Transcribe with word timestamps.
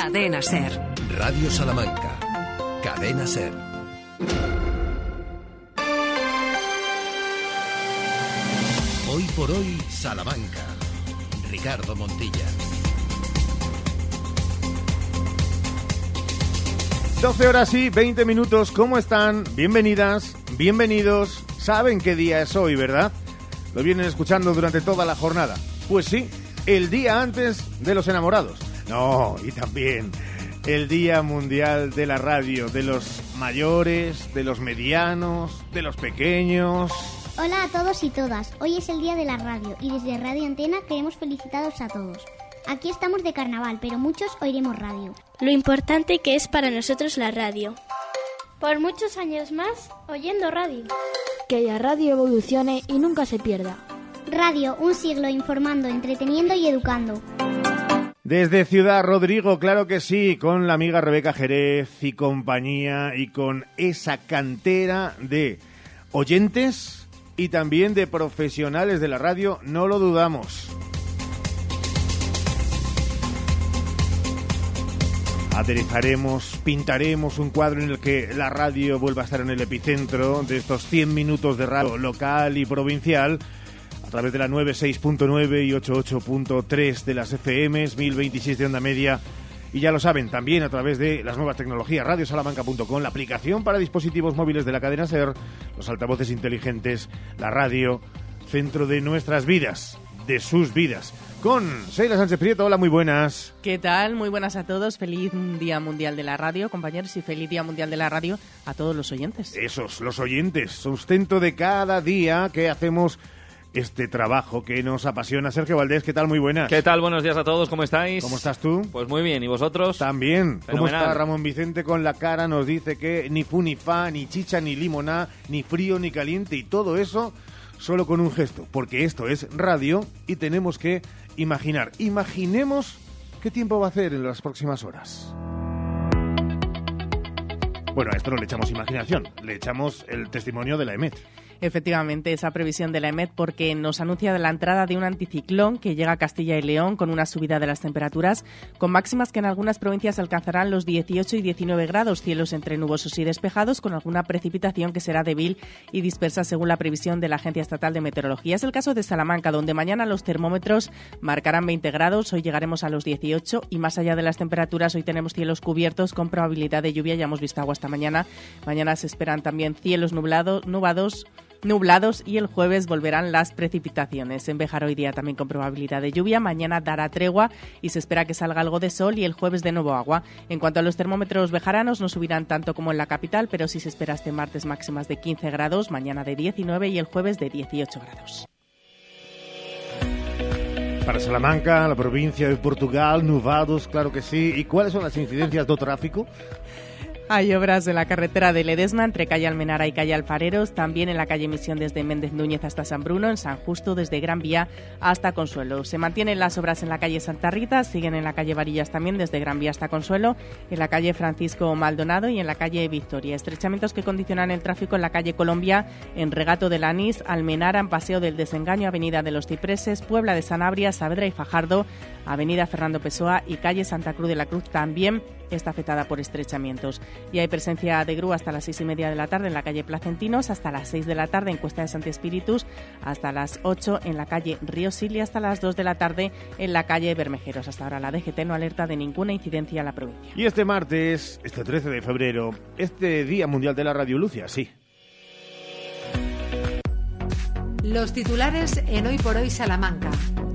Cadena 0.00 0.40
Ser. 0.40 0.80
Radio 1.18 1.50
Salamanca. 1.50 2.20
Cadena 2.84 3.26
Ser. 3.26 3.52
Hoy 9.10 9.24
por 9.34 9.50
hoy, 9.50 9.76
Salamanca. 9.90 10.64
Ricardo 11.50 11.96
Montilla. 11.96 12.46
12 17.20 17.48
horas 17.48 17.74
y 17.74 17.90
20 17.90 18.24
minutos, 18.24 18.70
¿cómo 18.70 18.98
están? 18.98 19.42
Bienvenidas, 19.56 20.36
bienvenidos. 20.56 21.44
Saben 21.58 22.00
qué 22.00 22.14
día 22.14 22.40
es 22.40 22.54
hoy, 22.54 22.76
¿verdad? 22.76 23.10
Lo 23.74 23.82
vienen 23.82 24.06
escuchando 24.06 24.54
durante 24.54 24.80
toda 24.80 25.04
la 25.04 25.16
jornada. 25.16 25.56
Pues 25.88 26.06
sí, 26.06 26.30
el 26.66 26.88
día 26.88 27.20
antes 27.20 27.64
de 27.80 27.96
los 27.96 28.06
enamorados. 28.06 28.67
No, 28.88 29.36
y 29.44 29.52
también 29.52 30.10
el 30.66 30.88
Día 30.88 31.22
Mundial 31.22 31.90
de 31.90 32.06
la 32.06 32.18
Radio, 32.18 32.68
de 32.68 32.82
los 32.82 33.22
mayores, 33.36 34.32
de 34.34 34.44
los 34.44 34.60
medianos, 34.60 35.62
de 35.72 35.82
los 35.82 35.96
pequeños. 35.96 36.92
Hola 37.38 37.64
a 37.64 37.68
todos 37.68 38.02
y 38.02 38.10
todas. 38.10 38.52
Hoy 38.60 38.78
es 38.78 38.88
el 38.88 39.00
Día 39.00 39.14
de 39.14 39.24
la 39.24 39.36
Radio 39.36 39.76
y 39.80 39.90
desde 39.90 40.18
Radio 40.18 40.44
Antena 40.44 40.78
queremos 40.88 41.16
felicitaros 41.16 41.80
a 41.80 41.88
todos. 41.88 42.18
Aquí 42.66 42.90
estamos 42.90 43.22
de 43.22 43.32
carnaval, 43.32 43.78
pero 43.80 43.98
muchos 43.98 44.36
oiremos 44.40 44.78
radio. 44.78 45.14
Lo 45.40 45.50
importante 45.50 46.18
que 46.18 46.34
es 46.34 46.48
para 46.48 46.70
nosotros 46.70 47.16
la 47.16 47.30
radio. 47.30 47.74
Por 48.58 48.80
muchos 48.80 49.16
años 49.16 49.52
más, 49.52 49.90
oyendo 50.08 50.50
radio. 50.50 50.84
Que 51.48 51.60
la 51.60 51.78
radio 51.78 52.12
evolucione 52.12 52.82
y 52.88 52.98
nunca 52.98 53.24
se 53.24 53.38
pierda. 53.38 53.78
Radio, 54.30 54.76
un 54.80 54.94
siglo 54.94 55.28
informando, 55.28 55.88
entreteniendo 55.88 56.54
y 56.54 56.66
educando. 56.66 57.22
Desde 58.28 58.66
Ciudad 58.66 59.02
Rodrigo, 59.04 59.58
claro 59.58 59.86
que 59.86 60.00
sí, 60.00 60.36
con 60.36 60.66
la 60.66 60.74
amiga 60.74 61.00
Rebeca 61.00 61.32
Jerez 61.32 61.88
y 62.02 62.12
compañía 62.12 63.16
y 63.16 63.28
con 63.28 63.64
esa 63.78 64.18
cantera 64.18 65.16
de 65.18 65.58
oyentes 66.12 67.08
y 67.38 67.48
también 67.48 67.94
de 67.94 68.06
profesionales 68.06 69.00
de 69.00 69.08
la 69.08 69.16
radio, 69.16 69.60
no 69.62 69.88
lo 69.88 69.98
dudamos. 69.98 70.68
Aderezaremos, 75.56 76.60
pintaremos 76.62 77.38
un 77.38 77.48
cuadro 77.48 77.80
en 77.80 77.88
el 77.88 77.98
que 77.98 78.28
la 78.34 78.50
radio 78.50 78.98
vuelva 78.98 79.22
a 79.22 79.24
estar 79.24 79.40
en 79.40 79.48
el 79.48 79.62
epicentro 79.62 80.42
de 80.42 80.58
estos 80.58 80.86
100 80.86 81.14
minutos 81.14 81.56
de 81.56 81.64
radio 81.64 81.96
local 81.96 82.58
y 82.58 82.66
provincial 82.66 83.38
a 84.08 84.10
través 84.10 84.32
de 84.32 84.38
la 84.38 84.48
96.9 84.48 85.66
y 85.66 85.72
88.3 85.72 87.04
de 87.04 87.12
las 87.12 87.28
FMs, 87.34 87.98
1026 87.98 88.56
de 88.56 88.64
onda 88.64 88.80
media. 88.80 89.20
Y 89.74 89.80
ya 89.80 89.92
lo 89.92 90.00
saben, 90.00 90.30
también 90.30 90.62
a 90.62 90.70
través 90.70 90.96
de 90.96 91.22
las 91.22 91.36
nuevas 91.36 91.58
tecnologías, 91.58 92.06
radiosalamanca.com, 92.06 93.02
la 93.02 93.10
aplicación 93.10 93.64
para 93.64 93.76
dispositivos 93.76 94.34
móviles 94.34 94.64
de 94.64 94.72
la 94.72 94.80
cadena 94.80 95.06
SER, 95.06 95.34
los 95.76 95.90
altavoces 95.90 96.30
inteligentes, 96.30 97.10
la 97.36 97.50
radio, 97.50 98.00
centro 98.50 98.86
de 98.86 99.02
nuestras 99.02 99.44
vidas, 99.44 99.98
de 100.26 100.40
sus 100.40 100.72
vidas. 100.72 101.12
Con 101.42 101.84
Sheila 101.88 102.16
Sánchez 102.16 102.38
Prieto, 102.38 102.64
hola, 102.64 102.78
muy 102.78 102.88
buenas. 102.88 103.52
¿Qué 103.62 103.78
tal? 103.78 104.14
Muy 104.14 104.30
buenas 104.30 104.56
a 104.56 104.64
todos. 104.64 104.96
Feliz 104.96 105.32
Día 105.60 105.80
Mundial 105.80 106.16
de 106.16 106.22
la 106.22 106.38
Radio, 106.38 106.70
compañeros, 106.70 107.14
y 107.18 107.20
feliz 107.20 107.50
Día 107.50 107.62
Mundial 107.62 107.90
de 107.90 107.98
la 107.98 108.08
Radio 108.08 108.38
a 108.64 108.72
todos 108.72 108.96
los 108.96 109.12
oyentes. 109.12 109.54
Esos, 109.54 110.00
los 110.00 110.18
oyentes, 110.18 110.72
sustento 110.72 111.40
de 111.40 111.54
cada 111.54 112.00
día 112.00 112.50
que 112.54 112.70
hacemos 112.70 113.18
este 113.78 114.08
trabajo 114.08 114.64
que 114.64 114.82
nos 114.82 115.06
apasiona. 115.06 115.50
Sergio 115.50 115.76
Valdés, 115.76 116.02
¿qué 116.02 116.12
tal? 116.12 116.28
Muy 116.28 116.38
buenas. 116.38 116.68
¿Qué 116.68 116.82
tal? 116.82 117.00
Buenos 117.00 117.22
días 117.22 117.36
a 117.36 117.44
todos, 117.44 117.68
¿cómo 117.68 117.84
estáis? 117.84 118.22
¿Cómo 118.22 118.36
estás 118.36 118.58
tú? 118.58 118.82
Pues 118.90 119.08
muy 119.08 119.22
bien, 119.22 119.42
¿y 119.42 119.46
vosotros? 119.46 119.98
También. 119.98 120.60
¿Cómo 120.70 120.86
está 120.86 121.14
Ramón 121.14 121.42
Vicente 121.42 121.84
con 121.84 122.02
la 122.02 122.14
cara? 122.14 122.48
Nos 122.48 122.66
dice 122.66 122.98
que 122.98 123.28
ni 123.30 123.44
fu 123.44 123.62
ni 123.62 123.76
fa, 123.76 124.10
ni 124.10 124.26
chicha 124.26 124.60
ni 124.60 124.74
limoná, 124.74 125.28
ni 125.48 125.62
frío 125.62 125.98
ni 125.98 126.10
caliente 126.10 126.56
y 126.56 126.64
todo 126.64 126.96
eso 126.96 127.32
solo 127.78 128.06
con 128.06 128.20
un 128.20 128.32
gesto, 128.32 128.66
porque 128.72 129.04
esto 129.04 129.28
es 129.28 129.46
radio 129.56 130.04
y 130.26 130.36
tenemos 130.36 130.78
que 130.78 131.00
imaginar. 131.36 131.92
Imaginemos 131.98 132.98
qué 133.40 133.52
tiempo 133.52 133.78
va 133.78 133.86
a 133.86 133.90
hacer 133.90 134.12
en 134.12 134.24
las 134.24 134.42
próximas 134.42 134.82
horas. 134.82 135.32
Bueno, 137.94 138.10
a 138.12 138.16
esto 138.16 138.30
no 138.30 138.36
le 138.36 138.44
echamos 138.44 138.70
imaginación, 138.70 139.28
le 139.42 139.54
echamos 139.54 140.04
el 140.08 140.30
testimonio 140.30 140.76
de 140.78 140.84
la 140.84 140.94
EMET 140.94 141.16
efectivamente 141.60 142.32
esa 142.32 142.50
previsión 142.50 142.92
de 142.92 143.00
la 143.00 143.08
EMET 143.08 143.30
porque 143.34 143.74
nos 143.74 144.00
anuncia 144.00 144.36
la 144.38 144.50
entrada 144.50 144.86
de 144.86 144.96
un 144.96 145.04
anticiclón 145.04 145.78
que 145.78 145.94
llega 145.94 146.12
a 146.12 146.16
Castilla 146.16 146.56
y 146.56 146.62
León 146.62 146.96
con 146.96 147.10
una 147.10 147.26
subida 147.26 147.58
de 147.58 147.66
las 147.66 147.80
temperaturas, 147.80 148.44
con 148.78 148.90
máximas 148.90 149.32
que 149.32 149.38
en 149.38 149.46
algunas 149.46 149.78
provincias 149.78 150.18
alcanzarán 150.18 150.70
los 150.70 150.86
18 150.86 151.36
y 151.36 151.42
19 151.42 151.86
grados, 151.86 152.22
cielos 152.22 152.52
entre 152.52 152.76
nubosos 152.76 153.18
y 153.18 153.24
despejados, 153.24 153.80
con 153.80 153.92
alguna 153.92 154.22
precipitación 154.22 154.92
que 154.92 155.00
será 155.00 155.22
débil 155.22 155.58
y 155.92 156.00
dispersa 156.00 156.44
según 156.44 156.68
la 156.68 156.76
previsión 156.76 157.20
de 157.20 157.28
la 157.28 157.36
Agencia 157.36 157.62
Estatal 157.62 157.92
de 157.92 158.00
Meteorología. 158.00 158.56
Es 158.56 158.64
el 158.64 158.72
caso 158.72 158.94
de 158.94 159.02
Salamanca, 159.02 159.50
donde 159.50 159.74
mañana 159.74 160.06
los 160.06 160.24
termómetros 160.24 160.90
marcarán 161.20 161.66
20 161.66 161.90
grados, 161.90 162.32
hoy 162.32 162.42
llegaremos 162.42 162.84
a 162.84 162.88
los 162.88 163.04
18 163.04 163.62
y 163.70 163.78
más 163.78 163.98
allá 163.98 164.16
de 164.16 164.22
las 164.22 164.36
temperaturas, 164.36 164.94
hoy 164.94 165.02
tenemos 165.02 165.32
cielos 165.32 165.60
cubiertos 165.60 166.12
con 166.12 166.28
probabilidad 166.28 166.82
de 166.82 166.92
lluvia, 166.92 167.14
ya 167.14 167.24
hemos 167.24 167.40
visto 167.40 167.60
agua 167.60 167.72
esta 167.72 167.88
mañana. 167.88 168.26
Mañana 168.66 168.96
se 168.96 169.06
esperan 169.06 169.42
también 169.42 169.74
cielos 169.74 170.12
nublados, 170.12 170.66
nubados 170.66 171.26
nublados 171.62 172.22
y 172.26 172.38
el 172.38 172.46
jueves 172.46 172.86
volverán 172.86 173.32
las 173.32 173.52
precipitaciones. 173.52 174.48
En 174.48 174.58
Bejar 174.58 174.84
hoy 174.84 174.94
día 174.94 175.12
también 175.12 175.36
con 175.36 175.48
probabilidad 175.48 176.02
de 176.02 176.12
lluvia, 176.12 176.40
mañana 176.40 176.80
dará 176.80 177.08
tregua 177.08 177.50
y 177.82 177.90
se 177.90 177.98
espera 177.98 178.24
que 178.24 178.34
salga 178.34 178.60
algo 178.60 178.80
de 178.80 178.90
sol 178.90 179.18
y 179.18 179.24
el 179.24 179.32
jueves 179.32 179.62
de 179.62 179.72
nuevo 179.72 179.94
agua. 179.94 180.22
En 180.48 180.58
cuanto 180.58 180.80
a 180.80 180.82
los 180.82 180.96
termómetros 180.96 181.50
bejaranos, 181.50 182.00
no 182.00 182.08
subirán 182.08 182.46
tanto 182.46 182.74
como 182.74 182.92
en 182.92 182.98
la 182.98 183.06
capital, 183.06 183.48
pero 183.48 183.68
sí 183.68 183.80
se 183.80 183.88
espera 183.88 184.14
este 184.14 184.32
martes 184.32 184.66
máximas 184.66 185.08
de 185.08 185.20
15 185.20 185.50
grados, 185.50 185.90
mañana 185.90 186.24
de 186.24 186.36
19 186.36 186.88
y 186.88 186.98
el 186.98 187.06
jueves 187.06 187.38
de 187.38 187.50
18 187.50 188.00
grados. 188.00 188.46
Para 191.08 191.20
Salamanca, 191.20 191.88
la 191.88 191.94
provincia 191.94 192.50
de 192.50 192.56
Portugal, 192.56 193.26
nubados, 193.26 193.88
claro 193.88 194.12
que 194.12 194.20
sí. 194.20 194.52
¿Y 194.54 194.64
cuáles 194.64 194.92
son 194.92 195.02
las 195.02 195.16
incidencias 195.16 195.66
de 195.66 195.76
tráfico? 195.76 196.26
Hay 197.30 197.52
obras 197.52 197.86
en 197.86 197.96
la 197.96 198.06
carretera 198.06 198.54
de 198.54 198.64
Ledesma 198.64 199.04
entre 199.04 199.26
calle 199.26 199.46
Almenara 199.46 199.86
y 199.86 199.92
calle 199.92 200.14
Alfareros, 200.14 200.74
también 200.74 201.10
en 201.10 201.18
la 201.18 201.26
calle 201.26 201.46
Misión 201.46 201.78
desde 201.78 202.02
Méndez 202.02 202.32
Núñez 202.32 202.64
hasta 202.64 202.86
San 202.86 203.04
Bruno, 203.04 203.28
en 203.28 203.36
San 203.36 203.58
Justo 203.58 203.94
desde 203.94 204.20
Gran 204.20 204.38
Vía 204.38 204.68
hasta 204.98 205.32
Consuelo. 205.32 205.84
Se 205.84 205.98
mantienen 205.98 206.38
las 206.38 206.56
obras 206.56 206.82
en 206.82 206.88
la 206.88 206.96
calle 206.96 207.20
Santa 207.20 207.50
Rita, 207.50 207.84
siguen 207.84 208.14
en 208.14 208.24
la 208.24 208.32
calle 208.32 208.54
Varillas 208.54 208.90
también 208.90 209.18
desde 209.18 209.40
Gran 209.40 209.60
Vía 209.60 209.72
hasta 209.72 209.88
Consuelo, 209.88 210.36
en 210.70 210.78
la 210.78 210.88
calle 210.88 211.12
Francisco 211.12 211.74
Maldonado 211.74 212.30
y 212.30 212.40
en 212.40 212.46
la 212.46 212.54
calle 212.54 212.88
Victoria. 212.88 213.36
Estrechamientos 213.36 213.92
que 213.92 214.02
condicionan 214.02 214.50
el 214.50 214.62
tráfico 214.62 214.96
en 214.96 215.02
la 215.02 215.10
calle 215.10 215.34
Colombia, 215.34 215.86
en 216.16 216.32
Regato 216.32 216.70
del 216.70 216.82
Anís, 216.82 217.22
Almenara, 217.26 217.78
en 217.78 217.90
Paseo 217.90 218.20
del 218.20 218.38
Desengaño, 218.38 218.88
Avenida 218.88 219.22
de 219.22 219.32
los 219.32 219.46
Cipreses, 219.46 220.00
Puebla 220.00 220.34
de 220.34 220.40
Sanabria, 220.40 220.92
Saavedra 220.92 221.26
y 221.26 221.30
Fajardo, 221.30 221.84
Avenida 222.32 222.66
Fernando 222.66 223.00
Pessoa 223.00 223.42
y 223.46 223.56
calle 223.56 223.84
Santa 223.84 224.12
Cruz 224.12 224.28
de 224.28 224.36
la 224.36 224.46
Cruz 224.46 224.64
también 224.64 225.22
está 225.50 225.70
afectada 225.70 226.04
por 226.04 226.20
estrechamientos. 226.20 227.00
Y 227.32 227.38
hay 227.38 227.48
presencia 227.48 228.04
de 228.04 228.14
grúa 228.14 228.36
hasta 228.36 228.52
las 228.52 228.64
seis 228.64 228.80
y 228.80 228.84
media 228.84 229.08
de 229.08 229.16
la 229.16 229.28
tarde 229.28 229.48
en 229.48 229.54
la 229.54 229.62
calle 229.62 229.84
Placentinos, 229.84 230.50
hasta 230.50 230.70
las 230.70 230.88
seis 230.88 231.06
de 231.06 231.14
la 231.14 231.26
tarde 231.26 231.50
en 231.50 231.56
Cuesta 231.56 231.82
de 231.82 231.88
Santi 231.88 232.10
Espíritus, 232.10 232.66
hasta 233.02 233.32
las 233.32 233.60
ocho 233.62 233.98
en 234.04 234.16
la 234.16 234.26
calle 234.26 234.58
Río 234.60 234.90
y 235.00 235.20
hasta 235.20 235.40
las 235.40 235.60
dos 235.60 235.76
de 235.76 235.84
la 235.84 235.96
tarde 235.96 236.32
en 236.58 236.72
la 236.72 236.84
calle 236.84 237.14
Bermejeros. 237.14 237.68
Hasta 237.68 237.84
ahora 237.84 238.00
la 238.00 238.10
DGT 238.10 238.40
no 238.46 238.54
alerta 238.54 238.86
de 238.86 238.96
ninguna 238.96 239.32
incidencia 239.32 239.80
en 239.80 239.86
la 239.86 239.92
provincia. 239.92 240.32
Y 240.36 240.46
este 240.46 240.64
martes, 240.64 241.40
este 241.44 241.64
13 241.64 241.90
de 241.90 242.02
febrero, 242.02 242.50
este 242.76 243.24
Día 243.24 243.46
Mundial 243.46 243.74
de 243.74 243.84
la 243.84 243.92
Radio 243.92 244.18
Lucia, 244.18 244.48
sí. 244.48 244.70
Los 247.88 248.12
titulares 248.12 248.82
en 248.86 249.06
Hoy 249.06 249.16
por 249.16 249.36
Hoy 249.36 249.48
Salamanca. 249.48 250.10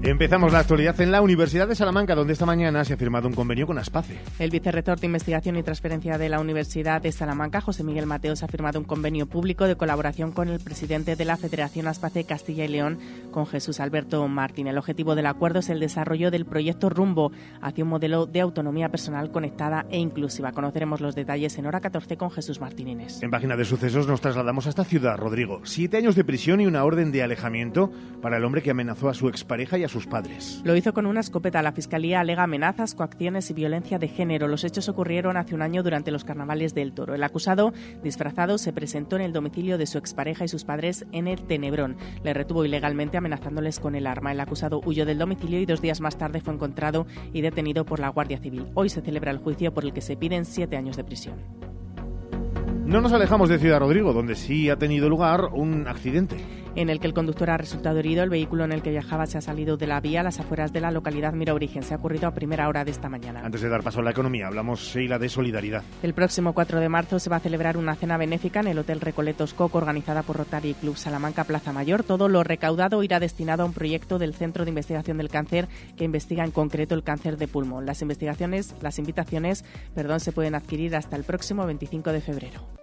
Empezamos 0.05 0.51
la 0.51 0.59
actualidad 0.59 0.99
en 0.99 1.13
la 1.13 1.21
Universidad 1.21 1.65
de 1.65 1.75
Salamanca, 1.75 2.13
donde 2.13 2.33
esta 2.33 2.45
mañana 2.45 2.83
se 2.83 2.93
ha 2.93 2.97
firmado 2.97 3.29
un 3.29 3.33
convenio 3.33 3.65
con 3.65 3.77
ASPACE. 3.77 4.19
El 4.37 4.49
vicerrector 4.49 4.99
de 4.99 5.05
Investigación 5.05 5.55
y 5.55 5.63
Transferencia 5.63 6.17
de 6.17 6.27
la 6.27 6.41
Universidad 6.41 7.01
de 7.01 7.13
Salamanca, 7.13 7.61
José 7.61 7.85
Miguel 7.85 8.05
Mateos, 8.05 8.43
ha 8.43 8.49
firmado 8.49 8.79
un 8.79 8.83
convenio 8.83 9.27
público 9.27 9.65
de 9.65 9.77
colaboración 9.77 10.33
con 10.33 10.49
el 10.49 10.59
presidente 10.59 11.15
de 11.15 11.23
la 11.23 11.37
Federación 11.37 11.87
ASPACE 11.87 12.25
Castilla 12.25 12.65
y 12.65 12.67
León, 12.67 12.99
con 13.31 13.47
Jesús 13.47 13.79
Alberto 13.79 14.27
Martín. 14.27 14.67
El 14.67 14.77
objetivo 14.77 15.15
del 15.15 15.25
acuerdo 15.25 15.59
es 15.59 15.69
el 15.69 15.79
desarrollo 15.79 16.31
del 16.31 16.45
proyecto 16.45 16.89
Rumbo 16.89 17.31
hacia 17.61 17.85
un 17.85 17.89
modelo 17.89 18.25
de 18.25 18.41
autonomía 18.41 18.89
personal 18.89 19.31
conectada 19.31 19.85
e 19.89 19.99
inclusiva. 19.99 20.51
Conoceremos 20.51 20.99
los 20.99 21.15
detalles 21.15 21.57
en 21.57 21.65
hora 21.65 21.79
14 21.79 22.17
con 22.17 22.29
Jesús 22.29 22.59
Martínez. 22.59 23.23
En 23.23 23.31
página 23.31 23.55
de 23.55 23.63
sucesos 23.63 24.05
nos 24.05 24.19
trasladamos 24.19 24.65
a 24.65 24.69
esta 24.69 24.83
ciudad, 24.83 25.15
Rodrigo. 25.15 25.61
Siete 25.63 25.95
años 25.95 26.15
de 26.15 26.25
prisión 26.25 26.59
y 26.59 26.65
una 26.65 26.83
orden 26.83 27.13
de 27.13 27.22
alejamiento 27.23 27.91
para 28.21 28.37
el 28.37 28.45
hombre 28.45 28.61
que 28.61 28.71
amenazó 28.71 29.09
a 29.09 29.13
su 29.13 29.27
expareja 29.27 29.77
y 29.77 29.83
a 29.83 29.89
sus 29.89 30.07
padres. 30.07 30.61
Lo 30.63 30.75
hizo 30.75 30.93
con 30.93 31.05
una 31.05 31.19
escopeta. 31.19 31.61
La 31.61 31.71
Fiscalía 31.71 32.19
alega 32.19 32.43
amenazas, 32.43 32.95
coacciones 32.95 33.49
y 33.49 33.53
violencia 33.53 33.99
de 33.99 34.07
género. 34.07 34.47
Los 34.47 34.63
hechos 34.63 34.89
ocurrieron 34.89 35.37
hace 35.37 35.55
un 35.55 35.61
año 35.61 35.83
durante 35.83 36.11
los 36.11 36.23
carnavales 36.23 36.73
del 36.73 36.93
Toro. 36.93 37.15
El 37.15 37.23
acusado, 37.23 37.73
disfrazado, 38.03 38.57
se 38.57 38.73
presentó 38.73 39.15
en 39.15 39.23
el 39.23 39.33
domicilio 39.33 39.77
de 39.77 39.87
su 39.87 39.97
expareja 39.97 40.45
y 40.45 40.47
sus 40.47 40.65
padres 40.65 41.05
en 41.11 41.27
el 41.27 41.41
Tenebrón. 41.43 41.97
Le 42.23 42.33
retuvo 42.33 42.65
ilegalmente 42.65 43.17
amenazándoles 43.17 43.79
con 43.79 43.95
el 43.95 44.07
arma. 44.07 44.31
El 44.31 44.39
acusado 44.39 44.81
huyó 44.85 45.05
del 45.05 45.17
domicilio 45.17 45.59
y 45.59 45.65
dos 45.65 45.81
días 45.81 46.01
más 46.01 46.17
tarde 46.17 46.41
fue 46.41 46.53
encontrado 46.53 47.07
y 47.33 47.41
detenido 47.41 47.85
por 47.85 47.99
la 47.99 48.09
Guardia 48.09 48.37
Civil. 48.37 48.67
Hoy 48.73 48.89
se 48.89 49.01
celebra 49.01 49.31
el 49.31 49.37
juicio 49.37 49.73
por 49.73 49.83
el 49.83 49.93
que 49.93 50.01
se 50.01 50.17
piden 50.17 50.45
siete 50.45 50.77
años 50.77 50.97
de 50.97 51.03
prisión. 51.03 51.82
No 52.93 53.01
nos 53.01 53.11
alejamos 53.11 53.49
de 53.49 53.57
Ciudad 53.57 53.79
Rodrigo, 53.79 54.13
donde 54.13 54.35
sí 54.35 54.69
ha 54.69 54.75
tenido 54.75 55.09
lugar 55.09 55.45
un 55.51 55.87
accidente 55.87 56.37
en 56.75 56.89
el 56.89 56.99
que 56.99 57.07
el 57.07 57.13
conductor 57.15 57.49
ha 57.49 57.57
resultado 57.57 57.97
herido. 57.97 58.21
El 58.21 58.29
vehículo 58.29 58.65
en 58.65 58.71
el 58.71 58.83
que 58.83 58.91
viajaba 58.91 59.25
se 59.25 59.39
ha 59.39 59.41
salido 59.41 59.77
de 59.77 59.87
la 59.87 59.99
vía 59.99 60.19
a 60.19 60.23
las 60.23 60.39
afueras 60.39 60.71
de 60.73 60.79
la 60.79 60.91
localidad 60.91 61.33
Mira 61.33 61.55
Origen. 61.55 61.81
Se 61.81 61.95
ha 61.95 61.97
ocurrido 61.97 62.27
a 62.27 62.35
primera 62.35 62.67
hora 62.67 62.85
de 62.85 62.91
esta 62.91 63.09
mañana. 63.09 63.41
Antes 63.43 63.61
de 63.61 63.69
dar 63.69 63.81
paso 63.81 64.01
a 64.01 64.03
la 64.03 64.11
economía, 64.11 64.45
hablamos, 64.45 64.79
Sheila, 64.79 65.17
de 65.17 65.27
solidaridad. 65.27 65.81
El 66.03 66.13
próximo 66.13 66.53
4 66.53 66.79
de 66.79 66.87
marzo 66.87 67.17
se 67.17 67.31
va 67.31 67.37
a 67.37 67.39
celebrar 67.39 67.77
una 67.77 67.95
cena 67.95 68.15
benéfica 68.17 68.59
en 68.59 68.67
el 68.67 68.77
Hotel 68.77 69.01
Recoletos 69.01 69.55
Coco, 69.55 69.79
organizada 69.79 70.21
por 70.21 70.37
Rotary 70.37 70.75
Club 70.75 70.95
Salamanca 70.95 71.45
Plaza 71.45 71.73
Mayor. 71.73 72.03
Todo 72.03 72.29
lo 72.29 72.43
recaudado 72.43 73.01
irá 73.01 73.19
destinado 73.19 73.63
a 73.63 73.65
un 73.65 73.73
proyecto 73.73 74.19
del 74.19 74.35
Centro 74.35 74.65
de 74.65 74.69
Investigación 74.69 75.17
del 75.17 75.29
Cáncer 75.29 75.67
que 75.97 76.05
investiga 76.05 76.43
en 76.43 76.51
concreto 76.51 76.93
el 76.93 77.03
cáncer 77.03 77.37
de 77.37 77.47
pulmón. 77.47 77.87
Las 77.87 78.03
investigaciones, 78.03 78.75
las 78.81 78.99
invitaciones, 78.99 79.65
perdón, 79.95 80.19
se 80.19 80.31
pueden 80.31 80.53
adquirir 80.53 80.95
hasta 80.95 81.15
el 81.15 81.23
próximo 81.23 81.65
25 81.65 82.11
de 82.11 82.21
febrero. 82.21 82.82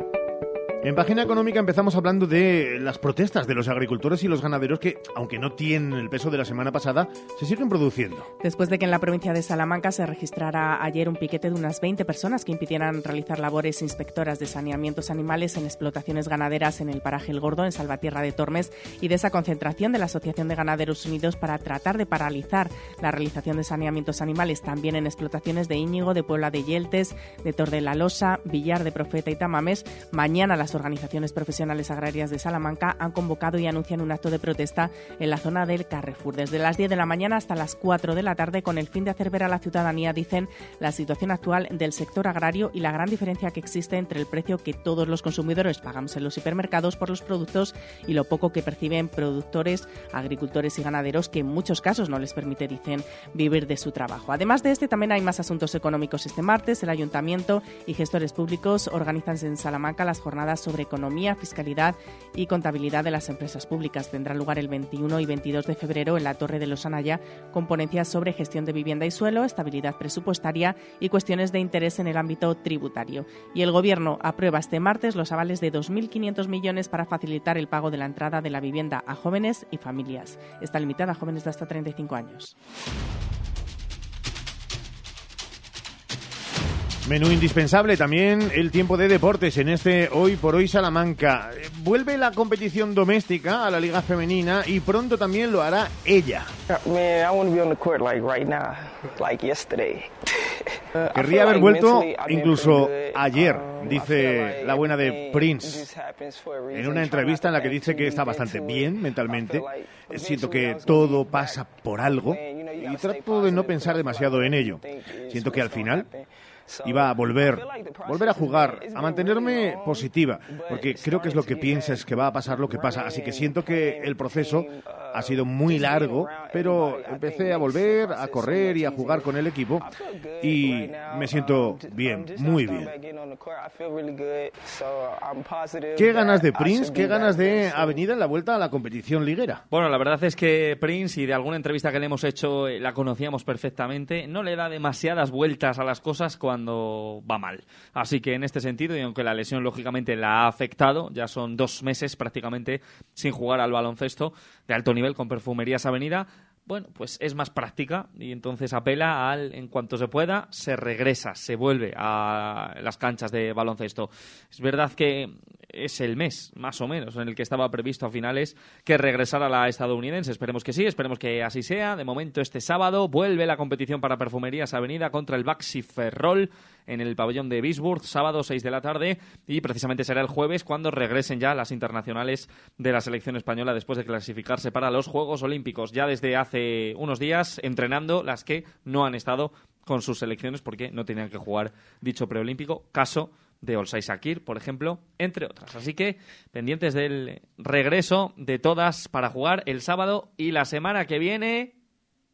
En 0.83 0.95
página 0.95 1.21
económica 1.21 1.59
empezamos 1.59 1.95
hablando 1.95 2.25
de 2.25 2.79
las 2.79 2.97
protestas 2.97 3.45
de 3.45 3.53
los 3.53 3.67
agricultores 3.67 4.23
y 4.23 4.27
los 4.27 4.41
ganaderos 4.41 4.79
que, 4.79 4.97
aunque 5.15 5.37
no 5.37 5.51
tienen 5.51 5.93
el 5.93 6.09
peso 6.09 6.31
de 6.31 6.39
la 6.39 6.45
semana 6.45 6.71
pasada, 6.71 7.07
se 7.39 7.45
siguen 7.45 7.69
produciendo. 7.69 8.25
Después 8.41 8.67
de 8.67 8.79
que 8.79 8.85
en 8.85 8.91
la 8.91 8.97
provincia 8.97 9.31
de 9.31 9.43
Salamanca 9.43 9.91
se 9.91 10.07
registrara 10.07 10.83
ayer 10.83 11.07
un 11.07 11.17
piquete 11.17 11.51
de 11.51 11.55
unas 11.55 11.81
20 11.81 12.03
personas 12.03 12.43
que 12.43 12.51
impidieran 12.51 13.03
realizar 13.03 13.37
labores 13.37 13.83
inspectoras 13.83 14.39
de 14.39 14.47
saneamientos 14.47 15.11
animales 15.11 15.55
en 15.55 15.65
explotaciones 15.65 16.27
ganaderas 16.27 16.81
en 16.81 16.89
el 16.89 17.01
paraje 17.01 17.31
El 17.31 17.41
Gordo, 17.41 17.63
en 17.63 17.71
Salvatierra 17.71 18.23
de 18.23 18.31
Tormes, 18.31 18.71
y 19.01 19.07
de 19.07 19.15
esa 19.15 19.29
concentración 19.29 19.91
de 19.91 19.99
la 19.99 20.05
Asociación 20.05 20.47
de 20.47 20.55
Ganaderos 20.55 21.05
Unidos 21.05 21.35
para 21.35 21.59
tratar 21.59 21.99
de 21.99 22.07
paralizar 22.07 22.71
la 23.03 23.11
realización 23.11 23.57
de 23.57 23.63
saneamientos 23.63 24.19
animales 24.19 24.63
también 24.63 24.95
en 24.95 25.05
explotaciones 25.05 25.67
de 25.67 25.75
Íñigo, 25.75 26.15
de 26.15 26.23
Puebla 26.23 26.49
de 26.49 26.63
Yeltes, 26.63 27.15
de 27.43 27.53
Tor 27.53 27.69
de 27.69 27.81
la 27.81 27.93
Losa, 27.93 28.39
Villar 28.45 28.83
de 28.83 28.91
Profeta 28.91 29.29
y 29.29 29.35
Tamames, 29.35 29.85
mañana 30.11 30.55
las 30.55 30.70
organizaciones 30.75 31.33
profesionales 31.33 31.91
agrarias 31.91 32.29
de 32.29 32.39
Salamanca 32.39 32.95
han 32.99 33.11
convocado 33.11 33.57
y 33.57 33.67
anuncian 33.67 34.01
un 34.01 34.11
acto 34.11 34.29
de 34.29 34.39
protesta 34.39 34.89
en 35.19 35.29
la 35.29 35.37
zona 35.37 35.65
del 35.65 35.87
Carrefour 35.87 36.35
desde 36.35 36.59
las 36.59 36.77
10 36.77 36.89
de 36.89 36.95
la 36.95 37.05
mañana 37.05 37.37
hasta 37.37 37.55
las 37.55 37.75
4 37.75 38.15
de 38.15 38.23
la 38.23 38.35
tarde 38.35 38.63
con 38.63 38.77
el 38.77 38.87
fin 38.87 39.03
de 39.03 39.11
hacer 39.11 39.29
ver 39.29 39.43
a 39.43 39.47
la 39.47 39.59
ciudadanía, 39.59 40.13
dicen, 40.13 40.49
la 40.79 40.91
situación 40.91 41.31
actual 41.31 41.67
del 41.71 41.93
sector 41.93 42.27
agrario 42.27 42.71
y 42.73 42.79
la 42.79 42.91
gran 42.91 43.09
diferencia 43.09 43.51
que 43.51 43.59
existe 43.59 43.97
entre 43.97 44.19
el 44.19 44.25
precio 44.25 44.57
que 44.57 44.73
todos 44.73 45.07
los 45.07 45.21
consumidores 45.21 45.79
pagamos 45.79 46.15
en 46.15 46.23
los 46.23 46.37
hipermercados 46.37 46.95
por 46.95 47.09
los 47.09 47.21
productos 47.21 47.75
y 48.07 48.13
lo 48.13 48.25
poco 48.25 48.51
que 48.51 48.63
perciben 48.63 49.09
productores, 49.09 49.87
agricultores 50.13 50.77
y 50.79 50.83
ganaderos 50.83 51.29
que 51.29 51.39
en 51.39 51.47
muchos 51.47 51.81
casos 51.81 52.09
no 52.09 52.19
les 52.19 52.33
permite, 52.33 52.67
dicen, 52.67 53.03
vivir 53.33 53.67
de 53.67 53.77
su 53.77 53.91
trabajo. 53.91 54.31
Además 54.31 54.63
de 54.63 54.71
este, 54.71 54.87
también 54.87 55.11
hay 55.11 55.21
más 55.21 55.39
asuntos 55.39 55.75
económicos 55.75 56.25
este 56.25 56.41
martes. 56.41 56.83
El 56.83 56.89
ayuntamiento 56.89 57.61
y 57.85 57.93
gestores 57.93 58.33
públicos 58.33 58.89
organizan 58.91 59.37
en 59.41 59.57
Salamanca 59.57 60.05
las 60.05 60.19
jornadas 60.19 60.60
sobre 60.61 60.83
economía, 60.83 61.35
fiscalidad 61.35 61.95
y 62.35 62.47
contabilidad 62.47 63.03
de 63.03 63.11
las 63.11 63.29
empresas 63.29 63.65
públicas. 63.65 64.11
Tendrá 64.11 64.33
lugar 64.33 64.59
el 64.59 64.67
21 64.67 65.19
y 65.19 65.25
22 65.25 65.65
de 65.65 65.75
febrero 65.75 66.17
en 66.17 66.23
la 66.23 66.35
Torre 66.35 66.59
de 66.59 66.67
los 66.67 66.85
Anaya 66.85 67.19
con 67.51 67.67
ponencias 67.67 68.07
sobre 68.07 68.33
gestión 68.33 68.65
de 68.65 68.73
vivienda 68.73 69.05
y 69.05 69.11
suelo, 69.11 69.43
estabilidad 69.43 69.97
presupuestaria 69.97 70.75
y 70.99 71.09
cuestiones 71.09 71.51
de 71.51 71.59
interés 71.59 71.99
en 71.99 72.07
el 72.07 72.17
ámbito 72.17 72.55
tributario. 72.55 73.25
Y 73.53 73.61
el 73.61 73.71
Gobierno 73.71 74.19
aprueba 74.21 74.59
este 74.59 74.79
martes 74.79 75.15
los 75.15 75.31
avales 75.31 75.59
de 75.61 75.71
2.500 75.71 76.47
millones 76.47 76.89
para 76.89 77.05
facilitar 77.05 77.57
el 77.57 77.67
pago 77.67 77.91
de 77.91 77.97
la 77.97 78.05
entrada 78.05 78.41
de 78.41 78.49
la 78.49 78.59
vivienda 78.59 79.03
a 79.05 79.15
jóvenes 79.15 79.65
y 79.71 79.77
familias. 79.77 80.39
Está 80.61 80.79
limitada 80.79 81.13
a 81.13 81.15
jóvenes 81.15 81.43
de 81.43 81.49
hasta 81.49 81.67
35 81.67 82.15
años. 82.15 82.55
Menú 87.09 87.31
indispensable 87.31 87.97
también 87.97 88.51
el 88.53 88.69
tiempo 88.69 88.95
de 88.95 89.07
deportes 89.07 89.57
en 89.57 89.69
este 89.69 90.07
Hoy 90.11 90.35
por 90.35 90.55
Hoy 90.55 90.67
Salamanca. 90.67 91.49
Vuelve 91.79 92.17
la 92.17 92.31
competición 92.31 92.93
doméstica 92.93 93.65
a 93.65 93.71
la 93.71 93.79
Liga 93.79 94.01
Femenina 94.01 94.61
y 94.65 94.79
pronto 94.79 95.17
también 95.17 95.51
lo 95.51 95.63
hará 95.63 95.89
ella. 96.05 96.45
Querría 101.15 101.43
haber 101.43 101.59
vuelto 101.59 102.03
incluso 102.29 102.89
ayer, 103.15 103.55
dice 103.89 104.63
la 104.63 104.75
buena 104.75 104.95
de 104.95 105.31
Prince, 105.33 105.95
en 106.71 106.87
una 106.87 107.01
entrevista 107.01 107.47
en 107.47 107.53
la 107.55 107.63
que 107.63 107.69
dice 107.69 107.95
que 107.95 108.07
está 108.07 108.23
bastante 108.23 108.59
bien 108.59 109.01
mentalmente. 109.01 109.61
Siento 110.15 110.49
que 110.49 110.77
todo 110.85 111.25
pasa 111.25 111.65
por 111.65 111.99
algo 111.99 112.35
y 112.35 112.95
trato 112.97 113.41
de 113.41 113.51
no 113.51 113.63
pensar 113.63 113.97
demasiado 113.97 114.43
en 114.43 114.53
ello. 114.53 114.79
Siento 115.29 115.51
que 115.51 115.61
al 115.61 115.69
final 115.69 116.05
iba 116.85 117.09
a 117.09 117.13
volver, 117.13 117.59
volver 118.07 118.29
a 118.29 118.33
jugar, 118.33 118.79
a 118.93 119.01
mantenerme 119.01 119.77
positiva, 119.85 120.39
porque 120.69 120.95
creo 120.95 121.21
que 121.21 121.29
es 121.29 121.35
lo 121.35 121.43
que 121.43 121.57
piensas 121.57 122.05
que 122.05 122.15
va 122.15 122.27
a 122.27 122.33
pasar 122.33 122.59
lo 122.59 122.69
que 122.69 122.77
pasa. 122.77 123.05
Así 123.05 123.21
que 123.21 123.31
siento 123.31 123.63
que 123.63 123.99
el 123.99 124.15
proceso 124.15 124.65
ha 125.13 125.21
sido 125.21 125.45
muy 125.45 125.79
largo, 125.79 126.27
pero 126.53 126.99
empecé 127.05 127.53
a 127.53 127.57
volver 127.57 128.11
a 128.13 128.27
correr 128.27 128.77
y 128.77 128.85
a 128.85 128.91
jugar 128.91 129.21
con 129.21 129.37
el 129.37 129.47
equipo 129.47 129.79
y 130.41 130.89
me 131.17 131.27
siento 131.27 131.77
bien, 131.93 132.25
muy 132.37 132.65
bien. 132.65 132.89
¿Qué 135.97 136.13
ganas 136.13 136.41
de 136.41 136.53
Prince? 136.53 136.93
¿Qué 136.93 137.07
ganas 137.07 137.37
de 137.37 137.71
Avenida 137.73 138.13
en 138.13 138.19
la 138.19 138.25
vuelta 138.25 138.55
a 138.55 138.59
la 138.59 138.69
competición 138.69 139.25
liguera? 139.25 139.65
Bueno, 139.69 139.89
la 139.89 139.97
verdad 139.97 140.23
es 140.23 140.35
que 140.35 140.77
Prince, 140.79 141.21
y 141.21 141.25
de 141.25 141.33
alguna 141.33 141.55
entrevista 141.55 141.91
que 141.91 141.99
le 141.99 142.05
hemos 142.05 142.23
hecho, 142.23 142.67
eh, 142.67 142.79
la 142.79 142.93
conocíamos 142.93 143.43
perfectamente, 143.43 144.27
no 144.27 144.43
le 144.43 144.55
da 144.55 144.69
demasiadas 144.69 145.31
vueltas 145.31 145.79
a 145.79 145.83
las 145.83 146.01
cosas 146.01 146.37
cuando 146.37 146.60
va 146.67 147.37
mal. 147.37 147.63
Así 147.93 148.21
que 148.21 148.33
en 148.33 148.43
este 148.43 148.59
sentido, 148.59 148.97
y 148.97 149.01
aunque 149.01 149.23
la 149.23 149.33
lesión 149.33 149.63
lógicamente 149.63 150.15
la 150.15 150.43
ha 150.43 150.47
afectado, 150.47 151.09
ya 151.11 151.27
son 151.27 151.57
dos 151.57 151.83
meses 151.83 152.15
prácticamente 152.15 152.81
sin 153.13 153.31
jugar 153.31 153.59
al 153.59 153.71
baloncesto 153.71 154.33
de 154.67 154.73
alto 154.73 154.93
nivel 154.93 155.15
con 155.15 155.27
Perfumerías 155.27 155.85
Avenida, 155.85 156.27
bueno, 156.71 156.87
pues 156.93 157.17
es 157.19 157.35
más 157.35 157.49
práctica 157.49 158.07
y 158.17 158.31
entonces 158.31 158.71
apela 158.71 159.29
al 159.29 159.53
en 159.53 159.67
cuanto 159.67 159.97
se 159.97 160.07
pueda, 160.07 160.47
se 160.51 160.77
regresa, 160.77 161.35
se 161.35 161.57
vuelve 161.57 161.91
a 161.97 162.75
las 162.81 162.97
canchas 162.97 163.29
de 163.29 163.51
baloncesto. 163.51 164.09
Es 164.49 164.61
verdad 164.61 164.93
que 164.93 165.29
es 165.67 166.01
el 166.01 166.15
mes, 166.15 166.51
más 166.55 166.79
o 166.81 166.87
menos, 166.87 167.15
en 167.15 167.27
el 167.27 167.35
que 167.35 167.43
estaba 167.43 167.69
previsto 167.69 168.05
a 168.05 168.09
finales 168.09 168.55
que 168.83 168.97
regresara 168.97 169.49
la 169.49 169.67
estadounidense. 169.67 170.31
Esperemos 170.31 170.63
que 170.63 170.73
sí, 170.73 170.85
esperemos 170.85 171.19
que 171.19 171.43
así 171.43 171.61
sea. 171.61 171.95
De 171.95 172.05
momento, 172.05 172.41
este 172.41 172.61
sábado 172.61 173.07
vuelve 173.07 173.45
la 173.45 173.57
competición 173.57 174.01
para 174.01 174.17
Perfumerías 174.17 174.73
Avenida 174.73 175.09
contra 175.09 175.35
el 175.35 175.43
Baxi 175.43 175.81
Ferrol 175.81 176.51
en 176.87 176.99
el 176.99 177.15
pabellón 177.15 177.47
de 177.47 177.61
Bisburg, 177.61 178.03
sábado 178.03 178.43
6 178.43 178.63
de 178.63 178.71
la 178.71 178.81
tarde, 178.81 179.19
y 179.47 179.61
precisamente 179.61 180.03
será 180.03 180.21
el 180.21 180.27
jueves 180.27 180.63
cuando 180.63 180.91
regresen 180.91 181.39
ya 181.39 181.53
las 181.53 181.71
internacionales 181.71 182.49
de 182.77 182.91
la 182.91 183.01
selección 183.01 183.35
española 183.35 183.73
después 183.73 183.97
de 183.97 184.05
clasificarse 184.05 184.71
para 184.71 184.91
los 184.91 185.07
Juegos 185.07 185.43
Olímpicos. 185.43 185.91
Ya 185.91 186.07
desde 186.07 186.35
hace 186.35 186.60
unos 186.97 187.19
días 187.19 187.59
entrenando 187.63 188.23
las 188.23 188.43
que 188.43 188.65
no 188.83 189.05
han 189.05 189.15
estado 189.15 189.51
con 189.85 190.01
sus 190.01 190.19
selecciones 190.19 190.61
porque 190.61 190.91
no 190.91 191.05
tenían 191.05 191.29
que 191.29 191.37
jugar 191.37 191.73
dicho 192.01 192.27
preolímpico. 192.27 192.85
Caso 192.91 193.31
de 193.61 193.77
Olsay 193.77 194.01
Sakir, 194.01 194.43
por 194.43 194.57
ejemplo, 194.57 194.99
entre 195.17 195.45
otras. 195.45 195.75
Así 195.75 195.93
que 195.93 196.17
pendientes 196.51 196.93
del 196.93 197.41
regreso 197.57 198.33
de 198.37 198.59
todas 198.59 199.07
para 199.07 199.29
jugar 199.29 199.63
el 199.65 199.81
sábado 199.81 200.31
y 200.37 200.51
la 200.51 200.65
semana 200.65 201.05
que 201.05 201.19
viene, 201.19 201.75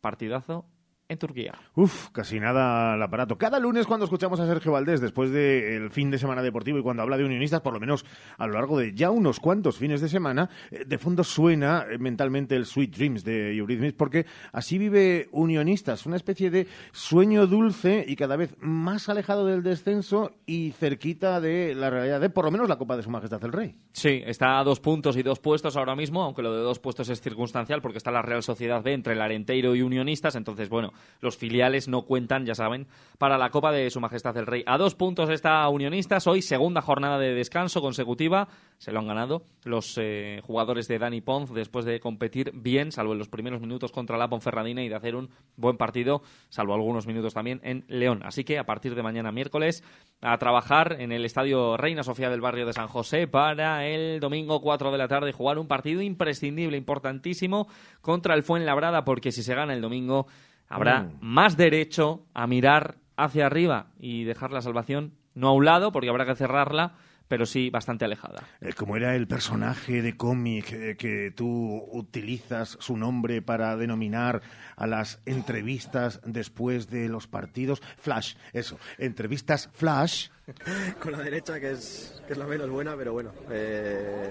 partidazo 0.01 0.65
en 1.09 1.17
Turquía. 1.17 1.55
Uf, 1.75 2.09
casi 2.11 2.39
nada 2.39 2.93
al 2.93 3.01
aparato. 3.01 3.37
Cada 3.37 3.59
lunes 3.59 3.87
cuando 3.87 4.05
escuchamos 4.05 4.39
a 4.39 4.45
Sergio 4.45 4.73
Valdés 4.73 4.99
después 4.99 5.31
del 5.31 5.89
fin 5.89 6.11
de 6.11 6.17
semana 6.17 6.41
deportivo 6.41 6.79
y 6.79 6.81
cuando 6.81 7.03
habla 7.03 7.17
de 7.17 7.23
unionistas, 7.23 7.61
por 7.61 7.73
lo 7.73 7.79
menos 7.79 8.05
a 8.37 8.47
lo 8.47 8.53
largo 8.53 8.77
de 8.77 8.93
ya 8.93 9.09
unos 9.09 9.39
cuantos 9.39 9.77
fines 9.77 10.01
de 10.01 10.09
semana, 10.09 10.49
eh, 10.71 10.83
de 10.85 10.97
fondo 10.97 11.23
suena 11.23 11.85
eh, 11.89 11.97
mentalmente 11.97 12.55
el 12.55 12.65
Sweet 12.65 12.95
Dreams 12.95 13.23
de 13.23 13.55
Eurythmics 13.55 13.93
porque 13.93 14.25
así 14.51 14.77
vive 14.77 15.29
unionistas, 15.31 16.05
una 16.05 16.17
especie 16.17 16.49
de 16.49 16.67
sueño 16.91 17.47
dulce 17.47 18.03
y 18.07 18.15
cada 18.15 18.35
vez 18.35 18.55
más 18.59 19.07
alejado 19.07 19.45
del 19.45 19.63
descenso 19.63 20.31
y 20.45 20.71
cerquita 20.71 21.39
de 21.39 21.73
la 21.73 21.89
realidad 21.89 22.19
de 22.19 22.29
por 22.29 22.45
lo 22.45 22.51
menos 22.51 22.67
la 22.67 22.77
Copa 22.77 22.97
de 22.97 23.03
Su 23.03 23.09
Majestad 23.09 23.43
el 23.45 23.53
Rey. 23.53 23.75
Sí, 23.93 24.21
está 24.25 24.59
a 24.59 24.63
dos 24.63 24.79
puntos 24.79 25.15
y 25.15 25.23
dos 25.23 25.39
puestos 25.39 25.77
ahora 25.77 25.95
mismo, 25.95 26.23
aunque 26.23 26.41
lo 26.41 26.53
de 26.53 26.61
dos 26.61 26.79
puestos 26.79 27.09
es 27.09 27.21
circunstancial 27.21 27.81
porque 27.81 27.97
está 27.97 28.11
la 28.11 28.21
Real 28.21 28.43
Sociedad 28.43 28.83
B 28.83 28.93
entre 28.93 29.13
el 29.13 29.21
Arenteiro 29.21 29.75
y 29.75 29.81
Unionistas, 29.81 30.35
entonces 30.35 30.69
bueno, 30.69 30.91
los 31.19 31.37
filiales 31.37 31.87
no 31.87 32.03
cuentan, 32.03 32.45
ya 32.45 32.55
saben, 32.55 32.87
para 33.17 33.37
la 33.37 33.49
Copa 33.49 33.71
de 33.71 33.89
Su 33.89 33.99
Majestad 33.99 34.37
el 34.37 34.45
Rey. 34.45 34.63
A 34.65 34.77
dos 34.77 34.95
puntos 34.95 35.29
está 35.29 35.67
Unionistas, 35.69 36.27
hoy 36.27 36.41
segunda 36.41 36.81
jornada 36.81 37.17
de 37.17 37.33
descanso 37.33 37.81
consecutiva, 37.81 38.47
se 38.77 38.91
lo 38.91 38.99
han 38.99 39.07
ganado 39.07 39.43
los 39.63 39.97
eh, 39.97 40.39
jugadores 40.43 40.87
de 40.87 40.99
Dani 40.99 41.21
Ponz 41.21 41.51
después 41.51 41.85
de 41.85 41.99
competir 41.99 42.51
bien, 42.53 42.91
salvo 42.91 43.13
en 43.13 43.19
los 43.19 43.29
primeros 43.29 43.61
minutos 43.61 43.91
contra 43.91 44.17
la 44.17 44.29
Ponferradina 44.29 44.83
y 44.83 44.89
de 44.89 44.95
hacer 44.95 45.15
un 45.15 45.29
buen 45.55 45.77
partido, 45.77 46.21
salvo 46.49 46.73
algunos 46.73 47.07
minutos 47.07 47.33
también 47.33 47.59
en 47.63 47.85
León. 47.87 48.21
Así 48.23 48.43
que 48.43 48.59
a 48.59 48.65
partir 48.65 48.95
de 48.95 49.03
mañana 49.03 49.31
miércoles 49.31 49.83
a 50.21 50.37
trabajar 50.37 50.97
en 50.99 51.11
el 51.11 51.25
Estadio 51.25 51.77
Reina 51.77 52.03
Sofía 52.03 52.29
del 52.29 52.41
barrio 52.41 52.65
de 52.65 52.73
San 52.73 52.87
José 52.87 53.27
para 53.27 53.87
el 53.87 54.19
domingo 54.19 54.61
4 54.61 54.91
de 54.91 54.97
la 54.97 55.07
tarde 55.07 55.31
jugar 55.31 55.59
un 55.59 55.67
partido 55.67 56.01
imprescindible, 56.01 56.77
importantísimo 56.77 57.67
contra 58.01 58.35
el 58.35 58.43
Fuenlabrada 58.43 59.03
porque 59.03 59.31
si 59.31 59.43
se 59.43 59.55
gana 59.55 59.73
el 59.73 59.81
domingo 59.81 60.27
habrá 60.69 61.03
Mm. 61.03 61.17
más 61.21 61.57
derecho 61.57 62.25
a 62.33 62.47
mirar 62.47 62.97
hacia 63.15 63.45
arriba 63.47 63.87
y 63.99 64.23
dejar 64.25 64.51
la 64.51 64.61
salvación 64.61 65.13
no 65.35 65.49
a 65.49 65.53
un 65.53 65.65
lado 65.65 65.91
porque 65.91 66.09
habrá 66.09 66.25
que 66.25 66.35
cerrarla, 66.35 66.93
pero 67.27 67.45
sí 67.45 67.69
bastante 67.69 68.05
alejada. 68.05 68.43
Eh, 68.61 68.73
como 68.73 68.95
era 68.95 69.15
el 69.15 69.27
personaje 69.27 70.01
de 70.01 70.15
cómic 70.15 70.71
eh, 70.71 70.95
que 70.97 71.31
tú 71.35 71.83
utilizas 71.91 72.77
su 72.79 72.95
nombre 72.95 73.41
para 73.41 73.75
denominar 73.75 74.41
a 74.77 74.87
las 74.87 75.21
entrevistas 75.25 76.21
después 76.25 76.89
de 76.89 77.09
los 77.09 77.27
partidos. 77.27 77.81
Flash, 77.97 78.35
eso. 78.53 78.79
Entrevistas 78.97 79.69
Flash. 79.73 80.29
Con 81.01 81.11
la 81.11 81.19
derecha, 81.19 81.59
que 81.59 81.71
es, 81.71 82.21
que 82.25 82.33
es 82.33 82.39
la 82.39 82.45
menos 82.47 82.69
buena, 82.69 82.95
pero 82.95 83.11
bueno, 83.13 83.31
eh, 83.51 84.29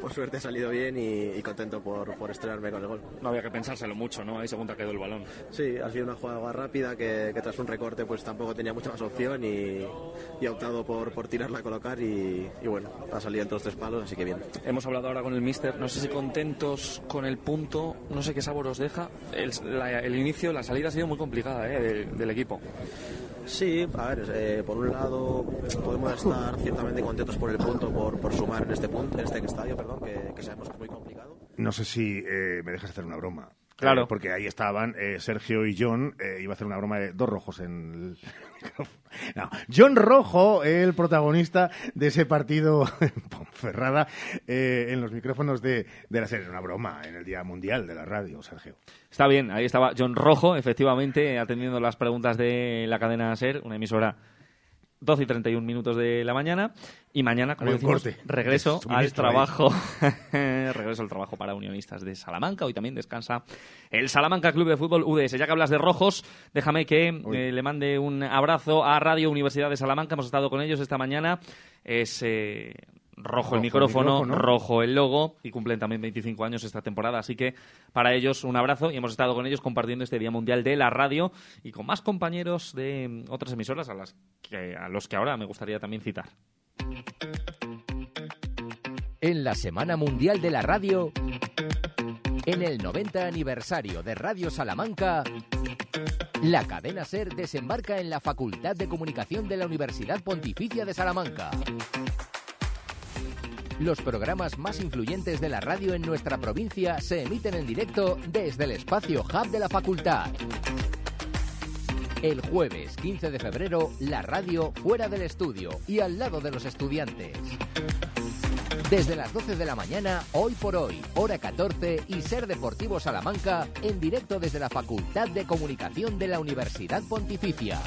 por 0.00 0.12
suerte 0.14 0.38
ha 0.38 0.40
salido 0.40 0.70
bien 0.70 0.96
y, 0.96 1.36
y 1.38 1.42
contento 1.42 1.80
por, 1.82 2.14
por 2.16 2.30
estrenarme 2.30 2.70
con 2.70 2.80
el 2.82 2.88
gol. 2.88 3.00
No 3.20 3.28
había 3.28 3.42
que 3.42 3.50
pensárselo 3.50 3.94
mucho, 3.94 4.24
¿no? 4.24 4.38
Ahí 4.38 4.48
según 4.48 4.66
te 4.66 4.74
quedó 4.76 4.90
el 4.90 4.98
balón. 4.98 5.24
Sí, 5.50 5.76
ha 5.78 5.90
sido 5.90 6.04
una 6.04 6.14
jugada 6.14 6.52
rápida 6.52 6.96
que, 6.96 7.32
que 7.34 7.42
tras 7.42 7.58
un 7.58 7.66
recorte 7.66 8.06
pues 8.06 8.24
tampoco 8.24 8.54
tenía 8.54 8.72
mucha 8.72 8.90
más 8.90 9.00
opción 9.02 9.44
y, 9.44 9.86
y 10.40 10.46
ha 10.46 10.52
optado 10.52 10.84
por, 10.84 11.12
por 11.12 11.28
tirarla 11.28 11.58
a 11.58 11.62
colocar 11.62 12.00
y, 12.00 12.48
y 12.62 12.66
bueno, 12.66 12.90
ha 13.12 13.20
salido 13.20 13.42
entre 13.42 13.56
los 13.56 13.62
tres 13.62 13.76
palos, 13.76 14.04
así 14.04 14.16
que 14.16 14.24
bien. 14.24 14.38
Hemos 14.64 14.86
hablado 14.86 15.08
ahora 15.08 15.22
con 15.22 15.34
el 15.34 15.42
míster, 15.42 15.78
no 15.78 15.88
sé 15.88 16.00
si 16.00 16.08
contentos 16.08 17.02
con 17.08 17.26
el 17.26 17.36
punto, 17.36 17.94
no 18.10 18.22
sé 18.22 18.32
qué 18.32 18.40
sabor 18.42 18.66
os 18.68 18.78
deja. 18.78 19.10
El, 19.34 19.50
la- 19.78 20.00
el 20.00 20.16
inicio, 20.16 20.52
la 20.52 20.62
salida 20.62 20.88
ha 20.88 20.92
sido 20.92 21.06
muy 21.06 21.18
complicada 21.18 21.70
¿eh? 21.70 21.80
del, 21.80 22.16
del 22.16 22.30
equipo. 22.30 22.58
Sí, 23.46 23.88
a 23.96 24.08
ver, 24.14 24.30
eh, 24.34 24.62
por 24.66 24.76
un 24.76 24.90
lado 24.92 25.42
podemos 25.84 26.12
estar 26.12 26.56
ciertamente 26.58 27.02
contentos 27.02 27.36
por 27.36 27.50
el 27.50 27.58
punto, 27.58 27.90
por, 27.92 28.20
por 28.20 28.32
sumar 28.32 28.62
en 28.62 28.70
este 28.72 28.88
punto, 28.88 29.18
en 29.18 29.24
este 29.24 29.38
estadio, 29.38 29.76
perdón, 29.76 30.00
que, 30.00 30.32
que 30.34 30.42
sabemos 30.42 30.68
que 30.68 30.74
es 30.74 30.78
muy 30.78 30.88
complicado. 30.88 31.36
No 31.56 31.72
sé 31.72 31.84
si 31.84 32.18
eh, 32.26 32.62
me 32.64 32.72
dejas 32.72 32.90
hacer 32.90 33.04
una 33.04 33.16
broma. 33.16 33.50
Claro. 33.76 34.02
Eh, 34.02 34.06
porque 34.08 34.32
ahí 34.32 34.46
estaban 34.46 34.94
eh, 34.98 35.20
Sergio 35.20 35.64
y 35.64 35.76
John. 35.78 36.16
eh, 36.18 36.38
iba 36.42 36.52
a 36.52 36.54
hacer 36.54 36.66
una 36.66 36.76
broma 36.76 36.98
de 36.98 37.12
dos 37.12 37.28
rojos 37.28 37.60
en 37.60 37.92
el 37.94 38.18
micrófono. 38.62 38.98
No, 39.34 39.48
John 39.74 39.96
Rojo, 39.96 40.62
el 40.64 40.94
protagonista 40.94 41.70
de 41.94 42.08
ese 42.08 42.26
partido 42.26 42.84
en 43.00 43.10
Ponferrada, 43.30 44.06
eh, 44.46 44.88
en 44.90 45.00
los 45.00 45.12
micrófonos 45.12 45.62
de, 45.62 45.86
de 46.10 46.20
la 46.20 46.26
serie. 46.26 46.48
Una 46.48 46.60
broma 46.60 47.00
en 47.04 47.14
el 47.16 47.24
Día 47.24 47.42
Mundial 47.42 47.86
de 47.86 47.94
la 47.94 48.04
Radio, 48.04 48.42
Sergio. 48.42 48.76
Está 49.10 49.26
bien, 49.26 49.50
ahí 49.50 49.64
estaba 49.64 49.92
John 49.96 50.14
Rojo, 50.14 50.56
efectivamente, 50.56 51.38
atendiendo 51.38 51.80
las 51.80 51.96
preguntas 51.96 52.36
de 52.36 52.84
la 52.86 52.98
cadena 52.98 53.34
SER, 53.34 53.62
una 53.64 53.76
emisora 53.76 54.16
12 55.00 55.22
y 55.22 55.26
31 55.26 55.66
minutos 55.66 55.96
de 55.96 56.24
la 56.24 56.34
mañana. 56.34 56.72
Y 57.12 57.22
mañana, 57.22 57.56
como 57.56 57.72
decimos, 57.72 58.02
corte. 58.02 58.18
regreso 58.26 58.80
al 58.88 59.12
trabajo. 59.12 59.70
regreso 60.32 61.02
al 61.02 61.08
trabajo 61.08 61.36
para 61.36 61.54
unionistas 61.54 62.02
de 62.02 62.14
Salamanca. 62.14 62.64
Hoy 62.64 62.74
también 62.74 62.94
descansa 62.94 63.44
el 63.90 64.08
Salamanca 64.08 64.52
Club 64.52 64.68
de 64.68 64.76
Fútbol 64.76 65.04
UDS. 65.04 65.32
Ya 65.32 65.46
que 65.46 65.52
hablas 65.52 65.70
de 65.70 65.78
rojos, 65.78 66.24
déjame 66.52 66.86
que 66.86 67.08
eh, 67.08 67.52
le 67.52 67.62
mande 67.62 67.98
un 67.98 68.22
abrazo 68.22 68.84
a 68.84 69.00
Radio 69.00 69.30
Universidad 69.30 69.70
de 69.70 69.76
Salamanca. 69.76 70.14
Hemos 70.14 70.26
estado 70.26 70.50
con 70.50 70.60
ellos 70.60 70.80
esta 70.80 70.98
mañana. 70.98 71.40
Es. 71.84 72.22
eh, 72.22 72.74
Rojo, 73.22 73.36
Rojo 73.36 73.54
el 73.54 73.58
el 73.58 73.62
micrófono, 73.62 74.20
micrófono. 74.20 74.34
rojo 74.34 74.82
el 74.82 74.94
logo 74.94 75.36
y 75.42 75.50
cumplen 75.50 75.78
también 75.78 76.00
25 76.00 76.44
años 76.44 76.64
esta 76.64 76.82
temporada. 76.82 77.18
Así 77.18 77.36
que 77.36 77.54
para 77.92 78.14
ellos 78.14 78.44
un 78.44 78.56
abrazo 78.56 78.90
y 78.90 78.96
hemos 78.96 79.10
estado 79.10 79.34
con 79.34 79.46
ellos 79.46 79.60
compartiendo 79.60 80.04
este 80.04 80.18
Día 80.18 80.30
Mundial 80.30 80.64
de 80.64 80.76
la 80.76 80.90
Radio 80.90 81.32
y 81.62 81.72
con 81.72 81.86
más 81.86 82.02
compañeros 82.02 82.74
de 82.74 83.24
otras 83.28 83.52
emisoras 83.52 83.88
a, 83.88 83.94
las 83.94 84.14
que, 84.42 84.76
a 84.76 84.88
los 84.88 85.08
que 85.08 85.16
ahora 85.16 85.36
me 85.36 85.44
gustaría 85.44 85.78
también 85.78 86.02
citar. 86.02 86.26
En 89.20 89.42
la 89.42 89.54
Semana 89.54 89.96
Mundial 89.96 90.40
de 90.40 90.50
la 90.50 90.62
Radio, 90.62 91.12
en 92.46 92.62
el 92.62 92.78
90 92.78 93.26
aniversario 93.26 94.02
de 94.02 94.14
Radio 94.14 94.48
Salamanca, 94.48 95.24
la 96.42 96.64
cadena 96.66 97.04
SER 97.04 97.34
desembarca 97.34 97.98
en 97.98 98.10
la 98.10 98.20
Facultad 98.20 98.76
de 98.76 98.88
Comunicación 98.88 99.48
de 99.48 99.56
la 99.56 99.66
Universidad 99.66 100.22
Pontificia 100.22 100.84
de 100.84 100.94
Salamanca. 100.94 101.50
Los 103.80 104.00
programas 104.00 104.58
más 104.58 104.80
influyentes 104.80 105.40
de 105.40 105.48
la 105.48 105.60
radio 105.60 105.94
en 105.94 106.02
nuestra 106.02 106.36
provincia 106.38 107.00
se 107.00 107.22
emiten 107.22 107.54
en 107.54 107.64
directo 107.64 108.18
desde 108.26 108.64
el 108.64 108.72
espacio 108.72 109.22
Hub 109.22 109.50
de 109.50 109.60
la 109.60 109.68
Facultad. 109.68 110.26
El 112.20 112.40
jueves 112.40 112.96
15 112.96 113.30
de 113.30 113.38
febrero, 113.38 113.92
la 114.00 114.22
radio 114.22 114.72
fuera 114.82 115.08
del 115.08 115.22
estudio 115.22 115.70
y 115.86 116.00
al 116.00 116.18
lado 116.18 116.40
de 116.40 116.50
los 116.50 116.64
estudiantes. 116.64 117.38
Desde 118.90 119.14
las 119.14 119.32
12 119.32 119.54
de 119.54 119.64
la 119.64 119.76
mañana, 119.76 120.24
hoy 120.32 120.54
por 120.54 120.74
hoy, 120.74 121.00
hora 121.14 121.38
14 121.38 122.02
y 122.08 122.20
Ser 122.20 122.48
Deportivo 122.48 122.98
Salamanca, 122.98 123.68
en 123.82 124.00
directo 124.00 124.40
desde 124.40 124.58
la 124.58 124.68
Facultad 124.68 125.28
de 125.28 125.44
Comunicación 125.44 126.18
de 126.18 126.26
la 126.26 126.40
Universidad 126.40 127.02
Pontificia. 127.08 127.78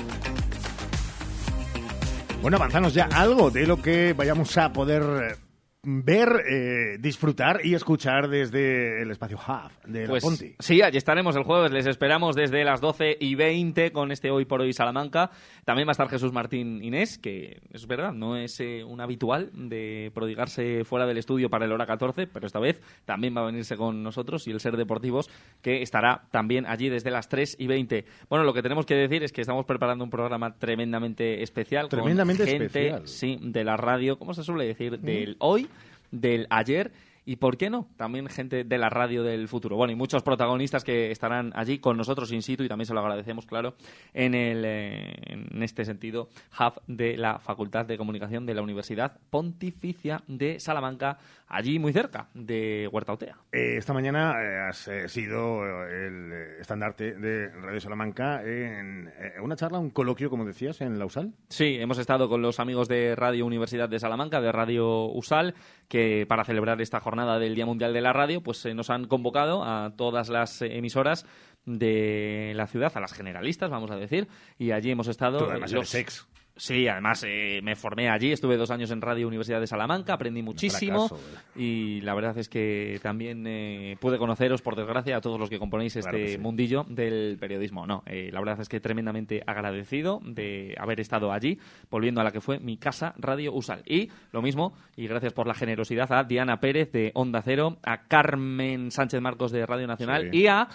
Bueno, 2.42 2.56
avanzanos 2.56 2.94
ya 2.94 3.10
algo 3.12 3.52
de 3.52 3.68
lo 3.68 3.82
que 3.82 4.14
vayamos 4.14 4.58
a 4.58 4.72
poder 4.72 5.34
eh, 5.34 5.51
ver, 5.84 6.44
eh, 6.48 6.98
disfrutar 7.00 7.62
y 7.64 7.74
escuchar 7.74 8.30
desde 8.30 9.02
el 9.02 9.10
espacio 9.10 9.38
Hub 9.38 9.72
de 9.92 10.04
la 10.04 10.10
Pues 10.10 10.24
Ponti. 10.24 10.56
sí, 10.60 10.82
allí 10.84 10.98
estaremos 10.98 11.36
el 11.36 11.44
jueves. 11.44 11.72
Les 11.72 11.88
esperamos 11.88 12.36
desde 12.36 12.64
las 12.64 12.82
12 12.82 13.18
y 13.20 13.34
20 13.34 13.92
con 13.92 14.12
este 14.12 14.30
Hoy 14.30 14.46
por 14.46 14.62
Hoy 14.62 14.74
Salamanca. 14.74 15.32
También 15.66 15.88
va 15.88 15.92
a 15.92 15.94
estar 15.94 16.08
Jesús 16.08 16.32
Martín 16.32 16.84
Inés, 16.84 17.18
que 17.18 17.62
es 17.72 17.88
verdad, 17.88 18.14
no 18.14 18.38
es 18.38 18.60
eh, 18.60 18.84
un 18.84 19.02
habitual 19.02 19.50
de 19.54 20.12
prodigarse 20.14 20.84
fuera 20.84 21.08
del 21.08 21.18
estudio 21.18 21.50
para 21.50 21.66
el 21.66 21.72
hora 21.72 21.88
14, 21.88 22.28
pero 22.28 22.46
esta 22.46 22.60
vez 22.60 22.80
también 23.06 23.36
va 23.36 23.42
a 23.42 23.46
venirse 23.46 23.76
con 23.76 24.04
nosotros 24.04 24.48
y 24.48 24.52
el 24.52 24.60
Ser 24.60 24.78
Deportivos, 24.78 25.32
que 25.64 25.82
estará 25.82 26.28
también 26.30 26.68
allí 26.68 26.90
desde 26.90 27.10
las 27.10 27.28
3 27.28 27.56
y 27.58 27.66
20. 27.66 28.06
Bueno, 28.30 28.46
lo 28.46 28.54
que 28.54 28.62
tenemos 28.62 28.86
que 28.86 28.94
decir 28.94 29.24
es 29.24 29.32
que 29.32 29.42
estamos 29.42 29.66
preparando 29.66 30.04
un 30.04 30.12
programa 30.12 30.54
tremendamente 30.60 31.42
especial. 31.42 31.90
con 31.90 32.02
Tremendamente 32.02 32.46
gente, 32.46 32.66
especial. 32.66 33.08
Sí, 33.08 33.40
de 33.42 33.64
la 33.64 33.78
radio, 33.78 34.20
¿cómo 34.20 34.36
se 34.36 34.44
suele 34.44 34.66
decir? 34.66 35.00
Del 35.00 35.38
hoy, 35.40 35.68
del 36.12 36.48
ayer 36.50 36.92
y, 37.26 37.36
¿por 37.38 37.58
qué 37.58 37.70
no? 37.70 37.88
También 37.98 38.28
gente 38.28 38.64
de 38.64 38.78
la 38.78 38.90
radio 38.90 39.24
del 39.24 39.48
futuro. 39.48 39.76
Bueno, 39.76 39.94
y 39.94 39.96
muchos 39.96 40.24
protagonistas 40.24 40.84
que 40.84 41.12
estarán 41.12 41.52
allí 41.56 41.80
con 41.80 41.98
nosotros 41.98 42.32
in 42.32 42.42
situ 42.42 42.64
y 42.64 42.68
también 42.68 42.86
se 42.88 42.94
lo 42.94 43.00
agradecemos, 43.02 43.46
claro, 43.46 43.76
en, 44.14 44.34
el, 44.34 44.64
eh, 44.66 45.14
en 45.28 45.64
este 45.64 45.86
sentido, 45.86 46.30
hub 46.60 46.82
de 46.88 47.18
la 47.18 47.40
Facultad 47.40 47.86
de 47.86 47.98
Comunicación 47.98 48.46
de 48.46 48.54
la 48.56 48.62
Universidad 48.62 49.20
Pontificia 49.30 50.24
de 50.28 50.60
Salamanca, 50.60 51.20
allí 51.48 51.80
muy 51.80 51.94
cerca 51.94 52.28
de 52.34 52.90
Huerta 52.92 53.14
Otea. 53.14 53.38
Eh, 53.52 53.76
esta 53.78 53.94
mañana 53.94 54.34
eh, 54.42 54.70
has 54.70 54.88
eh, 54.88 55.08
sido 55.08 55.64
el 55.86 56.32
estandarte 56.60 57.14
de 57.14 57.50
Radio 57.50 57.80
Salamanca 57.80 58.42
en 58.44 59.12
una 59.42 59.56
charla, 59.56 59.80
un 59.80 59.90
coloquio, 59.90 60.30
como 60.30 60.46
decías, 60.46 60.82
en 60.82 60.98
la 60.98 61.06
USAL. 61.06 61.34
Sí, 61.50 61.78
hemos 61.80 61.98
estado 61.98 62.30
con 62.30 62.42
los 62.42 62.60
amigos 62.60 62.88
de 62.88 63.16
Radio 63.16 63.46
Universidad 63.46 63.90
de 63.90 64.00
Salamanca, 64.00 64.42
de 64.42 64.52
Radio 64.52 65.06
USAL, 65.08 65.54
que 65.88 66.26
para 66.28 66.46
celebrar 66.46 66.82
esta 66.82 67.00
jornada 67.00 67.11
del 67.40 67.56
Día 67.56 67.66
Mundial 67.66 67.94
de 67.94 68.02
la 68.02 68.14
Radio, 68.14 68.42
pues 68.42 68.66
eh, 68.66 68.74
nos 68.74 68.90
han 68.90 69.06
convocado 69.06 69.64
a 69.64 69.94
todas 69.96 70.30
las 70.30 70.62
eh, 70.62 70.78
emisoras 70.78 71.26
de 71.66 72.54
la 72.56 72.68
ciudad, 72.68 72.92
a 72.96 73.00
las 73.00 73.14
generalistas, 73.14 73.70
vamos 73.70 73.92
a 73.92 73.98
decir, 73.98 74.28
y 74.58 74.72
allí 74.72 74.92
hemos 74.92 75.08
estado... 75.08 75.50
Además 75.50 75.74
eh, 75.74 75.78
eres 75.78 75.96
ex. 75.96 76.28
Sí, 76.58 76.88
además 76.88 77.24
eh, 77.28 77.60
me 77.64 77.76
formé 77.76 78.10
allí, 78.10 78.32
estuve 78.32 78.58
dos 78.58 78.70
años 78.72 78.92
en 78.92 79.02
Radio 79.02 79.28
Universidad 79.28 79.60
de 79.60 79.68
Salamanca, 79.68 80.14
aprendí 80.14 80.44
muchísimo 80.44 81.08
fracaso, 81.08 81.28
¿verdad? 81.30 81.42
y 81.56 82.02
la 82.02 82.14
verdad 82.14 82.38
es 82.38 82.50
que 82.50 83.00
también 83.02 83.48
eh, 83.48 83.96
pude 84.00 84.18
conoceros, 84.18 84.62
por 84.62 84.76
desgracia, 84.76 85.18
a 85.18 85.22
todos 85.22 85.40
los 85.40 85.50
que 85.50 85.58
componéis 85.58 85.94
Claro 85.94 86.10
este 86.18 86.26
que 86.26 86.32
sí. 86.34 86.38
mundillo 86.38 86.86
del 86.88 87.38
periodismo. 87.40 87.88
No, 87.88 88.04
eh, 88.06 88.30
la 88.32 88.40
verdad 88.42 88.60
es 88.62 88.70
que 88.70 88.80
tremendamente 88.80 89.42
agradecido 89.48 90.20
de 90.24 90.76
haber 90.78 91.00
estado 91.00 91.32
allí, 91.32 91.58
volviendo 91.90 92.22
a 92.22 92.24
la 92.24 92.32
que 92.32 92.42
fue 92.42 92.60
mi 92.60 92.78
casa 92.78 93.16
Radio 93.18 93.54
Usal. 93.54 93.82
Y 93.88 94.10
lo 94.32 94.42
mismo, 94.42 94.74
y 94.96 95.08
gracias 95.08 95.34
por 95.34 95.48
la 95.48 95.54
generosidad 95.56 96.12
a 96.12 96.26
Diana 96.26 96.60
Pérez 96.60 96.92
de 96.92 97.12
Onda 97.16 97.42
Cero, 97.42 97.78
a 97.84 98.04
Carmen 98.08 98.92
Sánchez 98.92 99.22
Marcos 99.22 99.52
de 99.52 99.66
Radio 99.66 99.88
Nacional 99.88 100.30
Sí. 100.32 100.38
y 100.42 100.48
a 100.48 100.68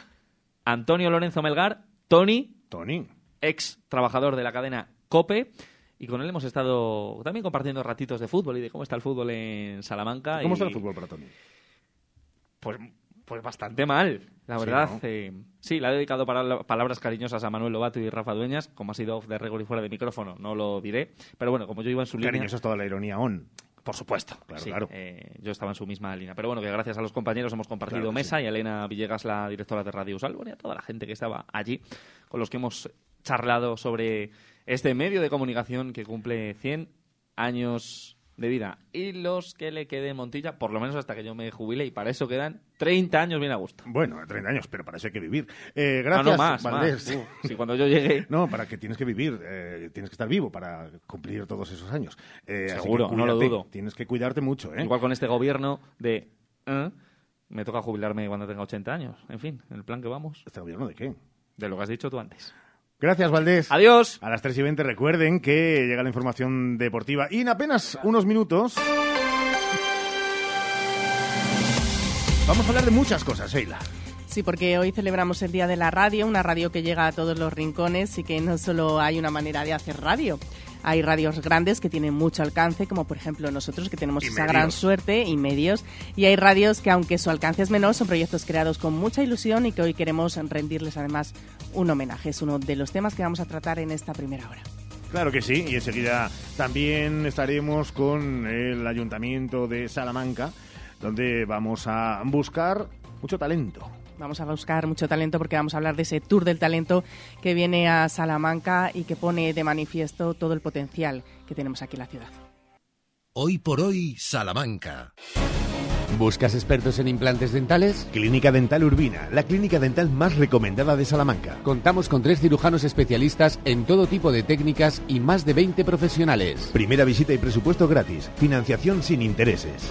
Antonio 0.65 1.11
Lorenzo 1.11 1.43
Melgar, 1.43 1.83
Tony, 2.09 2.57
Tony. 2.69 3.07
ex 3.41 3.79
trabajador 3.89 4.35
de 4.37 4.43
la 4.43 4.53
cadena 4.53 4.89
COPE. 5.09 5.51
Y 5.99 6.07
con 6.07 6.21
él 6.21 6.29
hemos 6.29 6.45
estado 6.45 7.21
también 7.25 7.43
compartiendo 7.43 7.83
ratitos 7.83 8.21
de 8.21 8.29
fútbol 8.29 8.59
y 8.59 8.61
de 8.61 8.71
cómo 8.71 8.83
está 8.83 8.97
el 8.97 9.03
fútbol 9.03 9.31
en 9.31 9.83
Salamanca. 9.83 10.41
¿Cómo 10.43 10.51
y- 10.51 10.53
está 10.55 10.67
el 10.67 10.73
fútbol 10.75 10.95
para 10.95 11.07
Tony? 11.07 11.27
Pues 12.61 12.79
Pues 13.25 13.43
bastante 13.43 13.85
mal, 13.87 14.21
la 14.47 14.57
Sí, 14.57 14.65
verdad. 14.65 14.89
¿no? 14.89 15.01
eh, 15.03 15.33
sí, 15.59 15.81
le 15.81 15.89
he 15.89 15.93
dedicado 15.93 16.25
para- 16.27 16.61
palabras 16.63 17.01
cariñosas 17.01 17.43
a 17.43 17.51
Manuel 17.51 17.73
Lobato 17.73 17.99
y 17.99 18.09
Rafa 18.09 18.35
Dueñas, 18.35 18.69
como 18.69 18.93
ha 18.93 18.95
sido 18.95 19.17
off 19.17 19.27
de 19.27 19.37
rigor 19.37 19.61
y 19.61 19.65
fuera 19.65 19.83
de 19.83 19.89
micrófono, 19.89 20.37
no 20.39 20.55
lo 20.55 20.81
diré. 20.81 21.11
Pero 21.37 21.51
bueno, 21.51 21.67
como 21.67 21.83
yo 21.83 21.91
iba 21.91 22.03
en 22.03 22.07
su 22.07 22.19
línea... 22.19 22.31
Cariño, 22.31 22.47
eso 22.47 22.55
es 22.55 22.63
toda 22.63 22.77
la 22.77 22.85
ironía 22.87 23.19
on. 23.19 23.49
Por 23.83 23.97
supuesto, 23.97 24.37
Claro, 24.47 24.63
sí, 24.63 24.71
claro. 24.71 24.89
eh, 24.93 25.35
yo 25.41 25.51
estaba 25.51 25.73
en 25.73 25.75
su 25.75 25.87
misma 25.89 26.15
línea. 26.15 26.37
Pero 26.37 26.47
bueno, 26.49 26.63
que 26.63 26.71
gracias 26.71 26.99
a 26.99 27.03
los 27.03 27.13
compañeros 27.13 27.53
hemos 27.53 27.67
compartido 27.67 28.01
Claro 28.03 28.13
mesa 28.13 28.41
y 28.41 28.47
a 28.47 28.51
Elena 28.51 28.87
Villegas, 28.87 29.25
la 29.25 29.49
directora 29.49 29.83
de 29.83 29.91
Radio 29.91 30.19
Salvo, 30.21 30.45
y 30.47 30.51
a 30.51 30.57
toda 30.57 30.77
la 30.77 30.83
gente 30.83 31.05
que 31.07 31.13
estaba 31.13 31.47
allí, 31.53 31.81
con 32.29 32.39
los 32.39 32.49
que 32.49 32.59
hemos 32.59 32.89
charlado 33.25 33.77
sobre 33.77 34.31
este 34.67 34.95
medio 34.95 35.21
de 35.21 35.31
comunicación 35.31 35.93
que 35.93 36.05
cumple 36.05 36.55
100 36.55 36.89
años 37.37 38.17
de 38.37 38.49
vida. 38.49 38.79
Y 38.93 39.13
los 39.13 39.55
que 39.55 39.71
le 39.71 39.87
quede 39.87 40.11
en 40.11 40.17
Montilla, 40.17 40.59
por 40.59 40.71
lo 40.71 40.79
menos 40.79 40.95
hasta 40.97 41.15
que 41.15 41.25
yo 41.25 41.35
me 41.35 41.51
jubile, 41.51 41.87
y 41.87 41.91
para 41.91 42.11
eso 42.11 42.29
quedan 42.29 42.61
30 42.77 43.23
años 43.23 43.41
bien 43.41 43.51
a 43.53 43.57
gusto. 43.57 43.85
Bueno, 43.87 44.19
30 44.27 44.51
años, 44.51 44.69
pero 44.69 44.85
para 44.85 44.99
eso 44.99 45.07
hay 45.07 45.13
que 45.15 45.21
vivir. 45.21 45.47
Eh, 45.75 46.01
Ah, 46.01 46.03
gracias, 46.03 46.27
no, 46.27 46.37
más, 46.37 46.63
Valdés. 46.63 47.17
más. 47.17 47.17
Uh, 47.17 47.49
si 47.49 47.55
cuando 47.55 47.75
yo 47.77 47.87
llegue... 47.87 48.27
No, 48.31 48.47
para 48.49 48.67
que 48.67 48.77
tienes 48.77 48.99
que 48.99 49.07
vivir, 49.07 49.41
eh, 49.43 49.89
tienes 49.93 50.11
que 50.11 50.15
estar 50.15 50.29
vivo 50.29 50.51
para 50.53 50.91
cumplir 51.07 51.47
todos 51.47 51.73
esos 51.73 51.91
años. 51.93 52.19
Eh, 52.47 52.69
Seguro, 52.69 53.11
no 53.11 53.25
lo 53.25 53.37
dudo. 53.37 53.67
Tienes 53.71 53.95
que 53.95 54.07
cuidarte 54.07 54.43
mucho, 54.43 54.75
¿eh? 54.75 54.83
Igual 54.83 55.01
con 55.01 55.13
este 55.13 55.27
gobierno 55.27 55.81
de... 55.99 56.29
¿eh? 56.67 56.91
Me 57.49 57.65
toca 57.65 57.81
jubilarme 57.81 58.27
cuando 58.29 58.47
tenga 58.47 58.61
80 58.63 58.93
años. 58.93 59.17
En 59.31 59.39
fin, 59.39 59.63
el 59.71 59.85
plan 59.85 60.03
que 60.03 60.09
vamos. 60.09 60.43
¿Este 60.45 60.61
gobierno 60.61 60.89
de 60.89 60.95
qué? 60.95 61.15
De 61.57 61.69
lo 61.69 61.77
que 61.77 61.83
has 61.85 61.89
dicho 61.89 62.11
tú 62.11 62.19
antes. 62.19 62.53
Gracias, 62.99 63.31
Valdés. 63.31 63.71
Adiós. 63.71 64.19
A 64.23 64.31
las 64.31 64.41
3 64.41 64.57
y 64.57 64.63
20 64.63 64.83
recuerden 64.83 65.41
que 65.41 65.87
llega 65.87 66.03
la 66.03 66.09
información 66.09 66.79
deportiva. 66.79 67.29
Y 67.31 67.41
en 67.41 67.49
apenas 67.49 67.99
unos 68.03 68.25
minutos 68.25 68.75
vamos 72.49 72.65
a 72.65 72.69
hablar 72.69 72.85
de 72.85 72.91
muchas 72.91 73.23
cosas, 73.23 73.53
Sheila. 73.53 73.79
Sí, 74.27 74.43
porque 74.43 74.79
hoy 74.79 74.93
celebramos 74.93 75.41
el 75.43 75.53
Día 75.53 75.67
de 75.67 75.77
la 75.77 75.91
Radio, 75.91 76.27
una 76.27 76.43
radio 76.43 76.71
que 76.71 76.83
llega 76.83 77.07
a 77.07 77.13
todos 77.13 77.39
los 77.39 77.53
rincones 77.53 78.19
y 78.19 78.25
que 78.25 78.41
no 78.41 78.59
solo 78.59 79.01
hay 79.01 79.19
una 79.19 79.31
manera 79.31 79.65
de 79.65 79.73
hacer 79.73 80.01
radio. 80.01 80.39
Hay 80.89 81.03
radios 81.03 81.41
grandes 81.41 81.81
que 81.81 81.91
tienen 81.91 82.15
mucho 82.15 82.45
alcance, 82.45 82.87
como 82.87 83.09
por 83.09 83.17
ejemplo 83.17 83.51
nosotros 83.51 83.89
que 83.89 83.97
tenemos 83.97 84.23
Y 84.23 84.29
esa 84.29 84.43
medios. 84.43 84.53
gran 84.53 84.71
suerte 84.71 85.25
y 85.25 85.37
medios. 85.37 85.85
Y 86.15 86.27
hay 86.27 86.37
radios 86.37 86.81
que 86.81 86.93
aunque 86.93 87.19
su 87.19 87.29
alcance 87.29 87.61
es 87.63 87.71
menor, 87.71 87.95
son 87.95 88.07
proyectos 88.07 88.45
creados 88.45 88.79
con 88.79 88.97
mucha 88.97 89.21
ilusión 89.21 89.67
y 89.67 89.73
que 89.73 89.83
hoy 89.83 89.95
queremos 89.95 90.37
rendirles 90.37 90.97
además 90.97 91.35
un 91.75 91.91
homenaje. 91.91 92.29
Es 92.29 92.41
uno 92.41 92.61
de 92.61 92.77
los 92.77 92.93
temas 92.93 93.17
que 93.17 93.25
vamos 93.25 93.41
a 93.41 93.47
tratar 93.47 93.81
en 93.81 93.91
esta 93.91 94.13
primera 94.13 94.49
hora. 94.49 94.63
Claro 95.11 95.33
que 95.33 95.43
sí, 95.43 95.65
y 95.69 95.75
enseguida 95.75 96.31
también 96.57 97.27
estaremos 97.27 97.91
con 97.91 98.47
el 98.47 98.87
Ayuntamiento 98.87 99.67
de 99.67 99.89
Salamanca, 99.89 100.53
donde 101.01 101.45
vamos 101.47 101.89
a 101.89 102.23
buscar 102.25 102.87
mucho 103.23 103.39
talento. 103.39 103.89
Vamos 104.19 104.41
a 104.41 104.45
buscar 104.45 104.87
mucho 104.87 105.09
talento 105.09 105.39
porque 105.39 105.57
vamos 105.57 105.75
a 105.75 105.77
hablar 105.79 105.97
de 105.97 106.03
ese 106.03 106.21
tour 106.21 106.45
del 106.45 106.59
talento 106.59 107.05
que 107.43 107.55
viene 107.55 107.89
a 107.89 108.09
Salamanca 108.09 108.91
y 108.93 109.05
que 109.05 109.17
pone 109.17 109.53
de 109.53 109.65
manifiesto 109.65 110.35
todo 110.35 110.53
el 110.53 110.61
potencial 110.61 111.23
que 111.47 111.55
tenemos 111.55 111.83
aquí 111.83 111.97
en 111.97 112.01
la 112.01 112.07
ciudad. 112.07 112.29
Hoy 113.35 113.59
por 113.59 113.81
hoy, 113.81 114.17
Salamanca. 114.19 115.13
¿Buscas 116.19 116.55
expertos 116.55 116.99
en 116.99 117.09
implantes 117.09 117.53
dentales? 117.53 118.09
Clínica 118.11 118.51
Dental 118.51 118.83
Urbina, 118.85 119.29
la 119.33 119.43
clínica 119.43 119.79
dental 119.79 120.09
más 120.09 120.37
recomendada 120.37 120.97
de 120.97 121.05
Salamanca. 121.05 121.59
Contamos 121.63 122.09
con 122.09 122.23
tres 122.23 122.41
cirujanos 122.41 122.85
especialistas 122.85 123.61
en 123.67 123.85
todo 123.85 124.07
tipo 124.07 124.33
de 124.33 124.43
técnicas 124.43 125.03
y 125.09 125.21
más 125.21 125.45
de 125.45 125.53
20 125.53 125.85
profesionales. 125.85 126.71
Primera 126.73 127.05
visita 127.05 127.35
y 127.35 127.39
presupuesto 127.39 127.87
gratis, 127.87 128.31
financiación 128.37 129.03
sin 129.03 129.21
intereses. 129.21 129.91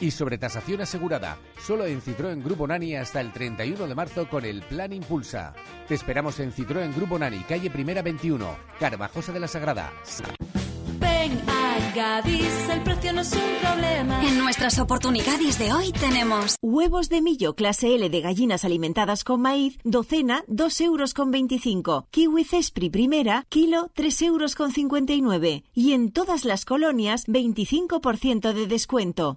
Y 0.00 0.10
sobre 0.12 0.38
tasación 0.38 0.80
asegurada, 0.80 1.36
solo 1.62 1.84
en 1.84 2.00
Citroën 2.00 2.42
Grupo 2.42 2.66
Nani 2.66 2.96
hasta 2.96 3.20
el 3.20 3.32
31 3.32 3.86
de 3.86 3.94
marzo 3.94 4.26
con 4.28 4.46
el 4.46 4.62
Plan 4.62 4.94
Impulsa. 4.94 5.52
Te 5.86 5.94
esperamos 5.94 6.40
en 6.40 6.52
Citroën 6.52 6.94
Grupo 6.94 7.18
Nani, 7.18 7.40
calle 7.40 7.68
Primera 7.70 8.00
21, 8.00 8.56
Carvajosa 8.78 9.32
de 9.32 9.40
la 9.40 9.48
Sagrada. 9.48 9.92
Ven 10.98 11.38
a 11.46 11.92
Gadis, 11.94 12.68
el 12.70 12.82
precio 12.82 13.12
no 13.12 13.20
es 13.20 13.32
un 13.34 13.40
problema. 13.60 14.26
En 14.26 14.38
nuestras 14.38 14.78
oportunidades 14.78 15.58
de 15.58 15.70
hoy 15.70 15.92
tenemos 15.92 16.56
Huevos 16.62 17.10
de 17.10 17.20
millo 17.20 17.54
clase 17.54 17.94
L 17.94 18.08
de 18.08 18.20
gallinas 18.22 18.64
alimentadas 18.64 19.22
con 19.22 19.42
maíz, 19.42 19.78
docena, 19.84 20.44
2 20.46 20.80
euros 20.80 21.12
con 21.12 21.30
25. 21.30 22.06
Kiwi 22.10 22.44
Cespri 22.44 22.88
primera, 22.88 23.44
kilo, 23.50 23.90
3 23.94 24.22
euros 24.22 24.54
con 24.54 24.72
59. 24.72 25.64
Y 25.74 25.92
en 25.92 26.10
todas 26.10 26.46
las 26.46 26.64
colonias, 26.64 27.26
25% 27.26 28.54
de 28.54 28.66
descuento. 28.66 29.36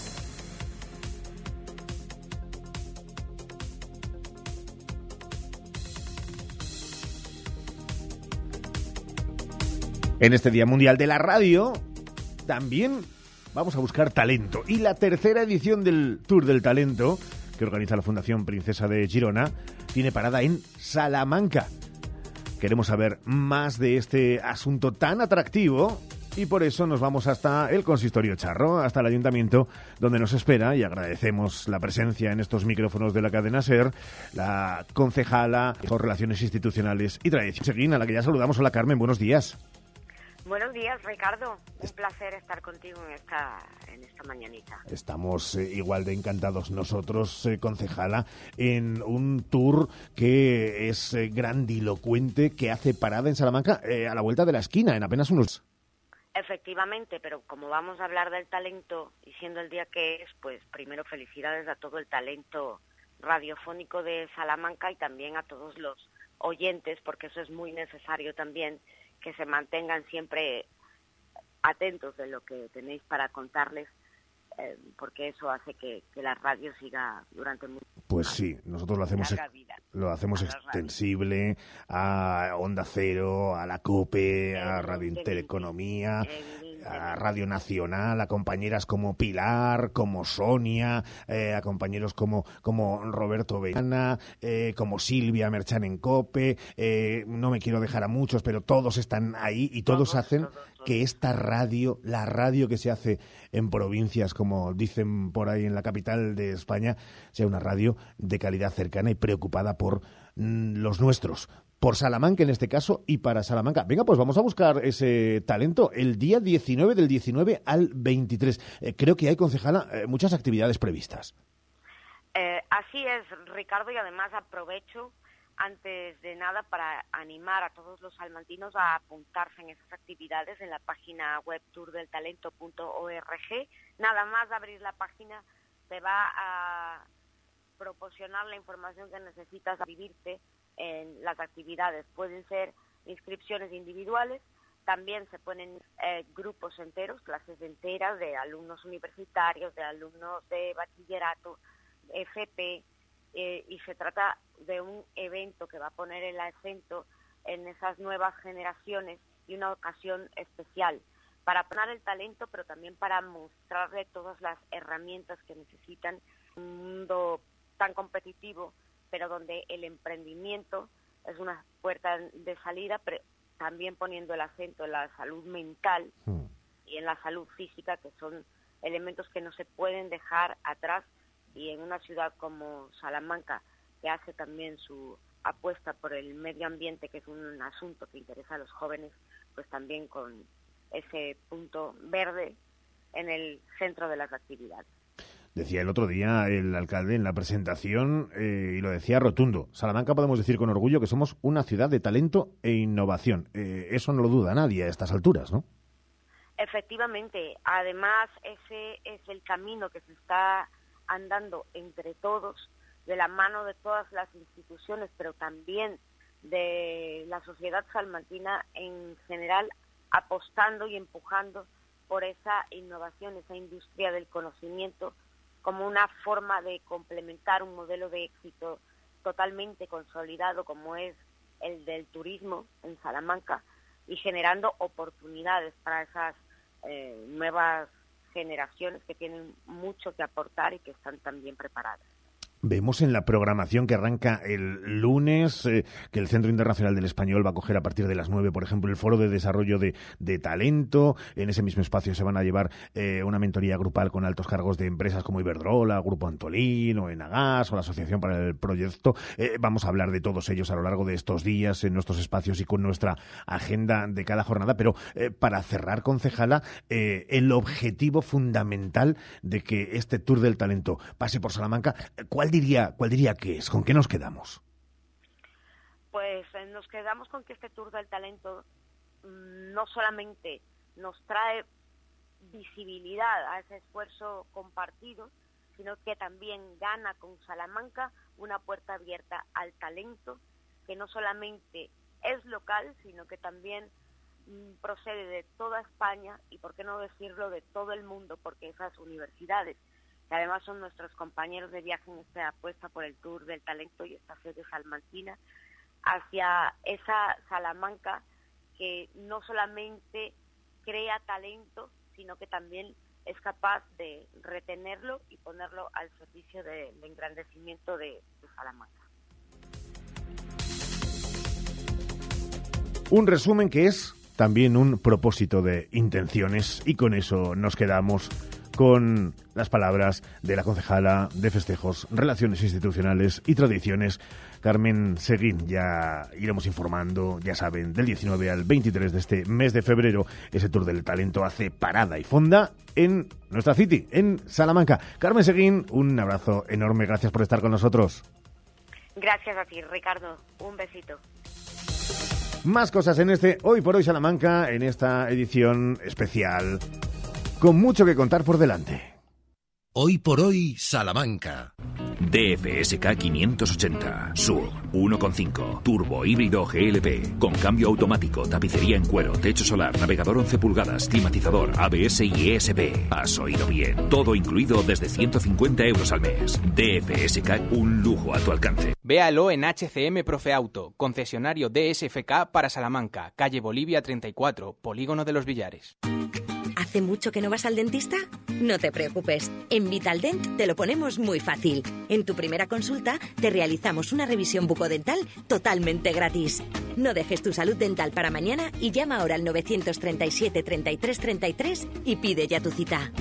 En 10.21 10.33
este 10.33 10.51
Día 10.51 10.67
Mundial 10.67 10.97
de 10.97 11.07
la 11.07 11.17
Radio 11.17 11.73
también 12.45 12.99
vamos 13.55 13.75
a 13.75 13.79
buscar 13.79 14.11
talento. 14.11 14.61
Y 14.67 14.77
la 14.77 14.93
tercera 14.93 15.41
edición 15.41 15.83
del 15.83 16.19
Tour 16.27 16.45
del 16.45 16.61
Talento, 16.61 17.17
que 17.57 17.65
organiza 17.65 17.95
la 17.95 18.03
Fundación 18.03 18.45
Princesa 18.45 18.87
de 18.87 19.07
Girona, 19.07 19.49
tiene 19.91 20.11
parada 20.11 20.43
en 20.43 20.61
Salamanca. 20.77 21.65
Queremos 22.59 22.85
saber 22.85 23.17
más 23.25 23.79
de 23.79 23.97
este 23.97 24.39
asunto 24.41 24.91
tan 24.91 25.21
atractivo 25.21 25.99
y 26.37 26.45
por 26.45 26.61
eso 26.61 26.85
nos 26.85 26.99
vamos 26.99 27.25
hasta 27.25 27.71
el 27.71 27.83
consistorio 27.83 28.35
charro, 28.35 28.77
hasta 28.77 28.99
el 28.99 29.07
ayuntamiento, 29.07 29.67
donde 29.99 30.19
nos 30.19 30.33
espera 30.33 30.75
y 30.75 30.83
agradecemos 30.83 31.67
la 31.67 31.79
presencia 31.79 32.31
en 32.31 32.39
estos 32.39 32.63
micrófonos 32.63 33.15
de 33.15 33.23
la 33.23 33.31
cadena 33.31 33.63
SER, 33.63 33.91
la 34.33 34.85
concejala 34.93 35.73
por 35.87 36.03
Relaciones 36.03 36.43
Institucionales 36.43 37.19
y 37.23 37.31
Tradición, 37.31 37.65
Seguín, 37.65 37.95
a 37.95 37.97
la 37.97 38.05
que 38.05 38.13
ya 38.13 38.21
saludamos. 38.21 38.59
Hola 38.59 38.69
Carmen, 38.69 38.99
buenos 38.99 39.17
días. 39.17 39.57
Buenos 40.51 40.73
días, 40.73 41.01
Ricardo. 41.03 41.59
Un 41.79 41.89
placer 41.91 42.33
estar 42.33 42.61
contigo 42.61 43.01
en 43.07 43.13
esta, 43.13 43.57
en 43.87 44.03
esta 44.03 44.21
mañanita. 44.25 44.81
Estamos 44.91 45.55
eh, 45.55 45.63
igual 45.63 46.03
de 46.03 46.11
encantados 46.11 46.71
nosotros, 46.71 47.45
eh, 47.45 47.57
concejala, 47.57 48.25
en 48.57 49.01
un 49.01 49.49
tour 49.49 49.87
que 50.13 50.89
es 50.89 51.13
eh, 51.13 51.29
grandilocuente, 51.29 52.53
que 52.53 52.69
hace 52.69 52.93
parada 52.93 53.29
en 53.29 53.37
Salamanca 53.37 53.79
eh, 53.85 54.09
a 54.09 54.13
la 54.13 54.19
vuelta 54.19 54.43
de 54.43 54.51
la 54.51 54.59
esquina, 54.59 54.97
en 54.97 55.03
apenas 55.03 55.31
unos... 55.31 55.63
Efectivamente, 56.33 57.21
pero 57.21 57.43
como 57.47 57.69
vamos 57.69 58.01
a 58.01 58.03
hablar 58.03 58.29
del 58.29 58.45
talento 58.47 59.13
y 59.23 59.31
siendo 59.35 59.61
el 59.61 59.69
día 59.69 59.85
que 59.85 60.15
es, 60.15 60.29
pues 60.41 60.61
primero 60.73 61.05
felicidades 61.05 61.65
a 61.69 61.75
todo 61.75 61.97
el 61.97 62.07
talento 62.07 62.81
radiofónico 63.21 64.03
de 64.03 64.27
Salamanca 64.35 64.91
y 64.91 64.97
también 64.97 65.37
a 65.37 65.43
todos 65.43 65.77
los 65.77 66.09
oyentes, 66.39 66.99
porque 67.05 67.27
eso 67.27 67.39
es 67.39 67.49
muy 67.49 67.71
necesario 67.71 68.35
también, 68.35 68.81
que 69.21 69.33
se 69.33 69.45
mantengan 69.45 70.03
siempre 70.05 70.65
atentos 71.61 72.17
de 72.17 72.27
lo 72.27 72.41
que 72.41 72.69
tenéis 72.73 73.01
para 73.03 73.29
contarles 73.29 73.87
eh, 74.57 74.77
porque 74.97 75.29
eso 75.29 75.49
hace 75.49 75.73
que, 75.75 76.03
la 76.15 76.35
radio 76.35 76.73
siga 76.77 77.23
durante 77.31 77.67
mucho 77.67 77.85
Pues 78.07 78.27
sí, 78.27 78.57
nosotros 78.65 78.97
lo 78.97 79.05
hacemos, 79.05 79.33
lo 79.93 80.09
hacemos 80.09 80.41
extensible 80.41 81.57
a 81.87 82.55
Onda 82.57 82.83
Cero, 82.83 83.55
a 83.55 83.65
la 83.65 83.79
COPE, 83.79 84.57
a 84.59 84.81
Radio 84.81 85.07
Intereconomía, 85.07 86.23
a 86.85 87.15
Radio 87.15 87.45
Nacional, 87.47 88.19
a 88.19 88.27
compañeras 88.27 88.85
como 88.85 89.17
Pilar, 89.17 89.91
como 89.91 90.25
Sonia, 90.25 91.03
eh, 91.27 91.53
a 91.53 91.61
compañeros 91.61 92.13
como, 92.13 92.45
como 92.61 93.03
Roberto 93.03 93.59
Vellana, 93.59 94.19
eh, 94.41 94.73
como 94.75 94.99
Silvia 94.99 95.49
Merchan 95.49 95.83
en 95.83 95.97
COPE, 95.97 96.57
no 97.27 97.49
me 97.49 97.59
quiero 97.59 97.79
dejar 97.79 98.03
a 98.03 98.07
muchos, 98.07 98.43
pero 98.43 98.61
todos 98.61 98.97
están 98.97 99.35
ahí 99.37 99.69
y 99.73 99.83
todos, 99.83 100.15
hacen 100.15 100.47
que 100.85 101.01
esta 101.01 101.33
radio, 101.33 101.99
la 102.03 102.25
radio 102.25 102.67
que 102.67 102.77
se 102.77 102.91
hace 102.91 103.19
en 103.51 103.69
provincias, 103.69 104.33
como 104.33 104.73
dicen 104.73 105.31
por 105.31 105.49
ahí 105.49 105.65
en 105.65 105.75
la 105.75 105.83
capital 105.83 106.35
de 106.35 106.51
España, 106.51 106.97
sea 107.31 107.47
una 107.47 107.59
radio 107.59 107.97
de 108.17 108.39
calidad 108.39 108.71
cercana 108.71 109.11
y 109.11 109.15
preocupada 109.15 109.77
por 109.77 110.01
mm, 110.35 110.77
los 110.77 111.01
nuestros, 111.01 111.49
por 111.81 111.95
Salamanca 111.95 112.43
en 112.43 112.51
este 112.51 112.69
caso 112.69 113.03
y 113.07 113.17
para 113.17 113.41
Salamanca. 113.41 113.83
Venga, 113.87 114.05
pues 114.05 114.19
vamos 114.19 114.37
a 114.37 114.41
buscar 114.41 114.85
ese 114.85 115.41
talento 115.41 115.89
el 115.91 116.19
día 116.19 116.39
19 116.39 116.93
del 116.93 117.07
19 117.07 117.63
al 117.65 117.89
23. 117.95 118.79
Eh, 118.81 118.95
creo 118.95 119.17
que 119.17 119.29
hay, 119.29 119.35
concejala, 119.35 119.87
eh, 119.91 120.05
muchas 120.05 120.31
actividades 120.31 120.77
previstas. 120.77 121.33
Eh, 122.35 122.61
así 122.69 123.03
es, 123.03 123.27
Ricardo, 123.47 123.89
y 123.89 123.97
además 123.97 124.31
aprovecho 124.31 125.11
antes 125.57 126.21
de 126.21 126.35
nada 126.35 126.61
para 126.61 127.03
animar 127.11 127.63
a 127.63 127.71
todos 127.71 127.99
los 127.99 128.13
salmantinos 128.13 128.75
a 128.75 128.93
apuntarse 128.93 129.63
en 129.63 129.71
esas 129.71 129.91
actividades 129.91 130.61
en 130.61 130.69
la 130.69 130.79
página 130.79 131.39
web 131.45 131.63
tourdeltalento.org. 131.71 133.67
Nada 133.97 134.25
más 134.25 134.51
abrir 134.51 134.79
la 134.81 134.93
página 134.93 135.43
te 135.89 135.99
va 135.99 136.31
a 136.37 137.05
proporcionar 137.79 138.45
la 138.45 138.55
información 138.55 139.09
que 139.09 139.19
necesitas 139.19 139.81
a 139.81 139.85
vivirte 139.85 140.39
en 140.77 141.23
las 141.23 141.39
actividades. 141.39 142.05
Pueden 142.15 142.47
ser 142.47 142.73
inscripciones 143.05 143.71
individuales, 143.73 144.41
también 144.85 145.29
se 145.29 145.39
ponen 145.39 145.79
eh, 146.03 146.25
grupos 146.33 146.77
enteros, 146.79 147.21
clases 147.21 147.61
enteras 147.61 148.19
de 148.19 148.35
alumnos 148.35 148.83
universitarios, 148.85 149.73
de 149.75 149.83
alumnos 149.83 150.47
de 150.49 150.73
bachillerato, 150.73 151.59
FP, 152.13 152.83
eh, 153.33 153.65
y 153.67 153.79
se 153.79 153.95
trata 153.95 154.37
de 154.59 154.81
un 154.81 155.05
evento 155.15 155.67
que 155.67 155.79
va 155.79 155.87
a 155.87 155.91
poner 155.91 156.23
el 156.23 156.39
acento 156.39 157.05
en 157.45 157.67
esas 157.67 157.97
nuevas 157.99 158.35
generaciones 158.37 159.19
y 159.47 159.55
una 159.55 159.71
ocasión 159.71 160.29
especial 160.35 161.01
para 161.43 161.67
poner 161.67 161.89
el 161.89 162.01
talento, 162.01 162.47
pero 162.47 162.65
también 162.65 162.95
para 162.95 163.21
mostrarle 163.21 164.05
todas 164.05 164.39
las 164.41 164.59
herramientas 164.71 165.39
que 165.43 165.55
necesitan 165.55 166.19
un 166.55 166.77
mundo 166.77 167.41
tan 167.77 167.93
competitivo, 167.93 168.73
pero 169.11 169.29
donde 169.29 169.65
el 169.67 169.83
emprendimiento 169.83 170.89
es 171.27 171.37
una 171.37 171.63
puerta 171.81 172.17
de 172.17 172.55
salida, 172.63 172.99
pero 173.05 173.17
también 173.57 173.95
poniendo 173.95 174.33
el 174.33 174.41
acento 174.41 174.85
en 174.85 174.91
la 174.91 175.15
salud 175.17 175.43
mental 175.45 176.11
hmm. 176.25 176.45
y 176.87 176.97
en 176.97 177.05
la 177.05 177.21
salud 177.21 177.47
física, 177.55 177.97
que 177.97 178.09
son 178.19 178.43
elementos 178.81 179.29
que 179.29 179.41
no 179.41 179.51
se 179.51 179.65
pueden 179.65 180.09
dejar 180.09 180.57
atrás 180.63 181.05
y 181.53 181.69
en 181.69 181.81
una 181.81 181.99
ciudad 181.99 182.33
como 182.37 182.89
Salamanca, 182.99 183.61
que 184.01 184.09
hace 184.09 184.33
también 184.33 184.77
su 184.79 185.17
apuesta 185.43 185.93
por 185.93 186.13
el 186.13 186.33
medio 186.33 186.65
ambiente, 186.65 187.09
que 187.09 187.19
es 187.19 187.27
un 187.27 187.61
asunto 187.61 188.07
que 188.07 188.19
interesa 188.19 188.55
a 188.55 188.59
los 188.59 188.71
jóvenes, 188.71 189.11
pues 189.53 189.67
también 189.69 190.07
con 190.07 190.43
ese 190.91 191.37
punto 191.49 191.95
verde 191.99 192.55
en 193.13 193.29
el 193.29 193.61
centro 193.77 194.07
de 194.07 194.17
las 194.17 194.31
actividades. 194.31 194.87
Decía 195.53 195.81
el 195.81 195.89
otro 195.89 196.07
día 196.07 196.47
el 196.47 196.73
alcalde 196.75 197.15
en 197.15 197.25
la 197.25 197.33
presentación, 197.33 198.29
eh, 198.35 198.75
y 198.77 198.81
lo 198.81 198.89
decía 198.89 199.19
rotundo, 199.19 199.67
Salamanca 199.73 200.15
podemos 200.15 200.37
decir 200.37 200.57
con 200.57 200.69
orgullo 200.69 201.01
que 201.01 201.07
somos 201.07 201.35
una 201.41 201.63
ciudad 201.63 201.89
de 201.89 201.99
talento 201.99 202.49
e 202.63 202.71
innovación. 202.71 203.49
Eh, 203.53 203.89
eso 203.91 204.13
no 204.13 204.21
lo 204.21 204.29
duda 204.29 204.55
nadie 204.55 204.85
a 204.85 204.87
estas 204.87 205.11
alturas, 205.11 205.51
¿no? 205.51 205.65
Efectivamente, 206.57 207.57
además 207.65 208.29
ese 208.43 209.01
es 209.03 209.19
el 209.27 209.41
camino 209.43 209.89
que 209.89 209.99
se 210.01 210.13
está 210.13 210.69
andando 211.07 211.65
entre 211.73 212.13
todos, 212.13 212.69
de 213.05 213.17
la 213.17 213.27
mano 213.27 213.65
de 213.65 213.73
todas 213.73 214.09
las 214.13 214.33
instituciones, 214.35 215.09
pero 215.17 215.33
también 215.33 215.99
de 216.43 217.25
la 217.27 217.41
sociedad 217.41 217.83
salmantina 217.91 218.65
en 218.73 219.17
general, 219.27 219.67
apostando 220.11 220.87
y 220.87 220.95
empujando 220.95 221.65
por 222.07 222.23
esa 222.23 222.65
innovación, 222.69 223.35
esa 223.37 223.55
industria 223.55 224.11
del 224.11 224.27
conocimiento, 224.27 225.13
como 225.61 225.87
una 225.87 226.07
forma 226.23 226.61
de 226.61 226.79
complementar 226.85 227.63
un 227.63 227.75
modelo 227.75 228.09
de 228.09 228.25
éxito 228.25 228.79
totalmente 229.23 229.87
consolidado 229.87 230.63
como 230.63 230.95
es 230.95 231.15
el 231.59 231.85
del 231.85 232.05
turismo 232.07 232.65
en 232.83 232.99
Salamanca 233.01 233.63
y 234.07 234.15
generando 234.17 234.73
oportunidades 234.79 235.73
para 235.83 236.03
esas 236.03 236.35
eh, 236.83 237.25
nuevas 237.27 237.87
generaciones 238.33 239.03
que 239.05 239.15
tienen 239.15 239.55
mucho 239.65 240.15
que 240.15 240.23
aportar 240.23 240.73
y 240.73 240.79
que 240.79 240.91
están 240.91 241.19
también 241.19 241.55
preparadas. 241.55 242.07
Vemos 242.63 243.01
en 243.01 243.11
la 243.11 243.25
programación 243.25 243.87
que 243.87 243.95
arranca 243.95 244.39
el 244.45 245.01
lunes 245.01 245.65
eh, 245.65 245.83
que 246.11 246.19
el 246.19 246.27
Centro 246.27 246.51
Internacional 246.51 246.93
del 246.93 247.05
Español 247.05 247.43
va 247.43 247.49
a 247.49 247.53
coger 247.53 247.75
a 247.75 247.81
partir 247.81 248.07
de 248.07 248.13
las 248.13 248.29
9, 248.29 248.51
por 248.51 248.63
ejemplo, 248.63 248.91
el 248.91 248.97
Foro 248.97 249.17
de 249.17 249.29
Desarrollo 249.29 249.79
de, 249.79 249.93
talento. 250.39 251.15
En 251.35 251.49
ese 251.49 251.63
mismo 251.63 251.81
espacio 251.81 252.13
se 252.13 252.23
van 252.23 252.37
a 252.37 252.43
llevar 252.43 252.69
eh, 252.93 253.23
una 253.25 253.39
mentoría 253.39 253.77
grupal 253.77 254.11
con 254.11 254.25
altos 254.25 254.47
cargos 254.47 254.77
de 254.77 254.85
empresas 254.85 255.23
como 255.23 255.39
Iberdrola, 255.39 255.99
Grupo 256.01 256.27
Antolín 256.27 256.99
o 256.99 257.09
Enagas 257.09 257.71
o 257.71 257.75
la 257.75 257.81
Asociación 257.81 258.21
para 258.21 258.37
el 258.37 258.55
Proyecto. 258.55 259.15
Eh, 259.37 259.55
vamos 259.59 259.85
a 259.85 259.87
hablar 259.87 260.11
de 260.11 260.21
todos 260.21 260.47
ellos 260.49 260.69
a 260.69 260.75
lo 260.75 260.83
largo 260.83 261.03
de 261.03 261.15
estos 261.15 261.43
días 261.43 261.83
en 261.83 261.95
nuestros 261.95 262.19
espacios 262.19 262.61
y 262.61 262.65
con 262.65 262.83
nuestra 262.83 263.17
agenda 263.47 264.05
de 264.07 264.23
cada 264.23 264.43
jornada. 264.43 264.77
Pero 264.77 264.93
para 265.39 265.63
cerrar, 265.63 266.03
concejala, 266.03 266.61
el 266.89 267.51
objetivo 267.51 268.21
fundamental 268.21 269.17
de 269.41 269.61
que 269.61 269.89
este 269.93 270.19
Tour 270.19 270.41
del 270.41 270.57
Talento 270.57 270.99
pase 271.17 271.39
por 271.39 271.51
Salamanca, 271.51 271.95
¿cuál 272.29 272.50
diría, 272.51 272.93
cuál 272.97 273.09
diría 273.09 273.33
que 273.33 273.57
es? 273.57 273.69
¿Con 273.69 273.83
qué 273.83 273.93
nos 273.93 274.07
quedamos? 274.07 274.61
Pues 276.11 276.45
eh, 276.53 276.65
nos 276.67 276.87
quedamos 276.89 277.29
con 277.29 277.43
que 277.43 277.53
este 277.53 277.69
Tour 277.69 277.91
del 277.91 278.07
Talento 278.07 278.65
mm, 279.23 279.73
no 279.73 279.87
solamente 279.87 280.61
nos 280.95 281.19
trae 281.25 281.65
visibilidad 282.51 283.53
a 283.53 283.59
ese 283.59 283.77
esfuerzo 283.77 284.45
compartido, 284.51 285.29
sino 285.77 285.95
que 286.03 286.15
también 286.15 286.61
gana 286.79 287.13
con 287.15 287.39
Salamanca 287.45 288.11
una 288.37 288.59
puerta 288.59 288.95
abierta 288.95 289.45
al 289.53 289.71
talento, 289.73 290.39
que 290.85 290.95
no 290.95 291.07
solamente 291.07 291.89
es 292.23 292.43
local, 292.45 292.93
sino 293.03 293.25
que 293.25 293.37
también 293.37 293.89
mm, 294.47 294.73
procede 294.81 295.25
de 295.25 295.45
toda 295.57 295.81
España 295.81 296.39
y, 296.49 296.57
por 296.57 296.75
qué 296.75 296.83
no 296.83 296.99
decirlo, 296.99 297.49
de 297.49 297.61
todo 297.61 297.93
el 297.93 298.03
mundo, 298.03 298.37
porque 298.37 298.69
esas 298.69 298.97
universidades 298.99 299.77
que 300.31 300.35
además 300.37 300.63
son 300.63 300.79
nuestros 300.79 301.11
compañeros 301.15 301.73
de 301.73 301.81
viaje 301.81 302.09
en 302.09 302.19
esta 302.19 302.47
apuesta 302.47 302.87
por 302.87 303.03
el 303.03 303.17
Tour 303.17 303.43
del 303.43 303.61
Talento 303.63 304.05
y 304.05 304.15
esta 304.15 304.33
sede 304.41 304.63
salmantina, 304.69 305.37
hacia 306.03 306.73
esa 306.85 307.35
Salamanca 307.49 308.23
que 308.77 309.09
no 309.13 309.41
solamente 309.41 310.31
crea 310.85 311.21
talento, 311.25 311.89
sino 312.15 312.37
que 312.37 312.47
también 312.47 312.95
es 313.25 313.37
capaz 313.41 313.83
de 313.97 314.25
retenerlo 314.41 315.19
y 315.27 315.35
ponerlo 315.35 315.89
al 315.91 316.09
servicio 316.17 316.63
del 316.63 317.03
engrandecimiento 317.03 317.97
de, 317.97 318.21
de 318.41 318.47
Salamanca. 318.55 319.01
Un 323.09 323.27
resumen 323.27 323.69
que 323.69 323.87
es 323.87 324.15
también 324.37 324.77
un 324.77 324.97
propósito 324.97 325.61
de 325.61 325.89
intenciones 325.91 326.81
y 326.85 326.95
con 326.95 327.13
eso 327.15 327.53
nos 327.53 327.75
quedamos 327.75 328.29
con 328.75 329.33
las 329.53 329.69
palabras 329.69 330.23
de 330.41 330.55
la 330.55 330.63
concejala 330.63 331.29
de 331.33 331.51
festejos, 331.51 332.07
relaciones 332.11 332.63
institucionales 332.63 333.41
y 333.45 333.55
tradiciones, 333.55 334.19
Carmen 334.61 335.17
Seguín. 335.17 335.67
Ya 335.67 336.29
iremos 336.37 336.65
informando, 336.65 337.39
ya 337.41 337.55
saben, 337.55 337.93
del 337.93 338.05
19 338.05 338.49
al 338.49 338.63
23 338.63 339.11
de 339.11 339.19
este 339.19 339.45
mes 339.45 339.73
de 339.73 339.81
febrero, 339.81 340.25
ese 340.51 340.69
Tour 340.69 340.85
del 340.85 341.03
Talento 341.03 341.43
hace 341.43 341.71
parada 341.71 342.17
y 342.17 342.23
fonda 342.23 342.71
en 342.95 343.29
nuestra 343.49 343.73
City, 343.73 344.07
en 344.11 344.39
Salamanca. 344.47 344.99
Carmen 345.19 345.43
Seguín, 345.43 345.85
un 345.91 346.19
abrazo 346.19 346.65
enorme, 346.69 347.05
gracias 347.05 347.31
por 347.31 347.41
estar 347.41 347.61
con 347.61 347.71
nosotros. 347.71 348.23
Gracias 349.15 349.57
a 349.57 349.65
ti, 349.65 349.81
Ricardo. 349.81 350.37
Un 350.59 350.77
besito. 350.77 351.17
Más 352.63 352.91
cosas 352.91 353.17
en 353.17 353.31
este 353.31 353.57
Hoy 353.63 353.81
por 353.81 353.95
Hoy 353.95 354.03
Salamanca, 354.03 354.69
en 354.69 354.83
esta 354.83 355.29
edición 355.29 355.97
especial, 356.03 356.79
con 357.61 357.79
mucho 357.79 358.05
que 358.05 358.15
contar 358.15 358.43
por 358.43 358.57
delante. 358.57 359.13
Hoy 359.93 360.17
por 360.17 360.41
hoy, 360.41 360.75
Salamanca. 360.79 361.75
DFSK 362.19 363.17
580, 363.17 364.31
SUV 364.33 364.69
1.5, 364.93 365.83
turbo 365.83 366.25
híbrido 366.25 366.65
GLP, 366.65 367.37
con 367.37 367.53
cambio 367.53 367.89
automático, 367.89 368.47
tapicería 368.47 368.97
en 368.97 369.05
cuero, 369.05 369.33
techo 369.33 369.63
solar, 369.63 369.97
navegador 369.99 370.37
11 370.39 370.57
pulgadas, 370.57 371.07
climatizador, 371.07 371.71
ABS 371.77 372.21
y 372.21 372.51
ESP. 372.51 373.11
Has 373.11 373.37
oído 373.37 373.67
bien, 373.67 374.09
todo 374.09 374.33
incluido 374.33 374.81
desde 374.81 375.07
150 375.07 375.83
euros 375.83 376.11
al 376.11 376.21
mes. 376.21 376.59
DFSK, 376.75 377.71
un 377.71 378.01
lujo 378.01 378.33
a 378.33 378.39
tu 378.39 378.51
alcance. 378.51 378.93
Véalo 379.11 379.51
en 379.51 379.65
HCM 379.65 380.23
Profe 380.23 380.53
Auto, 380.53 380.93
concesionario 380.95 381.67
DSFK 381.67 382.49
para 382.49 382.69
Salamanca, 382.69 383.33
calle 383.35 383.59
Bolivia 383.59 384.01
34, 384.01 384.77
Polígono 384.81 385.25
de 385.25 385.33
los 385.33 385.43
Villares. 385.43 385.97
¿Hace 386.77 387.01
mucho 387.01 387.29
que 387.29 387.41
no 387.41 387.49
vas 387.49 387.65
al 387.65 387.75
dentista? 387.75 388.15
No 388.61 388.79
te 388.79 388.89
preocupes, 388.89 389.51
en 389.69 389.89
Vitaldent 389.89 390.55
te 390.55 390.65
lo 390.65 390.77
ponemos 390.77 391.19
muy 391.19 391.41
fácil. 391.41 391.83
En 392.07 392.23
tu 392.23 392.35
primera 392.35 392.67
consulta 392.67 393.19
te 393.41 393.49
realizamos 393.49 394.13
una 394.13 394.25
revisión 394.25 394.65
bucodental 394.65 395.19
totalmente 395.47 396.13
gratis. 396.13 396.63
No 396.95 397.13
dejes 397.13 397.41
tu 397.41 397.51
salud 397.51 397.75
dental 397.75 398.11
para 398.11 398.31
mañana 398.31 398.71
y 398.79 398.91
llama 398.91 399.17
ahora 399.17 399.35
al 399.35 399.43
937 399.43 400.63
33 400.63 401.19
33 401.19 401.87
y 402.05 402.15
pide 402.15 402.47
ya 402.47 402.61
tu 402.61 402.71
cita. 402.71 403.11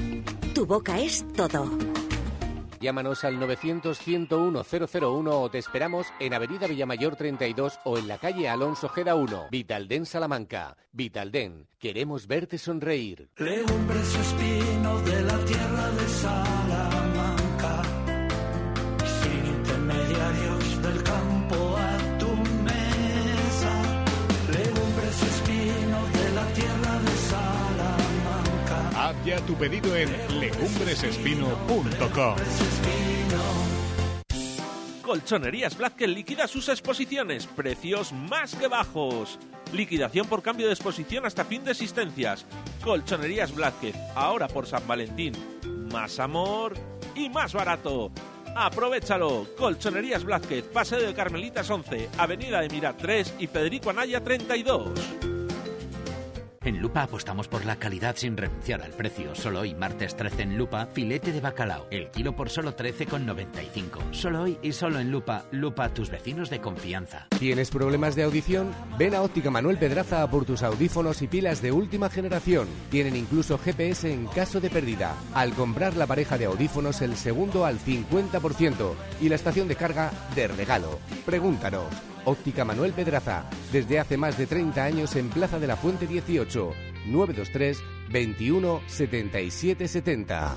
Tu 0.55 0.66
boca 0.66 1.00
es 1.00 1.26
todo. 1.33 1.68
Llámanos 2.80 3.24
al 3.24 3.38
900-101-001 3.38 5.28
o 5.30 5.50
te 5.50 5.58
esperamos 5.58 6.06
en 6.18 6.32
Avenida 6.32 6.66
Villamayor 6.66 7.14
32 7.14 7.78
o 7.84 7.98
en 7.98 8.08
la 8.08 8.16
calle 8.16 8.48
Alonso 8.48 8.88
Geda 8.88 9.14
1. 9.14 9.48
Vitalden 9.50 10.06
Salamanca. 10.06 10.78
Vitalden, 10.90 11.68
queremos 11.78 12.26
verte 12.26 12.56
sonreír. 12.56 13.28
Legumbres 13.36 14.14
espinos 14.14 15.04
de 15.04 15.22
la 15.22 15.44
tierra 15.44 15.90
de. 15.90 16.99
Tu 29.46 29.55
pedido 29.57 29.96
en 29.96 30.09
legumbresespino.com. 30.40 32.37
Colchonerías 35.03 35.76
Blázquez 35.76 36.09
liquida 36.09 36.46
sus 36.46 36.68
exposiciones. 36.68 37.46
Precios 37.46 38.12
más 38.12 38.55
que 38.55 38.68
bajos. 38.68 39.38
Liquidación 39.72 40.29
por 40.29 40.42
cambio 40.42 40.66
de 40.66 40.72
exposición 40.72 41.26
hasta 41.26 41.44
fin 41.44 41.64
de 41.64 41.72
existencias. 41.72 42.46
Colchonerías 42.85 43.53
Blázquez, 43.53 43.96
ahora 44.14 44.46
por 44.46 44.66
San 44.66 44.87
Valentín. 44.87 45.35
Más 45.92 46.20
amor 46.20 46.74
y 47.16 47.29
más 47.29 47.53
barato. 47.53 48.12
Aprovechalo. 48.55 49.48
Colchonerías 49.57 50.24
Blázquez, 50.24 50.64
Paseo 50.66 51.00
de 51.00 51.14
Carmelitas 51.14 51.68
11, 51.68 52.09
Avenida 52.18 52.61
de 52.61 52.68
Mira 52.68 52.96
3 52.96 53.35
y 53.40 53.46
Federico 53.46 53.90
Anaya 53.90 54.22
32. 54.22 54.90
En 56.62 56.78
Lupa 56.82 57.04
apostamos 57.04 57.48
por 57.48 57.64
la 57.64 57.76
calidad 57.76 58.16
sin 58.16 58.36
renunciar 58.36 58.82
al 58.82 58.90
precio. 58.90 59.34
Solo 59.34 59.60
hoy, 59.60 59.74
martes 59.74 60.14
13 60.14 60.42
en 60.42 60.58
Lupa, 60.58 60.84
filete 60.84 61.32
de 61.32 61.40
bacalao. 61.40 61.86
El 61.90 62.10
kilo 62.10 62.36
por 62.36 62.50
solo 62.50 62.76
13,95. 62.76 64.12
Solo 64.12 64.42
hoy 64.42 64.58
y 64.60 64.72
solo 64.72 64.98
en 65.00 65.10
Lupa. 65.10 65.46
Lupa, 65.52 65.88
tus 65.88 66.10
vecinos 66.10 66.50
de 66.50 66.60
confianza. 66.60 67.28
¿Tienes 67.38 67.70
problemas 67.70 68.14
de 68.14 68.24
audición? 68.24 68.74
Ven 68.98 69.14
a 69.14 69.22
Óptica 69.22 69.50
Manuel 69.50 69.78
Pedraza 69.78 70.28
por 70.28 70.44
tus 70.44 70.62
audífonos 70.62 71.22
y 71.22 71.28
pilas 71.28 71.62
de 71.62 71.72
última 71.72 72.10
generación. 72.10 72.68
Tienen 72.90 73.16
incluso 73.16 73.56
GPS 73.56 74.12
en 74.12 74.26
caso 74.26 74.60
de 74.60 74.68
pérdida. 74.68 75.16
Al 75.32 75.54
comprar 75.54 75.96
la 75.96 76.06
pareja 76.06 76.36
de 76.36 76.44
audífonos, 76.44 77.00
el 77.00 77.16
segundo 77.16 77.64
al 77.64 77.78
50% 77.78 78.92
y 79.22 79.30
la 79.30 79.36
estación 79.36 79.66
de 79.66 79.76
carga 79.76 80.10
de 80.34 80.46
regalo. 80.46 80.98
Pregúntanos. 81.24 81.86
Óptica 82.24 82.64
Manuel 82.64 82.92
Pedraza, 82.92 83.44
desde 83.72 83.98
hace 83.98 84.16
más 84.16 84.37
de 84.38 84.46
30 84.46 84.83
años 84.83 85.16
en 85.16 85.28
Plaza 85.28 85.59
de 85.59 85.66
la 85.66 85.76
Fuente 85.76 86.06
18, 86.06 86.72
923 87.06 87.78
21 88.11 88.80
77 88.87 89.88
70. 89.88 90.56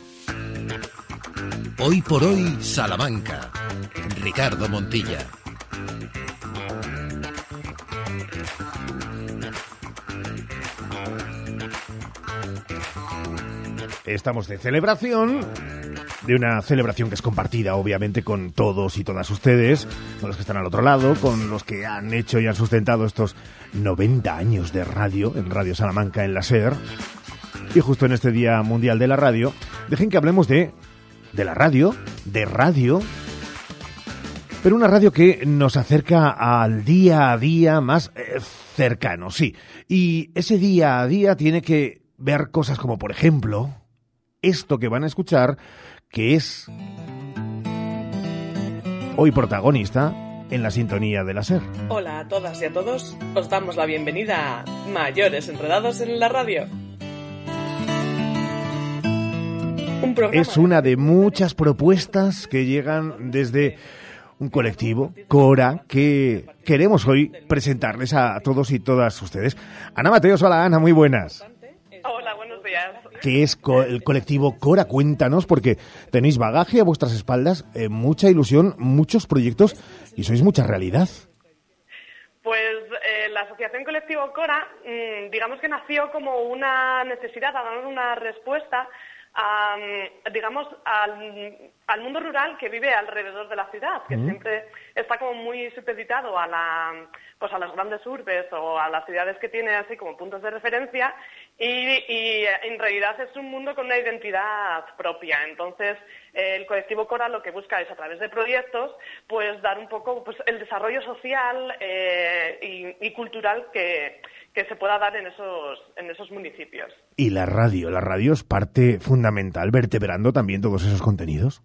Hoy 1.80 2.02
por 2.02 2.24
hoy, 2.24 2.58
Salamanca. 2.62 3.52
Ricardo 4.22 4.70
Montilla. 4.70 5.28
Estamos 14.06 14.50
de 14.50 14.58
celebración, 14.58 15.40
de 16.28 16.36
una 16.36 16.62
celebración 16.62 17.08
que 17.08 17.16
es 17.16 17.22
compartida 17.22 17.76
obviamente 17.76 18.22
con 18.22 18.52
todos 18.52 18.98
y 18.98 19.06
todas 19.06 19.30
ustedes, 19.30 19.88
con 20.20 20.28
los 20.28 20.36
que 20.36 20.42
están 20.42 20.58
al 20.58 20.66
otro 20.66 20.82
lado, 20.82 21.16
con 21.16 21.50
los 21.50 21.64
que 21.64 21.86
han 21.86 22.14
hecho 22.14 22.42
y 22.42 22.48
han 22.48 22.56
sustentado 22.56 23.06
estos 23.06 23.38
90 23.72 24.36
años 24.36 24.74
de 24.74 24.84
radio 24.84 25.32
en 25.38 25.50
Radio 25.50 25.74
Salamanca 25.74 26.26
en 26.26 26.34
la 26.34 26.44
SER. 26.44 26.74
Y 27.76 27.80
justo 27.80 28.06
en 28.06 28.12
este 28.12 28.32
Día 28.32 28.62
Mundial 28.62 29.00
de 29.00 29.08
la 29.08 29.16
Radio, 29.16 29.54
dejen 29.88 30.10
que 30.10 30.18
hablemos 30.18 30.50
de, 30.50 30.72
de 31.32 31.46
la 31.46 31.54
radio, 31.54 31.96
de 32.26 32.44
radio, 32.44 33.02
pero 34.62 34.76
una 34.76 34.88
radio 34.88 35.14
que 35.14 35.46
nos 35.46 35.78
acerca 35.78 36.30
al 36.30 36.84
día 36.84 37.32
a 37.32 37.38
día 37.38 37.80
más 37.80 38.12
eh, 38.16 38.42
cercano, 38.76 39.32
sí. 39.32 39.56
Y 39.88 40.32
ese 40.36 40.58
día 40.58 41.00
a 41.00 41.08
día 41.08 41.38
tiene 41.38 41.62
que 41.62 42.02
ver 42.18 42.52
cosas 42.52 42.78
como, 42.78 42.98
por 42.98 43.12
ejemplo, 43.12 43.74
esto 44.44 44.78
que 44.78 44.90
van 44.90 45.04
a 45.04 45.08
escuchar, 45.08 45.58
que 46.10 46.36
es 46.36 46.68
hoy 49.18 49.32
protagonista 49.32 50.14
en 50.52 50.62
la 50.62 50.70
sintonía 50.70 51.24
de 51.24 51.34
la 51.34 51.44
SER. 51.44 51.62
Hola 51.90 52.20
a 52.20 52.28
todas 52.28 52.62
y 52.62 52.66
a 52.66 52.74
todos, 52.74 53.18
os 53.34 53.50
damos 53.50 53.76
la 53.76 53.88
bienvenida 53.88 54.62
a 54.62 54.66
Mayores 54.88 55.50
Enredados 55.50 56.02
en 56.02 56.20
la 56.20 56.30
Radio. 56.30 56.68
Un 60.04 60.16
Es 60.34 60.58
una 60.58 60.82
de 60.82 60.98
muchas 60.98 61.56
propuestas 61.56 62.46
que 62.48 62.66
llegan 62.66 63.32
desde 63.32 63.78
un 64.38 64.50
colectivo, 64.50 65.14
Cora, 65.30 65.86
que 65.88 66.46
queremos 66.66 67.08
hoy 67.08 67.32
presentarles 67.48 68.14
a 68.14 68.38
todos 68.42 68.72
y 68.72 68.80
todas 68.80 69.20
ustedes. 69.22 69.56
Ana 69.96 70.12
Mateos, 70.12 70.44
hola 70.44 70.66
Ana, 70.66 70.80
muy 70.80 70.92
buenas. 70.92 71.46
¿Qué 73.24 73.42
es 73.42 73.58
el 73.88 74.04
colectivo 74.04 74.60
Cora? 74.60 74.84
Cuéntanos, 74.84 75.46
porque 75.46 75.78
tenéis 76.12 76.38
bagaje 76.38 76.82
a 76.82 76.84
vuestras 76.84 77.14
espaldas, 77.14 77.64
eh, 77.74 77.88
mucha 77.88 78.30
ilusión, 78.30 78.76
muchos 78.78 79.28
proyectos 79.28 79.80
y 80.18 80.26
sois 80.26 80.44
mucha 80.44 80.68
realidad. 80.68 81.08
Pues 82.42 82.60
eh, 82.60 83.30
la 83.30 83.44
Asociación 83.48 83.86
Colectivo 83.86 84.30
Cora, 84.34 84.68
mm, 84.84 85.32
digamos 85.32 85.62
que 85.62 85.70
nació 85.70 86.12
como 86.12 86.42
una 86.42 87.06
necesidad, 87.06 87.56
a 87.56 87.64
dar 87.64 87.86
una 87.86 88.16
respuesta 88.16 88.90
a, 89.36 89.76
digamos, 90.32 90.68
al, 90.86 91.72
al 91.88 92.02
mundo 92.02 92.20
rural 92.20 92.58
que 92.58 92.70
vive 92.70 92.94
alrededor 92.94 93.50
de 93.50 93.56
la 93.56 93.70
ciudad, 93.72 94.04
que 94.08 94.16
siempre 94.16 94.66
está 94.94 95.18
como 95.18 95.34
muy 95.34 95.72
supeditado 95.72 96.38
a 96.38 96.46
la, 96.46 97.08
pues 97.40 97.52
a 97.52 97.58
las 97.58 97.74
grandes 97.74 98.06
urbes 98.06 98.46
o 98.52 98.78
a 98.78 98.90
las 98.90 99.06
ciudades 99.06 99.38
que 99.40 99.50
tiene 99.50 99.76
así 99.76 99.98
como 99.98 100.18
puntos 100.18 100.42
de 100.44 100.52
referencia 100.52 101.16
y, 101.58 101.68
y, 101.68 102.46
en 102.64 102.78
realidad 102.78 103.20
es 103.20 103.36
un 103.36 103.50
mundo 103.50 103.74
con 103.74 103.88
una 103.88 103.98
identidad 103.98 104.86
propia. 104.98 105.44
Entonces, 105.48 105.98
el 106.34 106.66
colectivo 106.66 107.08
Cora 107.08 107.30
lo 107.30 107.42
que 107.42 107.52
busca 107.52 107.80
es 107.82 107.90
a 107.92 107.96
través 107.96 108.20
de 108.20 108.30
proyectos, 108.30 108.92
pues 109.28 109.62
dar 109.62 109.78
un 109.80 109.88
poco 109.88 110.24
pues, 110.24 110.38
el 110.46 110.60
desarrollo 110.60 111.02
social 111.02 111.76
eh, 111.80 112.96
y, 113.00 113.08
y 113.08 113.14
cultural 113.14 113.68
que, 113.72 114.22
que 114.54 114.66
se 114.66 114.76
pueda 114.76 114.98
dar 115.00 115.16
en 115.16 115.28
esos, 115.28 115.80
en 115.96 116.10
esos 116.10 116.30
municipios. 116.32 116.92
Y 117.16 117.30
la 117.30 117.46
radio, 117.46 117.90
la 117.90 118.02
radio 118.02 118.34
es 118.34 118.44
parte 118.44 119.00
fundamental, 119.00 119.72
vertebrando 119.72 120.34
también 120.34 120.62
todos 120.62 120.84
esos 120.86 121.02
contenidos. 121.02 121.62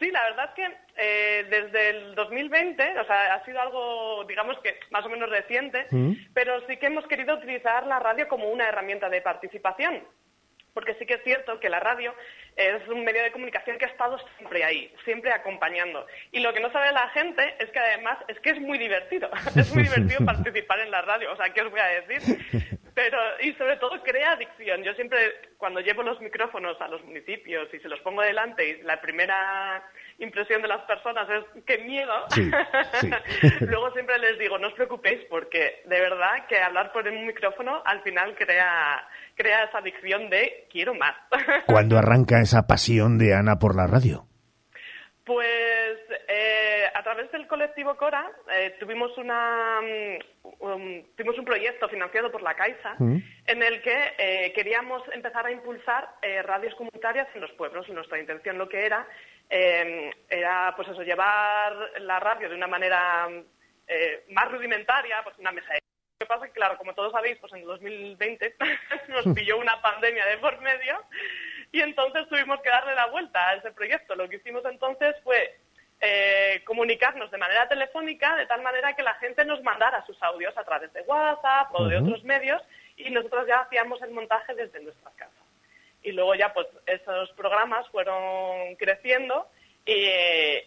Sí, 0.00 0.10
la 0.10 0.22
verdad 0.24 0.50
es 0.50 0.54
que 0.54 0.76
eh, 1.00 1.44
desde 1.48 1.90
el 1.90 2.14
2020, 2.14 2.82
o 3.00 3.04
sea, 3.04 3.34
ha 3.34 3.44
sido 3.44 3.60
algo, 3.60 4.24
digamos 4.24 4.58
que 4.62 4.74
más 4.90 5.04
o 5.04 5.08
menos 5.08 5.30
reciente, 5.30 5.86
Mm. 5.90 6.12
pero 6.34 6.60
sí 6.66 6.76
que 6.76 6.86
hemos 6.86 7.06
querido 7.06 7.34
utilizar 7.36 7.86
la 7.86 7.98
radio 8.00 8.26
como 8.28 8.48
una 8.50 8.68
herramienta 8.68 9.08
de 9.08 9.20
participación. 9.22 10.02
Porque 10.78 10.94
sí 10.94 11.06
que 11.06 11.14
es 11.14 11.24
cierto 11.24 11.58
que 11.58 11.68
la 11.68 11.80
radio 11.80 12.14
es 12.54 12.86
un 12.86 13.02
medio 13.02 13.20
de 13.24 13.32
comunicación 13.32 13.78
que 13.78 13.86
ha 13.86 13.88
estado 13.88 14.16
siempre 14.36 14.62
ahí, 14.62 14.94
siempre 15.04 15.32
acompañando. 15.32 16.06
Y 16.30 16.38
lo 16.38 16.54
que 16.54 16.60
no 16.60 16.70
sabe 16.70 16.92
la 16.92 17.08
gente 17.08 17.42
es 17.58 17.68
que 17.70 17.80
además 17.80 18.16
es 18.28 18.38
que 18.38 18.50
es 18.50 18.60
muy 18.60 18.78
divertido. 18.78 19.28
Es 19.56 19.74
muy 19.74 19.82
divertido 19.82 20.20
participar 20.24 20.78
en 20.78 20.92
la 20.92 21.02
radio. 21.02 21.32
O 21.32 21.36
sea, 21.36 21.52
¿qué 21.52 21.62
os 21.62 21.70
voy 21.72 21.80
a 21.80 22.00
decir? 22.00 22.38
pero 22.94 23.18
y 23.40 23.54
sobre 23.54 23.76
todo 23.78 24.00
crea 24.04 24.34
adicción. 24.34 24.84
Yo 24.84 24.94
siempre 24.94 25.18
cuando 25.58 25.80
llevo 25.80 26.02
los 26.04 26.20
micrófonos 26.20 26.80
a 26.80 26.88
los 26.88 27.04
municipios 27.04 27.68
y 27.74 27.80
se 27.80 27.88
los 27.88 28.00
pongo 28.00 28.22
delante 28.22 28.68
y 28.68 28.82
la 28.82 29.00
primera 29.00 29.82
impresión 30.18 30.62
de 30.62 30.68
las 30.68 30.82
personas 30.82 31.28
es 31.28 31.64
que 31.64 31.78
miedo. 31.78 32.12
Sí, 32.30 32.50
sí. 33.00 33.10
Luego 33.60 33.90
siempre 33.92 34.18
les 34.18 34.38
digo, 34.38 34.56
no 34.58 34.68
os 34.68 34.74
preocupéis 34.74 35.20
porque 35.28 35.82
de 35.84 36.00
verdad 36.00 36.46
que 36.48 36.58
hablar 36.58 36.92
por 36.92 37.06
un 37.08 37.26
micrófono 37.26 37.82
al 37.84 38.00
final 38.02 38.34
crea 38.36 39.06
crea 39.34 39.64
esa 39.64 39.78
adicción 39.78 40.30
de 40.30 40.66
quiero 40.70 40.94
más. 40.94 41.14
¿Cuándo 41.66 41.98
arranca 41.98 42.40
esa 42.40 42.66
pasión 42.66 43.18
de 43.18 43.34
Ana 43.34 43.58
por 43.58 43.76
la 43.76 43.86
radio? 43.86 44.26
Pues 45.28 45.98
eh, 46.26 46.84
a 46.94 47.02
través 47.02 47.30
del 47.30 47.46
colectivo 47.46 47.98
Cora 47.98 48.32
eh, 48.50 48.74
tuvimos 48.80 49.14
una 49.18 49.78
mm, 49.82 50.64
um, 50.64 51.04
tuvimos 51.14 51.38
un 51.38 51.44
proyecto 51.44 51.86
financiado 51.86 52.32
por 52.32 52.40
la 52.40 52.54
Caixa 52.54 52.94
Mm. 52.98 53.18
en 53.44 53.62
el 53.62 53.82
que 53.82 54.14
eh, 54.16 54.52
queríamos 54.54 55.02
empezar 55.12 55.44
a 55.44 55.52
impulsar 55.52 56.14
radios 56.44 56.74
comunitarias 56.76 57.28
en 57.34 57.42
los 57.42 57.52
pueblos. 57.52 57.86
Nuestra 57.90 58.18
intención 58.18 58.56
lo 58.56 58.70
que 58.70 58.86
era 58.86 59.06
eh, 59.50 60.10
era 60.30 60.72
pues 60.74 60.88
eso 60.88 61.02
llevar 61.02 61.76
la 62.00 62.18
radio 62.20 62.48
de 62.48 62.54
una 62.54 62.66
manera 62.66 63.28
más 64.30 64.50
rudimentaria, 64.50 65.22
pues 65.24 65.36
una 65.38 65.52
mesa 65.52 65.74
de 65.74 65.80
lo 66.20 66.26
que 66.26 66.26
pasa 66.26 66.46
es 66.46 66.52
que, 66.52 66.58
claro, 66.58 66.78
como 66.78 66.94
todos 66.94 67.12
sabéis, 67.12 67.36
pues 67.38 67.52
en 67.52 67.64
2020 67.64 68.56
nos 69.08 69.34
pilló 69.34 69.58
una 69.58 69.80
pandemia 69.82 70.24
de 70.24 70.38
por 70.38 70.58
medio 70.62 71.04
y 71.72 71.80
entonces 71.80 72.28
tuvimos 72.28 72.60
que 72.60 72.70
darle 72.70 72.94
la 72.94 73.06
vuelta 73.06 73.48
a 73.48 73.54
ese 73.54 73.72
proyecto. 73.72 74.14
Lo 74.14 74.28
que 74.28 74.36
hicimos 74.36 74.64
entonces 74.64 75.16
fue 75.22 75.58
eh, 76.00 76.62
comunicarnos 76.64 77.30
de 77.30 77.38
manera 77.38 77.68
telefónica 77.68 78.36
de 78.36 78.46
tal 78.46 78.62
manera 78.62 78.94
que 78.94 79.02
la 79.02 79.14
gente 79.14 79.44
nos 79.44 79.62
mandara 79.62 80.04
sus 80.06 80.22
audios 80.22 80.56
a 80.56 80.64
través 80.64 80.92
de 80.92 81.02
WhatsApp 81.02 81.70
o 81.72 81.86
de 81.86 81.96
otros 81.96 82.22
medios 82.24 82.62
y 82.96 83.10
nosotros 83.10 83.46
ya 83.48 83.60
hacíamos 83.60 84.00
el 84.02 84.10
montaje 84.10 84.54
desde 84.54 84.80
nuestras 84.80 85.12
casas. 85.14 85.34
Y 86.02 86.12
luego 86.12 86.34
ya 86.34 86.52
pues 86.52 86.68
esos 86.86 87.30
programas 87.32 87.88
fueron 87.88 88.76
creciendo 88.76 89.48
y, 89.84 90.08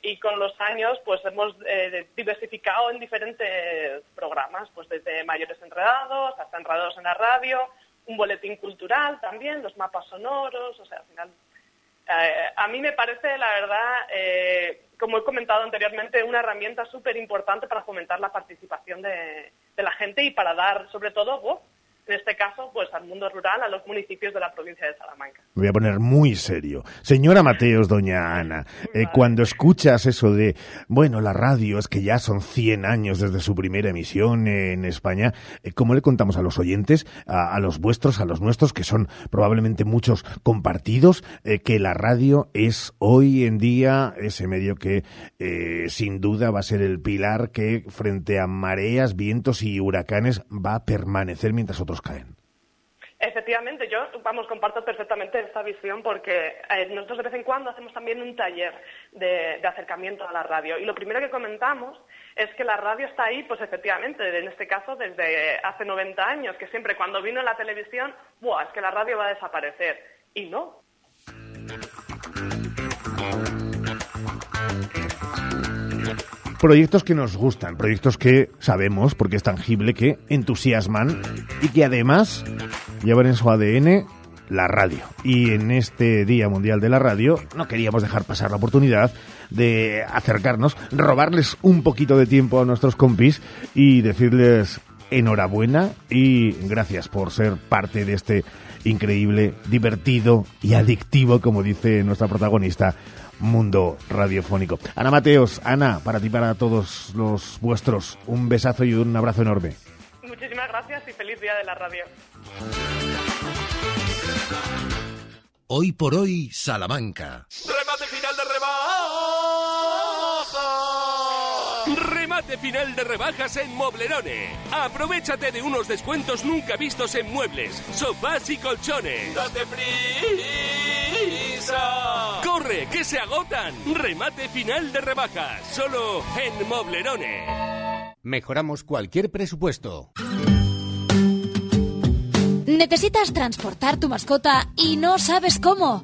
y 0.01 0.19
con 0.19 0.37
los 0.37 0.59
años 0.59 0.99
pues 1.05 1.23
hemos 1.23 1.55
eh, 1.65 2.07
diversificado 2.15 2.91
en 2.91 2.99
diferentes 2.99 4.03
programas, 4.15 4.69
pues 4.73 4.89
desde 4.89 5.23
mayores 5.23 5.57
enredados 5.61 6.37
hasta 6.39 6.57
enredados 6.57 6.97
en 6.97 7.03
la 7.03 7.13
radio, 7.13 7.69
un 8.07 8.17
boletín 8.17 8.57
cultural 8.57 9.19
también, 9.21 9.61
los 9.61 9.77
mapas 9.77 10.05
sonoros, 10.07 10.79
o 10.79 10.85
sea, 10.85 10.99
al 10.99 11.05
final 11.05 11.29
eh, 12.07 12.45
a 12.55 12.67
mí 12.67 12.79
me 12.79 12.91
parece, 12.91 13.37
la 13.37 13.51
verdad, 13.53 14.07
eh, 14.13 14.85
como 14.99 15.17
he 15.17 15.23
comentado 15.23 15.63
anteriormente, 15.63 16.23
una 16.23 16.39
herramienta 16.39 16.85
súper 16.85 17.15
importante 17.15 17.67
para 17.67 17.83
fomentar 17.83 18.19
la 18.19 18.31
participación 18.31 19.01
de, 19.01 19.51
la 19.77 19.91
gente 19.93 20.23
y 20.23 20.31
para 20.31 20.53
dar, 20.53 20.89
sobre 20.91 21.11
todo, 21.11 21.39
voz, 21.41 21.59
en 22.07 22.15
este 22.15 22.35
caso, 22.35 22.71
pues 22.73 22.89
al 22.93 23.05
mundo 23.05 23.29
rural, 23.29 23.61
a 23.61 23.69
los 23.69 23.85
municipios 23.87 24.33
de 24.33 24.39
la 24.39 24.53
provincia 24.53 24.87
de 24.87 24.97
Salamanca. 24.97 25.41
Me 25.55 25.61
voy 25.61 25.67
a 25.67 25.73
poner 25.73 25.99
muy 25.99 26.35
serio. 26.35 26.83
Señora 27.01 27.43
Mateos, 27.43 27.87
doña 27.87 28.37
Ana, 28.37 28.65
eh, 28.93 29.05
cuando 29.13 29.43
escuchas 29.43 30.05
eso 30.05 30.33
de, 30.33 30.55
bueno, 30.87 31.21
la 31.21 31.33
radio 31.33 31.79
es 31.79 31.87
que 31.87 32.01
ya 32.01 32.19
son 32.19 32.41
100 32.41 32.85
años 32.85 33.19
desde 33.19 33.39
su 33.39 33.55
primera 33.55 33.89
emisión 33.89 34.47
en 34.47 34.85
España, 34.85 35.33
eh, 35.63 35.71
¿cómo 35.71 35.93
le 35.93 36.01
contamos 36.01 36.37
a 36.37 36.41
los 36.41 36.59
oyentes, 36.59 37.05
a, 37.27 37.55
a 37.55 37.59
los 37.59 37.79
vuestros, 37.79 38.19
a 38.19 38.25
los 38.25 38.41
nuestros, 38.41 38.73
que 38.73 38.83
son 38.83 39.07
probablemente 39.29 39.85
muchos 39.85 40.23
compartidos, 40.43 41.23
eh, 41.43 41.59
que 41.59 41.79
la 41.79 41.93
radio 41.93 42.49
es 42.53 42.93
hoy 42.99 43.45
en 43.45 43.57
día 43.57 44.13
ese 44.17 44.47
medio 44.47 44.75
que 44.75 45.03
eh, 45.39 45.85
sin 45.89 46.21
duda 46.21 46.51
va 46.51 46.59
a 46.59 46.63
ser 46.63 46.81
el 46.81 46.99
pilar 46.99 47.51
que 47.51 47.85
frente 47.89 48.39
a 48.39 48.47
mareas, 48.47 49.15
vientos 49.15 49.63
y 49.63 49.79
huracanes 49.79 50.41
va 50.51 50.75
a 50.75 50.85
permanecer 50.85 51.53
mientras 51.53 51.81
otros 51.81 52.00
caen? 52.01 52.35
Efectivamente, 53.19 53.87
yo, 53.87 54.07
vamos, 54.23 54.47
comparto 54.47 54.83
perfectamente 54.83 55.39
esta 55.39 55.61
visión 55.61 56.01
porque 56.01 56.59
eh, 56.69 56.87
nosotros 56.87 57.19
de 57.19 57.23
vez 57.25 57.33
en 57.35 57.43
cuando 57.43 57.69
hacemos 57.69 57.93
también 57.93 58.19
un 58.19 58.35
taller 58.35 58.73
de, 59.11 59.59
de 59.61 59.67
acercamiento 59.67 60.27
a 60.27 60.31
la 60.31 60.41
radio 60.41 60.79
y 60.79 60.85
lo 60.85 60.95
primero 60.95 61.19
que 61.19 61.29
comentamos 61.29 61.99
es 62.35 62.49
que 62.55 62.63
la 62.63 62.77
radio 62.77 63.05
está 63.05 63.25
ahí, 63.25 63.43
pues 63.43 63.61
efectivamente, 63.61 64.27
en 64.39 64.47
este 64.47 64.67
caso 64.67 64.95
desde 64.95 65.59
hace 65.59 65.85
90 65.85 66.27
años, 66.27 66.55
que 66.55 66.67
siempre 66.69 66.95
cuando 66.95 67.21
vino 67.21 67.43
la 67.43 67.55
televisión, 67.55 68.11
¡buah! 68.39 68.63
Es 68.63 68.69
que 68.69 68.81
la 68.81 68.89
radio 68.89 69.19
va 69.19 69.27
a 69.27 69.33
desaparecer. 69.35 70.03
Y 70.33 70.49
no, 70.49 70.81
Proyectos 76.61 77.03
que 77.03 77.15
nos 77.15 77.37
gustan, 77.37 77.75
proyectos 77.75 78.19
que 78.19 78.51
sabemos, 78.59 79.15
porque 79.15 79.35
es 79.35 79.41
tangible, 79.41 79.95
que 79.95 80.19
entusiasman 80.29 81.19
y 81.63 81.69
que 81.69 81.83
además 81.83 82.45
llevan 83.03 83.25
en 83.25 83.33
su 83.33 83.49
ADN 83.49 84.05
la 84.47 84.67
radio. 84.67 84.99
Y 85.23 85.49
en 85.49 85.71
este 85.71 86.23
Día 86.23 86.49
Mundial 86.49 86.79
de 86.79 86.89
la 86.89 86.99
Radio 86.99 87.39
no 87.57 87.67
queríamos 87.67 88.03
dejar 88.03 88.25
pasar 88.25 88.51
la 88.51 88.57
oportunidad 88.57 89.11
de 89.49 90.03
acercarnos, 90.03 90.77
robarles 90.91 91.57
un 91.63 91.81
poquito 91.81 92.15
de 92.15 92.27
tiempo 92.27 92.61
a 92.61 92.65
nuestros 92.65 92.95
compis 92.95 93.41
y 93.73 94.01
decirles 94.01 94.81
enhorabuena 95.09 95.89
y 96.11 96.51
gracias 96.67 97.07
por 97.07 97.31
ser 97.31 97.55
parte 97.55 98.05
de 98.05 98.13
este 98.13 98.45
increíble, 98.83 99.55
divertido 99.67 100.45
y 100.61 100.75
adictivo, 100.75 101.41
como 101.41 101.63
dice 101.63 102.03
nuestra 102.03 102.27
protagonista, 102.27 102.95
mundo 103.41 103.97
radiofónico. 104.09 104.79
Ana 104.95 105.11
Mateos, 105.11 105.61
Ana, 105.63 105.99
para 106.03 106.19
ti, 106.19 106.29
para 106.29 106.55
todos 106.55 107.11
los 107.15 107.59
vuestros, 107.59 108.17
un 108.27 108.47
besazo 108.49 108.83
y 108.83 108.93
un 108.93 109.15
abrazo 109.15 109.41
enorme. 109.41 109.75
muchísimas 110.27 110.67
gracias 110.69 111.03
y 111.07 111.13
feliz 111.13 111.39
día 111.41 111.55
de 111.55 111.63
la 111.65 111.75
radio. 111.75 112.03
Hoy 115.67 115.91
por 115.93 116.15
hoy, 116.15 116.49
Salamanca. 116.51 117.47
Remate 117.65 118.05
final 118.07 118.35
de 118.35 118.43
rebajas. 118.43 118.71
Remate 122.09 122.57
final 122.57 122.95
de 122.95 123.03
rebajas 123.05 123.57
en 123.57 123.73
Moblerone. 123.75 124.49
Aprovechate 124.71 125.51
de 125.51 125.61
unos 125.61 125.87
descuentos 125.87 126.43
nunca 126.43 126.75
vistos 126.75 127.15
en 127.15 127.31
muebles, 127.31 127.81
sofás 127.93 128.49
y 128.49 128.57
colchones. 128.57 129.33
¡Date 129.33 129.65
prisa! 131.61 132.41
¡Corre, 132.43 132.87
que 132.91 133.03
se 133.03 133.19
agotan! 133.19 133.73
Remate 133.93 134.49
final 134.49 134.91
de 134.91 135.01
rebajas, 135.01 135.61
solo 135.71 136.23
en 136.39 136.67
Moblerone. 136.67 138.15
Mejoramos 138.23 138.83
cualquier 138.83 139.31
presupuesto. 139.31 140.11
¿Necesitas 142.65 143.33
transportar 143.33 143.99
tu 143.99 144.09
mascota 144.09 144.69
y 144.75 144.95
no 144.97 145.19
sabes 145.19 145.59
cómo? 145.59 146.03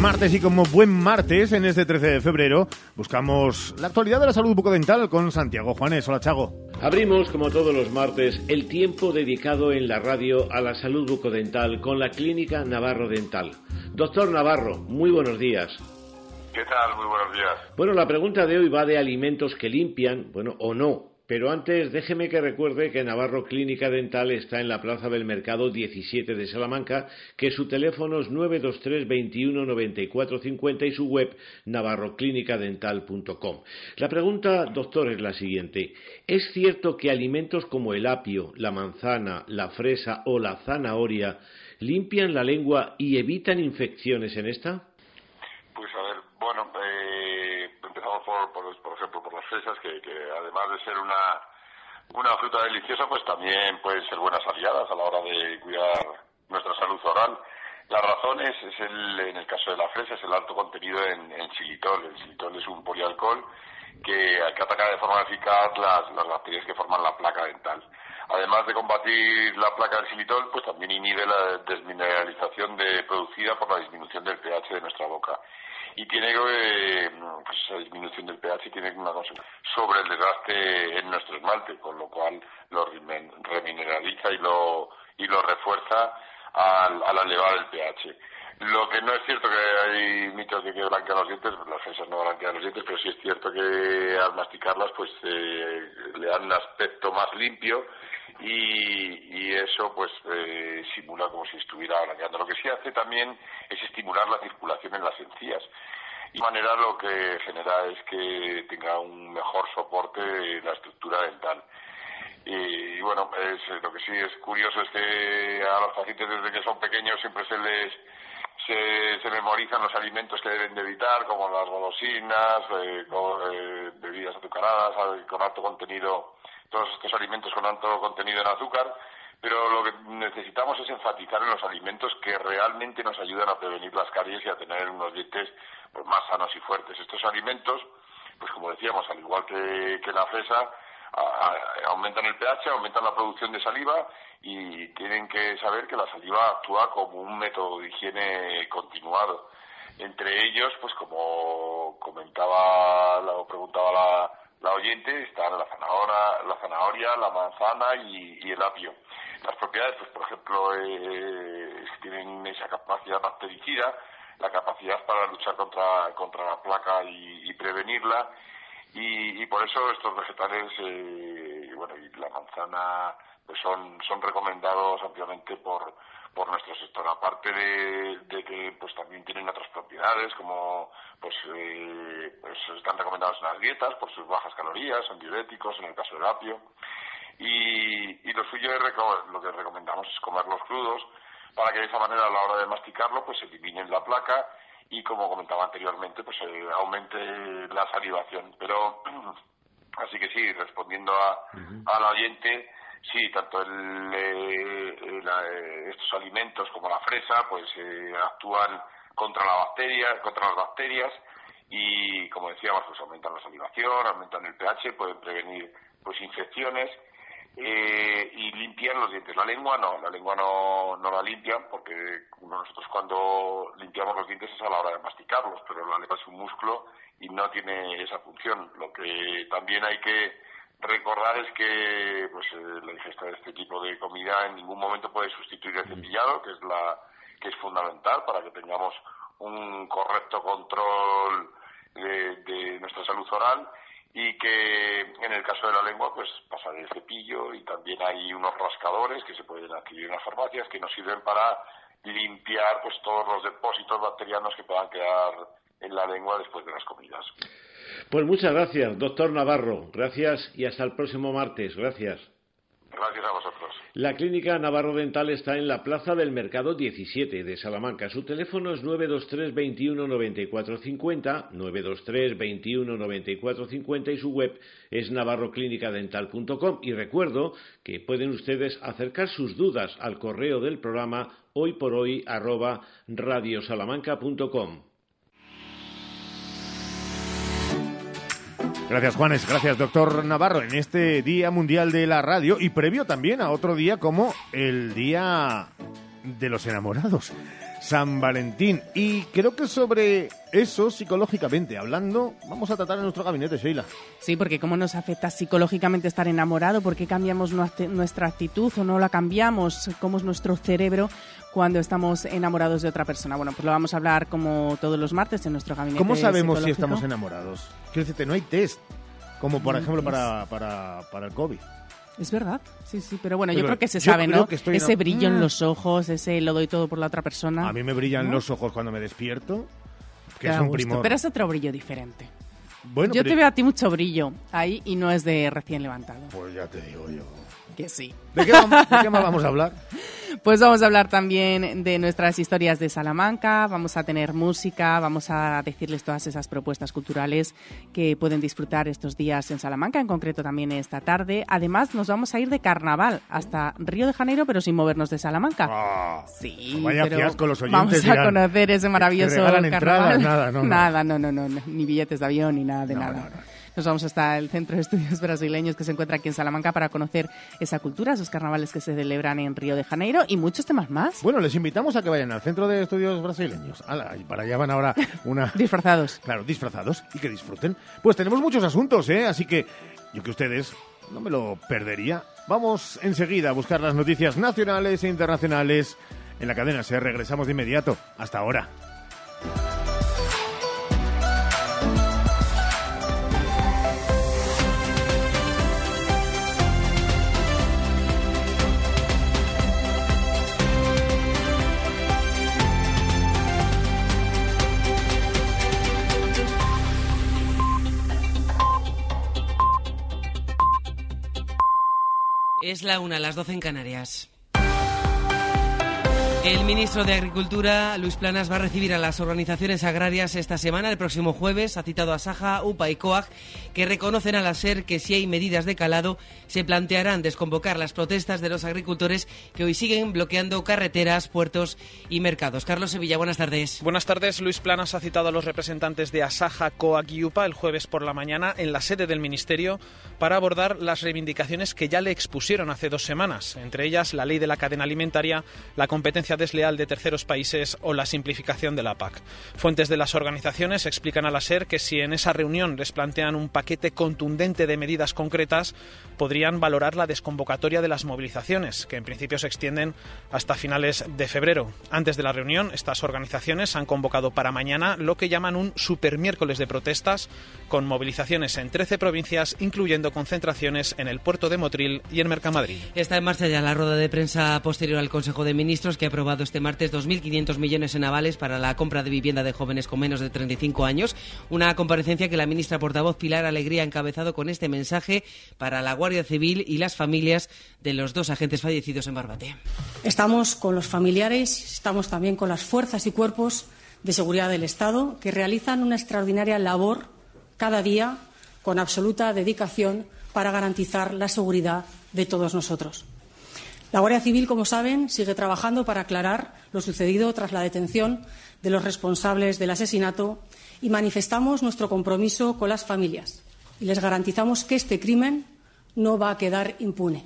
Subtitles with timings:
[0.00, 4.32] Martes y como buen martes, en este 13 de febrero, buscamos la actualidad de la
[4.32, 6.06] salud bucodental con Santiago Juanes.
[6.06, 6.52] Hola, Chago.
[6.82, 11.80] Abrimos, como todos los martes, el tiempo dedicado en la radio a la salud bucodental
[11.80, 13.52] con la Clínica Navarro Dental.
[13.94, 15.74] Doctor Navarro, muy buenos días.
[16.52, 16.96] ¿Qué tal?
[16.96, 17.76] Muy buenos días.
[17.76, 21.15] Bueno, la pregunta de hoy va de alimentos que limpian, bueno, o no.
[21.26, 25.70] Pero antes, déjeme que recuerde que Navarro Clínica Dental está en la Plaza del Mercado
[25.70, 33.62] 17 de Salamanca, que su teléfono es 923 21 94 50 y su web navarroclinicadental.com.
[33.96, 35.94] La pregunta, doctor, es la siguiente.
[36.28, 41.38] ¿Es cierto que alimentos como el apio, la manzana, la fresa o la zanahoria
[41.80, 44.84] limpian la lengua y evitan infecciones en esta?
[45.74, 46.15] Pues a ver,
[46.46, 51.42] bueno, eh, empezamos por, por, ejemplo, por las fresas, que, que además de ser una,
[52.14, 56.06] una fruta deliciosa, pues también pueden ser buenas aliadas a la hora de cuidar
[56.48, 57.36] nuestra salud oral.
[57.88, 61.04] La razón es, es el, en el caso de la fresa, es el alto contenido
[61.04, 62.04] en, en xilitol.
[62.04, 63.44] El xilitol es un polialcohol
[64.04, 67.82] que, que ataca de forma eficaz las, las bacterias que forman la placa dental.
[68.28, 73.70] Además de combatir la placa del xilitol, pues también inhibe la desmineralización de, producida por
[73.70, 75.38] la disminución del pH de nuestra boca.
[75.94, 77.10] Y tiene, eh,
[77.52, 82.08] esa disminución del pH tiene una consecuencia sobre el desgaste en nuestro esmalte, con lo
[82.08, 86.12] cual lo remin- remineraliza y lo, y lo refuerza
[86.52, 88.16] al, al elevar el pH.
[88.58, 92.08] Lo que no es cierto que hay mitos de que blanquean los dientes, las fresas
[92.08, 96.44] no blanquean los dientes, pero sí es cierto que al masticarlas pues eh, le dan
[96.44, 97.86] un aspecto más limpio
[98.40, 102.38] y, y eso pues eh, simula como si estuviera blanqueando.
[102.38, 105.62] Lo que sí hace también es estimular la circulación en las encías.
[106.32, 111.62] Y de manera lo que genera es que tenga un mejor soporte la estructura dental.
[112.44, 116.62] Y, bueno, es, lo que sí es curioso es que a los pacientes desde que
[116.62, 117.92] son pequeños siempre se les
[118.66, 123.04] se, memorizan los alimentos que deben de evitar, como las golosinas, eh,
[123.52, 126.36] eh, bebidas azucaradas, eh, con alto contenido,
[126.70, 128.94] todos estos alimentos con alto contenido en azúcar,
[129.40, 133.94] pero lo que necesitamos es enfatizar en los alimentos que realmente nos ayudan a prevenir
[133.94, 135.48] las caries y a tener unos dientes
[135.92, 136.98] pues, más sanos y fuertes.
[136.98, 137.80] Estos alimentos,
[138.38, 140.70] pues como decíamos, al igual que, que la fresa,
[141.12, 141.54] a-
[141.86, 144.08] aumentan el pH, aumentan la producción de saliva
[144.42, 149.50] y tienen que saber que la saliva actúa como un método de higiene continuado.
[149.98, 154.32] Entre ellos, pues como comentaba la- o preguntaba la,
[154.66, 158.92] la oyente, están la zanahoria, la, zanahoria, la manzana y, el apio.
[159.44, 163.94] Las propiedades, pues por ejemplo, eh, tienen esa capacidad bactericida,
[164.40, 168.28] la capacidad para luchar contra, contra la placa y, prevenirla,
[168.92, 173.14] y, y por eso estos vegetales, eh, bueno, y la manzana,
[173.46, 175.94] pues son, son recomendados ampliamente por,
[176.36, 182.38] por nuestro sector, aparte de, de que pues también tienen otras propiedades, como pues, eh,
[182.42, 186.14] pues están recomendados en las dietas por sus bajas calorías, son diuréticos, en el caso
[186.14, 186.60] del apio,
[187.38, 188.82] y, y lo suyo es
[189.32, 191.02] lo que recomendamos es comerlos crudos,
[191.54, 194.46] para que de esa manera a la hora de masticarlo pues eliminen la placa
[194.90, 197.18] y como comentaba anteriormente pues eh, aumente
[197.68, 198.54] la salivación.
[198.58, 199.02] Pero
[199.96, 201.46] así que sí respondiendo a,
[201.86, 202.70] a la oyente
[203.02, 208.80] sí tanto el, eh, eh, eh, estos alimentos como la fresa pues eh, actúan
[209.14, 211.12] contra la bacteria contra las bacterias
[211.68, 215.72] y como decíamos pues aumentan la salivación aumentan el pH pueden prevenir
[216.02, 216.90] pues infecciones
[217.56, 219.34] eh, y limpian los dientes.
[219.34, 221.94] La lengua no, la lengua no, no la limpian porque
[222.42, 226.26] nosotros cuando limpiamos los dientes es a la hora de masticarlos, pero la lengua es
[226.26, 226.86] un músculo
[227.18, 228.70] y no tiene esa función.
[228.76, 230.38] Lo que también hay que
[230.80, 235.12] recordar es que pues, eh, la ingesta de este tipo de comida en ningún momento
[235.12, 236.98] puede sustituir el cepillado, que es la
[237.40, 238.94] que es fundamental para que tengamos
[239.38, 241.50] un correcto control
[241.94, 243.68] de, de nuestra salud oral
[244.14, 248.32] y que en el caso de la lengua pues pasar el cepillo y también hay
[248.32, 251.62] unos rascadores que se pueden adquirir en las farmacias que nos sirven para
[252.02, 255.34] limpiar pues todos los depósitos bacterianos que puedan quedar
[255.80, 257.26] en la lengua después de las comidas.
[258.10, 259.90] Pues muchas gracias, doctor Navarro.
[259.92, 261.74] Gracias y hasta el próximo martes.
[261.76, 262.20] Gracias.
[262.90, 263.74] Gracias a vosotros.
[263.94, 268.08] La clínica Navarro Dental está en la Plaza del Mercado 17 de Salamanca.
[268.08, 274.58] Su teléfono es 923 21 94 50, 923 21 94 50 y su web
[274.90, 276.78] es navarroclinicadental.com.
[276.82, 282.22] Y recuerdo que pueden ustedes acercar sus dudas al correo del programa hoy por hoy
[282.26, 284.82] arroba radiosalamanca.com.
[288.88, 289.48] Gracias, Juanes.
[289.48, 290.62] Gracias, doctor Navarro.
[290.62, 294.94] En este Día Mundial de la Radio y previo también a otro día como el
[294.94, 295.68] Día
[296.22, 297.32] de los Enamorados,
[297.86, 298.82] San Valentín.
[298.94, 303.84] Y creo que sobre eso, psicológicamente hablando, vamos a tratar en nuestro gabinete, Sheila.
[304.18, 308.98] Sí, porque cómo nos afecta psicológicamente estar enamorado, por qué cambiamos nuestra actitud o no
[308.98, 311.08] la cambiamos, cómo es nuestro cerebro
[311.52, 313.36] cuando estamos enamorados de otra persona.
[313.36, 316.64] Bueno, pues lo vamos a hablar como todos los martes en nuestro gabinete ¿Cómo sabemos
[316.64, 317.68] si estamos enamorados?
[317.92, 318.80] Quiero decirte, no hay test,
[319.40, 321.60] como por No ejemplo para, para, para el COVID.
[322.18, 324.46] Es verdad, sí, sí, pero bueno, yo creo que se sabe, ¿no?
[324.46, 325.40] que estoy ese brillo en Mm.
[325.40, 327.68] los ojos, ese lo doy todo por la otra persona.
[327.68, 328.32] A mí me brillan ¿No?
[328.32, 329.66] los ojos cuando me despierto,
[330.38, 331.02] que es un primor.
[331.02, 332.26] Pero es otro brillo diferente.
[332.84, 335.82] Bueno, yo pero- te veo a ti mucho brillo ahí y no es de recién
[335.82, 336.20] levantado.
[336.30, 337.24] Pues ya te digo yo.
[337.76, 338.14] Que sí.
[338.34, 339.72] ¿De qué, vamos, ¿De qué más vamos a hablar?
[340.42, 345.28] Pues vamos a hablar también de nuestras historias de Salamanca, vamos a tener música, vamos
[345.30, 347.54] a decirles todas esas propuestas culturales
[347.92, 351.44] que pueden disfrutar estos días en Salamanca, en concreto también esta tarde.
[351.48, 355.18] Además, nos vamos a ir de carnaval hasta Río de Janeiro, pero sin movernos de
[355.18, 355.68] Salamanca.
[355.68, 360.22] Ah, sí, vaya pero fiasco, los oyentes vamos a conocer ese maravilloso carnaval.
[360.22, 360.68] nada, no, no.
[360.76, 363.30] Nada, no, no, no, no, ni billetes de avión ni nada de No, nada.
[363.76, 363.86] No, no.
[363.86, 366.88] Nos vamos hasta el Centro de Estudios Brasileños que se encuentra aquí en Salamanca para
[366.88, 367.28] conocer
[367.60, 371.22] esa cultura, esos carnavales que se celebran en Río de Janeiro y muchos temas más.
[371.22, 373.82] Bueno, les invitamos a que vayan al Centro de Estudios Brasileños.
[373.86, 375.52] Ala, y para allá van ahora una...
[375.54, 376.20] disfrazados.
[376.24, 377.76] Claro, disfrazados y que disfruten.
[378.02, 379.26] Pues tenemos muchos asuntos, ¿eh?
[379.26, 379.66] Así que
[380.14, 380.72] yo que ustedes
[381.12, 382.22] no me lo perdería.
[382.48, 385.96] Vamos enseguida a buscar las noticias nacionales e internacionales
[386.40, 386.82] en la cadena.
[386.82, 387.96] Se regresamos de inmediato.
[388.16, 388.68] Hasta ahora.
[412.66, 414.28] Es la una, las doce en Canarias.
[416.46, 420.92] El ministro de Agricultura, Luis Planas, va a recibir a las organizaciones agrarias esta semana,
[420.92, 421.76] el próximo jueves.
[421.76, 423.26] Ha citado a Saja, UPA y COAG,
[423.74, 427.92] que reconocen a la SER que si hay medidas de calado, se plantearán desconvocar las
[427.92, 429.26] protestas de los agricultores
[429.56, 431.78] que hoy siguen bloqueando carreteras, puertos
[432.08, 432.64] y mercados.
[432.64, 433.82] Carlos Sevilla, buenas tardes.
[433.82, 434.40] Buenas tardes.
[434.40, 438.02] Luis Planas ha citado a los representantes de Asaja, COAG y UPA el jueves por
[438.02, 439.80] la mañana en la sede del Ministerio
[440.20, 444.38] para abordar las reivindicaciones que ya le expusieron hace dos semanas, entre ellas la ley
[444.38, 445.42] de la cadena alimentaria,
[445.74, 449.20] la competencia desleal de terceros países o la simplificación de la PAC.
[449.56, 453.34] Fuentes de las organizaciones explican a la SER que si en esa reunión les plantean
[453.34, 455.74] un paquete contundente de medidas concretas,
[456.16, 459.94] podrían valorar la desconvocatoria de las movilizaciones, que en principio se extienden
[460.30, 461.72] hasta finales de febrero.
[461.90, 466.18] Antes de la reunión, estas organizaciones han convocado para mañana lo que llaman un super
[466.18, 467.28] miércoles de protestas,
[467.68, 472.78] con movilizaciones en 13 provincias, incluyendo concentraciones en el puerto de Motril y en Mercamadrid.
[472.94, 476.10] Está en marcha ya la rueda de prensa posterior al Consejo de Ministros que ha
[476.26, 480.00] aprobado este martes 2.500 millones en avales para la compra de vivienda de jóvenes con
[480.00, 481.14] menos de 35 años.
[481.50, 485.22] Una comparecencia que la ministra portavoz Pilar Alegría ha encabezado con este mensaje
[485.56, 487.48] para la Guardia Civil y las familias
[487.80, 489.54] de los dos agentes fallecidos en Barbate.
[490.02, 493.66] Estamos con los familiares, estamos también con las fuerzas y cuerpos
[494.02, 497.06] de seguridad del Estado que realizan una extraordinaria labor
[497.56, 498.18] cada día
[498.62, 503.04] con absoluta dedicación para garantizar la seguridad de todos nosotros.
[503.92, 508.26] La Guardia Civil, como saben, sigue trabajando para aclarar lo sucedido tras la detención
[508.62, 510.38] de los responsables del asesinato
[510.82, 513.42] y manifestamos nuestro compromiso con las familias
[513.80, 515.44] y les garantizamos que este crimen
[515.94, 517.24] no va a quedar impune.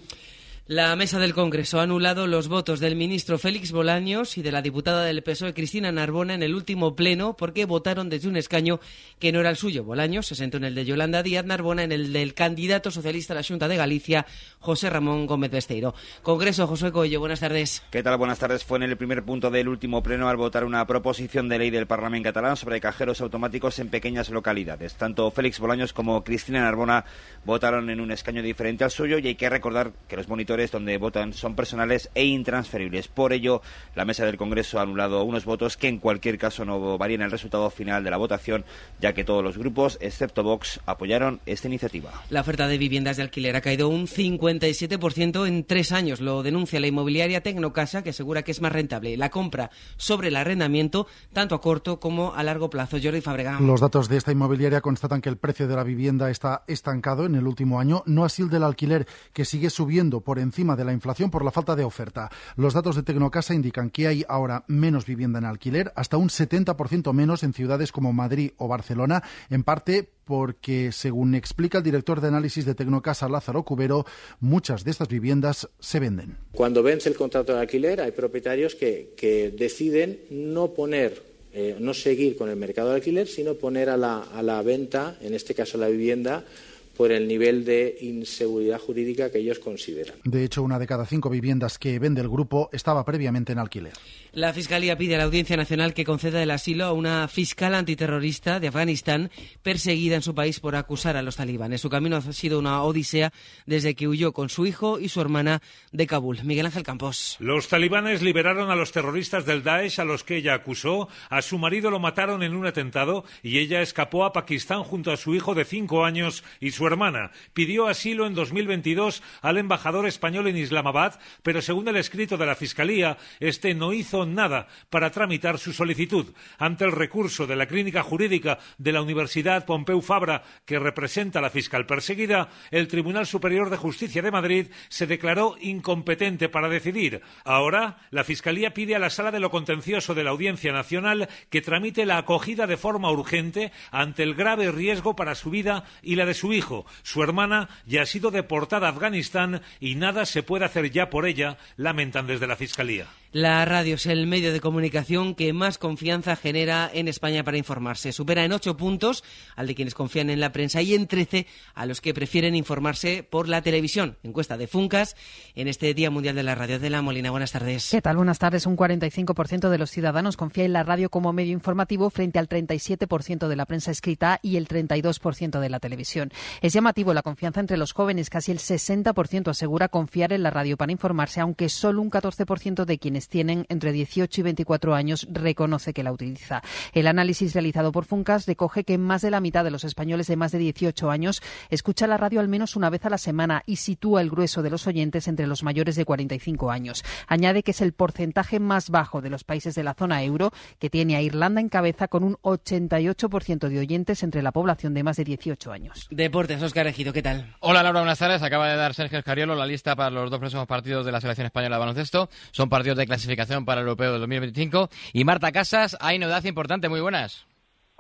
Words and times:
La 0.66 0.94
mesa 0.94 1.18
del 1.18 1.34
Congreso 1.34 1.80
ha 1.80 1.82
anulado 1.82 2.28
los 2.28 2.46
votos 2.46 2.78
del 2.78 2.94
ministro 2.94 3.38
Félix 3.38 3.72
Bolaños 3.72 4.38
y 4.38 4.42
de 4.42 4.52
la 4.52 4.62
diputada 4.62 5.04
del 5.04 5.22
PSOE 5.22 5.52
Cristina 5.52 5.90
Narbona 5.90 6.34
en 6.34 6.44
el 6.44 6.54
último 6.54 6.94
pleno 6.94 7.36
porque 7.36 7.64
votaron 7.64 8.08
desde 8.08 8.28
un 8.28 8.36
escaño 8.36 8.78
que 9.18 9.32
no 9.32 9.40
era 9.40 9.50
el 9.50 9.56
suyo. 9.56 9.82
Bolaños 9.82 10.26
se 10.26 10.36
sentó 10.36 10.58
en 10.58 10.64
el 10.64 10.76
de 10.76 10.84
Yolanda 10.84 11.24
Díaz, 11.24 11.44
Narbona 11.44 11.82
en 11.82 11.90
el 11.90 12.12
del 12.12 12.34
candidato 12.34 12.92
socialista 12.92 13.32
a 13.32 13.36
la 13.36 13.42
Junta 13.42 13.66
de 13.66 13.76
Galicia, 13.76 14.26
José 14.60 14.90
Ramón 14.90 15.26
Gómez 15.26 15.50
Besteiro. 15.50 15.92
Congreso, 16.22 16.68
José 16.68 16.92
Coello, 16.92 17.18
buenas 17.18 17.40
tardes. 17.40 17.82
¿Qué 17.90 18.04
tal? 18.04 18.16
Buenas 18.16 18.38
tardes. 18.38 18.62
Fue 18.62 18.78
en 18.78 18.84
el 18.84 18.96
primer 18.96 19.24
punto 19.24 19.50
del 19.50 19.68
último 19.68 20.04
pleno 20.04 20.28
al 20.28 20.36
votar 20.36 20.64
una 20.64 20.86
proposición 20.86 21.48
de 21.48 21.58
ley 21.58 21.70
del 21.70 21.86
Parlamento 21.86 22.20
catalán 22.20 22.56
sobre 22.56 22.80
cajeros 22.80 23.20
automáticos 23.20 23.78
en 23.78 23.88
pequeñas 23.88 24.30
localidades. 24.30 24.94
Tanto 24.94 25.30
Félix 25.30 25.58
Bolaños 25.58 25.92
como 25.92 26.22
Cristina 26.22 26.62
Narbona 26.62 27.04
votaron 27.44 27.88
en 27.90 28.00
un 28.00 28.12
escaño 28.12 28.42
diferente 28.42 28.84
al 28.84 28.90
suyo 28.90 29.18
y 29.18 29.26
hay 29.26 29.34
que 29.36 29.48
recordar 29.48 29.92
que 30.08 30.16
los 30.16 30.28
monitores 30.28 30.59
donde 30.68 30.98
votan 30.98 31.32
son 31.32 31.56
personales 31.56 32.10
e 32.14 32.26
intransferibles. 32.26 33.08
Por 33.08 33.32
ello, 33.32 33.62
la 33.94 34.04
mesa 34.04 34.26
del 34.26 34.36
Congreso 34.36 34.78
ha 34.78 34.82
anulado 34.82 35.24
unos 35.24 35.46
votos 35.46 35.78
que 35.78 35.88
en 35.88 35.98
cualquier 35.98 36.36
caso 36.36 36.66
no 36.66 36.98
varían 36.98 37.22
el 37.22 37.30
resultado 37.30 37.70
final 37.70 38.04
de 38.04 38.10
la 38.10 38.18
votación, 38.18 38.64
ya 39.00 39.14
que 39.14 39.24
todos 39.24 39.42
los 39.42 39.56
grupos, 39.56 39.96
excepto 40.02 40.42
Vox, 40.42 40.80
apoyaron 40.84 41.40
esta 41.46 41.68
iniciativa. 41.68 42.12
La 42.28 42.42
oferta 42.42 42.68
de 42.68 42.76
viviendas 42.76 43.16
de 43.16 43.22
alquiler 43.22 43.56
ha 43.56 43.60
caído 43.62 43.88
un 43.88 44.06
57% 44.06 45.46
en 45.46 45.64
tres 45.64 45.92
años. 45.92 46.20
Lo 46.20 46.42
denuncia 46.42 46.80
la 46.80 46.88
inmobiliaria 46.88 47.42
Tecnocasa, 47.42 48.02
que 48.02 48.10
asegura 48.10 48.42
que 48.42 48.50
es 48.50 48.60
más 48.60 48.72
rentable 48.72 49.16
la 49.16 49.30
compra 49.30 49.70
sobre 49.96 50.28
el 50.28 50.36
arrendamiento, 50.36 51.06
tanto 51.32 51.54
a 51.54 51.60
corto 51.60 52.00
como 52.00 52.34
a 52.34 52.42
largo 52.42 52.68
plazo. 52.68 52.98
Jordi 53.02 53.20
Fabregat. 53.20 53.60
Los 53.60 53.80
datos 53.80 54.08
de 54.08 54.16
esta 54.16 54.32
inmobiliaria 54.32 54.80
constatan 54.80 55.20
que 55.20 55.28
el 55.28 55.36
precio 55.36 55.68
de 55.68 55.76
la 55.76 55.84
vivienda 55.84 56.30
está 56.30 56.64
estancado 56.66 57.24
en 57.24 57.36
el 57.36 57.46
último 57.46 57.78
año, 57.78 58.02
no 58.06 58.24
así 58.24 58.42
el 58.42 58.50
del 58.50 58.64
alquiler, 58.64 59.06
que 59.32 59.44
sigue 59.44 59.70
subiendo 59.70 60.20
por 60.20 60.39
encima 60.42 60.76
de 60.76 60.84
la 60.84 60.92
inflación 60.92 61.30
por 61.30 61.44
la 61.44 61.50
falta 61.50 61.76
de 61.76 61.84
oferta. 61.84 62.30
Los 62.56 62.74
datos 62.74 62.96
de 62.96 63.02
Tecnocasa 63.02 63.54
indican 63.54 63.90
que 63.90 64.06
hay 64.06 64.24
ahora 64.28 64.64
menos 64.66 65.06
vivienda 65.06 65.38
en 65.38 65.44
alquiler, 65.44 65.92
hasta 65.96 66.16
un 66.16 66.28
70% 66.28 67.12
menos 67.12 67.42
en 67.42 67.52
ciudades 67.52 67.92
como 67.92 68.12
Madrid 68.12 68.52
o 68.56 68.68
Barcelona, 68.68 69.22
en 69.50 69.64
parte 69.64 70.08
porque, 70.24 70.92
según 70.92 71.34
explica 71.34 71.78
el 71.78 71.84
director 71.84 72.20
de 72.20 72.28
análisis 72.28 72.64
de 72.64 72.74
Tecnocasa, 72.74 73.28
Lázaro 73.28 73.64
Cubero, 73.64 74.04
muchas 74.38 74.84
de 74.84 74.92
estas 74.92 75.08
viviendas 75.08 75.68
se 75.80 75.98
venden. 75.98 76.36
Cuando 76.52 76.82
vence 76.82 77.08
el 77.08 77.16
contrato 77.16 77.52
de 77.52 77.60
alquiler, 77.60 78.00
hay 78.00 78.12
propietarios 78.12 78.76
que, 78.76 79.14
que 79.16 79.50
deciden 79.50 80.20
no 80.30 80.68
poner 80.68 81.30
eh, 81.52 81.76
no 81.80 81.94
seguir 81.94 82.36
con 82.36 82.48
el 82.48 82.54
mercado 82.54 82.90
de 82.90 82.96
alquiler, 82.96 83.26
sino 83.26 83.54
poner 83.54 83.90
a 83.90 83.96
la, 83.96 84.20
a 84.20 84.40
la 84.40 84.62
venta, 84.62 85.18
en 85.20 85.34
este 85.34 85.52
caso 85.52 85.78
la 85.78 85.88
vivienda, 85.88 86.44
por 87.00 87.12
el 87.12 87.26
nivel 87.26 87.64
de 87.64 87.96
inseguridad 88.02 88.78
jurídica 88.78 89.30
que 89.30 89.38
ellos 89.38 89.58
consideran. 89.58 90.16
De 90.22 90.44
hecho, 90.44 90.62
una 90.62 90.78
de 90.78 90.86
cada 90.86 91.06
cinco 91.06 91.30
viviendas 91.30 91.78
que 91.78 91.98
vende 91.98 92.20
el 92.20 92.28
grupo 92.28 92.68
estaba 92.74 93.06
previamente 93.06 93.52
en 93.52 93.58
alquiler. 93.58 93.94
La 94.32 94.52
Fiscalía 94.52 94.98
pide 94.98 95.14
a 95.14 95.18
la 95.18 95.24
Audiencia 95.24 95.56
Nacional 95.56 95.94
que 95.94 96.04
conceda 96.04 96.42
el 96.42 96.50
asilo 96.50 96.84
a 96.84 96.92
una 96.92 97.26
fiscal 97.26 97.74
antiterrorista 97.74 98.60
de 98.60 98.68
Afganistán 98.68 99.30
perseguida 99.62 100.14
en 100.14 100.20
su 100.20 100.34
país 100.34 100.60
por 100.60 100.76
acusar 100.76 101.16
a 101.16 101.22
los 101.22 101.36
talibanes. 101.36 101.80
Su 101.80 101.88
camino 101.88 102.16
ha 102.16 102.32
sido 102.34 102.58
una 102.58 102.82
odisea 102.82 103.32
desde 103.64 103.94
que 103.94 104.06
huyó 104.06 104.32
con 104.32 104.50
su 104.50 104.66
hijo 104.66 105.00
y 105.00 105.08
su 105.08 105.22
hermana 105.22 105.62
de 105.92 106.06
Kabul. 106.06 106.44
Miguel 106.44 106.66
Ángel 106.66 106.82
Campos. 106.82 107.38
Los 107.40 107.68
talibanes 107.68 108.20
liberaron 108.20 108.70
a 108.70 108.76
los 108.76 108.92
terroristas 108.92 109.46
del 109.46 109.62
Daesh 109.62 110.00
a 110.00 110.04
los 110.04 110.22
que 110.22 110.36
ella 110.36 110.52
acusó. 110.52 111.08
A 111.30 111.40
su 111.40 111.56
marido 111.56 111.90
lo 111.90 111.98
mataron 111.98 112.42
en 112.42 112.54
un 112.54 112.66
atentado 112.66 113.24
y 113.42 113.56
ella 113.56 113.80
escapó 113.80 114.26
a 114.26 114.34
Pakistán 114.34 114.84
junto 114.84 115.10
a 115.12 115.16
su 115.16 115.34
hijo 115.34 115.54
de 115.54 115.64
cinco 115.64 116.04
años 116.04 116.44
y 116.60 116.72
su 116.72 116.89
hermana. 116.90 117.30
Pidió 117.52 117.86
asilo 117.88 118.26
en 118.26 118.34
2022 118.34 119.22
al 119.42 119.58
embajador 119.58 120.06
español 120.06 120.48
en 120.48 120.56
Islamabad, 120.56 121.18
pero 121.42 121.62
según 121.62 121.88
el 121.88 121.96
escrito 121.96 122.36
de 122.36 122.46
la 122.46 122.54
Fiscalía, 122.54 123.16
este 123.38 123.74
no 123.74 123.92
hizo 123.92 124.26
nada 124.26 124.68
para 124.90 125.10
tramitar 125.10 125.58
su 125.58 125.72
solicitud. 125.72 126.34
Ante 126.58 126.84
el 126.84 126.92
recurso 126.92 127.46
de 127.46 127.56
la 127.56 127.66
clínica 127.66 128.02
jurídica 128.02 128.58
de 128.78 128.92
la 128.92 129.02
Universidad 129.02 129.64
Pompeu 129.64 130.00
Fabra, 130.02 130.42
que 130.64 130.78
representa 130.78 131.38
a 131.38 131.42
la 131.42 131.50
fiscal 131.50 131.86
perseguida, 131.86 132.48
el 132.70 132.88
Tribunal 132.88 133.26
Superior 133.26 133.70
de 133.70 133.76
Justicia 133.76 134.22
de 134.22 134.30
Madrid 134.30 134.66
se 134.88 135.06
declaró 135.06 135.56
incompetente 135.60 136.48
para 136.48 136.68
decidir. 136.68 137.22
Ahora, 137.44 137.98
la 138.10 138.24
Fiscalía 138.24 138.74
pide 138.74 138.96
a 138.96 138.98
la 138.98 139.10
Sala 139.10 139.30
de 139.30 139.40
lo 139.40 139.50
Contencioso 139.50 140.14
de 140.14 140.24
la 140.24 140.30
Audiencia 140.30 140.72
Nacional 140.72 141.28
que 141.50 141.62
tramite 141.62 142.06
la 142.06 142.18
acogida 142.18 142.66
de 142.66 142.76
forma 142.76 143.10
urgente 143.10 143.72
ante 143.90 144.22
el 144.22 144.34
grave 144.34 144.70
riesgo 144.70 145.16
para 145.16 145.34
su 145.34 145.50
vida 145.50 145.84
y 146.02 146.16
la 146.16 146.26
de 146.26 146.34
su 146.34 146.52
hijo. 146.52 146.69
Su 147.02 147.22
hermana 147.22 147.68
ya 147.86 148.02
ha 148.02 148.06
sido 148.06 148.30
deportada 148.30 148.86
a 148.86 148.90
Afganistán 148.90 149.62
y 149.80 149.94
nada 149.94 150.26
se 150.26 150.42
puede 150.42 150.64
hacer 150.64 150.90
ya 150.90 151.10
por 151.10 151.26
ella, 151.26 151.58
lamentan 151.76 152.26
desde 152.26 152.46
la 152.46 152.56
Fiscalía. 152.56 153.06
La 153.32 153.64
radio 153.64 153.94
es 153.94 154.06
el 154.06 154.26
medio 154.26 154.52
de 154.52 154.58
comunicación 154.58 155.36
que 155.36 155.52
más 155.52 155.78
confianza 155.78 156.34
genera 156.34 156.90
en 156.92 157.06
España 157.06 157.44
para 157.44 157.58
informarse. 157.58 158.10
Supera 158.10 158.44
en 158.44 158.52
ocho 158.52 158.76
puntos 158.76 159.22
al 159.54 159.68
de 159.68 159.76
quienes 159.76 159.94
confían 159.94 160.30
en 160.30 160.40
la 160.40 160.50
prensa 160.50 160.82
y 160.82 160.94
en 160.94 161.06
trece 161.06 161.46
a 161.74 161.86
los 161.86 162.00
que 162.00 162.12
prefieren 162.12 162.56
informarse 162.56 163.22
por 163.22 163.48
la 163.48 163.62
televisión. 163.62 164.16
Encuesta 164.24 164.56
de 164.56 164.66
Funcas 164.66 165.14
en 165.54 165.68
este 165.68 165.94
Día 165.94 166.10
Mundial 166.10 166.34
de 166.34 166.42
la 166.42 166.56
Radio 166.56 166.80
de 166.80 166.90
la 166.90 167.02
Molina. 167.02 167.30
Buenas 167.30 167.52
tardes. 167.52 167.88
¿Qué 167.88 168.02
tal? 168.02 168.16
Buenas 168.16 168.40
tardes. 168.40 168.66
Un 168.66 168.76
45% 168.76 169.68
de 169.68 169.78
los 169.78 169.92
ciudadanos 169.92 170.36
confía 170.36 170.64
en 170.64 170.72
la 170.72 170.82
radio 170.82 171.08
como 171.08 171.32
medio 171.32 171.52
informativo 171.52 172.10
frente 172.10 172.40
al 172.40 172.48
37% 172.48 173.46
de 173.46 173.54
la 173.54 173.64
prensa 173.64 173.92
escrita 173.92 174.40
y 174.42 174.56
el 174.56 174.66
32% 174.66 175.60
de 175.60 175.70
la 175.70 175.78
televisión. 175.78 176.32
Es 176.62 176.72
llamativo 176.72 177.14
la 177.14 177.22
confianza 177.22 177.60
entre 177.60 177.76
los 177.76 177.92
jóvenes. 177.92 178.28
Casi 178.28 178.50
el 178.50 178.58
60% 178.58 179.50
asegura 179.50 179.86
confiar 179.86 180.32
en 180.32 180.42
la 180.42 180.50
radio 180.50 180.76
para 180.76 180.90
informarse, 180.90 181.40
aunque 181.40 181.68
solo 181.68 182.02
un 182.02 182.10
14% 182.10 182.84
de 182.84 182.98
quienes 182.98 183.19
tienen 183.28 183.66
entre 183.68 183.92
18 183.92 184.40
y 184.40 184.44
24 184.44 184.94
años 184.94 185.26
reconoce 185.30 185.92
que 185.92 186.02
la 186.02 186.12
utiliza. 186.12 186.62
El 186.92 187.06
análisis 187.06 187.54
realizado 187.54 187.92
por 187.92 188.04
Funcas 188.04 188.46
recoge 188.46 188.84
que 188.84 188.98
más 188.98 189.22
de 189.22 189.30
la 189.30 189.40
mitad 189.40 189.64
de 189.64 189.70
los 189.70 189.84
españoles 189.84 190.26
de 190.26 190.36
más 190.36 190.52
de 190.52 190.58
18 190.58 191.10
años 191.10 191.42
escucha 191.70 192.06
la 192.06 192.16
radio 192.16 192.40
al 192.40 192.48
menos 192.48 192.76
una 192.76 192.90
vez 192.90 193.04
a 193.06 193.10
la 193.10 193.18
semana 193.18 193.62
y 193.66 193.76
sitúa 193.76 194.20
el 194.20 194.30
grueso 194.30 194.62
de 194.62 194.70
los 194.70 194.86
oyentes 194.86 195.28
entre 195.28 195.46
los 195.46 195.62
mayores 195.62 195.96
de 195.96 196.04
45 196.04 196.70
años. 196.70 197.04
Añade 197.26 197.62
que 197.62 197.72
es 197.72 197.80
el 197.80 197.92
porcentaje 197.92 198.60
más 198.60 198.90
bajo 198.90 199.20
de 199.20 199.30
los 199.30 199.44
países 199.44 199.74
de 199.74 199.84
la 199.84 199.94
zona 199.94 200.22
euro, 200.22 200.52
que 200.78 200.90
tiene 200.90 201.16
a 201.16 201.22
Irlanda 201.22 201.60
en 201.60 201.68
cabeza 201.68 202.08
con 202.08 202.24
un 202.24 202.36
88% 202.42 203.68
de 203.68 203.78
oyentes 203.78 204.22
entre 204.22 204.42
la 204.42 204.52
población 204.52 204.94
de 204.94 205.02
más 205.02 205.16
de 205.16 205.24
18 205.24 205.72
años. 205.72 206.08
Deportes, 206.10 206.62
Oscar 206.62 206.86
Ejido, 206.86 207.12
¿qué 207.12 207.22
tal? 207.22 207.54
Hola 207.60 207.82
Laura, 207.82 208.00
buenas 208.00 208.18
tardes. 208.18 208.42
Acaba 208.42 208.68
de 208.68 208.76
dar 208.76 208.94
Sergio 208.94 209.18
Escariolo 209.18 209.54
la 209.54 209.66
lista 209.66 209.96
para 209.96 210.10
los 210.10 210.30
dos 210.30 210.38
próximos 210.38 210.66
partidos 210.66 211.06
de 211.06 211.12
la 211.12 211.20
selección 211.20 211.46
española 211.46 211.76
de 211.76 211.80
baloncesto. 211.80 212.28
Son 212.50 212.68
partidos 212.68 212.98
de 212.98 213.06
clasificación 213.10 213.64
para 213.64 213.80
el 213.82 213.86
europeo 213.86 214.12
del 214.12 214.20
2025. 214.20 214.88
Y 215.12 215.24
Marta 215.24 215.52
Casas, 215.52 215.96
hay 216.00 216.18
novedad 216.18 216.44
importante, 216.44 216.88
muy 216.88 217.00
buenas. 217.00 217.49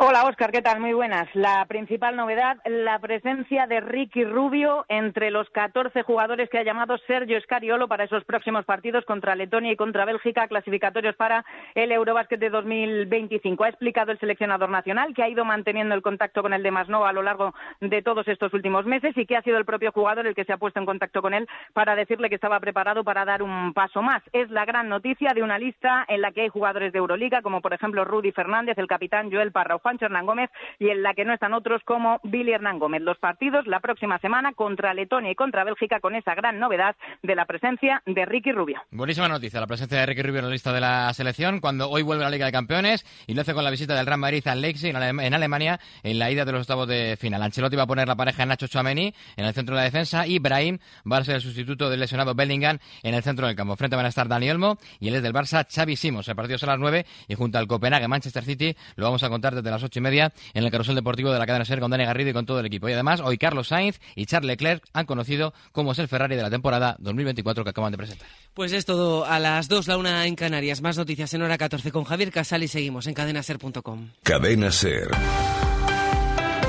Hola, 0.02 0.24
Óscar, 0.24 0.50
¿qué 0.50 0.62
tal? 0.62 0.80
Muy 0.80 0.94
buenas. 0.94 1.28
La 1.34 1.62
principal 1.66 2.16
novedad, 2.16 2.56
la 2.64 2.98
presencia 3.00 3.66
de 3.66 3.80
Ricky 3.80 4.24
Rubio 4.24 4.86
entre 4.88 5.30
los 5.30 5.50
14 5.50 6.04
jugadores 6.04 6.48
que 6.48 6.56
ha 6.56 6.62
llamado 6.62 6.96
Sergio 7.06 7.38
Scariolo 7.42 7.86
para 7.86 8.04
esos 8.04 8.24
próximos 8.24 8.64
partidos 8.64 9.04
contra 9.04 9.34
Letonia 9.34 9.72
y 9.72 9.76
contra 9.76 10.06
Bélgica, 10.06 10.48
clasificatorios 10.48 11.16
para 11.16 11.44
el 11.74 11.92
Eurobásquet 11.92 12.40
de 12.40 12.48
2025. 12.48 13.62
Ha 13.62 13.68
explicado 13.68 14.10
el 14.10 14.18
seleccionador 14.18 14.70
nacional 14.70 15.12
que 15.12 15.22
ha 15.22 15.28
ido 15.28 15.44
manteniendo 15.44 15.94
el 15.94 16.00
contacto 16.00 16.40
con 16.40 16.54
el 16.54 16.62
de 16.62 16.70
Masnova 16.70 17.10
a 17.10 17.12
lo 17.12 17.22
largo 17.22 17.52
de 17.82 18.00
todos 18.00 18.26
estos 18.26 18.54
últimos 18.54 18.86
meses 18.86 19.14
y 19.18 19.26
que 19.26 19.36
ha 19.36 19.42
sido 19.42 19.58
el 19.58 19.66
propio 19.66 19.92
jugador 19.92 20.26
el 20.26 20.34
que 20.34 20.46
se 20.46 20.54
ha 20.54 20.56
puesto 20.56 20.80
en 20.80 20.86
contacto 20.86 21.20
con 21.20 21.34
él 21.34 21.46
para 21.74 21.94
decirle 21.94 22.30
que 22.30 22.36
estaba 22.36 22.58
preparado 22.58 23.04
para 23.04 23.26
dar 23.26 23.42
un 23.42 23.74
paso 23.74 24.00
más. 24.00 24.22
Es 24.32 24.48
la 24.48 24.64
gran 24.64 24.88
noticia 24.88 25.34
de 25.34 25.42
una 25.42 25.58
lista 25.58 26.06
en 26.08 26.22
la 26.22 26.32
que 26.32 26.40
hay 26.40 26.48
jugadores 26.48 26.90
de 26.94 27.00
Euroliga, 27.00 27.42
como 27.42 27.60
por 27.60 27.74
ejemplo 27.74 28.06
Rudy 28.06 28.32
Fernández, 28.32 28.78
el 28.78 28.86
capitán 28.86 29.30
Joel 29.30 29.52
Parra 29.52 29.74
Juancho 29.90 30.06
Hernán 30.06 30.26
Gómez 30.26 30.50
y 30.78 30.88
en 30.88 31.02
la 31.02 31.14
que 31.14 31.24
no 31.24 31.34
están 31.34 31.52
otros 31.52 31.82
como 31.84 32.20
Billy 32.22 32.52
Hernán 32.52 32.78
Gómez. 32.78 33.02
Los 33.02 33.18
partidos 33.18 33.66
la 33.66 33.80
próxima 33.80 34.18
semana 34.20 34.52
contra 34.52 34.94
Letonia 34.94 35.32
y 35.32 35.34
contra 35.34 35.64
Bélgica 35.64 35.98
con 35.98 36.14
esa 36.14 36.36
gran 36.36 36.60
novedad 36.60 36.94
de 37.24 37.34
la 37.34 37.44
presencia 37.44 38.00
de 38.06 38.24
Ricky 38.24 38.52
Rubio. 38.52 38.80
Buenísima 38.92 39.28
noticia, 39.28 39.58
la 39.58 39.66
presencia 39.66 39.98
de 39.98 40.06
Ricky 40.06 40.22
Rubio 40.22 40.38
en 40.38 40.44
la 40.44 40.52
lista 40.52 40.72
de 40.72 40.80
la 40.80 41.12
selección 41.12 41.60
cuando 41.60 41.90
hoy 41.90 42.02
vuelve 42.02 42.22
a 42.22 42.26
la 42.28 42.30
Liga 42.30 42.46
de 42.46 42.52
Campeones 42.52 43.04
y 43.26 43.34
lo 43.34 43.40
hace 43.40 43.52
con 43.52 43.64
la 43.64 43.70
visita 43.70 43.96
del 43.96 44.06
Real 44.06 44.20
Madrid 44.20 44.46
al 44.46 44.60
Leipzig 44.60 44.94
en 44.94 45.34
Alemania 45.34 45.80
en 46.04 46.18
la 46.20 46.30
ida 46.30 46.44
de 46.44 46.52
los 46.52 46.60
octavos 46.60 46.86
de 46.86 47.16
final. 47.18 47.42
Ancelotti 47.42 47.74
va 47.74 47.82
a 47.82 47.88
poner 47.88 48.06
la 48.06 48.14
pareja 48.14 48.46
Nacho 48.46 48.68
Chouameni 48.68 49.12
en 49.36 49.44
el 49.44 49.52
centro 49.54 49.74
de 49.74 49.80
la 49.80 49.84
defensa 49.84 50.24
y 50.24 50.38
Brahim 50.38 50.78
va 51.10 51.16
a 51.16 51.24
ser 51.24 51.34
el 51.34 51.40
sustituto 51.40 51.90
del 51.90 51.98
lesionado 51.98 52.36
Bellingham 52.36 52.78
en 53.02 53.14
el 53.14 53.24
centro 53.24 53.48
del 53.48 53.56
campo. 53.56 53.74
Frente 53.74 53.96
van 53.96 54.06
a 54.06 54.10
estar 54.10 54.28
Dani 54.28 54.50
Olmo 54.50 54.78
y 55.00 55.08
el 55.08 55.16
es 55.16 55.22
del 55.24 55.32
Barça 55.32 55.66
Xavi 55.68 55.96
Simons. 55.96 56.28
El 56.28 56.36
partido 56.36 56.54
es 56.56 56.62
a 56.62 56.68
las 56.68 56.78
9 56.78 57.04
y 57.26 57.34
junto 57.34 57.58
al 57.58 57.66
Copenhague 57.66 58.06
Manchester 58.06 58.44
City 58.44 58.76
lo 58.94 59.04
vamos 59.04 59.24
a 59.24 59.28
contar 59.28 59.54
desde 59.54 59.70
las 59.70 59.79
ocho 59.82 59.98
y 59.98 60.02
media 60.02 60.32
en 60.54 60.64
el 60.64 60.70
carrusel 60.70 60.94
deportivo 60.94 61.32
de 61.32 61.38
la 61.38 61.46
cadena 61.46 61.64
SER 61.64 61.80
con 61.80 61.90
Dani 61.90 62.04
Garrido 62.04 62.30
y 62.30 62.32
con 62.32 62.46
todo 62.46 62.60
el 62.60 62.66
equipo. 62.66 62.88
Y 62.88 62.92
además, 62.92 63.20
hoy 63.20 63.38
Carlos 63.38 63.68
Sainz 63.68 64.00
y 64.14 64.26
Charles 64.26 64.48
Leclerc 64.48 64.84
han 64.92 65.06
conocido 65.06 65.52
cómo 65.72 65.92
es 65.92 65.98
el 65.98 66.08
Ferrari 66.08 66.36
de 66.36 66.42
la 66.42 66.50
temporada 66.50 66.96
2024 66.98 67.64
que 67.64 67.70
acaban 67.70 67.92
de 67.92 67.98
presentar. 67.98 68.28
Pues 68.54 68.72
es 68.72 68.84
todo 68.84 69.24
a 69.24 69.38
las 69.38 69.68
2, 69.68 69.88
la 69.88 69.96
una 69.96 70.26
en 70.26 70.36
Canarias. 70.36 70.82
Más 70.82 70.96
noticias 70.96 71.32
en 71.34 71.42
hora 71.42 71.58
14 71.58 71.90
con 71.92 72.04
Javier 72.04 72.30
Casal 72.30 72.62
y 72.62 72.68
seguimos 72.68 73.06
en 73.06 73.14
cadenaser.com. 73.14 74.10
Cadena 74.22 74.70
Ser. 74.70 75.08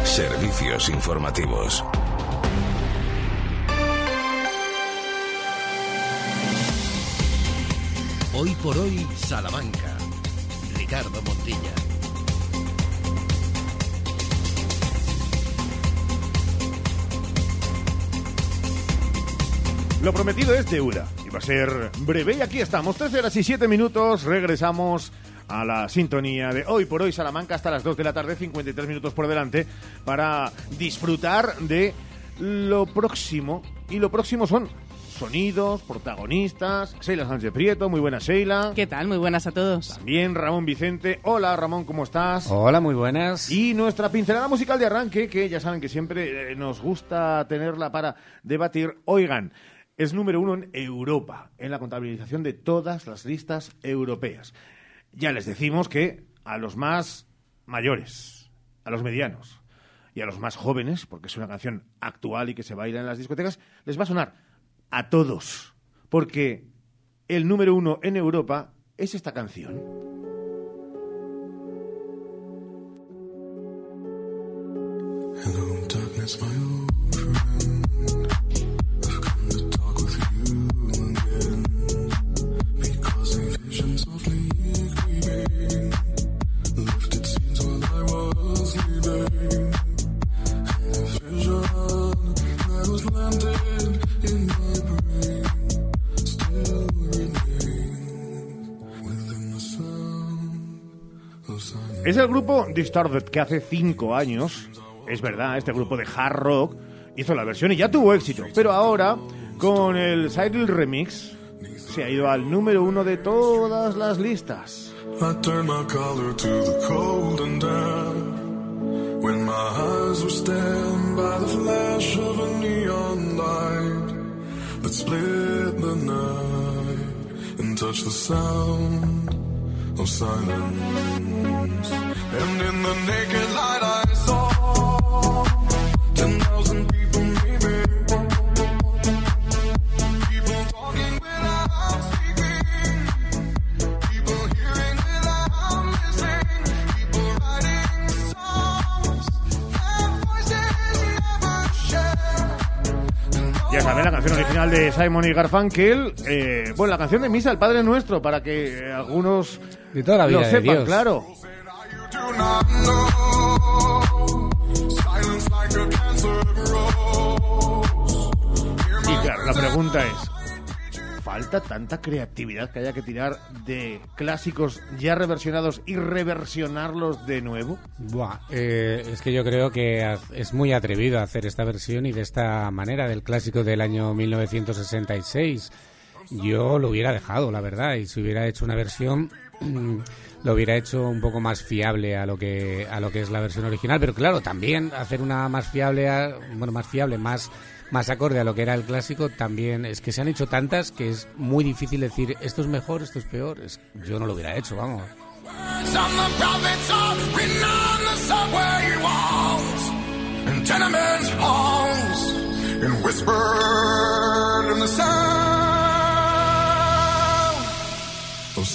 Servicios 0.03 0.89
informativos. 0.89 1.83
Hoy 8.33 8.55
por 8.55 8.77
hoy, 8.77 9.05
Salamanca. 9.15 9.97
Ricardo 10.75 11.21
Montilla. 11.21 11.90
Lo 20.03 20.11
prometido 20.11 20.55
es 20.55 20.69
deuda. 20.69 21.07
Y 21.23 21.29
va 21.29 21.37
a 21.37 21.41
ser 21.41 21.91
breve. 21.99 22.35
Y 22.35 22.41
aquí 22.41 22.59
estamos, 22.59 22.95
13 22.95 23.19
horas 23.19 23.35
y 23.35 23.43
7 23.43 23.67
minutos. 23.67 24.23
Regresamos 24.23 25.11
a 25.47 25.63
la 25.63 25.89
sintonía 25.89 26.49
de 26.49 26.65
hoy 26.65 26.85
por 26.85 27.03
hoy 27.03 27.11
Salamanca 27.11 27.53
hasta 27.53 27.69
las 27.69 27.83
2 27.83 27.97
de 27.97 28.03
la 28.03 28.11
tarde, 28.11 28.35
53 28.35 28.87
minutos 28.87 29.13
por 29.13 29.27
delante, 29.27 29.67
para 30.03 30.51
disfrutar 30.79 31.55
de 31.59 31.93
lo 32.39 32.87
próximo. 32.87 33.61
Y 33.91 33.99
lo 33.99 34.09
próximo 34.09 34.47
son 34.47 34.69
sonidos, 35.21 35.83
protagonistas. 35.83 36.95
Sheila 36.99 37.27
Sánchez 37.27 37.51
Prieto, 37.51 37.87
muy 37.87 37.99
buenas 37.99 38.23
Sheila. 38.23 38.71
¿Qué 38.75 38.87
tal? 38.87 39.07
Muy 39.07 39.17
buenas 39.17 39.45
a 39.45 39.51
todos. 39.51 39.97
También 39.97 40.33
Ramón 40.33 40.65
Vicente. 40.65 41.19
Hola 41.21 41.55
Ramón, 41.55 41.85
¿cómo 41.85 42.05
estás? 42.05 42.49
Hola, 42.49 42.79
muy 42.79 42.95
buenas. 42.95 43.51
Y 43.51 43.75
nuestra 43.75 44.09
pincelada 44.09 44.47
musical 44.47 44.79
de 44.79 44.87
arranque, 44.87 45.27
que 45.27 45.47
ya 45.47 45.59
saben 45.59 45.79
que 45.79 45.89
siempre 45.89 46.53
eh, 46.53 46.55
nos 46.55 46.81
gusta 46.81 47.45
tenerla 47.47 47.91
para 47.91 48.15
debatir. 48.41 48.97
Oigan, 49.05 49.53
es 49.97 50.13
número 50.13 50.39
uno 50.39 50.55
en 50.55 50.69
Europa, 50.73 51.51
en 51.57 51.71
la 51.71 51.79
contabilización 51.79 52.43
de 52.43 52.53
todas 52.53 53.07
las 53.07 53.25
listas 53.25 53.75
europeas. 53.83 54.53
Ya 55.11 55.31
les 55.31 55.45
decimos 55.45 55.89
que 55.89 56.25
a 56.43 56.57
los 56.57 56.75
más 56.77 57.27
mayores, 57.65 58.51
a 58.83 58.89
los 58.89 59.03
medianos 59.03 59.61
y 60.13 60.21
a 60.21 60.25
los 60.25 60.39
más 60.39 60.55
jóvenes, 60.55 61.05
porque 61.05 61.27
es 61.27 61.37
una 61.37 61.47
canción 61.47 61.83
actual 61.99 62.49
y 62.49 62.55
que 62.55 62.63
se 62.63 62.75
baila 62.75 62.99
en 62.99 63.05
las 63.05 63.17
discotecas, 63.17 63.59
les 63.85 63.97
va 63.97 64.03
a 64.03 64.07
sonar 64.07 64.33
a 64.89 65.09
todos, 65.09 65.73
porque 66.09 66.67
el 67.27 67.47
número 67.47 67.75
uno 67.75 67.99
en 68.03 68.17
Europa 68.17 68.73
es 68.97 69.15
esta 69.15 69.33
canción. 69.33 69.75
Hello, 75.43 75.87
darkness, 75.87 76.37
Es 102.03 102.17
el 102.17 102.27
grupo 102.27 102.65
Distorted 102.73 103.23
que 103.25 103.39
hace 103.39 103.61
cinco 103.61 104.15
años, 104.15 104.69
es 105.07 105.21
verdad, 105.21 105.57
este 105.57 105.71
grupo 105.71 105.95
de 105.97 106.05
hard 106.15 106.35
rock 106.35 106.75
hizo 107.15 107.35
la 107.35 107.43
versión 107.43 107.71
y 107.71 107.75
ya 107.75 107.91
tuvo 107.91 108.13
éxito. 108.13 108.43
Pero 108.55 108.71
ahora, 108.71 109.17
con 109.59 109.95
el 109.95 110.31
Cyril 110.31 110.67
Remix, 110.67 111.33
se 111.77 112.03
ha 112.03 112.09
ido 112.09 112.27
al 112.27 112.49
número 112.49 112.83
uno 112.83 113.03
de 113.03 113.17
todas 113.17 113.95
las 113.95 114.17
listas. 114.17 114.93
When 119.21 119.45
my 119.45 119.51
eyes 119.53 120.23
were 120.23 120.31
stabbed 120.31 121.15
by 121.15 121.37
the 121.37 121.47
flash 121.47 122.17
of 122.17 122.39
a 122.39 122.59
neon 122.59 123.37
light 123.37 124.81
that 124.81 124.91
split 124.91 125.77
the 125.79 125.95
night 125.95 127.59
and 127.59 127.77
touched 127.77 128.03
the 128.03 128.09
of 129.99 130.07
silence. 130.07 131.91
And 132.39 132.61
in 132.61 132.81
the 132.83 132.93
naked 133.07 133.49
light 133.55 133.83
I 133.83 134.13
saw 134.13 135.43
ten 136.13 136.39
thousand 136.39 136.87
people 136.91 137.21
maybe. 137.21 137.73
People 140.29 140.63
talking. 140.71 141.15
People 144.09 144.43
hearing. 144.55 144.97
Ya 153.71 153.79
la 154.03 154.11
canción 154.11 154.37
original 154.37 154.69
de 154.69 154.91
Simon 154.91 155.25
y 155.25 155.33
Garfunkel. 155.33 156.13
Eh, 156.27 156.73
bueno, 156.75 156.91
la 156.91 156.97
canción 156.97 157.21
de 157.21 157.29
Misa, 157.29 157.51
el 157.51 157.57
Padre 157.57 157.83
Nuestro, 157.83 158.21
para 158.21 158.43
que 158.43 158.91
algunos 158.91 159.61
De 159.93 160.03
toda 160.03 160.19
la 160.19 160.27
vida 160.27 160.39
lo 160.39 160.45
de 160.45 160.51
sepan, 160.51 160.63
Dios. 160.75 160.85
claro. 160.85 161.25
Y 169.03 169.15
claro, 169.23 169.45
la 169.45 169.53
pregunta 169.53 170.05
es, 170.05 171.21
¿falta 171.23 171.59
tanta 171.61 172.01
creatividad 172.01 172.71
que 172.71 172.79
haya 172.79 172.93
que 172.93 173.01
tirar 173.01 173.37
de 173.65 173.99
clásicos 174.15 174.81
ya 174.97 175.15
reversionados 175.15 175.81
y 175.85 175.95
reversionarlos 175.95 177.25
de 177.25 177.41
nuevo? 177.41 177.77
Buah, 177.97 178.39
eh, 178.51 179.03
es 179.11 179.21
que 179.21 179.33
yo 179.33 179.43
creo 179.43 179.71
que 179.71 180.17
es 180.33 180.53
muy 180.53 180.73
atrevido 180.73 181.19
hacer 181.19 181.45
esta 181.45 181.63
versión 181.63 182.05
y 182.05 182.11
de 182.11 182.21
esta 182.21 182.69
manera 182.71 183.07
del 183.07 183.23
clásico 183.23 183.63
del 183.63 183.81
año 183.81 184.13
1966. 184.13 185.71
Yo 186.29 186.79
lo 186.79 186.89
hubiera 186.89 187.11
dejado, 187.11 187.51
la 187.51 187.59
verdad, 187.59 187.95
y 187.95 188.05
si 188.05 188.21
hubiera 188.21 188.47
hecho 188.47 188.63
una 188.63 188.75
versión 188.75 189.31
lo 190.43 190.53
hubiera 190.53 190.75
hecho 190.75 191.07
un 191.07 191.21
poco 191.21 191.39
más 191.39 191.61
fiable 191.63 192.17
a 192.17 192.25
lo 192.25 192.37
que 192.37 192.87
a 192.89 192.99
lo 192.99 193.11
que 193.11 193.21
es 193.21 193.29
la 193.29 193.39
versión 193.39 193.65
original, 193.65 193.99
pero 193.99 194.13
claro, 194.13 194.41
también 194.41 194.91
hacer 194.97 195.21
una 195.21 195.47
más 195.49 195.69
fiable, 195.69 196.09
a- 196.09 196.35
bueno, 196.55 196.71
más 196.73 196.87
fiable, 196.87 197.17
más 197.17 197.49
más 197.91 198.09
acorde 198.09 198.39
a 198.39 198.43
lo 198.45 198.55
que 198.55 198.61
era 198.61 198.73
el 198.73 198.83
clásico, 198.83 199.27
también 199.29 199.85
es 199.85 199.99
que 199.99 200.11
se 200.13 200.21
han 200.21 200.29
hecho 200.29 200.47
tantas 200.47 200.91
que 200.93 201.09
es 201.09 201.27
muy 201.35 201.63
difícil 201.63 201.99
decir 201.99 202.37
esto 202.39 202.61
es 202.61 202.67
mejor, 202.67 203.01
esto 203.03 203.19
es 203.19 203.25
peor. 203.25 203.59
Es- 203.59 203.79
yo 204.07 204.17
no 204.17 204.25
lo 204.25 204.33
hubiera 204.33 204.55
hecho, 204.55 204.77
vamos. 204.77 205.03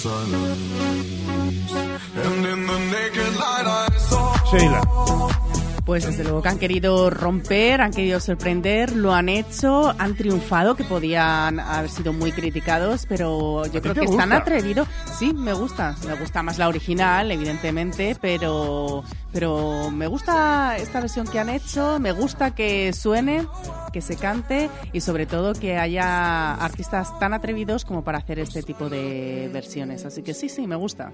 Silence. 0.07 1.73
And 2.15 2.45
in 2.45 2.67
the 2.67 2.79
naked 2.93 3.33
light 3.43 3.67
I 3.67 3.87
saw. 4.09 4.25
Sheila. 4.49 5.46
Pues 5.87 6.05
desde 6.05 6.25
luego 6.25 6.41
que 6.41 6.49
han 6.49 6.59
querido 6.59 7.09
romper, 7.09 7.79
han 7.79 7.93
querido 7.93 8.19
sorprender, 8.19 8.93
lo 8.93 9.13
han 9.13 9.29
hecho, 9.29 9.95
han 9.97 10.17
triunfado, 10.17 10.75
que 10.75 10.83
podían 10.83 11.61
haber 11.61 11.89
sido 11.89 12.11
muy 12.11 12.33
criticados, 12.33 13.05
pero 13.07 13.65
yo 13.67 13.81
creo 13.81 13.95
que 13.95 14.03
están 14.03 14.33
atrevidos. 14.33 14.85
Sí, 15.17 15.33
me 15.33 15.53
gusta, 15.53 15.95
me 16.05 16.15
gusta 16.15 16.43
más 16.43 16.57
la 16.57 16.67
original, 16.67 17.31
evidentemente, 17.31 18.17
pero, 18.19 19.05
pero 19.31 19.89
me 19.89 20.07
gusta 20.07 20.75
esta 20.75 20.99
versión 20.99 21.25
que 21.25 21.39
han 21.39 21.47
hecho, 21.47 21.99
me 22.01 22.11
gusta 22.11 22.53
que 22.53 22.91
suene, 22.91 23.47
que 23.93 24.01
se 24.01 24.17
cante 24.17 24.69
y 24.91 24.99
sobre 24.99 25.25
todo 25.25 25.53
que 25.53 25.77
haya 25.77 26.55
artistas 26.55 27.17
tan 27.17 27.33
atrevidos 27.33 27.85
como 27.85 28.03
para 28.03 28.17
hacer 28.17 28.39
este 28.39 28.61
tipo 28.61 28.89
de 28.89 29.49
versiones. 29.53 30.03
Así 30.03 30.21
que 30.21 30.33
sí, 30.33 30.49
sí, 30.49 30.67
me 30.67 30.75
gusta. 30.75 31.13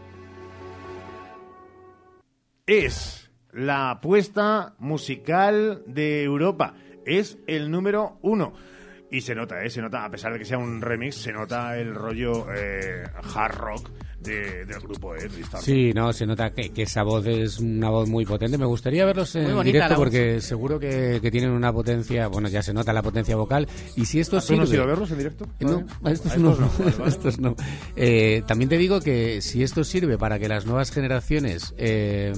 Es 2.66 3.23
la 3.54 3.92
apuesta 3.92 4.76
musical 4.80 5.84
de 5.88 6.24
Europa. 6.24 6.74
Es 7.06 7.38
el 7.48 7.70
número 7.72 8.18
uno. 8.22 8.54
Y 9.12 9.22
se 9.22 9.36
nota, 9.36 9.64
¿eh? 9.64 9.70
Se 9.70 9.80
nota, 9.82 10.06
a 10.06 10.10
pesar 10.10 10.34
de 10.34 10.40
que 10.40 10.46
sea 10.46 10.58
un 10.58 10.82
remix, 10.82 11.16
se 11.18 11.32
nota 11.32 11.78
el 11.78 11.94
rollo 11.94 12.48
eh, 12.52 13.04
hard 13.36 13.56
rock 13.56 13.90
de- 14.20 14.66
del 14.66 14.80
grupo, 14.80 15.14
¿eh? 15.16 15.28
Tristan. 15.30 15.62
Sí, 15.62 15.92
no, 15.94 16.12
se 16.14 16.26
nota 16.26 16.52
que, 16.52 16.72
que 16.72 16.84
esa 16.84 17.04
voz 17.04 17.28
es 17.28 17.60
una 17.60 17.92
voz 17.92 18.10
muy 18.10 18.26
potente. 18.26 18.58
Me 18.58 18.66
gustaría 18.66 19.06
verlos 19.06 19.36
en 19.36 19.62
directo 19.62 19.96
porque 19.98 20.42
seguro 20.42 20.80
que, 20.80 21.20
que 21.22 21.30
tienen 21.30 21.52
una 21.52 21.72
potencia, 21.72 22.28
bueno, 22.28 22.48
ya 22.50 22.64
se 22.64 22.74
nota 22.74 22.92
la 22.92 23.04
potencia 23.04 23.36
vocal. 23.36 23.68
Y 23.96 24.06
si 24.06 24.20
esto 24.20 24.38
¿Ah, 24.38 24.42
¿Tú 24.48 24.56
no 24.56 24.64
has 24.64 24.70
sirve... 24.70 24.78
ido 24.78 24.84
a 24.86 24.88
verlos 24.88 25.12
en 25.12 25.18
directo? 25.20 25.46
Eh, 25.60 25.66
No, 25.66 25.84
¿Vale? 26.02 26.10
a 26.10 26.12
estos 26.12 26.32
A 26.32 26.38
no. 26.38 26.52
estos 26.54 26.60
no, 26.60 26.72
vale, 26.86 26.98
vale. 26.98 27.10
estos 27.12 27.40
no. 27.40 27.56
Eh, 27.96 28.42
también 28.48 28.70
te 28.70 28.78
digo 28.80 29.00
que 29.00 29.42
si 29.42 29.62
esto 29.62 29.84
sirve 29.84 30.18
para 30.18 30.40
que 30.40 30.48
las 30.48 30.66
nuevas 30.66 30.90
generaciones 30.90 31.76
eh, 31.78 32.34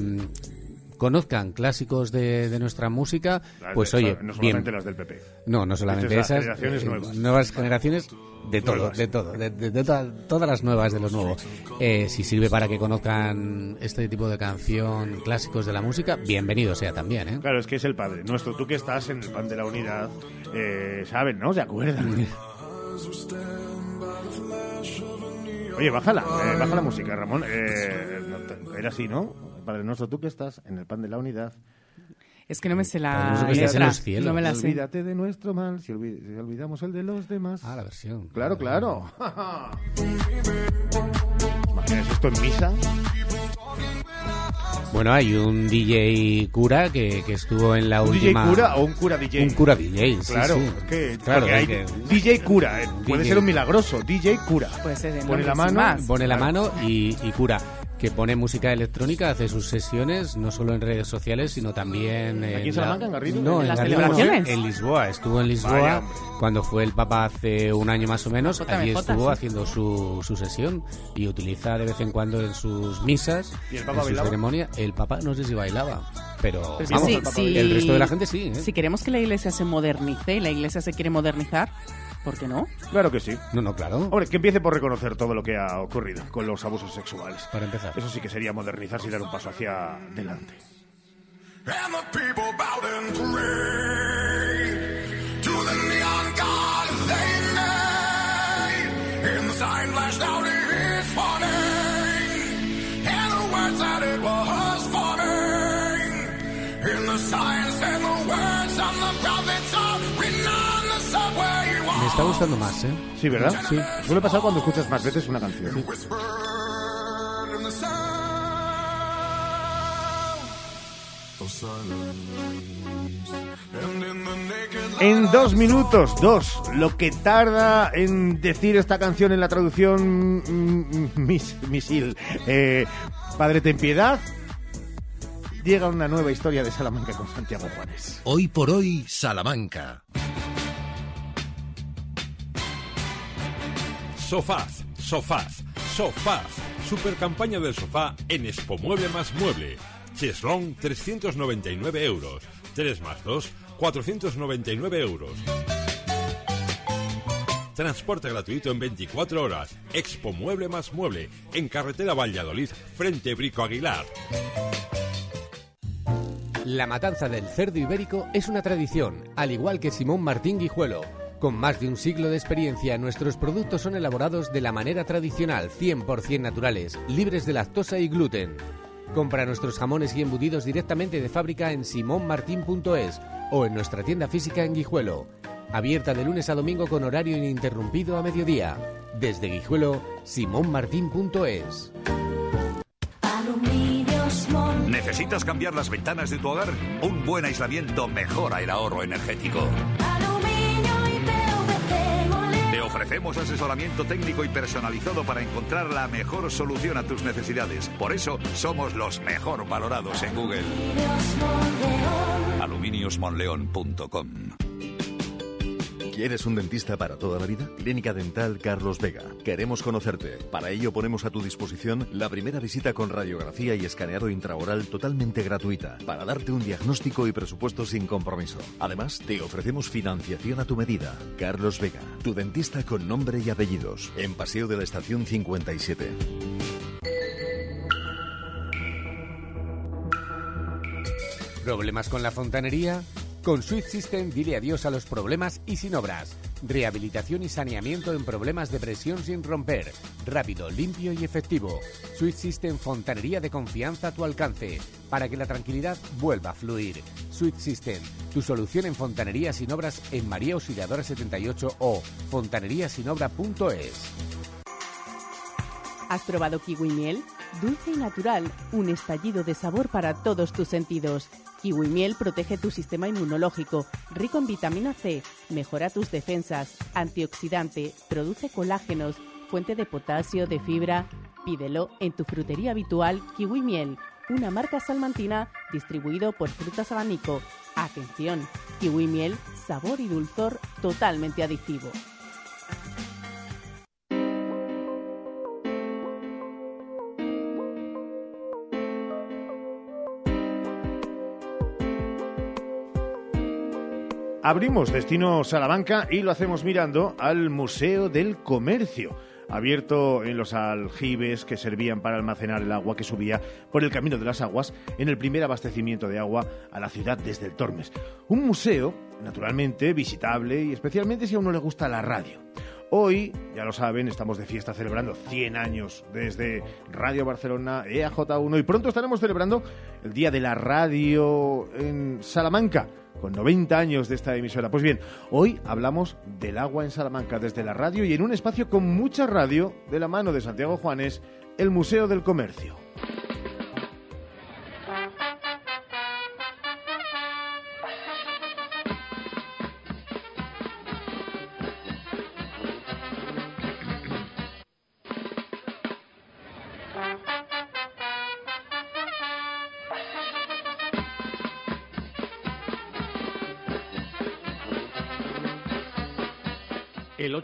conozcan 0.96 1.52
clásicos 1.52 2.12
de, 2.12 2.50
de 2.50 2.60
nuestra 2.60 2.90
música, 2.90 3.42
Las 3.62 3.74
pues 3.74 3.92
de- 3.92 3.98
oye, 3.98 4.18
no 4.22 4.34
bien. 4.34 4.52
solamente 4.54 4.72
las 4.72 4.86
del 4.86 4.96
PP. 4.96 5.22
No, 5.48 5.66
no 5.66 5.76
solamente 5.78 6.20
esas. 6.20 6.40
generaciones 6.40 6.84
eh, 6.84 6.86
nuevas. 6.86 7.16
nuevas 7.16 7.52
generaciones 7.52 8.08
de 8.52 8.62
todo, 8.62 8.92
de 8.92 9.08
todo, 9.08 9.32
de, 9.34 9.50
de- 9.50 9.84
toda- 9.84 10.12
todas 10.28 10.48
las 10.50 10.64
nuevas 10.64 10.94
de 10.94 11.00
los 11.00 11.12
nuevos. 11.12 11.46
Eh, 11.80 12.08
si 12.10 12.24
sirve 12.24 12.50
para 12.50 12.68
que 12.68 12.78
conozcan 12.78 13.78
este 13.82 14.08
tipo 14.08 14.30
de 14.30 14.38
canción, 14.38 15.20
clásicos 15.24 15.66
de 15.66 15.74
la 15.74 15.82
música, 15.82 16.16
bienvenido 16.16 16.76
sea 16.76 16.94
también, 16.94 17.28
¿eh? 17.30 17.40
Claro, 17.42 17.60
es 17.60 17.68
que 17.68 17.78
es 17.78 17.86
el 17.86 17.96
padre 17.96 18.24
nuestro. 18.24 18.56
Tú 18.56 18.68
que 18.68 18.76
estás 18.76 19.10
en 19.10 19.24
el 19.24 19.30
pan 19.32 19.48
de 19.48 19.56
la 19.56 19.66
unidad, 19.66 20.10
eh, 20.54 21.04
saben, 21.10 21.40
¿no? 21.40 21.54
¿Se 21.54 21.62
acuerdan? 21.62 22.28
Oye, 25.78 25.90
bájala, 25.90 26.22
eh, 26.22 26.58
baja 26.58 26.76
la 26.76 26.82
música, 26.82 27.16
Ramón. 27.16 27.44
Era 28.78 28.90
así, 28.90 29.08
¿no? 29.08 29.34
Padre 29.66 29.84
nuestro, 29.84 30.08
tú 30.08 30.20
que 30.20 30.28
estás 30.28 30.62
en 30.66 30.78
el 30.80 30.86
pan 30.86 31.02
de 31.02 31.08
la 31.10 31.18
unidad. 31.18 31.54
Es 32.48 32.62
que 32.62 32.70
no 32.70 32.76
me 32.76 32.86
sé 32.86 33.00
la 33.00 33.44
que 33.48 33.54
en 33.54 33.58
letra, 33.66 33.88
los 33.88 34.02
cielos. 34.02 34.26
no 34.28 34.34
me 34.34 34.42
la 34.42 34.54
sé. 34.54 34.68
Olvídate 34.68 35.02
de 35.04 35.16
nuestro 35.16 35.56
mal 35.56 35.80
si, 35.82 35.92
olvi- 35.94 36.22
si 36.24 36.36
olvidamos 36.36 36.84
el 36.84 36.94
de 36.94 37.02
los 37.02 37.28
demás. 37.28 37.64
Ah, 37.64 37.76
la 37.76 37.84
versión. 37.84 38.28
Claro, 38.30 38.56
claro. 38.58 39.12
¿Imaginas 41.70 42.10
esto 42.12 42.28
en 42.28 42.42
misa? 42.42 42.72
Bueno, 44.94 45.12
hay 45.12 45.34
un 45.36 45.68
DJ 45.68 46.48
cura 46.52 46.90
que, 46.92 47.24
que 47.26 47.34
estuvo 47.34 47.76
en 47.76 47.90
la 47.90 48.02
¿Un 48.04 48.10
última... 48.12 48.44
DJ 48.44 48.50
cura 48.56 48.76
o 48.76 48.86
un 48.86 48.94
cura 48.94 49.18
DJ? 49.18 49.44
Un 49.44 49.50
cura 49.56 49.76
DJ, 49.76 50.18
sí, 50.22 50.34
Claro, 50.34 50.56
sí. 50.56 50.62
es 50.78 50.84
que, 50.84 51.18
Claro, 51.24 51.46
hay 51.48 51.68
que- 51.68 51.86
DJ 52.10 52.42
cura, 52.44 52.82
eh, 52.84 52.88
puede 53.06 53.24
DJ. 53.24 53.30
ser 53.30 53.38
un 53.40 53.46
milagroso, 53.46 54.00
DJ 54.04 54.38
cura. 54.48 54.70
Puede 54.84 54.96
ser 54.96 55.20
Pone 55.26 55.44
la 55.44 55.56
mano, 55.56 55.74
más. 55.74 56.02
Pone 56.04 56.28
la 56.28 56.38
Claro. 56.38 56.54
mano 56.72 56.88
y, 56.88 57.18
y 57.24 57.32
cura. 57.32 57.58
Que 58.06 58.12
pone 58.12 58.36
música 58.36 58.72
electrónica, 58.72 59.32
hace 59.32 59.48
sus 59.50 59.68
sesiones, 59.68 60.38
no 60.38 60.52
solo 60.52 60.76
en 60.76 60.82
redes 60.82 61.08
sociales, 61.08 61.54
sino 61.54 61.74
también 61.74 62.44
en. 62.44 62.56
¿Aquí 62.56 62.70
en 62.70 62.76
la- 62.76 62.82
Salamanca, 62.84 63.06
en 63.08 63.12
Garrido? 63.14 63.42
No, 63.42 63.56
¿En 63.56 63.62
en, 63.64 63.68
las 63.70 63.78
Garrido, 63.80 63.98
celebraciones? 64.00 64.48
En 64.50 64.62
Lisboa. 64.62 65.10
Estuvo 65.10 65.42
en 65.42 65.48
Lisboa 65.48 65.72
Vaya, 65.82 66.02
cuando 66.40 66.62
fue 66.62 66.84
el 66.84 66.92
Papa 66.92 67.26
hace 67.26 67.74
un 67.74 67.90
año 67.90 68.08
más 68.08 68.28
o 68.28 68.30
menos. 68.30 68.60
JMJ, 68.60 68.70
Allí 68.74 68.92
estuvo 68.92 69.26
sí. 69.26 69.34
haciendo 69.34 69.66
su, 69.66 70.22
su 70.24 70.36
sesión 70.36 70.84
y 71.16 71.28
utiliza 71.28 71.80
de 71.80 71.86
vez 71.86 72.00
en 72.00 72.12
cuando 72.12 72.42
en 72.42 72.54
sus 72.54 73.02
misas, 73.02 73.52
¿Y 73.72 73.78
el 73.78 73.84
Papa 73.86 73.94
en 73.94 74.00
su 74.02 74.06
bailaba? 74.10 74.28
ceremonia. 74.28 74.70
El 74.78 74.94
Papa 74.94 75.20
no 75.24 75.34
sé 75.34 75.44
si 75.44 75.56
bailaba, 75.56 76.08
pero 76.44 76.76
Pues 76.78 76.90
vamos, 76.92 77.08
sí, 77.08 77.16
el, 77.16 77.26
sí. 77.26 77.58
el 77.58 77.74
resto 77.74 77.94
de 77.94 78.00
la 78.00 78.08
gente 78.08 78.26
sí. 78.28 78.52
¿eh? 78.54 78.56
Si 78.56 78.72
queremos 78.72 79.02
que 79.04 79.10
la 79.10 79.20
iglesia 79.20 79.50
se 79.50 79.64
modernice 79.66 80.36
y 80.36 80.40
la 80.42 80.52
iglesia 80.52 80.80
se 80.82 80.94
quiere 80.94 81.10
modernizar, 81.10 81.72
¿por 82.26 82.38
qué 82.38 82.48
no? 82.48 82.68
Claro 82.90 83.12
que 83.12 83.20
sí. 83.20 83.38
No, 83.54 83.62
no, 83.62 83.76
claro. 83.76 83.98
Hombre, 83.98 84.28
que 84.28 84.38
empiece 84.38 84.60
por 84.60 84.74
reconocer 84.74 85.16
todo 85.16 85.34
lo 85.34 85.44
que 85.44 85.56
ha 85.56 85.80
ocurrido 85.80 86.24
con 86.32 86.46
los 86.46 86.66
abusos 86.66 86.94
sexuales. 86.94 87.48
Para 87.52 87.66
empezar. 87.66 87.94
Eso 87.96 88.10
sí 88.10 88.20
que 88.20 88.28
sería 88.28 88.52
modernizarse 88.52 89.08
y 89.08 89.12
dar 89.12 89.22
un 89.22 89.32
paso 89.32 89.50
hacia 89.50 89.96
adelante. 89.96 90.56
And 99.28 99.50
the 99.50 99.54
sign 99.54 99.88
flashed 99.90 100.22
out 100.22 100.46
his 100.46 101.16
warning. 101.16 101.55
Está 112.16 112.24
gustando 112.24 112.56
más, 112.58 112.84
¿eh? 112.86 112.94
Sí, 113.20 113.28
¿verdad? 113.30 113.54
Sí. 113.68 113.78
Suele 114.06 114.22
pasar 114.22 114.40
cuando 114.40 114.60
escuchas 114.62 114.90
más 114.90 115.04
veces 115.04 115.28
una 115.28 115.40
canción. 115.40 115.84
En 125.00 125.32
dos 125.32 125.56
minutos, 125.56 126.14
dos, 126.22 126.62
lo 126.74 126.98
que 126.98 127.12
tarda 127.12 127.92
en 127.94 128.42
decir 128.42 128.76
esta 128.78 128.98
canción 129.00 129.32
en 129.32 129.40
la 129.40 129.48
traducción 129.48 130.38
mm, 130.40 131.10
mis- 131.16 131.56
misil. 131.70 132.18
Eh, 132.48 132.86
Padre, 133.38 133.62
ten 133.62 133.78
piedad. 133.78 134.20
llega 135.64 135.88
una 135.88 136.08
nueva 136.08 136.32
historia 136.32 136.64
de 136.64 136.72
Salamanca 136.72 137.14
con 137.14 137.28
Santiago 137.28 137.68
Juanes. 137.76 138.22
Hoy 138.24 138.48
por 138.48 138.70
hoy, 138.70 139.06
Salamanca. 139.08 140.04
Sofaz, 144.28 144.84
Sofaz, 144.98 145.64
Sofaz. 145.96 146.48
Super 146.90 147.14
campaña 147.14 147.60
del 147.60 147.76
sofá 147.76 148.16
en 148.28 148.48
Expo 148.48 148.76
Mueble 148.80 149.08
más 149.10 149.32
Mueble. 149.36 149.78
Cheslong 150.16 150.74
399 150.78 152.04
euros. 152.06 152.42
3 152.74 153.02
más 153.02 153.24
2, 153.24 153.52
499 153.78 155.00
euros. 155.00 155.32
Transporte 157.76 158.30
gratuito 158.30 158.72
en 158.72 158.80
24 158.80 159.44
horas. 159.44 159.78
Expo 159.94 160.34
Mueble 160.34 160.70
más 160.70 160.92
Mueble. 160.92 161.30
En 161.54 161.70
carretera 161.70 162.16
Valladolid, 162.16 162.70
frente 162.98 163.36
Brico 163.36 163.62
Aguilar. 163.62 164.06
La 166.66 166.88
matanza 166.88 167.30
del 167.30 167.46
cerdo 167.48 167.78
ibérico 167.78 168.26
es 168.34 168.48
una 168.48 168.64
tradición, 168.64 169.24
al 169.36 169.52
igual 169.52 169.80
que 169.80 169.92
Simón 169.92 170.24
Martín 170.24 170.58
Guijuelo. 170.58 171.25
Con 171.46 171.60
más 171.60 171.80
de 171.80 171.88
un 171.88 171.96
siglo 171.96 172.32
de 172.32 172.38
experiencia, 172.38 172.98
nuestros 172.98 173.38
productos 173.38 173.84
son 173.84 173.96
elaborados 173.96 174.52
de 174.52 174.62
la 174.62 174.72
manera 174.72 175.04
tradicional, 175.04 175.70
100% 175.70 176.40
naturales, 176.40 176.98
libres 177.08 177.46
de 177.46 177.54
lactosa 177.54 178.00
y 178.00 178.08
gluten. 178.08 178.58
Compra 179.14 179.46
nuestros 179.46 179.78
jamones 179.78 180.16
y 180.16 180.24
embutidos 180.24 180.66
directamente 180.66 181.22
de 181.22 181.30
fábrica 181.30 181.72
en 181.72 181.86
simonmartin.es 181.86 183.22
o 183.52 183.68
en 183.68 183.76
nuestra 183.76 184.02
tienda 184.02 184.28
física 184.28 184.64
en 184.64 184.74
Guijuelo. 184.74 185.28
Abierta 185.72 186.16
de 186.16 186.26
lunes 186.26 186.50
a 186.50 186.56
domingo 186.56 186.88
con 186.88 187.04
horario 187.04 187.38
ininterrumpido 187.38 188.18
a 188.18 188.24
mediodía. 188.24 188.76
Desde 189.20 189.46
Guijuelo, 189.46 190.02
simonmartin.es. 190.24 191.92
¿Necesitas 194.88 195.46
cambiar 195.46 195.76
las 195.76 195.92
ventanas 195.92 196.32
de 196.32 196.40
tu 196.40 196.48
hogar? 196.48 196.70
Un 197.04 197.24
buen 197.24 197.46
aislamiento 197.46 198.08
mejora 198.08 198.64
el 198.64 198.72
ahorro 198.72 199.04
energético. 199.04 199.70
Ofrecemos 202.96 203.36
asesoramiento 203.36 204.06
técnico 204.06 204.46
y 204.46 204.48
personalizado 204.48 205.26
para 205.26 205.42
encontrar 205.42 205.92
la 205.92 206.08
mejor 206.08 206.50
solución 206.50 206.96
a 206.96 207.04
tus 207.04 207.24
necesidades. 207.24 207.90
Por 208.00 208.14
eso 208.14 208.40
somos 208.54 208.96
los 208.96 209.20
mejor 209.20 209.68
valorados 209.68 210.24
en 210.24 210.34
Google. 210.34 210.64
Aluminiosmonleón.com 212.62 214.28
¿Quieres 216.16 216.46
un 216.46 216.56
dentista 216.56 216.96
para 216.96 217.18
toda 217.18 217.42
la 217.42 217.46
vida? 217.46 217.70
Clínica 217.76 218.14
Dental 218.14 218.58
Carlos 218.60 219.00
Vega. 219.00 219.22
Queremos 219.44 219.84
conocerte. 219.84 220.38
Para 220.50 220.70
ello 220.70 220.94
ponemos 220.94 221.26
a 221.26 221.30
tu 221.30 221.42
disposición 221.42 222.08
la 222.14 222.30
primera 222.30 222.62
visita 222.62 222.94
con 222.94 223.10
radiografía 223.10 223.76
y 223.76 223.84
escaneado 223.84 224.30
intraoral 224.30 224.88
totalmente 224.88 225.44
gratuita 225.44 225.98
para 226.06 226.24
darte 226.24 226.54
un 226.54 226.64
diagnóstico 226.64 227.28
y 227.28 227.34
presupuesto 227.34 227.86
sin 227.86 228.08
compromiso. 228.08 228.60
Además, 228.80 229.20
te 229.28 229.42
ofrecemos 229.42 229.90
financiación 229.90 230.62
a 230.62 230.66
tu 230.66 230.78
medida. 230.78 231.20
Carlos 231.38 231.82
Vega, 231.82 232.00
tu 232.24 232.34
dentista 232.34 232.84
con 232.84 233.10
nombre 233.10 233.42
y 233.46 233.50
apellidos. 233.50 234.14
En 234.16 234.36
Paseo 234.36 234.68
de 234.68 234.78
la 234.78 234.84
Estación 234.84 235.26
57. 235.26 236.12
¿Problemas 241.66 242.08
con 242.08 242.24
la 242.24 242.32
fontanería? 242.32 243.04
Con 243.46 243.62
Sweet 243.62 243.86
System 243.86 244.32
dile 244.32 244.56
adiós 244.56 244.88
a 244.88 244.90
los 244.90 245.06
problemas 245.06 245.62
y 245.68 245.76
sin 245.76 245.94
obras. 245.94 246.36
Rehabilitación 246.64 247.44
y 247.44 247.50
saneamiento 247.50 248.12
en 248.12 248.26
problemas 248.26 248.72
de 248.72 248.80
presión 248.80 249.24
sin 249.24 249.44
romper. 249.44 249.92
Rápido, 250.26 250.72
limpio 250.72 251.14
y 251.14 251.24
efectivo. 251.24 251.80
Sweet 252.18 252.36
System 252.36 252.80
Fontanería 252.80 253.40
de 253.40 253.52
confianza 253.52 254.08
a 254.08 254.12
tu 254.14 254.24
alcance. 254.24 254.80
Para 255.12 255.30
que 255.30 255.38
la 255.38 255.46
tranquilidad 255.46 255.96
vuelva 256.20 256.50
a 256.50 256.54
fluir. 256.56 257.04
Sweet 257.30 257.58
System, 257.58 258.02
tu 258.34 258.42
solución 258.42 258.88
en 258.88 258.96
fontanería 258.96 259.54
sin 259.54 259.72
obras 259.72 260.02
en 260.12 260.28
María 260.28 260.56
Auxiliadora 260.56 261.04
78 261.04 261.76
o 261.78 262.02
fontaneriasinobra.es. 262.32 264.10
¿Has 266.10 266.22
probado 266.24 266.58
kiwi 266.58 266.90
miel? 266.90 267.24
Dulce 267.62 267.92
y 267.92 267.98
natural, 267.98 268.52
un 268.72 268.90
estallido 268.90 269.44
de 269.44 269.54
sabor 269.54 269.90
para 269.90 270.16
todos 270.16 270.52
tus 270.52 270.68
sentidos. 270.68 271.30
Kiwi 271.66 271.88
miel 271.88 272.14
protege 272.14 272.60
tu 272.60 272.70
sistema 272.70 273.08
inmunológico, 273.08 273.88
rico 274.12 274.38
en 274.38 274.46
vitamina 274.46 274.94
C, 274.94 275.24
mejora 275.50 275.90
tus 275.90 276.12
defensas, 276.12 276.78
antioxidante, 276.94 277.92
produce 278.08 278.52
colágenos, 278.52 279.16
fuente 279.50 279.74
de 279.74 279.88
potasio, 279.88 280.46
de 280.46 280.60
fibra. 280.60 281.08
Pídelo 281.44 281.90
en 282.00 282.12
tu 282.12 282.24
frutería 282.24 282.70
habitual 282.70 283.20
Kiwi 283.36 283.64
miel, 283.64 283.98
una 284.30 284.52
marca 284.52 284.80
salmantina 284.80 285.50
distribuido 285.74 286.34
por 286.34 286.50
Frutas 286.50 286.92
Abanico. 286.92 287.42
Atención, 287.76 288.48
Kiwi 288.80 289.08
miel, 289.08 289.36
sabor 289.66 290.00
y 290.00 290.08
dulzor 290.08 290.60
totalmente 290.84 291.42
adictivo. 291.42 291.90
Abrimos 304.46 304.94
destino 304.94 305.44
Salamanca 305.44 306.08
y 306.12 306.22
lo 306.22 306.30
hacemos 306.30 306.64
mirando 306.64 307.16
al 307.18 307.50
Museo 307.50 308.10
del 308.10 308.38
Comercio, 308.38 309.18
abierto 309.50 310.24
en 310.24 310.38
los 310.38 310.54
aljibes 310.54 311.46
que 311.46 311.58
servían 311.58 312.00
para 312.00 312.18
almacenar 312.18 312.62
el 312.62 312.72
agua 312.72 312.96
que 312.96 313.04
subía 313.04 313.42
por 313.72 313.84
el 313.84 313.90
camino 313.90 314.20
de 314.20 314.26
las 314.26 314.42
aguas 314.42 314.72
en 315.00 315.10
el 315.10 315.18
primer 315.18 315.44
abastecimiento 315.44 316.08
de 316.08 316.20
agua 316.20 316.46
a 316.72 316.80
la 316.80 316.90
ciudad 316.90 317.18
desde 317.18 317.48
el 317.48 317.56
Tormes. 317.56 317.92
Un 318.28 318.46
museo, 318.46 318.94
naturalmente, 319.24 319.94
visitable 319.94 320.62
y 320.62 320.74
especialmente 320.74 321.26
si 321.26 321.34
a 321.34 321.40
uno 321.40 321.52
le 321.52 321.58
gusta 321.58 321.90
la 321.90 322.04
radio. 322.04 322.38
Hoy, 322.92 323.34
ya 323.56 323.66
lo 323.66 323.72
saben, 323.72 324.08
estamos 324.08 324.38
de 324.38 324.46
fiesta 324.46 324.76
celebrando 324.76 325.16
100 325.16 325.58
años 325.58 326.06
desde 326.14 326.62
Radio 326.92 327.26
Barcelona, 327.26 327.86
E 327.88 328.08
EAJ1 328.08 328.60
y 328.60 328.64
pronto 328.64 328.90
estaremos 328.90 329.20
celebrando 329.20 329.64
el 330.04 330.14
Día 330.14 330.30
de 330.30 330.40
la 330.40 330.54
Radio 330.54 331.68
en 331.80 332.20
Salamanca 332.22 332.88
con 333.26 333.34
90 333.34 333.76
años 333.76 334.08
de 334.08 334.14
esta 334.14 334.36
emisora. 334.36 334.70
Pues 334.70 334.84
bien, 334.84 335.00
hoy 335.32 335.60
hablamos 335.66 336.16
del 336.40 336.60
agua 336.60 336.84
en 336.84 336.92
Salamanca 336.92 337.40
desde 337.40 337.64
la 337.64 337.74
radio 337.74 338.06
y 338.06 338.14
en 338.14 338.22
un 338.22 338.32
espacio 338.32 338.70
con 338.70 338.88
mucha 338.88 339.26
radio, 339.26 339.74
de 339.90 340.00
la 340.00 340.08
mano 340.08 340.32
de 340.32 340.42
Santiago 340.42 340.78
Juanes, 340.78 341.24
el 341.58 341.72
Museo 341.72 342.08
del 342.08 342.22
Comercio. 342.22 342.76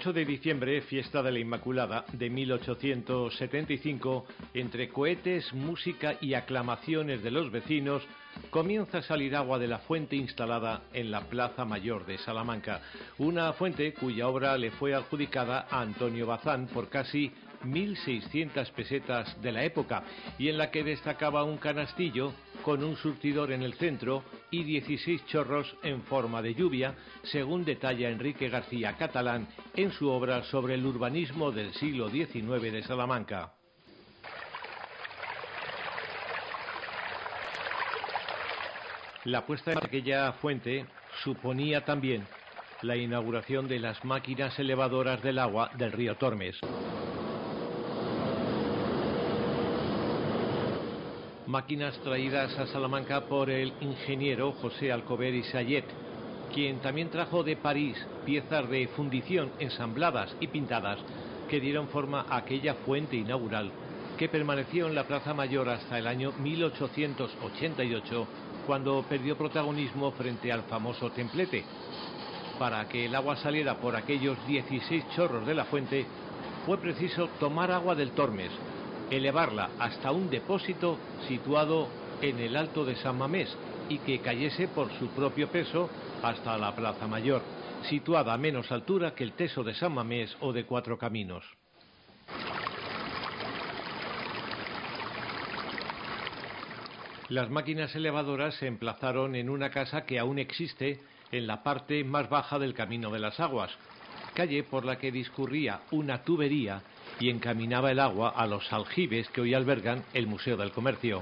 8 0.02 0.14
de 0.14 0.26
diciembre, 0.26 0.82
fiesta 0.82 1.22
de 1.22 1.32
la 1.32 1.38
Inmaculada 1.38 2.06
de 2.12 2.32
1875, 2.32 4.26
entre 4.56 4.90
cohetes, 4.90 5.54
música 5.54 6.18
y 6.20 6.34
aclamaciones 6.34 7.22
de 7.22 7.30
los 7.30 7.52
vecinos, 7.52 8.02
comienza 8.50 8.98
a 8.98 9.04
salir 9.04 9.36
agua 9.36 9.60
de 9.60 9.68
la 9.68 9.78
fuente 9.78 10.16
instalada 10.16 10.86
en 10.92 11.12
la 11.12 11.22
Plaza 11.30 11.66
Mayor 11.66 12.08
de 12.08 12.18
Salamanca. 12.18 12.82
Una 13.20 13.54
fuente 13.54 13.94
cuya 13.94 14.28
obra 14.28 14.58
le 14.58 14.72
fue 14.72 14.96
adjudicada 14.96 15.68
a 15.70 15.82
Antonio 15.82 16.26
Bazán 16.26 16.66
por 16.66 16.90
casi 16.90 17.32
1.600 17.64 18.72
pesetas 18.72 19.42
de 19.42 19.52
la 19.52 19.64
época 19.64 20.04
y 20.38 20.50
en 20.50 20.58
la 20.58 20.72
que 20.72 20.84
destacaba 20.84 21.44
un 21.44 21.58
canastillo 21.58 22.34
con 22.64 22.84
un 22.84 22.96
surtidor 22.98 23.52
en 23.52 23.64
el 23.64 23.74
centro 23.76 24.24
y 24.50 24.64
16 24.64 25.26
chorros 25.26 25.76
en 25.84 26.04
forma 26.04 26.42
de 26.42 26.54
lluvia, 26.54 26.96
según 27.24 27.66
detalla 27.66 28.10
Enrique 28.10 28.50
García 28.50 28.96
Catalán 28.98 29.48
en 29.76 29.92
su 29.92 30.10
obra 30.10 30.44
sobre 30.44 30.76
el 30.76 30.86
urbanismo 30.86 31.52
del 31.52 31.74
siglo 31.74 32.10
XIX 32.10 32.62
de 32.62 32.84
Salamanca. 32.84 33.54
La 39.24 39.46
puesta 39.46 39.72
en 39.72 39.78
aquella 39.78 40.32
fuente 40.34 40.86
suponía 41.24 41.86
también 41.86 42.26
la 42.82 42.96
inauguración 42.96 43.68
de 43.68 43.80
las 43.80 44.04
máquinas 44.04 44.58
elevadoras 44.58 45.22
del 45.22 45.38
agua 45.38 45.70
del 45.78 45.92
río 45.92 46.16
Tormes. 46.16 46.60
Máquinas 51.52 52.00
traídas 52.00 52.58
a 52.58 52.66
Salamanca 52.68 53.26
por 53.26 53.50
el 53.50 53.74
ingeniero 53.82 54.54
José 54.54 54.90
Alcover 54.90 55.36
y 55.36 55.44
Sayet, 55.44 55.84
quien 56.54 56.80
también 56.80 57.10
trajo 57.10 57.44
de 57.44 57.58
París 57.58 57.98
piezas 58.26 58.70
de 58.70 58.88
fundición 58.96 59.52
ensambladas 59.60 60.34
y 60.40 60.48
pintadas 60.48 60.98
que 61.50 61.60
dieron 61.60 61.90
forma 61.90 62.26
a 62.30 62.38
aquella 62.38 62.76
fuente 62.86 63.18
inaugural 63.18 63.70
que 64.18 64.30
permaneció 64.30 64.88
en 64.88 64.96
la 64.96 65.06
Plaza 65.08 65.34
Mayor 65.34 65.68
hasta 65.68 65.98
el 65.98 66.08
año 66.08 66.32
1888, 66.40 68.28
cuando 68.66 69.04
perdió 69.10 69.36
protagonismo 69.36 70.12
frente 70.12 70.52
al 70.54 70.64
famoso 70.64 71.10
templete. 71.10 71.66
Para 72.60 72.88
que 72.88 73.08
el 73.08 73.16
agua 73.16 73.36
saliera 73.36 73.76
por 73.76 73.96
aquellos 73.96 74.38
16 74.48 75.06
chorros 75.16 75.46
de 75.46 75.56
la 75.56 75.66
fuente, 75.66 76.06
fue 76.66 76.78
preciso 76.78 77.30
tomar 77.40 77.72
agua 77.72 77.96
del 77.96 78.12
Tormes, 78.12 78.52
elevarla 79.12 79.72
hasta 79.78 80.12
un 80.12 80.30
depósito 80.30 80.98
situado 81.28 81.90
en 82.22 82.40
el 82.40 82.56
Alto 82.56 82.86
de 82.86 82.96
San 82.96 83.18
Mamés 83.18 83.56
y 83.90 84.00
que 84.00 84.20
cayese 84.20 84.68
por 84.70 84.92
su 84.98 85.08
propio 85.10 85.50
peso 85.50 85.90
hasta 86.24 86.58
la 86.58 86.74
Plaza 86.76 87.08
Mayor, 87.08 87.42
situada 87.90 88.34
a 88.34 88.38
menos 88.38 88.72
altura 88.72 89.14
que 89.14 89.24
el 89.24 89.34
Teso 89.34 89.64
de 89.64 89.74
San 89.74 89.94
Mamés 89.94 90.36
o 90.40 90.54
de 90.54 90.64
Cuatro 90.64 90.98
Caminos. 90.98 91.44
Las 97.28 97.50
máquinas 97.50 97.96
elevadoras 97.96 98.56
se 98.56 98.68
emplazaron 98.68 99.36
en 99.36 99.50
una 99.50 99.70
casa 99.70 100.06
que 100.06 100.20
aún 100.20 100.38
existe 100.38 101.00
en 101.32 101.48
la 101.48 101.64
parte 101.64 102.04
más 102.04 102.30
baja 102.30 102.60
del 102.60 102.74
Camino 102.74 103.10
de 103.10 103.20
las 103.20 103.40
Aguas, 103.40 103.72
calle 104.34 104.64
por 104.64 104.86
la 104.86 104.98
que 104.98 105.12
discurría 105.12 105.82
una 105.92 106.24
tubería 106.24 106.82
y 107.22 107.30
encaminaba 107.30 107.92
el 107.92 108.00
agua 108.00 108.34
a 108.36 108.48
los 108.48 108.74
aljibes 108.74 109.30
que 109.30 109.42
hoy 109.42 109.54
albergan 109.54 110.04
el 110.14 110.26
Museo 110.26 110.58
del 110.58 110.72
Comercio. 110.72 111.22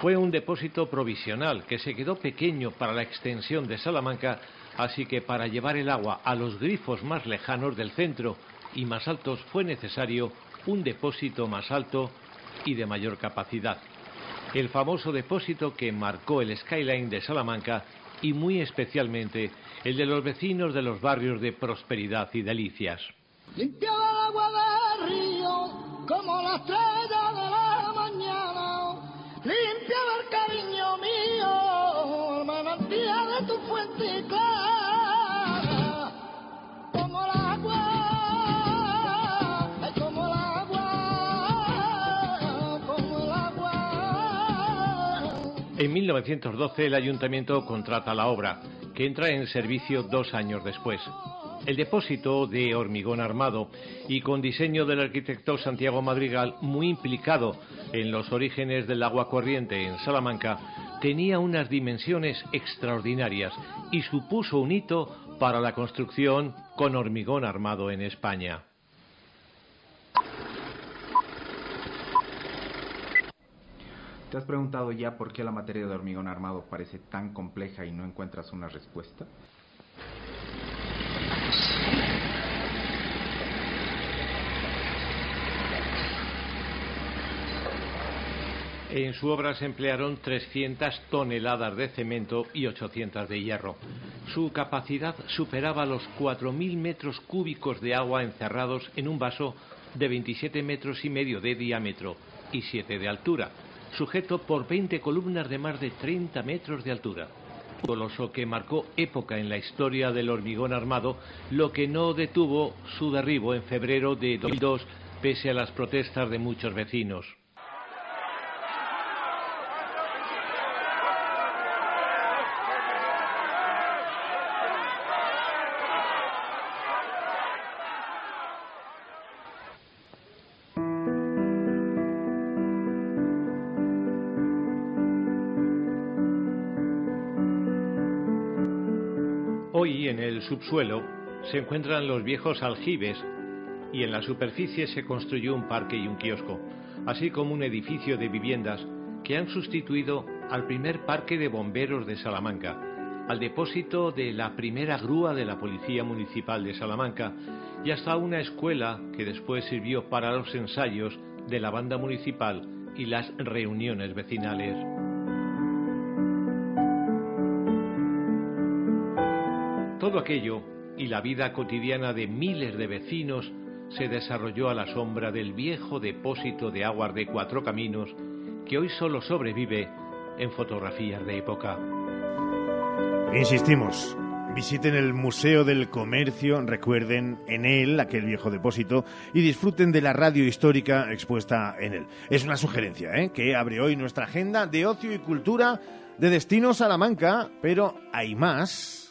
Fue 0.00 0.16
un 0.16 0.30
depósito 0.30 0.88
provisional 0.88 1.66
que 1.66 1.78
se 1.78 1.94
quedó 1.94 2.16
pequeño 2.16 2.70
para 2.70 2.94
la 2.94 3.02
extensión 3.02 3.68
de 3.68 3.76
Salamanca, 3.76 4.40
así 4.78 5.04
que 5.04 5.20
para 5.20 5.46
llevar 5.46 5.76
el 5.76 5.90
agua 5.90 6.22
a 6.24 6.34
los 6.34 6.58
grifos 6.58 7.02
más 7.02 7.26
lejanos 7.26 7.76
del 7.76 7.90
centro 7.90 8.38
y 8.74 8.86
más 8.86 9.06
altos 9.08 9.40
fue 9.52 9.62
necesario 9.62 10.32
un 10.66 10.82
depósito 10.82 11.46
más 11.46 11.70
alto 11.70 12.10
y 12.64 12.74
de 12.74 12.86
mayor 12.86 13.18
capacidad. 13.18 13.76
El 14.54 14.70
famoso 14.70 15.12
depósito 15.12 15.74
que 15.76 15.92
marcó 15.92 16.40
el 16.40 16.56
skyline 16.56 17.10
de 17.10 17.20
Salamanca 17.20 17.84
y 18.22 18.32
muy 18.32 18.60
especialmente 18.60 19.50
el 19.84 19.96
de 19.96 20.06
los 20.06 20.22
vecinos 20.22 20.74
de 20.74 20.82
los 20.82 21.00
barrios 21.00 21.40
de 21.40 21.52
Prosperidad 21.52 22.30
y 22.34 22.42
Delicias. 22.42 23.00
En 45.90 45.94
1912 45.94 46.86
el 46.86 46.94
ayuntamiento 46.94 47.66
contrata 47.66 48.14
la 48.14 48.28
obra, 48.28 48.60
que 48.94 49.06
entra 49.06 49.28
en 49.30 49.48
servicio 49.48 50.04
dos 50.04 50.32
años 50.34 50.62
después. 50.62 51.00
El 51.66 51.74
depósito 51.74 52.46
de 52.46 52.76
hormigón 52.76 53.20
armado 53.20 53.72
y 54.06 54.20
con 54.20 54.40
diseño 54.40 54.86
del 54.86 55.00
arquitecto 55.00 55.58
Santiago 55.58 56.00
Madrigal, 56.00 56.54
muy 56.60 56.90
implicado 56.90 57.56
en 57.92 58.12
los 58.12 58.30
orígenes 58.30 58.86
del 58.86 59.02
agua 59.02 59.28
corriente 59.28 59.84
en 59.84 59.98
Salamanca, 59.98 60.60
tenía 61.00 61.40
unas 61.40 61.68
dimensiones 61.68 62.40
extraordinarias 62.52 63.52
y 63.90 64.02
supuso 64.02 64.60
un 64.60 64.70
hito 64.70 65.12
para 65.40 65.60
la 65.60 65.74
construcción 65.74 66.54
con 66.76 66.94
hormigón 66.94 67.44
armado 67.44 67.90
en 67.90 68.02
España. 68.02 68.62
¿Te 74.30 74.36
has 74.36 74.44
preguntado 74.44 74.92
ya 74.92 75.16
por 75.16 75.32
qué 75.32 75.42
la 75.42 75.50
materia 75.50 75.84
de 75.84 75.92
hormigón 75.92 76.28
armado 76.28 76.64
parece 76.70 77.00
tan 77.00 77.34
compleja 77.34 77.84
y 77.84 77.90
no 77.90 78.04
encuentras 78.04 78.52
una 78.52 78.68
respuesta? 78.68 79.26
En 88.90 89.14
su 89.14 89.28
obra 89.28 89.54
se 89.54 89.64
emplearon 89.64 90.18
300 90.18 91.02
toneladas 91.10 91.76
de 91.76 91.88
cemento 91.88 92.46
y 92.54 92.66
800 92.66 93.28
de 93.28 93.40
hierro. 93.40 93.76
Su 94.32 94.52
capacidad 94.52 95.16
superaba 95.26 95.84
los 95.86 96.08
4.000 96.20 96.76
metros 96.76 97.20
cúbicos 97.22 97.80
de 97.80 97.96
agua 97.96 98.22
encerrados 98.22 98.90
en 98.94 99.08
un 99.08 99.18
vaso 99.18 99.56
de 99.94 100.06
27 100.06 100.62
metros 100.62 101.04
y 101.04 101.10
medio 101.10 101.40
de 101.40 101.56
diámetro 101.56 102.16
y 102.52 102.62
7 102.62 102.98
de 102.98 103.08
altura, 103.08 103.50
sujeto 103.96 104.38
por 104.38 104.66
20 104.66 105.00
columnas 105.00 105.48
de 105.48 105.58
más 105.58 105.80
de 105.80 105.90
30 105.90 106.42
metros 106.42 106.84
de 106.84 106.90
altura. 106.90 107.28
Coloso 107.86 108.30
que 108.30 108.44
marcó 108.44 108.86
época 108.96 109.38
en 109.38 109.48
la 109.48 109.56
historia 109.56 110.12
del 110.12 110.28
hormigón 110.28 110.72
armado, 110.72 111.16
lo 111.50 111.72
que 111.72 111.88
no 111.88 112.12
detuvo 112.12 112.74
su 112.98 113.10
derribo 113.10 113.54
en 113.54 113.62
febrero 113.62 114.14
de 114.16 114.38
2002 114.38 114.86
pese 115.22 115.50
a 115.50 115.54
las 115.54 115.70
protestas 115.70 116.30
de 116.30 116.38
muchos 116.38 116.74
vecinos. 116.74 117.39
Subsuelo 140.50 141.04
se 141.52 141.58
encuentran 141.58 142.08
los 142.08 142.24
viejos 142.24 142.60
aljibes 142.60 143.16
y 143.92 144.02
en 144.02 144.10
la 144.10 144.20
superficie 144.20 144.88
se 144.88 145.04
construyó 145.04 145.54
un 145.54 145.68
parque 145.68 145.96
y 145.96 146.08
un 146.08 146.16
kiosco, 146.16 146.58
así 147.06 147.30
como 147.30 147.54
un 147.54 147.62
edificio 147.62 148.16
de 148.18 148.28
viviendas 148.28 148.84
que 149.22 149.36
han 149.36 149.48
sustituido 149.48 150.26
al 150.50 150.66
primer 150.66 151.06
parque 151.06 151.38
de 151.38 151.46
bomberos 151.46 152.04
de 152.04 152.16
Salamanca, 152.16 152.76
al 153.28 153.38
depósito 153.38 154.10
de 154.10 154.32
la 154.32 154.56
primera 154.56 154.98
grúa 154.98 155.34
de 155.34 155.44
la 155.44 155.56
Policía 155.56 156.02
Municipal 156.02 156.64
de 156.64 156.74
Salamanca 156.74 157.32
y 157.84 157.92
hasta 157.92 158.16
una 158.16 158.40
escuela 158.40 159.00
que 159.16 159.24
después 159.24 159.64
sirvió 159.66 160.10
para 160.10 160.32
los 160.32 160.52
ensayos 160.52 161.16
de 161.48 161.60
la 161.60 161.70
banda 161.70 161.96
municipal 161.96 162.68
y 162.96 163.06
las 163.06 163.32
reuniones 163.38 164.14
vecinales. 164.14 164.99
Todo 170.00 170.18
aquello 170.18 170.62
y 170.96 171.08
la 171.08 171.20
vida 171.20 171.52
cotidiana 171.52 172.14
de 172.14 172.26
miles 172.26 172.74
de 172.78 172.86
vecinos 172.86 173.52
se 173.90 174.08
desarrolló 174.08 174.70
a 174.70 174.74
la 174.74 174.86
sombra 174.86 175.30
del 175.30 175.52
viejo 175.52 176.00
depósito 176.00 176.70
de 176.70 176.86
aguas 176.86 177.14
de 177.14 177.26
Cuatro 177.26 177.62
Caminos 177.62 178.08
que 178.66 178.78
hoy 178.78 178.88
solo 178.88 179.20
sobrevive 179.20 179.90
en 180.38 180.50
fotografías 180.52 181.24
de 181.26 181.36
época. 181.36 181.78
Insistimos, 183.36 184.16
visiten 184.54 184.94
el 184.94 185.12
Museo 185.12 185.64
del 185.64 185.90
Comercio, 185.90 186.62
recuerden 186.62 187.38
en 187.46 187.66
él 187.66 188.00
aquel 188.00 188.24
viejo 188.24 188.50
depósito 188.50 189.04
y 189.34 189.42
disfruten 189.42 189.92
de 189.92 190.00
la 190.00 190.14
radio 190.14 190.46
histórica 190.46 191.12
expuesta 191.12 191.76
en 191.78 191.92
él. 191.92 192.06
Es 192.30 192.42
una 192.42 192.56
sugerencia 192.56 193.14
¿eh? 193.16 193.32
que 193.34 193.54
abre 193.54 193.82
hoy 193.82 193.96
nuestra 193.96 194.24
agenda 194.24 194.66
de 194.66 194.86
ocio 194.86 195.12
y 195.12 195.18
cultura 195.18 195.78
de 196.16 196.30
Destino 196.30 196.72
Salamanca, 196.72 197.50
pero 197.60 197.96
hay 198.14 198.34
más. 198.34 199.09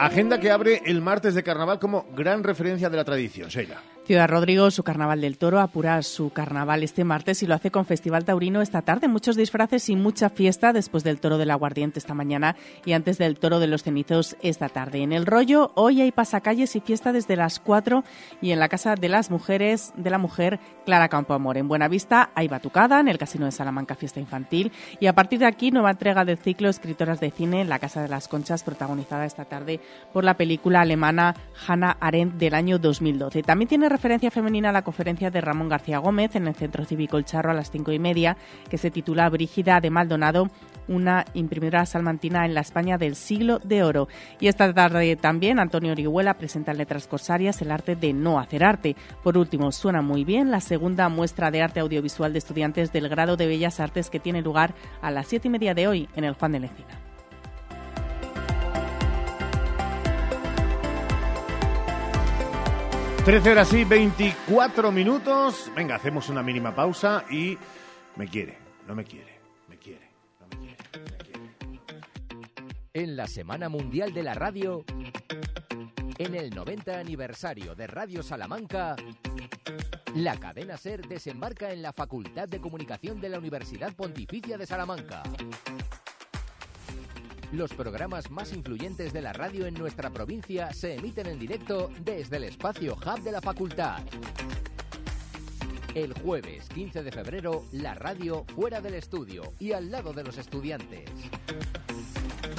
Agenda 0.00 0.40
que 0.40 0.50
abre 0.50 0.80
el 0.86 1.02
martes 1.02 1.34
de 1.34 1.42
carnaval 1.42 1.78
como 1.78 2.06
gran 2.16 2.42
referencia 2.42 2.88
de 2.88 2.96
la 2.96 3.04
tradición, 3.04 3.50
Sheila. 3.50 3.82
Ciudad 4.10 4.28
Rodrigo, 4.28 4.72
su 4.72 4.82
Carnaval 4.82 5.20
del 5.20 5.38
Toro, 5.38 5.60
apura 5.60 6.02
su 6.02 6.30
carnaval 6.30 6.82
este 6.82 7.04
martes 7.04 7.44
y 7.44 7.46
lo 7.46 7.54
hace 7.54 7.70
con 7.70 7.86
Festival 7.86 8.24
Taurino 8.24 8.60
esta 8.60 8.82
tarde. 8.82 9.06
Muchos 9.06 9.36
disfraces 9.36 9.88
y 9.88 9.94
mucha 9.94 10.30
fiesta 10.30 10.72
después 10.72 11.04
del 11.04 11.20
Toro 11.20 11.38
del 11.38 11.52
Aguardiente 11.52 12.00
esta 12.00 12.12
mañana 12.12 12.56
y 12.84 12.94
antes 12.94 13.18
del 13.18 13.38
Toro 13.38 13.60
de 13.60 13.68
los 13.68 13.84
Cenizos 13.84 14.36
esta 14.42 14.68
tarde. 14.68 15.04
En 15.04 15.12
el 15.12 15.26
rollo, 15.26 15.70
hoy 15.76 16.00
hay 16.00 16.10
pasacalles 16.10 16.74
y 16.74 16.80
fiesta 16.80 17.12
desde 17.12 17.36
las 17.36 17.60
4 17.60 18.02
y 18.42 18.50
en 18.50 18.58
la 18.58 18.68
Casa 18.68 18.96
de 18.96 19.08
las 19.08 19.30
Mujeres 19.30 19.92
de 19.96 20.10
la 20.10 20.18
Mujer 20.18 20.58
Clara 20.84 21.08
Campoamor. 21.08 21.56
En 21.56 21.68
Buenavista 21.68 22.30
hay 22.34 22.48
batucada, 22.48 22.98
en 22.98 23.06
el 23.06 23.16
Casino 23.16 23.44
de 23.44 23.52
Salamanca 23.52 23.94
fiesta 23.94 24.18
infantil 24.18 24.72
y 24.98 25.06
a 25.06 25.14
partir 25.14 25.38
de 25.38 25.46
aquí 25.46 25.70
nueva 25.70 25.92
entrega 25.92 26.24
del 26.24 26.38
ciclo 26.38 26.68
Escritoras 26.68 27.20
de 27.20 27.30
Cine 27.30 27.60
en 27.60 27.68
la 27.68 27.78
Casa 27.78 28.02
de 28.02 28.08
las 28.08 28.26
Conchas 28.26 28.64
protagonizada 28.64 29.24
esta 29.24 29.44
tarde 29.44 29.78
por 30.12 30.24
la 30.24 30.36
película 30.36 30.80
alemana 30.80 31.36
Hannah 31.68 31.96
Arendt 32.00 32.38
del 32.38 32.54
año 32.54 32.80
2012. 32.80 33.44
También 33.44 33.68
tiene 33.68 33.88
referencia 34.00 34.30
femenina 34.30 34.72
la 34.72 34.80
conferencia 34.80 35.30
de 35.30 35.42
Ramón 35.42 35.68
García 35.68 35.98
Gómez 35.98 36.34
en 36.34 36.48
el 36.48 36.54
Centro 36.54 36.86
Cívico 36.86 37.18
El 37.18 37.26
Charro 37.26 37.50
a 37.50 37.54
las 37.54 37.70
cinco 37.70 37.92
y 37.92 37.98
media, 37.98 38.38
que 38.70 38.78
se 38.78 38.90
titula 38.90 39.28
Brígida 39.28 39.78
de 39.78 39.90
Maldonado, 39.90 40.48
una 40.88 41.26
imprimidora 41.34 41.84
salmantina 41.84 42.46
en 42.46 42.54
la 42.54 42.62
España 42.62 42.96
del 42.96 43.14
siglo 43.14 43.58
de 43.58 43.82
oro. 43.82 44.08
Y 44.40 44.48
esta 44.48 44.72
tarde 44.72 45.16
también 45.16 45.58
Antonio 45.58 45.92
Orihuela 45.92 46.38
presenta 46.38 46.72
en 46.72 46.78
Letras 46.78 47.06
Corsarias 47.08 47.60
el 47.60 47.70
arte 47.70 47.94
de 47.94 48.14
no 48.14 48.40
hacer 48.40 48.64
arte. 48.64 48.96
Por 49.22 49.36
último, 49.36 49.70
suena 49.70 50.00
muy 50.00 50.24
bien 50.24 50.50
la 50.50 50.62
segunda 50.62 51.10
muestra 51.10 51.50
de 51.50 51.60
arte 51.60 51.80
audiovisual 51.80 52.32
de 52.32 52.38
estudiantes 52.38 52.94
del 52.94 53.06
grado 53.10 53.36
de 53.36 53.48
Bellas 53.48 53.80
Artes 53.80 54.08
que 54.08 54.18
tiene 54.18 54.40
lugar 54.40 54.72
a 55.02 55.10
las 55.10 55.26
siete 55.26 55.48
y 55.48 55.50
media 55.50 55.74
de 55.74 55.88
hoy 55.88 56.08
en 56.16 56.24
el 56.24 56.32
Juan 56.32 56.52
de 56.52 56.60
Lecina. 56.60 57.09
13 63.24 63.50
horas 63.50 63.72
y 63.74 63.84
24 63.84 64.90
minutos. 64.90 65.70
Venga, 65.76 65.96
hacemos 65.96 66.28
una 66.30 66.42
mínima 66.42 66.74
pausa 66.74 67.24
y 67.30 67.58
me 68.16 68.26
quiere, 68.26 68.56
no 68.88 68.94
me 68.94 69.04
quiere, 69.04 69.38
me 69.68 69.76
quiere. 69.76 70.10
En 72.94 73.16
la 73.16 73.26
Semana 73.26 73.68
Mundial 73.68 74.14
de 74.14 74.22
la 74.22 74.34
Radio, 74.34 74.84
en 76.18 76.34
el 76.34 76.50
90 76.50 76.98
aniversario 76.98 77.74
de 77.74 77.86
Radio 77.86 78.22
Salamanca, 78.22 78.96
la 80.14 80.36
cadena 80.36 80.76
SER 80.76 81.06
desembarca 81.06 81.72
en 81.72 81.82
la 81.82 81.92
Facultad 81.92 82.48
de 82.48 82.60
Comunicación 82.60 83.20
de 83.20 83.28
la 83.28 83.38
Universidad 83.38 83.94
Pontificia 83.94 84.56
de 84.56 84.66
Salamanca. 84.66 85.22
Los 87.52 87.74
programas 87.74 88.30
más 88.30 88.52
influyentes 88.52 89.12
de 89.12 89.22
la 89.22 89.32
radio 89.32 89.66
en 89.66 89.74
nuestra 89.74 90.10
provincia 90.10 90.72
se 90.72 90.94
emiten 90.94 91.26
en 91.26 91.38
directo 91.38 91.90
desde 92.04 92.36
el 92.36 92.44
espacio 92.44 92.94
Hub 92.94 93.22
de 93.22 93.32
la 93.32 93.40
facultad. 93.40 94.02
El 95.92 96.14
jueves 96.14 96.68
15 96.68 97.02
de 97.02 97.10
febrero, 97.10 97.64
la 97.72 97.94
radio 97.94 98.44
fuera 98.54 98.80
del 98.80 98.94
estudio 98.94 99.52
y 99.58 99.72
al 99.72 99.90
lado 99.90 100.12
de 100.12 100.22
los 100.22 100.38
estudiantes. 100.38 101.10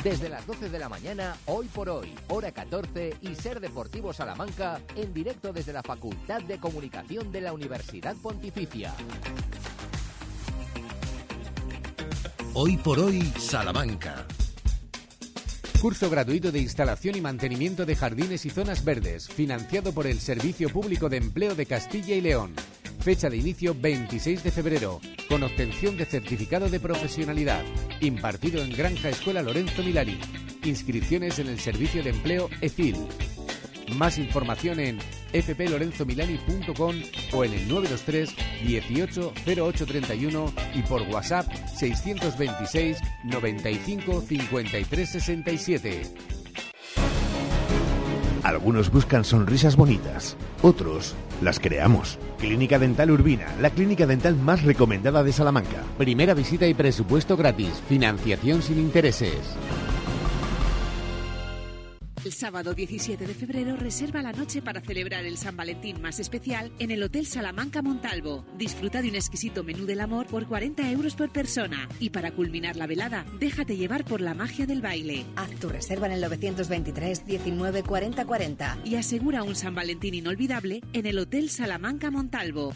Desde 0.04 0.28
las 0.28 0.46
12 0.46 0.70
de 0.70 0.80
la 0.80 0.90
mañana, 0.90 1.38
hoy 1.46 1.68
por 1.68 1.88
hoy, 1.88 2.14
hora 2.28 2.52
14 2.52 3.16
y 3.22 3.36
Ser 3.36 3.62
Deportivo 3.62 4.12
Salamanca, 4.12 4.82
en 4.98 5.14
directo 5.14 5.54
desde 5.54 5.72
la 5.72 5.84
Facultad 5.84 6.42
de 6.42 6.60
Comunicación 6.60 7.32
de 7.32 7.40
la 7.40 7.54
Universidad 7.54 8.18
Pontificia. 8.18 8.94
Hoy 12.54 12.76
por 12.76 13.00
hoy, 13.00 13.22
Salamanca. 13.38 14.26
Curso 15.82 16.12
gratuito 16.12 16.52
de 16.52 16.60
instalación 16.60 17.16
y 17.16 17.22
mantenimiento 17.22 17.88
de 17.88 17.96
jardines 17.96 18.46
y 18.46 18.52
zonas 18.52 18.86
verdes, 18.86 19.28
financiado 19.28 19.94
por 19.94 20.06
el 20.06 20.20
Servicio 20.20 20.70
Público 20.70 21.10
de 21.10 21.18
Empleo 21.18 21.56
de 21.56 21.66
Castilla 21.66 22.14
y 22.14 22.22
León. 22.22 22.54
Fecha 23.00 23.32
de 23.32 23.38
inicio 23.38 23.74
26 23.74 24.44
de 24.44 24.52
febrero, 24.52 25.02
con 25.28 25.42
obtención 25.42 25.98
de 25.98 26.06
certificado 26.06 26.70
de 26.70 26.80
profesionalidad, 26.80 27.64
impartido 28.00 28.62
en 28.62 28.74
Granja 28.74 29.10
Escuela 29.10 29.42
Lorenzo 29.42 29.82
Milani. 29.82 30.20
Inscripciones 30.64 31.40
en 31.40 31.48
el 31.48 31.60
Servicio 31.60 32.04
de 32.04 32.12
Empleo 32.12 32.48
EFIL. 32.62 32.98
Más 33.96 34.20
información 34.20 34.80
en 34.80 35.00
fplorenzomilani.com 35.34 36.96
o 37.34 37.46
en 37.46 37.54
el 37.54 37.68
923 37.68 38.36
18 38.66 39.34
0831 39.46 40.54
y 40.76 40.82
por 40.84 41.02
WhatsApp 41.04 41.52
626 41.68 42.98
95 43.24 44.22
53 44.22 45.10
67. 45.10 46.02
Algunos 48.44 48.92
buscan 48.92 49.24
sonrisas 49.24 49.76
bonitas, 49.76 50.36
otros 50.64 51.16
las 51.42 51.60
creamos. 51.60 52.18
Clínica 52.40 52.80
Dental 52.80 53.12
Urbina, 53.12 53.48
la 53.60 53.70
clínica 53.70 54.08
dental 54.08 54.36
más 54.36 54.64
recomendada 54.64 55.24
de 55.24 55.32
Salamanca. 55.32 55.84
Primera 55.98 56.34
visita 56.34 56.66
y 56.68 56.74
presupuesto 56.74 57.38
gratis. 57.38 57.82
Financiación 57.88 58.62
sin 58.62 58.80
intereses. 58.80 59.38
El 62.24 62.34
sábado 62.34 62.76
17 62.76 63.26
de 63.26 63.34
febrero 63.34 63.76
reserva 63.76 64.22
la 64.22 64.32
noche 64.32 64.62
para 64.62 64.80
celebrar 64.80 65.26
el 65.26 65.38
San 65.38 65.58
Valentín 65.58 66.00
más 66.04 66.20
especial 66.20 66.72
en 66.78 66.92
el 66.92 67.02
Hotel 67.02 67.26
Salamanca 67.26 67.82
Montalvo. 67.82 68.46
Disfruta 68.60 69.02
de 69.02 69.10
un 69.10 69.16
exquisito 69.16 69.64
menú 69.64 69.88
del 69.88 70.02
amor 70.02 70.28
por 70.28 70.46
40 70.48 70.92
euros 70.92 71.16
por 71.16 71.32
persona. 71.32 71.90
Y 72.00 72.12
para 72.12 72.32
culminar 72.32 72.76
la 72.76 72.86
velada, 72.86 73.26
déjate 73.40 73.76
llevar 73.76 74.06
por 74.06 74.22
la 74.22 74.36
magia 74.36 74.68
del 74.68 74.84
baile. 74.84 75.26
Haz 75.36 75.50
tu 75.56 75.68
reserva 75.70 76.06
en 76.06 76.14
el 76.14 76.22
923 76.22 77.26
19 77.26 77.82
40 77.82 78.24
40. 78.24 78.78
Y 78.86 78.96
asegura 78.98 79.42
un 79.42 79.56
San 79.56 79.74
Valentín 79.74 80.14
inolvidable 80.14 80.82
en 80.94 81.08
el 81.08 81.18
Hotel 81.18 81.50
Salamanca 81.50 82.12
Montalvo. 82.12 82.76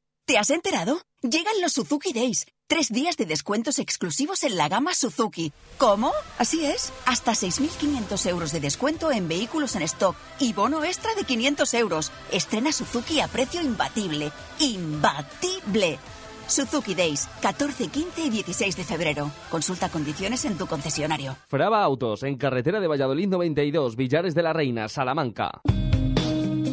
¿Te 0.31 0.37
has 0.37 0.49
enterado? 0.49 1.01
Llegan 1.21 1.59
los 1.61 1.73
Suzuki 1.73 2.13
Days. 2.13 2.45
Tres 2.65 2.87
días 2.87 3.17
de 3.17 3.25
descuentos 3.25 3.79
exclusivos 3.79 4.45
en 4.45 4.55
la 4.55 4.69
gama 4.69 4.93
Suzuki. 4.93 5.51
¿Cómo? 5.77 6.13
Así 6.37 6.65
es. 6.65 6.93
Hasta 7.05 7.33
6.500 7.33 8.29
euros 8.29 8.53
de 8.53 8.61
descuento 8.61 9.11
en 9.11 9.27
vehículos 9.27 9.75
en 9.75 9.81
stock 9.81 10.15
y 10.39 10.53
bono 10.53 10.85
extra 10.85 11.13
de 11.15 11.25
500 11.25 11.73
euros. 11.73 12.13
Estrena 12.31 12.71
Suzuki 12.71 13.19
a 13.19 13.27
precio 13.27 13.61
imbatible. 13.61 14.31
¡Imbatible! 14.61 15.99
Suzuki 16.47 16.95
Days, 16.95 17.27
14, 17.41 17.89
15 17.89 18.21
y 18.21 18.29
16 18.29 18.77
de 18.77 18.83
febrero. 18.85 19.31
Consulta 19.49 19.89
condiciones 19.89 20.45
en 20.45 20.57
tu 20.57 20.65
concesionario. 20.65 21.35
Fraba 21.49 21.83
Autos, 21.83 22.23
en 22.23 22.37
carretera 22.37 22.79
de 22.79 22.87
Valladolid 22.87 23.27
92, 23.27 23.97
Villares 23.97 24.33
de 24.33 24.43
la 24.43 24.53
Reina, 24.53 24.87
Salamanca. 24.87 25.61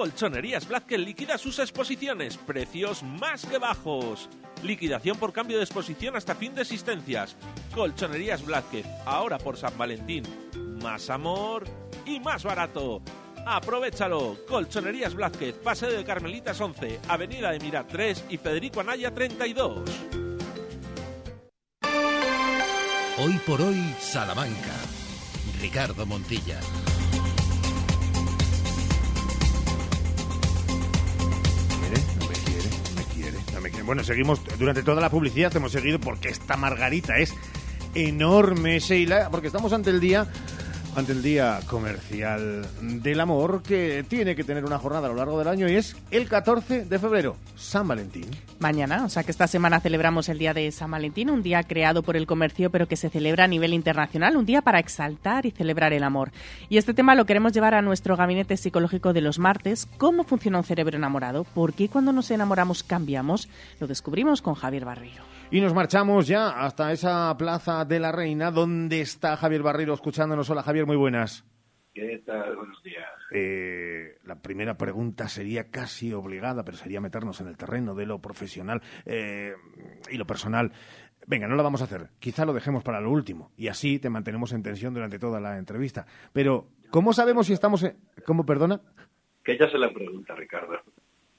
Colchonerías 0.00 0.66
Blázquez 0.66 0.98
liquida 0.98 1.36
sus 1.36 1.58
exposiciones. 1.58 2.38
Precios 2.38 3.02
más 3.02 3.44
que 3.44 3.58
bajos. 3.58 4.30
Liquidación 4.62 5.18
por 5.18 5.30
cambio 5.30 5.58
de 5.58 5.64
exposición 5.64 6.16
hasta 6.16 6.34
fin 6.34 6.54
de 6.54 6.62
existencias. 6.62 7.36
Colchonerías 7.74 8.42
Blázquez, 8.42 8.86
ahora 9.04 9.36
por 9.36 9.58
San 9.58 9.76
Valentín. 9.76 10.24
Más 10.82 11.10
amor 11.10 11.64
y 12.06 12.18
más 12.18 12.44
barato. 12.44 13.02
Aprovechalo. 13.44 14.38
Colchonerías 14.48 15.14
Blázquez, 15.14 15.56
Paseo 15.56 15.92
de 15.92 16.02
Carmelitas 16.02 16.58
11, 16.58 16.98
Avenida 17.06 17.50
de 17.50 17.60
Mirat 17.60 17.88
3 17.88 18.24
y 18.30 18.38
Federico 18.38 18.80
Anaya 18.80 19.12
32. 19.12 19.82
Hoy 23.18 23.38
por 23.46 23.60
hoy, 23.60 23.94
Salamanca. 24.00 24.72
Ricardo 25.60 26.06
Montilla. 26.06 26.58
Bueno, 33.84 34.04
seguimos 34.04 34.40
durante 34.58 34.82
toda 34.82 35.00
la 35.00 35.10
publicidad, 35.10 35.54
hemos 35.56 35.72
seguido 35.72 35.98
porque 35.98 36.28
esta 36.28 36.56
margarita 36.56 37.18
es 37.18 37.34
enorme, 37.94 38.78
Sheila, 38.78 39.30
porque 39.30 39.48
estamos 39.48 39.72
ante 39.72 39.90
el 39.90 40.00
día 40.00 40.26
ante 40.96 41.12
el 41.12 41.22
Día 41.22 41.60
Comercial 41.66 42.66
del 42.80 43.20
Amor, 43.20 43.62
que 43.62 44.04
tiene 44.08 44.34
que 44.34 44.44
tener 44.44 44.64
una 44.64 44.78
jornada 44.78 45.06
a 45.06 45.10
lo 45.10 45.16
largo 45.16 45.38
del 45.38 45.48
año 45.48 45.68
y 45.68 45.76
es 45.76 45.96
el 46.10 46.28
14 46.28 46.84
de 46.84 46.98
febrero, 46.98 47.36
San 47.56 47.86
Valentín. 47.86 48.26
Mañana, 48.58 49.04
o 49.04 49.08
sea 49.08 49.22
que 49.22 49.30
esta 49.30 49.46
semana 49.46 49.80
celebramos 49.80 50.28
el 50.28 50.38
Día 50.38 50.52
de 50.52 50.70
San 50.72 50.90
Valentín, 50.90 51.30
un 51.30 51.42
día 51.42 51.62
creado 51.62 52.02
por 52.02 52.16
el 52.16 52.26
comercio 52.26 52.70
pero 52.70 52.88
que 52.88 52.96
se 52.96 53.08
celebra 53.08 53.44
a 53.44 53.48
nivel 53.48 53.72
internacional, 53.72 54.36
un 54.36 54.46
día 54.46 54.62
para 54.62 54.78
exaltar 54.78 55.46
y 55.46 55.50
celebrar 55.50 55.92
el 55.92 56.02
amor. 56.02 56.32
Y 56.68 56.78
este 56.78 56.94
tema 56.94 57.14
lo 57.14 57.26
queremos 57.26 57.52
llevar 57.52 57.74
a 57.74 57.82
nuestro 57.82 58.16
gabinete 58.16 58.56
psicológico 58.56 59.12
de 59.12 59.20
los 59.20 59.38
martes, 59.38 59.88
cómo 59.98 60.24
funciona 60.24 60.58
un 60.58 60.64
cerebro 60.64 60.96
enamorado, 60.96 61.44
por 61.44 61.72
qué 61.72 61.88
cuando 61.88 62.12
nos 62.12 62.30
enamoramos 62.30 62.82
cambiamos, 62.82 63.48
lo 63.78 63.86
descubrimos 63.86 64.42
con 64.42 64.54
Javier 64.54 64.84
Barreiro. 64.84 65.39
Y 65.52 65.60
nos 65.60 65.74
marchamos 65.74 66.28
ya 66.28 66.50
hasta 66.50 66.92
esa 66.92 67.36
plaza 67.36 67.84
de 67.84 67.98
la 67.98 68.12
Reina, 68.12 68.52
donde 68.52 69.00
está 69.00 69.36
Javier 69.36 69.64
Barreiro 69.64 69.92
escuchándonos. 69.94 70.48
Hola 70.48 70.62
Javier, 70.62 70.86
muy 70.86 70.94
buenas. 70.94 71.44
¿Qué 71.92 72.22
tal? 72.24 72.54
Buenos 72.54 72.80
días. 72.84 73.04
Eh, 73.32 74.18
la 74.26 74.40
primera 74.40 74.76
pregunta 74.76 75.28
sería 75.28 75.68
casi 75.68 76.12
obligada, 76.12 76.64
pero 76.64 76.76
sería 76.76 77.00
meternos 77.00 77.40
en 77.40 77.48
el 77.48 77.56
terreno 77.56 77.96
de 77.96 78.06
lo 78.06 78.20
profesional 78.20 78.80
eh, 79.04 79.54
y 80.08 80.18
lo 80.18 80.24
personal. 80.24 80.70
Venga, 81.26 81.48
no 81.48 81.56
lo 81.56 81.64
vamos 81.64 81.80
a 81.80 81.86
hacer. 81.86 82.10
Quizá 82.20 82.44
lo 82.44 82.52
dejemos 82.52 82.84
para 82.84 83.00
lo 83.00 83.10
último 83.10 83.50
y 83.56 83.66
así 83.66 83.98
te 83.98 84.08
mantenemos 84.08 84.52
en 84.52 84.62
tensión 84.62 84.94
durante 84.94 85.18
toda 85.18 85.40
la 85.40 85.58
entrevista. 85.58 86.06
Pero, 86.32 86.68
¿cómo 86.90 87.12
sabemos 87.12 87.48
si 87.48 87.54
estamos 87.54 87.82
en... 87.82 87.96
¿Cómo, 88.24 88.46
perdona? 88.46 88.80
Que 89.42 89.54
ella 89.54 89.68
se 89.68 89.78
la 89.78 89.92
pregunta, 89.92 90.32
Ricardo. 90.36 90.74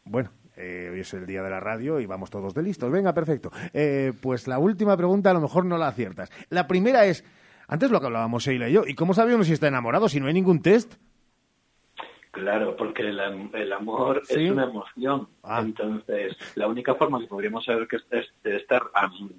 Bueno, 0.04 0.32
eh, 0.62 0.90
hoy 0.92 1.00
es 1.00 1.14
el 1.14 1.26
día 1.26 1.42
de 1.42 1.50
la 1.50 1.60
radio 1.60 2.00
y 2.00 2.06
vamos 2.06 2.30
todos 2.30 2.54
de 2.54 2.62
listos. 2.62 2.92
Venga, 2.92 3.14
perfecto. 3.14 3.52
Eh, 3.74 4.14
pues 4.22 4.48
la 4.48 4.60
última 4.60 4.96
pregunta 4.96 5.32
a 5.32 5.34
lo 5.34 5.42
mejor 5.42 5.66
no 5.66 5.78
la 5.78 5.88
aciertas. 5.88 6.30
La 6.50 6.68
primera 6.68 7.06
es, 7.06 7.24
antes 7.68 7.90
lo 7.90 8.00
que 8.00 8.06
hablábamos 8.06 8.44
Sheila 8.44 8.70
y 8.70 8.74
yo, 8.74 8.84
¿y 8.86 8.94
cómo 8.94 9.14
sabemos 9.14 9.48
si 9.48 9.54
está 9.54 9.68
enamorado 9.68 10.08
si 10.08 10.20
no 10.20 10.28
hay 10.28 10.34
ningún 10.34 10.62
test? 10.62 10.94
Claro, 12.32 12.78
porque 12.78 13.02
el, 13.02 13.20
el 13.54 13.74
amor 13.74 14.22
Sí. 14.24 14.46
es 14.46 14.52
una 14.52 14.64
emoción. 14.64 15.28
Ah. 15.44 15.60
Entonces, 15.62 16.38
la 16.56 16.68
única 16.68 16.96
forma 16.96 17.20
que 17.20 17.28
podríamos 17.28 17.66
saber 17.66 17.90
que 17.90 17.98
es, 17.98 18.32
de 18.42 18.56
estar 18.56 18.84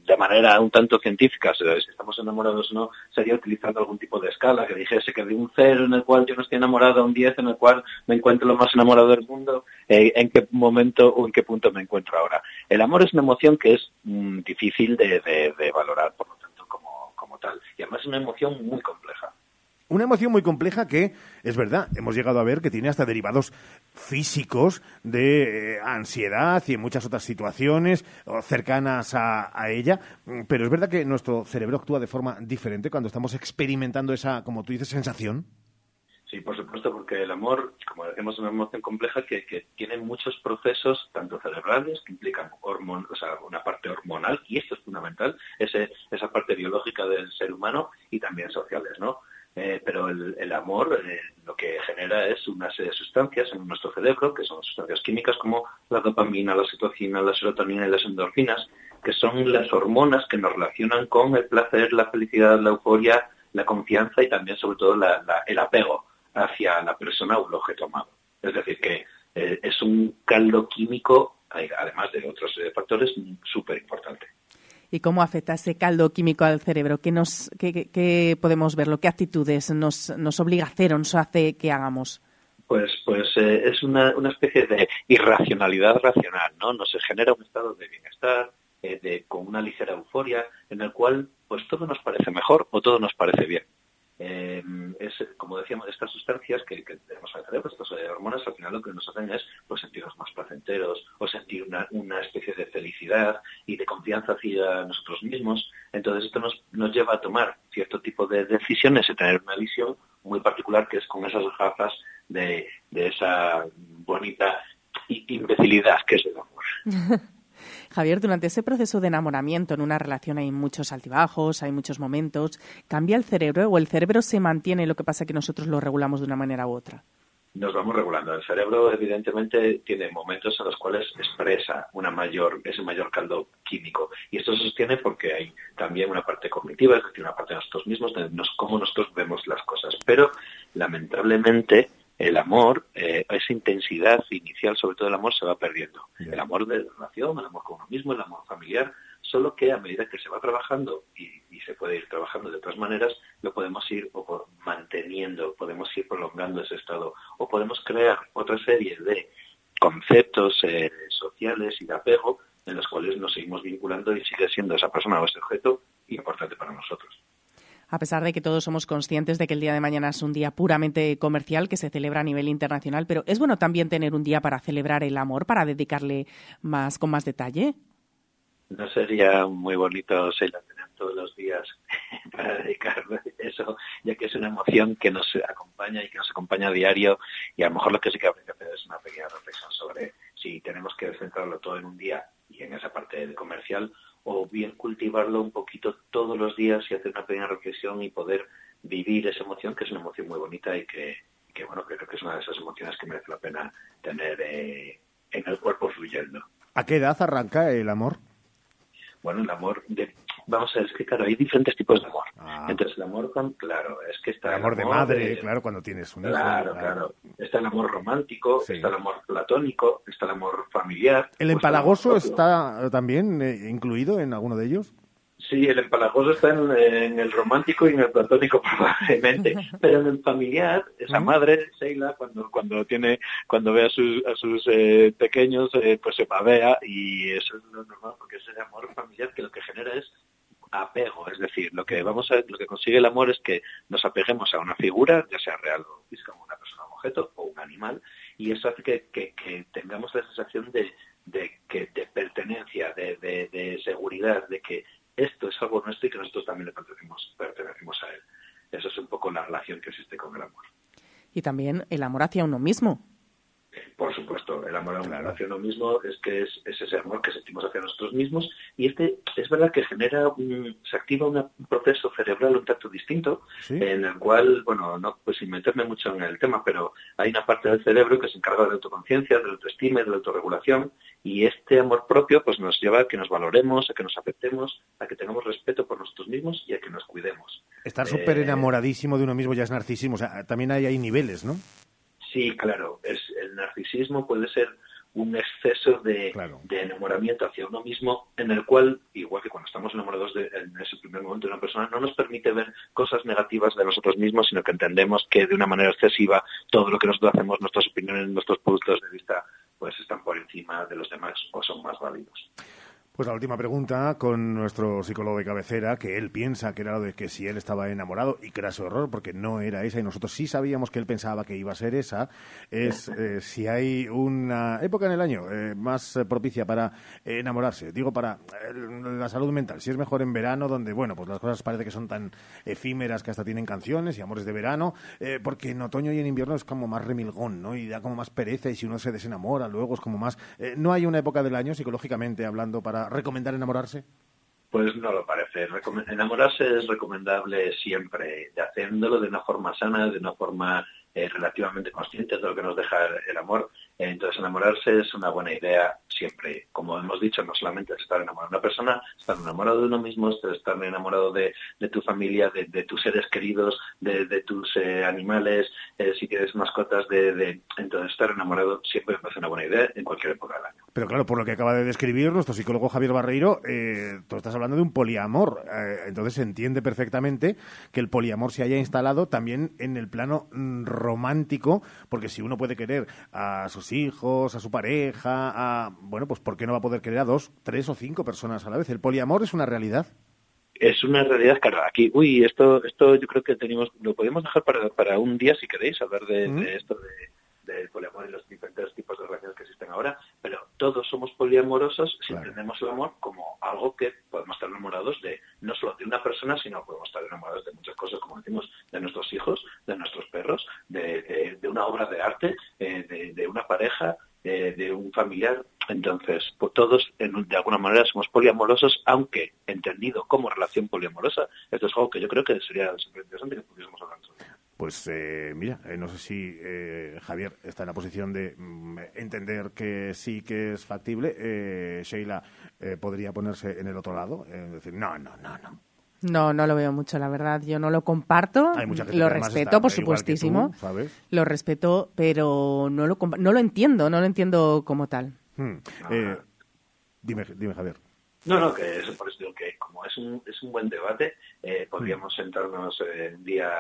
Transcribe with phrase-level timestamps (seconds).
[0.04, 4.28] de manera un tanto científica, si estamos enamorados o no, sería utilizando algún tipo de
[4.28, 7.04] escala que dijese que de un cero en el cual yo no estoy enamorado a
[7.04, 10.46] un 10 en el cual me encuentro lo más enamorado del mundo, eh, en qué
[10.50, 12.42] momento o en qué punto me encuentro ahora.
[12.68, 16.34] El amor es una emoción que es mm, difícil de, de- de valorar, por lo
[16.34, 17.58] tanto, como, como tal.
[17.78, 19.21] Y además es una emoción muy compleja.
[19.92, 21.12] Una emoción muy compleja que,
[21.42, 23.52] es verdad, hemos llegado a ver que tiene hasta derivados
[23.92, 28.04] físicos de eh, ansiedad y en muchas otras situaciones
[28.42, 33.08] cercanas a, ella, Mm, pero es verdad que nuestro cerebro actúa de forma diferente cuando
[33.08, 35.44] estamos experimentando esa, como tú dices, sensación.
[36.26, 39.98] Sí, por supuesto, porque el amor, como decimos, es una emoción compleja que, que tiene
[39.98, 44.80] muchos procesos, tanto cerebrales, que implican hormon, o sea, una parte hormonal, y esto es
[44.80, 49.18] fundamental, ese, esa parte biológica del ser humano, y también sociales, ¿no?
[49.54, 53.68] Eh, pero el, el amor eh, lo que genera es una serie de sustancias en
[53.68, 58.04] nuestro cerebro, que son sustancias químicas como la dopamina, la citocina, la serotonina y las
[58.04, 58.66] endorfinas,
[59.04, 63.66] que son las hormonas que nos relacionan con el placer, la felicidad, la euforia, la
[63.66, 68.08] confianza y también, sobre todo, la- el apego hacia la persona o el objeto amado.
[68.40, 69.04] Es decir, que
[69.34, 73.12] eh, es un caldo químico, además de otros factores,
[73.44, 74.26] súper importante.
[74.92, 76.98] ¿Y cómo afecta ese caldo químico al cerebro?
[76.98, 79.00] ¿Qué, nos, qué, podemos verlo?
[79.00, 82.20] ¿Qué actitudes nos, nos obliga a hacer o nos hace que hagamos?
[82.66, 86.74] Pues, pues eh, es una, una especie de irracionalidad racional, ¿no?
[86.74, 88.52] Nos genera un estado de bienestar,
[88.82, 92.82] eh, de, con una ligera euforia, en el cual pues todo nos parece mejor o
[92.82, 93.64] todo nos parece bien.
[94.18, 94.62] Eh,
[95.00, 98.72] es, como decíamos, estas sustancias que, tenemos en el cerebro, estas eh, hormonas, al final
[98.74, 102.66] lo que nos hacen es pues, sentirnos más placenteros o sentir una, una especie de
[102.66, 105.70] felicidad y de confianza hacia nosotros mismos.
[105.92, 109.96] Entonces esto nos, nos lleva a tomar cierto tipo de decisiones y tener una visión
[110.22, 111.92] muy particular que es con esas gafas
[112.28, 114.62] de, de esa bonita
[115.08, 117.22] imbecilidad que es el amor.
[117.92, 122.58] Javier, durante ese proceso de enamoramiento en una relación hay muchos altibajos, hay muchos momentos.
[122.88, 124.86] ¿Cambia el cerebro o el cerebro se mantiene?
[124.86, 127.04] Lo que pasa que nosotros lo regulamos de una manera u otra.
[127.54, 128.32] nos vamos regulando.
[128.34, 134.08] El cerebro, evidentemente, tiene momentos en los cuales expresa una mayor, ese mayor caldo químico.
[134.30, 137.56] Y esto se sostiene porque hay también una parte cognitiva, es decir, una parte de
[137.60, 139.94] nosotros mismos, de nos- cómo nosotros vemos las cosas.
[140.06, 140.30] Pero,
[140.72, 146.06] lamentablemente, el amor, eh, esa intensidad inicial, sobre todo el amor, se va perdiendo.
[146.18, 149.78] El amor de relación, el amor con uno mismo, el amor familiar, solo que a
[149.78, 153.52] medida que se va trabajando y, y se puede ir trabajando de otras maneras, lo
[153.54, 158.96] podemos ir o por- manteniendo, podemos ir prolongando ese estado o podemos crear otra serie
[159.00, 159.30] de
[159.80, 164.76] conceptos eh, sociales y de apego en los cuales nos seguimos vinculando y sigue siendo
[164.76, 167.20] esa persona o ese objeto importante para nosotros.
[167.88, 170.32] A pesar de que todos somos conscientes de que el día de mañana es un
[170.32, 174.24] día puramente comercial que se celebra a nivel internacional, pero es bueno también tener un
[174.24, 176.26] día para celebrar el amor, para dedicarle
[176.62, 177.74] más con más detalle.
[178.70, 181.62] ¿No sería muy bonito, Sheila, tener todos los días
[182.32, 183.04] para dedicar
[183.38, 187.20] eso, ya que es una emoción que nos acompaña y que nos acompaña a diario
[187.54, 189.70] y a lo mejor lo que sí que habría que hacer es una pequeña reflexión
[189.70, 193.92] sobre si tenemos que centrarlo todo en un día y en esa parte comercial
[194.24, 198.46] o bien cultivarlo un poquito todos los días y hacer una pequeña reflexión y poder
[198.82, 201.16] vivir esa emoción que es una emoción muy bonita y que,
[201.52, 205.00] que bueno, creo que es una de esas emociones que merece la pena tener eh,
[205.30, 206.40] en el cuerpo fluyendo.
[206.74, 208.18] ¿A qué edad arranca el amor?
[209.22, 210.12] bueno, el amor de...
[210.46, 212.24] Vamos a ver, es que claro, hay diferentes tipos de amor.
[212.38, 212.66] Ah.
[212.68, 216.14] Entonces, el amor, con, claro, es que está El amor de madre, claro, cuando tienes
[216.16, 216.32] un hijo.
[216.32, 217.14] Claro, claro.
[217.38, 221.30] Está el amor romántico, está el amor platónico, está el amor familiar.
[221.38, 224.94] ¿El está empalagoso está también eh, incluido en alguno de ellos?
[225.48, 230.06] Sí, el empalagoso está en, en el romántico y en el platónico probablemente, pero en
[230.06, 231.26] el familiar, esa Ujú.
[231.26, 236.16] madre, Sheila, cuando cuando tiene cuando ve a sus a sus eh, pequeños, eh, pues
[236.16, 239.62] se pavea y eso es lo normal porque es el amor familiar que lo que
[239.62, 240.10] genera es
[240.72, 244.04] apego, es decir, lo que vamos a lo que consigue el amor es que nos
[244.04, 247.58] apeguemos a una figura, ya sea real o como una persona, un objeto o un
[247.58, 248.02] animal,
[248.38, 249.34] y eso hace que, que-
[249.72, 250.90] tengamos la sensación de,
[251.26, 254.84] de pertenencia, de, de- de seguridad, de que
[255.16, 258.20] esto es algo nuestro y que nosotros también le pertenecemos, pertenecemos a él.
[258.72, 260.64] Eso es un poco la relación que existe con el amor.
[261.34, 263.04] Y también el amor hacia uno mismo.
[263.96, 267.64] Por supuesto, el amor hacia uno mismo es que es, es ese amor que sentimos
[267.64, 272.56] hacia nosotros mismos y este es verdad que genera un, se activa un proceso cerebral
[272.56, 276.62] un tanto distinto en el cual, bueno, no pues sin meterme mucho en el tema,
[276.64, 280.00] pero hay una parte del cerebro que se encarga de la autoconciencia, de la autoestima
[280.00, 280.92] y de la autorregulación
[281.22, 284.82] y este amor propio pues nos lleva a que nos valoremos, a que nos aceptemos,
[284.98, 287.64] a que tengamos respeto por nosotros mismos y a que nos cuidemos.
[287.84, 290.16] Estar súper Eh, enamoradísimo de uno mismo ya es narcisismo.
[290.16, 291.56] O sea, también hay, hay niveles, ¿no?
[292.32, 293.00] Sí, claro.
[293.02, 294.68] Es, el narcisismo puede ser
[295.14, 296.32] un exceso de,
[296.64, 300.72] de enamoramiento hacia uno mismo en el cual, igual que cuando estamos enamorados de, en
[300.80, 304.46] ese primer momento de una persona, no nos permite ver cosas negativas de nosotros mismos,
[304.48, 308.28] sino que entendemos que de una manera excesiva todo lo que nosotros hacemos, nuestras opiniones,
[308.28, 309.44] nuestros puntos de vista,
[309.78, 312.50] pues están por encima de los demás o son más válidos.
[313.14, 317.02] Pues la última pregunta con nuestro psicólogo de cabecera, que él piensa que era lo
[317.02, 320.00] de que si él estaba enamorado, y que era su error, porque no era esa,
[320.00, 322.30] y nosotros sí sabíamos que él pensaba que iba a ser esa,
[322.70, 326.90] es eh, si hay una época en el año eh, más eh, propicia para
[327.22, 331.28] enamorarse, digo para eh, la salud mental, si es mejor en verano, donde, bueno, pues
[331.28, 332.32] las cosas parece que son tan
[332.64, 336.26] efímeras que hasta tienen canciones y amores de verano, eh, porque en otoño y en
[336.26, 337.76] invierno es como más remilgón, ¿no?
[337.76, 340.38] Y da como más pereza, y si uno se desenamora, luego es como más...
[340.78, 344.04] ¿No hay una época del año, psicológicamente hablando, para recomendar enamorarse?
[344.70, 345.68] Pues no lo parece.
[345.68, 351.90] Recome- Enamorarse es recomendable siempre, haciéndolo de una forma sana, de una forma eh, relativamente
[351.92, 352.96] consciente de lo que nos deja
[353.28, 353.70] el amor.
[354.10, 356.68] Entonces, enamorarse es una buena idea siempre.
[356.72, 359.98] Como hemos dicho, no solamente es estar enamorado de una persona, estar enamorado de uno
[360.00, 364.42] mismo, es estar enamorado de, de tu familia, de, de tus seres queridos, de, de
[364.42, 365.68] tus eh, animales,
[365.98, 370.04] eh, si tienes mascotas, de- entonces estar enamorado siempre me parece una buena idea en
[370.04, 370.84] cualquier época del año.
[370.92, 374.54] Pero claro, por lo que acaba de describir nuestro psicólogo Javier Barreiro, eh, tú estás
[374.54, 375.64] hablando de un poliamor.
[375.72, 377.56] Eh, entonces se entiende perfectamente
[377.92, 382.56] que el poliamor se haya instalado también en el plano mm, romántico, porque si uno
[382.56, 386.78] puede querer a sus hijos, a su pareja, a bueno, pues ¿por qué no va
[386.78, 388.88] a poder querer a dos, tres o cinco personas a la vez?
[388.90, 390.06] El poliamor es una realidad.
[390.74, 394.64] Es una realidad, claro, aquí, uy, esto, esto yo creo que tenemos, lo podemos dejar
[394.64, 397.30] para, para un día si queréis, hablar de, de esto de,
[397.64, 402.18] del poliamor y los diferentes tipos de relaciones que existen ahora, pero todos somos poliamorosos
[402.26, 406.22] si entendemos el amor como algo que podemos estar enamorados de, no solo de una
[406.22, 410.26] persona, sino podemos estar enamorados de muchas cosas, como decimos, de nuestros hijos, de nuestros
[410.26, 414.92] perros, de, de- de una obra de arte, eh, de, de una pareja, eh, de
[414.92, 415.64] un familiar.
[415.88, 421.48] Entonces, pues todos en- de alguna manera somos poliamorosos, aunque entendido como relación poliamorosa.
[421.70, 424.44] Esto es algo que yo creo que sería súper interesante que pudiésemos hablar sobre.
[424.82, 428.98] Pues eh, mira, eh, no sé si eh, Javier está en la posición de mm,
[429.14, 431.36] entender que sí que es factible.
[431.38, 432.42] Eh, Sheila
[432.80, 435.78] eh, podría ponerse en el otro lado, eh, decir, no, no, no, no.
[436.22, 437.62] No, no lo veo mucho, la verdad.
[437.62, 438.72] Yo no lo comparto.
[438.74, 440.70] Hay mucha gente lo que respeto, está por supuestísimo.
[440.72, 441.12] tú, ¿sabes?
[441.30, 445.32] Lo respeto, pero no lo, compa- no lo entiendo, no lo entiendo como tal.
[445.58, 445.76] Hmm.
[446.10, 446.36] Eh,
[447.22, 447.94] dime, dime, Javier.
[448.46, 451.34] No, no, que eso por eso digo que como es un, es un buen debate,
[451.62, 453.72] eh, podríamos sentarnos eh, un día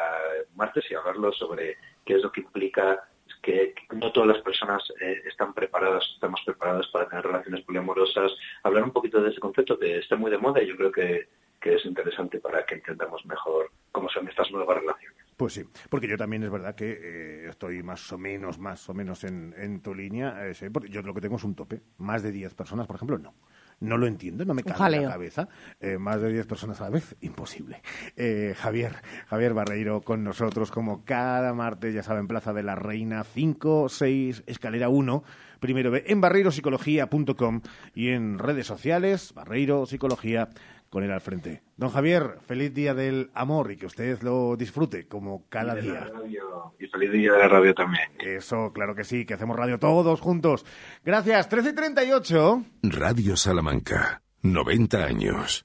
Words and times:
martes 0.54 0.84
y 0.90 0.94
hablarlo 0.94 1.32
sobre 1.32 1.76
qué 2.04 2.14
es 2.14 2.22
lo 2.22 2.30
que 2.30 2.42
implica 2.42 3.08
que 3.42 3.74
no 3.92 4.12
todas 4.12 4.28
las 4.28 4.42
personas 4.42 4.82
eh, 5.00 5.22
están 5.26 5.52
preparadas, 5.52 6.04
estamos 6.14 6.40
preparadas 6.46 6.86
para 6.88 7.08
tener 7.08 7.24
relaciones 7.24 7.64
poliamorosas, 7.64 8.32
hablar 8.62 8.84
un 8.84 8.92
poquito 8.92 9.20
de 9.20 9.30
ese 9.30 9.40
concepto 9.40 9.78
que 9.78 9.98
está 9.98 10.16
muy 10.16 10.30
de 10.30 10.38
moda 10.38 10.62
y 10.62 10.68
yo 10.68 10.76
creo 10.76 10.92
que, 10.92 11.28
que 11.60 11.74
es 11.74 11.84
interesante 11.84 12.38
para 12.38 12.64
que 12.64 12.76
entendamos 12.76 13.26
mejor 13.26 13.70
cómo 13.90 14.08
son 14.08 14.28
estas 14.28 14.50
nuevas 14.52 14.78
relaciones. 14.78 15.18
Pues 15.36 15.54
sí, 15.54 15.64
porque 15.90 16.06
yo 16.06 16.16
también 16.16 16.44
es 16.44 16.50
verdad 16.50 16.76
que 16.76 16.92
eh, 16.92 17.48
estoy 17.48 17.82
más 17.82 18.12
o 18.12 18.18
menos, 18.18 18.58
más 18.58 18.88
o 18.88 18.94
menos 18.94 19.24
en, 19.24 19.52
en 19.56 19.82
tu 19.82 19.92
línea. 19.92 20.48
eh, 20.48 20.70
porque 20.72 20.88
yo 20.88 21.02
lo 21.02 21.12
que 21.14 21.20
tengo 21.20 21.36
es 21.36 21.44
un 21.44 21.56
tope. 21.56 21.80
Más 21.98 22.22
de 22.22 22.30
10 22.30 22.54
personas, 22.54 22.86
por 22.86 22.96
ejemplo, 22.96 23.18
no. 23.18 23.34
No 23.82 23.98
lo 23.98 24.06
entiendo, 24.06 24.44
no 24.44 24.54
me 24.54 24.62
cabe 24.62 24.96
en 24.96 25.02
la 25.02 25.10
cabeza. 25.10 25.48
Eh, 25.80 25.98
más 25.98 26.20
de 26.20 26.32
10 26.32 26.46
personas 26.46 26.80
a 26.80 26.84
la 26.84 26.90
vez, 26.90 27.16
imposible. 27.20 27.82
Eh, 28.16 28.54
Javier, 28.56 28.94
Javier 29.26 29.54
Barreiro 29.54 30.02
con 30.02 30.22
nosotros 30.22 30.70
como 30.70 31.04
cada 31.04 31.52
martes, 31.52 31.92
ya 31.92 32.04
saben, 32.04 32.28
Plaza 32.28 32.52
de 32.52 32.62
la 32.62 32.76
Reina 32.76 33.24
5, 33.24 33.88
6, 33.88 34.44
escalera 34.46 34.88
1, 34.88 35.24
primero 35.58 35.92
en 35.96 36.20
barreiropsicología.com 36.20 37.60
y 37.92 38.10
en 38.10 38.38
redes 38.38 38.68
sociales, 38.68 39.34
Barreiro 39.34 39.84
Psicología 39.86 40.48
con 40.92 41.02
él 41.02 41.10
al 41.10 41.22
frente. 41.22 41.62
Don 41.78 41.88
Javier, 41.88 42.36
feliz 42.46 42.74
día 42.74 42.92
del 42.92 43.30
amor 43.32 43.72
y 43.72 43.78
que 43.78 43.86
usted 43.86 44.20
lo 44.22 44.56
disfrute 44.56 45.08
como 45.08 45.48
cada 45.48 45.74
la 45.74 45.80
día. 45.80 46.00
radio, 46.12 46.74
y 46.78 46.86
feliz 46.86 47.10
día 47.10 47.32
de 47.32 47.38
la 47.38 47.48
radio 47.48 47.74
también. 47.74 48.10
Eso, 48.18 48.72
claro 48.74 48.94
que 48.94 49.02
sí, 49.02 49.24
que 49.24 49.32
hacemos 49.32 49.56
radio 49.56 49.78
todos 49.78 50.20
juntos. 50.20 50.66
Gracias, 51.02 51.48
13 51.48 51.70
y 51.70 51.74
38. 51.74 52.64
Radio 52.82 53.36
Salamanca. 53.38 54.20
90 54.42 55.02
años. 55.02 55.64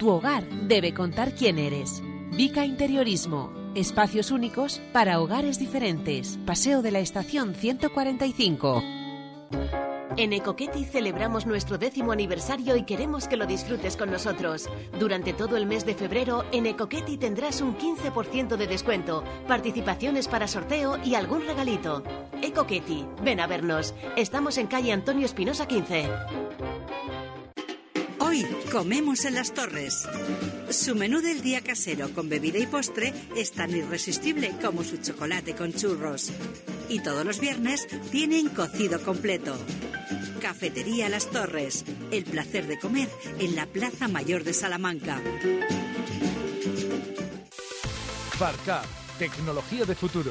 Tu 0.00 0.08
hogar 0.08 0.48
debe 0.66 0.94
contar 0.94 1.34
quién 1.34 1.58
eres. 1.58 2.02
Vica 2.30 2.64
Interiorismo. 2.64 3.52
Espacios 3.74 4.30
únicos 4.30 4.80
para 4.94 5.20
hogares 5.20 5.58
diferentes. 5.58 6.38
Paseo 6.46 6.80
de 6.80 6.90
la 6.90 7.00
Estación 7.00 7.54
145. 7.54 8.82
En 10.16 10.32
Ecoqueti 10.32 10.86
celebramos 10.86 11.44
nuestro 11.44 11.76
décimo 11.76 12.12
aniversario 12.12 12.76
y 12.76 12.84
queremos 12.84 13.28
que 13.28 13.36
lo 13.36 13.44
disfrutes 13.44 13.98
con 13.98 14.10
nosotros. 14.10 14.70
Durante 14.98 15.34
todo 15.34 15.58
el 15.58 15.66
mes 15.66 15.84
de 15.84 15.94
febrero, 15.94 16.46
en 16.50 16.64
Ecoqueti 16.64 17.18
tendrás 17.18 17.60
un 17.60 17.76
15% 17.76 18.56
de 18.56 18.66
descuento, 18.66 19.22
participaciones 19.46 20.28
para 20.28 20.48
sorteo 20.48 20.96
y 21.04 21.14
algún 21.14 21.44
regalito. 21.44 22.02
Ecoqueti, 22.40 23.04
ven 23.22 23.38
a 23.38 23.46
vernos. 23.46 23.94
Estamos 24.16 24.56
en 24.56 24.66
calle 24.66 24.92
Antonio 24.92 25.26
Espinosa 25.26 25.68
15. 25.68 26.08
Hoy 28.30 28.46
comemos 28.70 29.24
en 29.24 29.34
las 29.34 29.52
torres. 29.52 30.06
Su 30.70 30.94
menú 30.94 31.20
del 31.20 31.42
día 31.42 31.62
casero 31.62 32.14
con 32.14 32.28
bebida 32.28 32.60
y 32.60 32.66
postre 32.68 33.12
es 33.34 33.50
tan 33.50 33.74
irresistible 33.74 34.54
como 34.62 34.84
su 34.84 34.98
chocolate 34.98 35.56
con 35.56 35.72
churros. 35.72 36.30
Y 36.88 37.00
todos 37.00 37.24
los 37.26 37.40
viernes 37.40 37.88
tienen 38.12 38.48
cocido 38.50 39.02
completo. 39.02 39.58
Cafetería 40.40 41.08
Las 41.08 41.26
Torres. 41.26 41.84
El 42.12 42.22
placer 42.22 42.68
de 42.68 42.78
comer 42.78 43.08
en 43.40 43.56
la 43.56 43.66
Plaza 43.66 44.06
Mayor 44.06 44.44
de 44.44 44.52
Salamanca. 44.52 45.20
Farcap, 48.38 48.84
tecnología 49.18 49.84
de 49.86 49.96
futuro, 49.96 50.30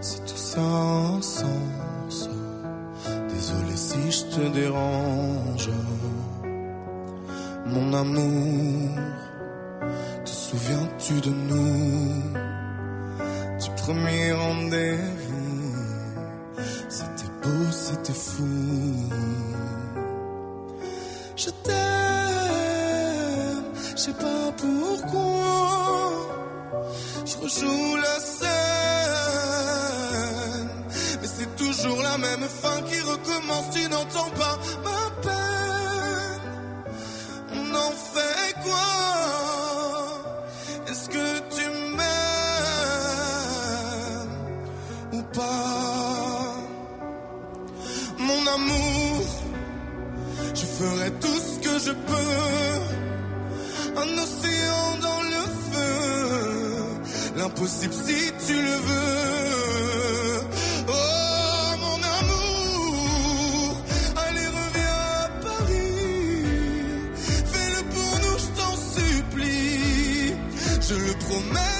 Si 0.00 0.20
tout 0.20 0.36
ça 0.36 0.60
sens. 1.20 2.28
Désolé 3.28 3.76
si 3.76 4.10
je 4.10 4.24
te 4.34 4.48
dérange. 4.48 5.70
Mon 7.66 7.92
amour, 7.92 8.98
te 10.24 10.30
souviens-tu 10.30 11.20
de 11.20 11.30
nous? 11.30 12.22
Du 13.62 13.70
premier 13.82 14.32
rendez-vous. 14.32 15.76
C'était 16.88 17.30
beau, 17.42 17.70
c'était 17.70 18.12
fou. 18.12 18.46
Je 21.36 21.50
t'aime, 21.50 21.76
je 23.94 24.00
sais 24.00 24.14
pas 24.14 24.52
pourquoi. 24.56 25.28
Je 27.24 27.36
rejoue 27.38 27.96
la 27.96 28.20
scène, 28.20 28.48
mais 31.20 31.26
c'est 31.26 31.56
toujours 31.56 32.02
la 32.02 32.18
même 32.18 32.46
fin 32.62 32.82
qui 32.82 33.00
recommence. 33.00 33.70
Tu 33.72 33.88
n'entends 33.88 34.30
pas 34.30 34.58
ma 34.84 35.10
peine. 35.22 36.42
On 37.54 37.74
en 37.74 37.92
fait 38.12 38.54
quoi? 38.64 38.88
Est-ce 40.88 41.08
que 41.08 41.26
tu 41.54 41.64
m'aimes 41.96 42.08
ou 45.12 45.22
pas? 45.22 46.54
Mon 48.18 48.46
amour. 48.56 49.26
Je 50.54 50.66
ferai 50.66 51.10
tout 51.12 51.40
ce 51.46 51.54
que 51.66 51.78
je 51.78 51.92
peux. 51.92 52.36
Un 53.96 54.10
océan 54.24 54.88
dans 55.00 55.22
le 55.22 55.42
feu. 55.72 56.27
L'impossible 57.38 57.94
si 57.94 58.32
tu 58.46 58.52
le 58.54 58.76
veux. 58.88 60.40
Oh 60.88 61.76
mon 61.84 61.98
amour. 62.18 63.76
Allez, 64.26 64.48
reviens 64.58 64.98
à 65.22 65.28
Paris. 65.46 66.02
Fais-le 67.52 67.80
pour 67.94 68.12
nous, 68.24 68.38
je 68.44 68.48
t'en 68.58 68.74
supplie. 68.96 70.34
Je 70.88 70.94
le 70.94 71.14
promets, 71.26 71.77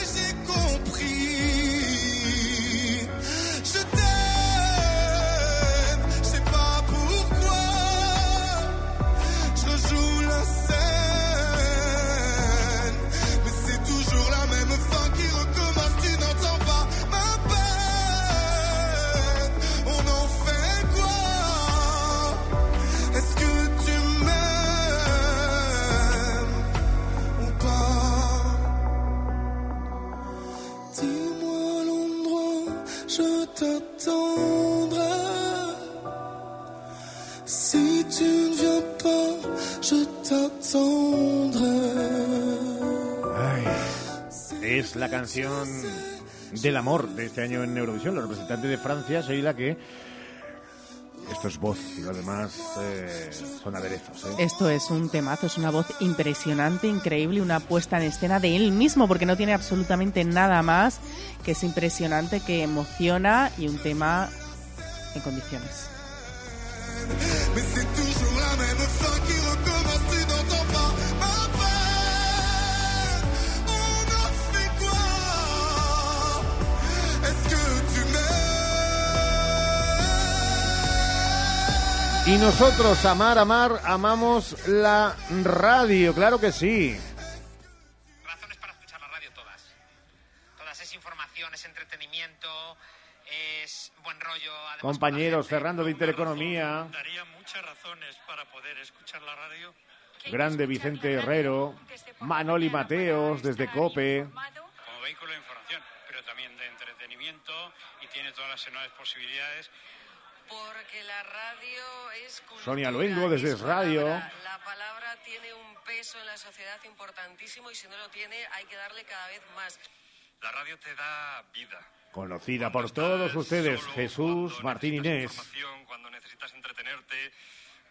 canción 45.29 45.69
del 46.53 46.77
amor 46.79 47.07
de 47.11 47.27
este 47.27 47.43
año 47.43 47.63
en 47.63 47.77
Eurovisión. 47.77 48.15
La 48.15 48.23
representante 48.23 48.67
de 48.67 48.79
Francia, 48.79 49.21
Sheila, 49.21 49.55
que 49.55 49.77
esto 51.31 51.49
es 51.49 51.59
voz 51.59 51.77
y 51.99 52.01
lo 52.01 52.15
demás 52.15 52.59
eh, 52.81 53.31
son 53.63 53.77
aderezos. 53.77 54.25
¿eh? 54.25 54.37
Esto 54.39 54.71
es 54.71 54.89
un 54.89 55.11
temazo, 55.11 55.45
es 55.45 55.59
una 55.59 55.71
voz 55.71 55.87
impresionante, 56.01 56.87
increíble, 56.87 57.43
una 57.43 57.61
puesta 57.61 57.99
en 57.99 58.05
escena 58.05 58.41
de 58.41 58.57
él 58.57 58.73
mismo, 58.73 59.07
porque 59.07 59.27
no 59.27 59.37
tiene 59.37 59.53
absolutamente 59.53 60.25
nada 60.25 60.63
más, 60.63 60.99
que 61.45 61.51
es 61.51 61.63
impresionante, 61.63 62.41
que 62.41 62.63
emociona 62.63 63.53
y 63.59 63.69
un 63.69 63.77
tema 63.77 64.31
en 65.15 65.21
condiciones. 65.21 65.91
Y 82.29 82.37
nosotros, 82.37 83.07
amar, 83.07 83.39
amar, 83.39 83.81
amamos 83.87 84.69
la 84.69 85.17
radio, 85.45 86.15
claro 86.15 86.39
que 86.39 86.53
sí. 86.53 86.95
Todas 90.59 90.81
es 90.83 90.95
información, 90.95 91.55
es 91.55 91.65
entretenimiento, 91.65 92.77
es 93.65 93.93
buen 94.05 94.21
rollo. 94.21 94.53
Además, 94.53 94.81
Compañeros, 94.83 95.49
Fernando 95.49 95.83
de 95.85 95.93
Intereconomía, 95.93 96.87
Daría 96.93 97.25
muchas 97.25 97.65
razones 97.65 98.15
para 98.27 98.45
poder 98.53 98.77
escuchar 98.77 99.23
la 99.23 99.35
radio. 99.35 99.75
grande 100.31 100.67
Vicente 100.67 101.11
Herrero, 101.15 101.77
Manoli 102.21 102.69
Mateos 102.69 103.43
desde 103.43 103.71
COPE, 103.71 104.27
como 104.27 105.01
vehículo 105.01 105.33
de 105.33 105.39
información, 105.39 105.83
pero 106.07 106.23
también 106.25 106.55
de 106.59 106.67
entretenimiento 106.67 107.73
y 108.03 108.07
tiene 108.09 108.33
todas 108.33 108.51
las 108.51 108.67
enormes 108.67 108.93
posibilidades. 108.99 109.71
Porque 110.49 111.03
la 111.05 111.23
radio 111.23 112.11
es 112.25 112.41
cultura, 112.43 112.65
Sonia 112.65 112.91
Luengo 112.91 113.29
desde 113.29 113.53
es 113.53 113.61
Radio. 113.61 114.03
palabra. 114.03 114.33
La 114.45 114.59
palabra 114.65 115.17
tiene 115.25 115.53
un 115.55 115.75
peso 115.85 116.19
en 116.19 116.27
la 116.27 116.37
sociedad 116.37 116.79
importantísimo 116.85 117.71
y 117.71 117.75
si 117.75 117.87
no 117.89 117.97
lo 117.97 118.09
tiene 118.11 118.37
hay 118.53 118.65
que 118.67 118.77
darle 118.77 119.05
cada 119.05 119.29
vez 119.29 119.43
más. 119.57 119.79
La 120.41 120.53
radio 120.53 120.79
te 120.79 120.95
da 120.95 121.43
vida. 121.53 121.81
conocida 122.13 122.71
por 122.73 122.91
todos 122.91 123.35
ustedes, 123.35 123.85
Jesús 123.95 124.63
Martín 124.63 124.95
Inés. 124.95 125.37
Cuando 125.87 126.11
necesitas 126.11 126.53
entretenerte, 126.55 127.33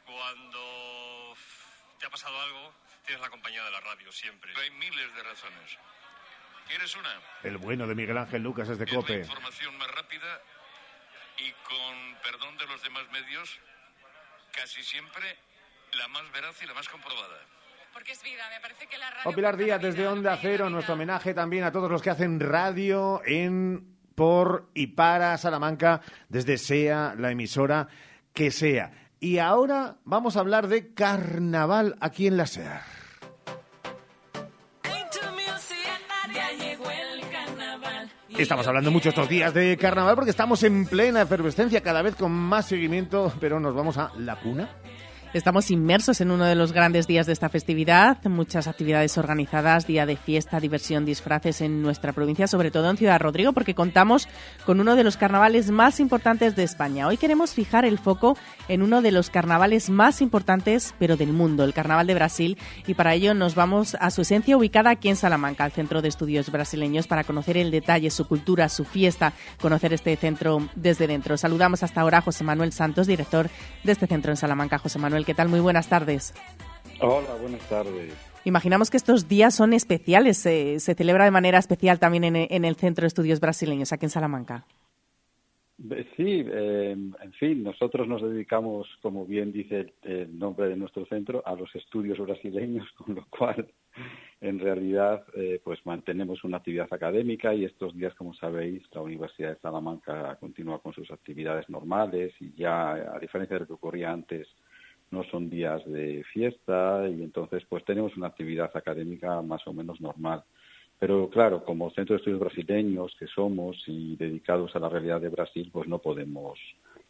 cuando 0.06 1.36
te 2.00 2.06
ha 2.06 2.10
pasado 2.10 2.40
algo, 2.42 2.74
tienes 3.06 3.22
la 3.22 3.30
compañía 3.30 3.64
de 3.64 3.72
la 3.72 3.82
radio 3.82 4.12
siempre. 4.12 4.52
Hay 4.58 4.72
miles 4.72 5.14
de 5.16 5.24
razones. 5.24 5.78
¿Quieres 6.68 6.96
una? 6.96 7.22
El 7.44 7.58
bueno 7.58 7.88
de 7.88 7.96
Miguel 7.96 8.18
Ángel 8.18 8.42
Lucas 8.44 8.68
Es 8.70 8.78
la 8.80 8.86
COPE. 8.86 9.20
información 9.20 9.78
más 9.78 9.90
rápida 9.92 10.42
y 11.38 11.52
con 11.68 12.16
perdón 12.24 12.58
de 12.58 12.66
los 12.68 12.82
demás 12.84 13.04
medios, 13.12 13.60
casi 14.52 14.84
siempre 14.84 15.38
la 15.94 16.08
más 16.10 16.32
veraz 16.32 16.62
y 16.62 16.66
la 16.66 16.74
más 16.74 16.88
comprobada. 16.90 17.38
porque 17.94 18.12
es 18.12 18.22
vida. 18.24 18.44
Me 18.54 18.60
parece 18.60 18.88
que 18.88 18.98
la 18.98 19.10
radio... 19.10 19.30
O 19.30 19.34
Pilar 19.34 19.58
Díaz 19.58 19.82
desde 19.82 20.08
Onda 20.08 20.38
Cero, 20.40 20.70
nuestro 20.70 20.94
homenaje 20.94 21.34
también 21.34 21.64
a 21.64 21.72
todos 21.72 21.90
los 21.90 22.02
que 22.02 22.12
hacen 22.12 22.40
radio 22.40 23.22
en, 23.26 23.98
por 24.16 24.70
y 24.74 24.88
para 24.88 25.38
Salamanca, 25.38 26.02
desde 26.30 26.58
sea 26.58 27.16
la 27.18 27.32
emisora 27.32 27.88
que 28.34 28.52
sea. 28.52 28.92
Y 29.20 29.40
ahora 29.40 29.98
vamos 30.04 30.38
a 30.38 30.42
hablar 30.42 30.68
de 30.68 30.94
carnaval 30.94 31.96
aquí 32.02 32.28
en 32.28 32.38
la 32.38 32.46
SER. 32.46 32.97
Estamos 38.38 38.68
hablando 38.68 38.92
mucho 38.92 39.10
estos 39.10 39.28
días 39.28 39.52
de 39.52 39.76
carnaval 39.78 40.14
porque 40.14 40.30
estamos 40.30 40.62
en 40.62 40.86
plena 40.86 41.24
efervescencia, 41.24 41.82
cada 41.82 42.04
vez 42.04 42.16
con 42.16 42.32
más 42.32 42.68
seguimiento, 42.68 43.34
pero 43.40 43.60
nos 43.60 43.74
vamos 43.74 43.98
a 43.98 44.12
la 44.16 44.36
cuna. 44.36 44.70
Estamos 45.38 45.70
inmersos 45.70 46.20
en 46.20 46.32
uno 46.32 46.46
de 46.46 46.56
los 46.56 46.74
grandes 46.74 47.06
días 47.06 47.28
de 47.28 47.34
esta 47.34 47.48
festividad, 47.48 48.18
muchas 48.24 48.66
actividades 48.66 49.20
organizadas, 49.20 49.86
día 49.86 50.08
de 50.08 50.18
fiesta, 50.18 50.60
diversión, 50.60 51.06
disfraces 51.06 51.62
en 51.62 51.84
nuestra 51.84 52.12
provincia, 52.12 52.48
sobre 52.48 52.72
todo 52.72 52.90
en 52.90 52.98
Ciudad 52.98 53.20
Rodrigo, 53.20 53.54
porque 53.54 53.76
contamos 53.76 54.28
con 54.66 54.80
uno 54.80 54.96
de 54.96 55.04
los 55.04 55.16
carnavales 55.16 55.70
más 55.70 56.00
importantes 56.00 56.56
de 56.56 56.64
España. 56.64 57.06
Hoy 57.06 57.18
queremos 57.18 57.54
fijar 57.54 57.86
el 57.86 58.00
foco 58.00 58.36
en 58.68 58.82
uno 58.82 59.04
de 59.04 59.12
los 59.12 59.30
carnavales 59.30 59.92
más 59.92 60.24
importantes, 60.24 60.96
pero 60.98 61.18
del 61.18 61.34
mundo, 61.34 61.64
el 61.64 61.74
Carnaval 61.74 62.08
de 62.08 62.16
Brasil, 62.16 62.58
y 62.88 62.96
para 62.96 63.14
ello 63.14 63.36
nos 63.36 63.54
vamos 63.54 63.96
a 64.00 64.10
su 64.10 64.24
esencia 64.24 64.58
ubicada 64.58 64.90
aquí 64.90 65.08
en 65.08 65.16
Salamanca, 65.16 65.66
al 65.66 65.72
Centro 65.72 66.02
de 66.02 66.10
Estudios 66.10 66.50
Brasileños, 66.50 67.06
para 67.06 67.24
conocer 67.24 67.58
el 67.58 67.70
detalle, 67.70 68.10
su 68.10 68.28
cultura, 68.28 68.70
su 68.70 68.86
fiesta, 68.86 69.34
conocer 69.62 69.94
este 69.94 70.16
centro 70.16 70.68
desde 70.76 71.06
dentro. 71.06 71.38
Saludamos 71.38 71.84
hasta 71.84 72.02
ahora 72.02 72.18
a 72.18 72.22
José 72.22 72.44
Manuel 72.44 72.74
Santos, 72.74 73.06
director 73.06 73.52
de 73.84 73.92
este 73.92 74.08
centro 74.08 74.32
en 74.32 74.38
Salamanca. 74.38 74.80
José 74.80 74.98
Manuel, 74.98 75.27
¿qué 75.28 75.34
tal? 75.34 75.50
Muy 75.50 75.60
buenas 75.60 75.90
tardes. 75.90 76.34
Hola, 77.02 77.36
buenas 77.42 77.62
tardes. 77.70 78.14
Imaginamos 78.46 78.90
que 78.90 78.96
estos 78.96 79.28
días 79.28 79.54
son 79.54 79.74
especiales, 79.74 80.38
se, 80.38 80.80
se 80.80 80.96
celebra 80.96 81.26
de 81.26 81.32
manera 81.32 81.60
especial 81.60 82.00
también 82.00 82.24
en, 82.24 82.36
en, 82.50 82.64
el 82.64 82.78
Centro 82.78 83.02
de 83.02 83.08
Estudios 83.08 83.42
Brasileños, 83.42 83.92
aquí 83.92 84.06
en 84.06 84.10
Salamanca. 84.10 84.66
Sí, 86.16 86.46
eh, 86.48 86.92
en 86.92 87.34
fin, 87.34 87.62
nosotros 87.62 88.08
nos 88.08 88.22
dedicamos, 88.22 88.88
como 89.02 89.26
bien 89.26 89.52
dice 89.52 89.82
el, 89.82 89.94
el, 90.04 90.40
nombre 90.40 90.70
de 90.70 90.78
nuestro 90.78 91.06
centro, 91.08 91.44
a 91.46 91.56
los 91.56 91.76
estudios 91.76 92.18
brasileños, 92.20 92.88
con 92.98 93.16
lo 93.16 93.26
cual, 93.26 93.68
en 94.40 94.60
realidad, 94.60 95.26
eh, 95.36 95.60
pues 95.62 95.86
mantenemos 95.86 96.42
una 96.46 96.58
actividad 96.58 96.88
académica 96.90 97.54
y 97.54 97.66
estos 97.66 97.94
días, 97.96 98.16
como 98.16 98.34
sabéis, 98.34 98.82
la 98.94 99.02
Universidad 99.02 99.50
de 99.50 99.60
Salamanca 99.60 100.38
continúa 100.40 100.82
con 100.82 100.94
sus 100.94 101.12
actividades 101.12 101.70
normales 101.70 102.34
y 102.40 102.54
ya, 102.54 102.94
a 102.94 103.20
diferencia 103.20 103.56
de 103.56 103.60
lo 103.62 103.68
que 103.68 103.74
ocurría 103.74 104.12
antes, 104.12 104.48
no 105.12 105.24
son 105.24 105.50
días 105.50 105.86
de 105.86 106.24
fiesta 106.34 107.08
y 107.08 107.24
entonces 107.24 107.64
pues 107.68 107.84
tenemos 107.86 108.16
una 108.18 108.28
actividad 108.28 108.70
académica 108.76 109.42
más 109.42 109.66
o 109.68 109.74
menos 109.74 110.02
normal. 110.02 110.44
Pero 111.00 111.30
claro, 111.30 111.64
como 111.64 111.92
centro 111.92 112.16
de 112.16 112.18
estudios 112.18 112.40
brasileños 112.40 113.16
que 113.20 113.28
somos 113.28 113.84
y 113.88 114.16
dedicados 114.16 114.76
a 114.76 114.80
la 114.80 114.90
realidad 114.90 115.22
de 115.22 115.30
Brasil, 115.30 115.70
pues 115.72 115.88
no 115.88 116.00
podemos 116.00 116.60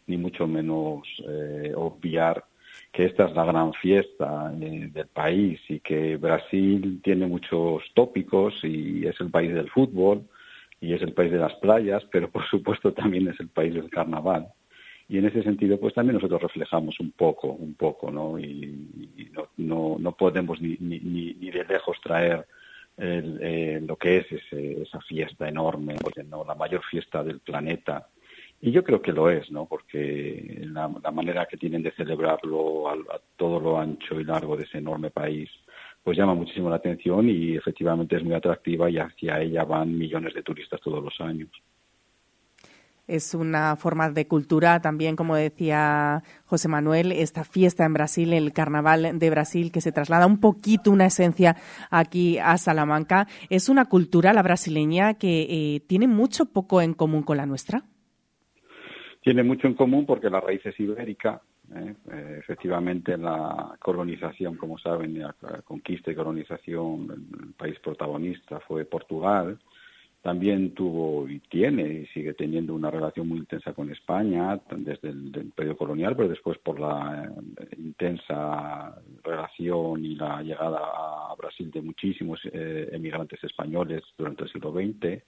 ni 0.08 0.18
mucho 0.18 0.46
menos 0.48 1.08
eh, 1.28 1.74
obviar 1.76 2.44
que 2.92 3.06
esta 3.06 3.26
es 3.26 3.34
la 3.34 3.46
gran 3.46 3.74
fiesta 3.74 4.54
eh, 4.60 4.90
del 4.92 5.08
país 5.08 5.60
y 5.70 5.80
que 5.80 6.18
Brasil 6.18 7.00
tiene 7.04 7.28
muchos 7.28 7.84
tópicos 7.94 8.56
y 8.64 9.06
es 9.06 9.20
el 9.22 9.32
país 9.32 9.54
del 9.54 9.70
fútbol 9.70 10.24
y 10.80 10.94
es 10.94 11.02
el 11.02 11.14
país 11.14 11.32
de 11.32 11.40
las 11.40 11.56
playas, 11.56 12.04
pero 12.12 12.30
por 12.30 12.46
supuesto 12.48 12.94
también 12.94 13.28
es 13.28 13.40
el 13.40 13.50
país 13.50 13.74
del 13.74 13.90
carnaval 13.90 14.48
y 15.10 15.18
en 15.18 15.26
ese 15.26 15.44
sentido 15.44 15.80
pues 15.80 15.94
también 15.94 16.16
nosotros 16.16 16.42
reflejamos 16.42 17.00
un 17.00 17.12
poco 17.12 17.48
un 17.48 17.76
poco 17.76 18.12
no 18.12 18.38
y, 18.40 19.30
no, 19.32 19.48
no, 19.58 19.96
no 20.00 20.12
podemos 20.14 20.62
ni, 20.62 20.78
ni, 20.80 21.00
ni 21.00 21.52
de 21.52 21.64
lejos 21.64 21.98
traer 22.04 22.46
eh, 23.00 23.80
lo 23.86 23.96
que 23.96 24.18
es 24.18 24.32
ese, 24.32 24.82
esa 24.82 25.00
fiesta 25.02 25.48
enorme 25.48 25.96
no 26.28 26.44
la 26.44 26.56
mayor 26.56 26.84
fiesta 26.84 27.24
del 27.24 27.42
planeta. 27.42 28.08
Y 28.60 28.72
yo 28.72 28.84
creo 28.84 29.04
que 29.04 29.12
lo 29.12 29.30
es 29.30 29.52
no 29.52 29.68
porque 29.68 30.64
la, 30.66 30.92
la 31.04 31.12
manera 31.12 31.46
que 31.46 31.58
tienen 31.58 31.84
de 31.84 31.92
celebrarlo 31.92 32.90
a, 32.90 32.94
a 32.94 33.22
todo 33.36 33.60
lo 33.60 33.80
ancho 33.80 34.20
y 34.20 34.24
largo 34.24 34.58
de 34.58 34.64
ese 34.64 34.80
enorme 34.80 35.12
país 35.12 35.50
pues 36.04 36.18
llama 36.18 36.34
muchísimo 36.34 36.70
la 36.70 36.78
atención 36.78 37.30
y 37.30 37.56
efectivamente 37.56 38.16
es 38.16 38.24
muy 38.24 38.34
atractiva 38.34 38.90
y 38.90 38.98
hacia 38.98 39.42
ella 39.42 39.64
van 39.64 39.96
millones 39.96 40.34
de 40.34 40.42
turistas 40.42 40.82
todos 40.82 41.04
los 41.04 41.22
años 41.22 41.50
es 43.08 43.34
una 43.34 43.76
forma 43.78 44.10
de 44.10 44.28
cultura 44.28 44.82
también, 44.82 45.16
como 45.16 45.36
decía 45.36 46.24
José 46.46 46.68
Manuel, 46.68 47.14
esta 47.14 47.44
fiesta 47.44 47.86
en 47.86 47.94
Brasil, 47.94 48.34
el 48.34 48.52
Carnaval 48.52 49.18
de 49.18 49.30
Brasil, 49.30 49.72
que 49.72 49.82
se 49.82 49.94
traslada 49.94 50.28
un 50.28 50.40
poquito 50.40 50.92
una 50.92 51.06
esencia 51.06 51.56
aquí 51.90 52.38
a 52.38 52.58
Salamanca. 52.58 53.28
¿Es 53.50 53.70
una 53.70 53.86
cultura, 53.86 54.34
la 54.34 54.44
brasileña, 54.44 55.14
que 55.14 55.48
eh, 55.50 55.80
tiene 55.88 56.08
mucho 56.08 56.48
poco 56.48 56.82
en 56.82 56.94
común 56.94 57.24
con 57.24 57.38
la 57.38 57.46
nuestra? 57.46 57.84
Tiene 59.22 59.44
mucho 59.44 59.68
en 59.68 59.74
común 59.74 60.06
porque 60.06 60.30
la 60.30 60.42
raíz 60.42 60.66
es 60.66 60.78
ibérica. 60.80 61.42
¿eh? 61.74 61.96
Eh, 62.12 62.36
efectivamente, 62.40 63.18
la 63.18 63.76
colonización, 63.80 64.56
como 64.58 64.78
saben, 64.78 65.18
la 65.20 65.34
conquista 65.64 66.12
y 66.12 66.16
colonización, 66.16 67.08
el 67.40 67.54
país 67.54 67.80
protagonista 67.80 68.60
fue 68.60 68.86
Portugal 68.86 69.58
también 70.22 70.74
tuvo 70.74 71.28
y 71.30 71.40
tiene 71.40 72.02
y 72.02 72.06
sigue 72.08 72.34
teniendo 72.34 72.74
una 72.74 72.92
relación 72.92 73.28
muy 73.28 73.40
intensa 73.40 73.74
con 73.74 73.90
España 73.92 74.60
desde 74.72 75.10
el, 75.10 75.52
periodo 75.56 75.78
colonial, 75.78 76.16
pero 76.16 76.30
después 76.30 76.58
por 76.58 76.80
la 76.80 77.32
eh, 77.60 77.76
intensa 77.78 78.96
relación 79.24 80.04
y 80.04 80.16
la 80.16 80.42
llegada 80.42 80.80
a 80.80 81.36
Brasil 81.38 81.72
de 81.72 81.82
muchísimos 81.82 82.40
eh, 82.52 82.90
emigrantes 82.92 83.44
españoles 83.44 84.04
durante 84.18 84.44
el 84.44 84.52
siglo 84.52 84.74
XX. 84.74 85.24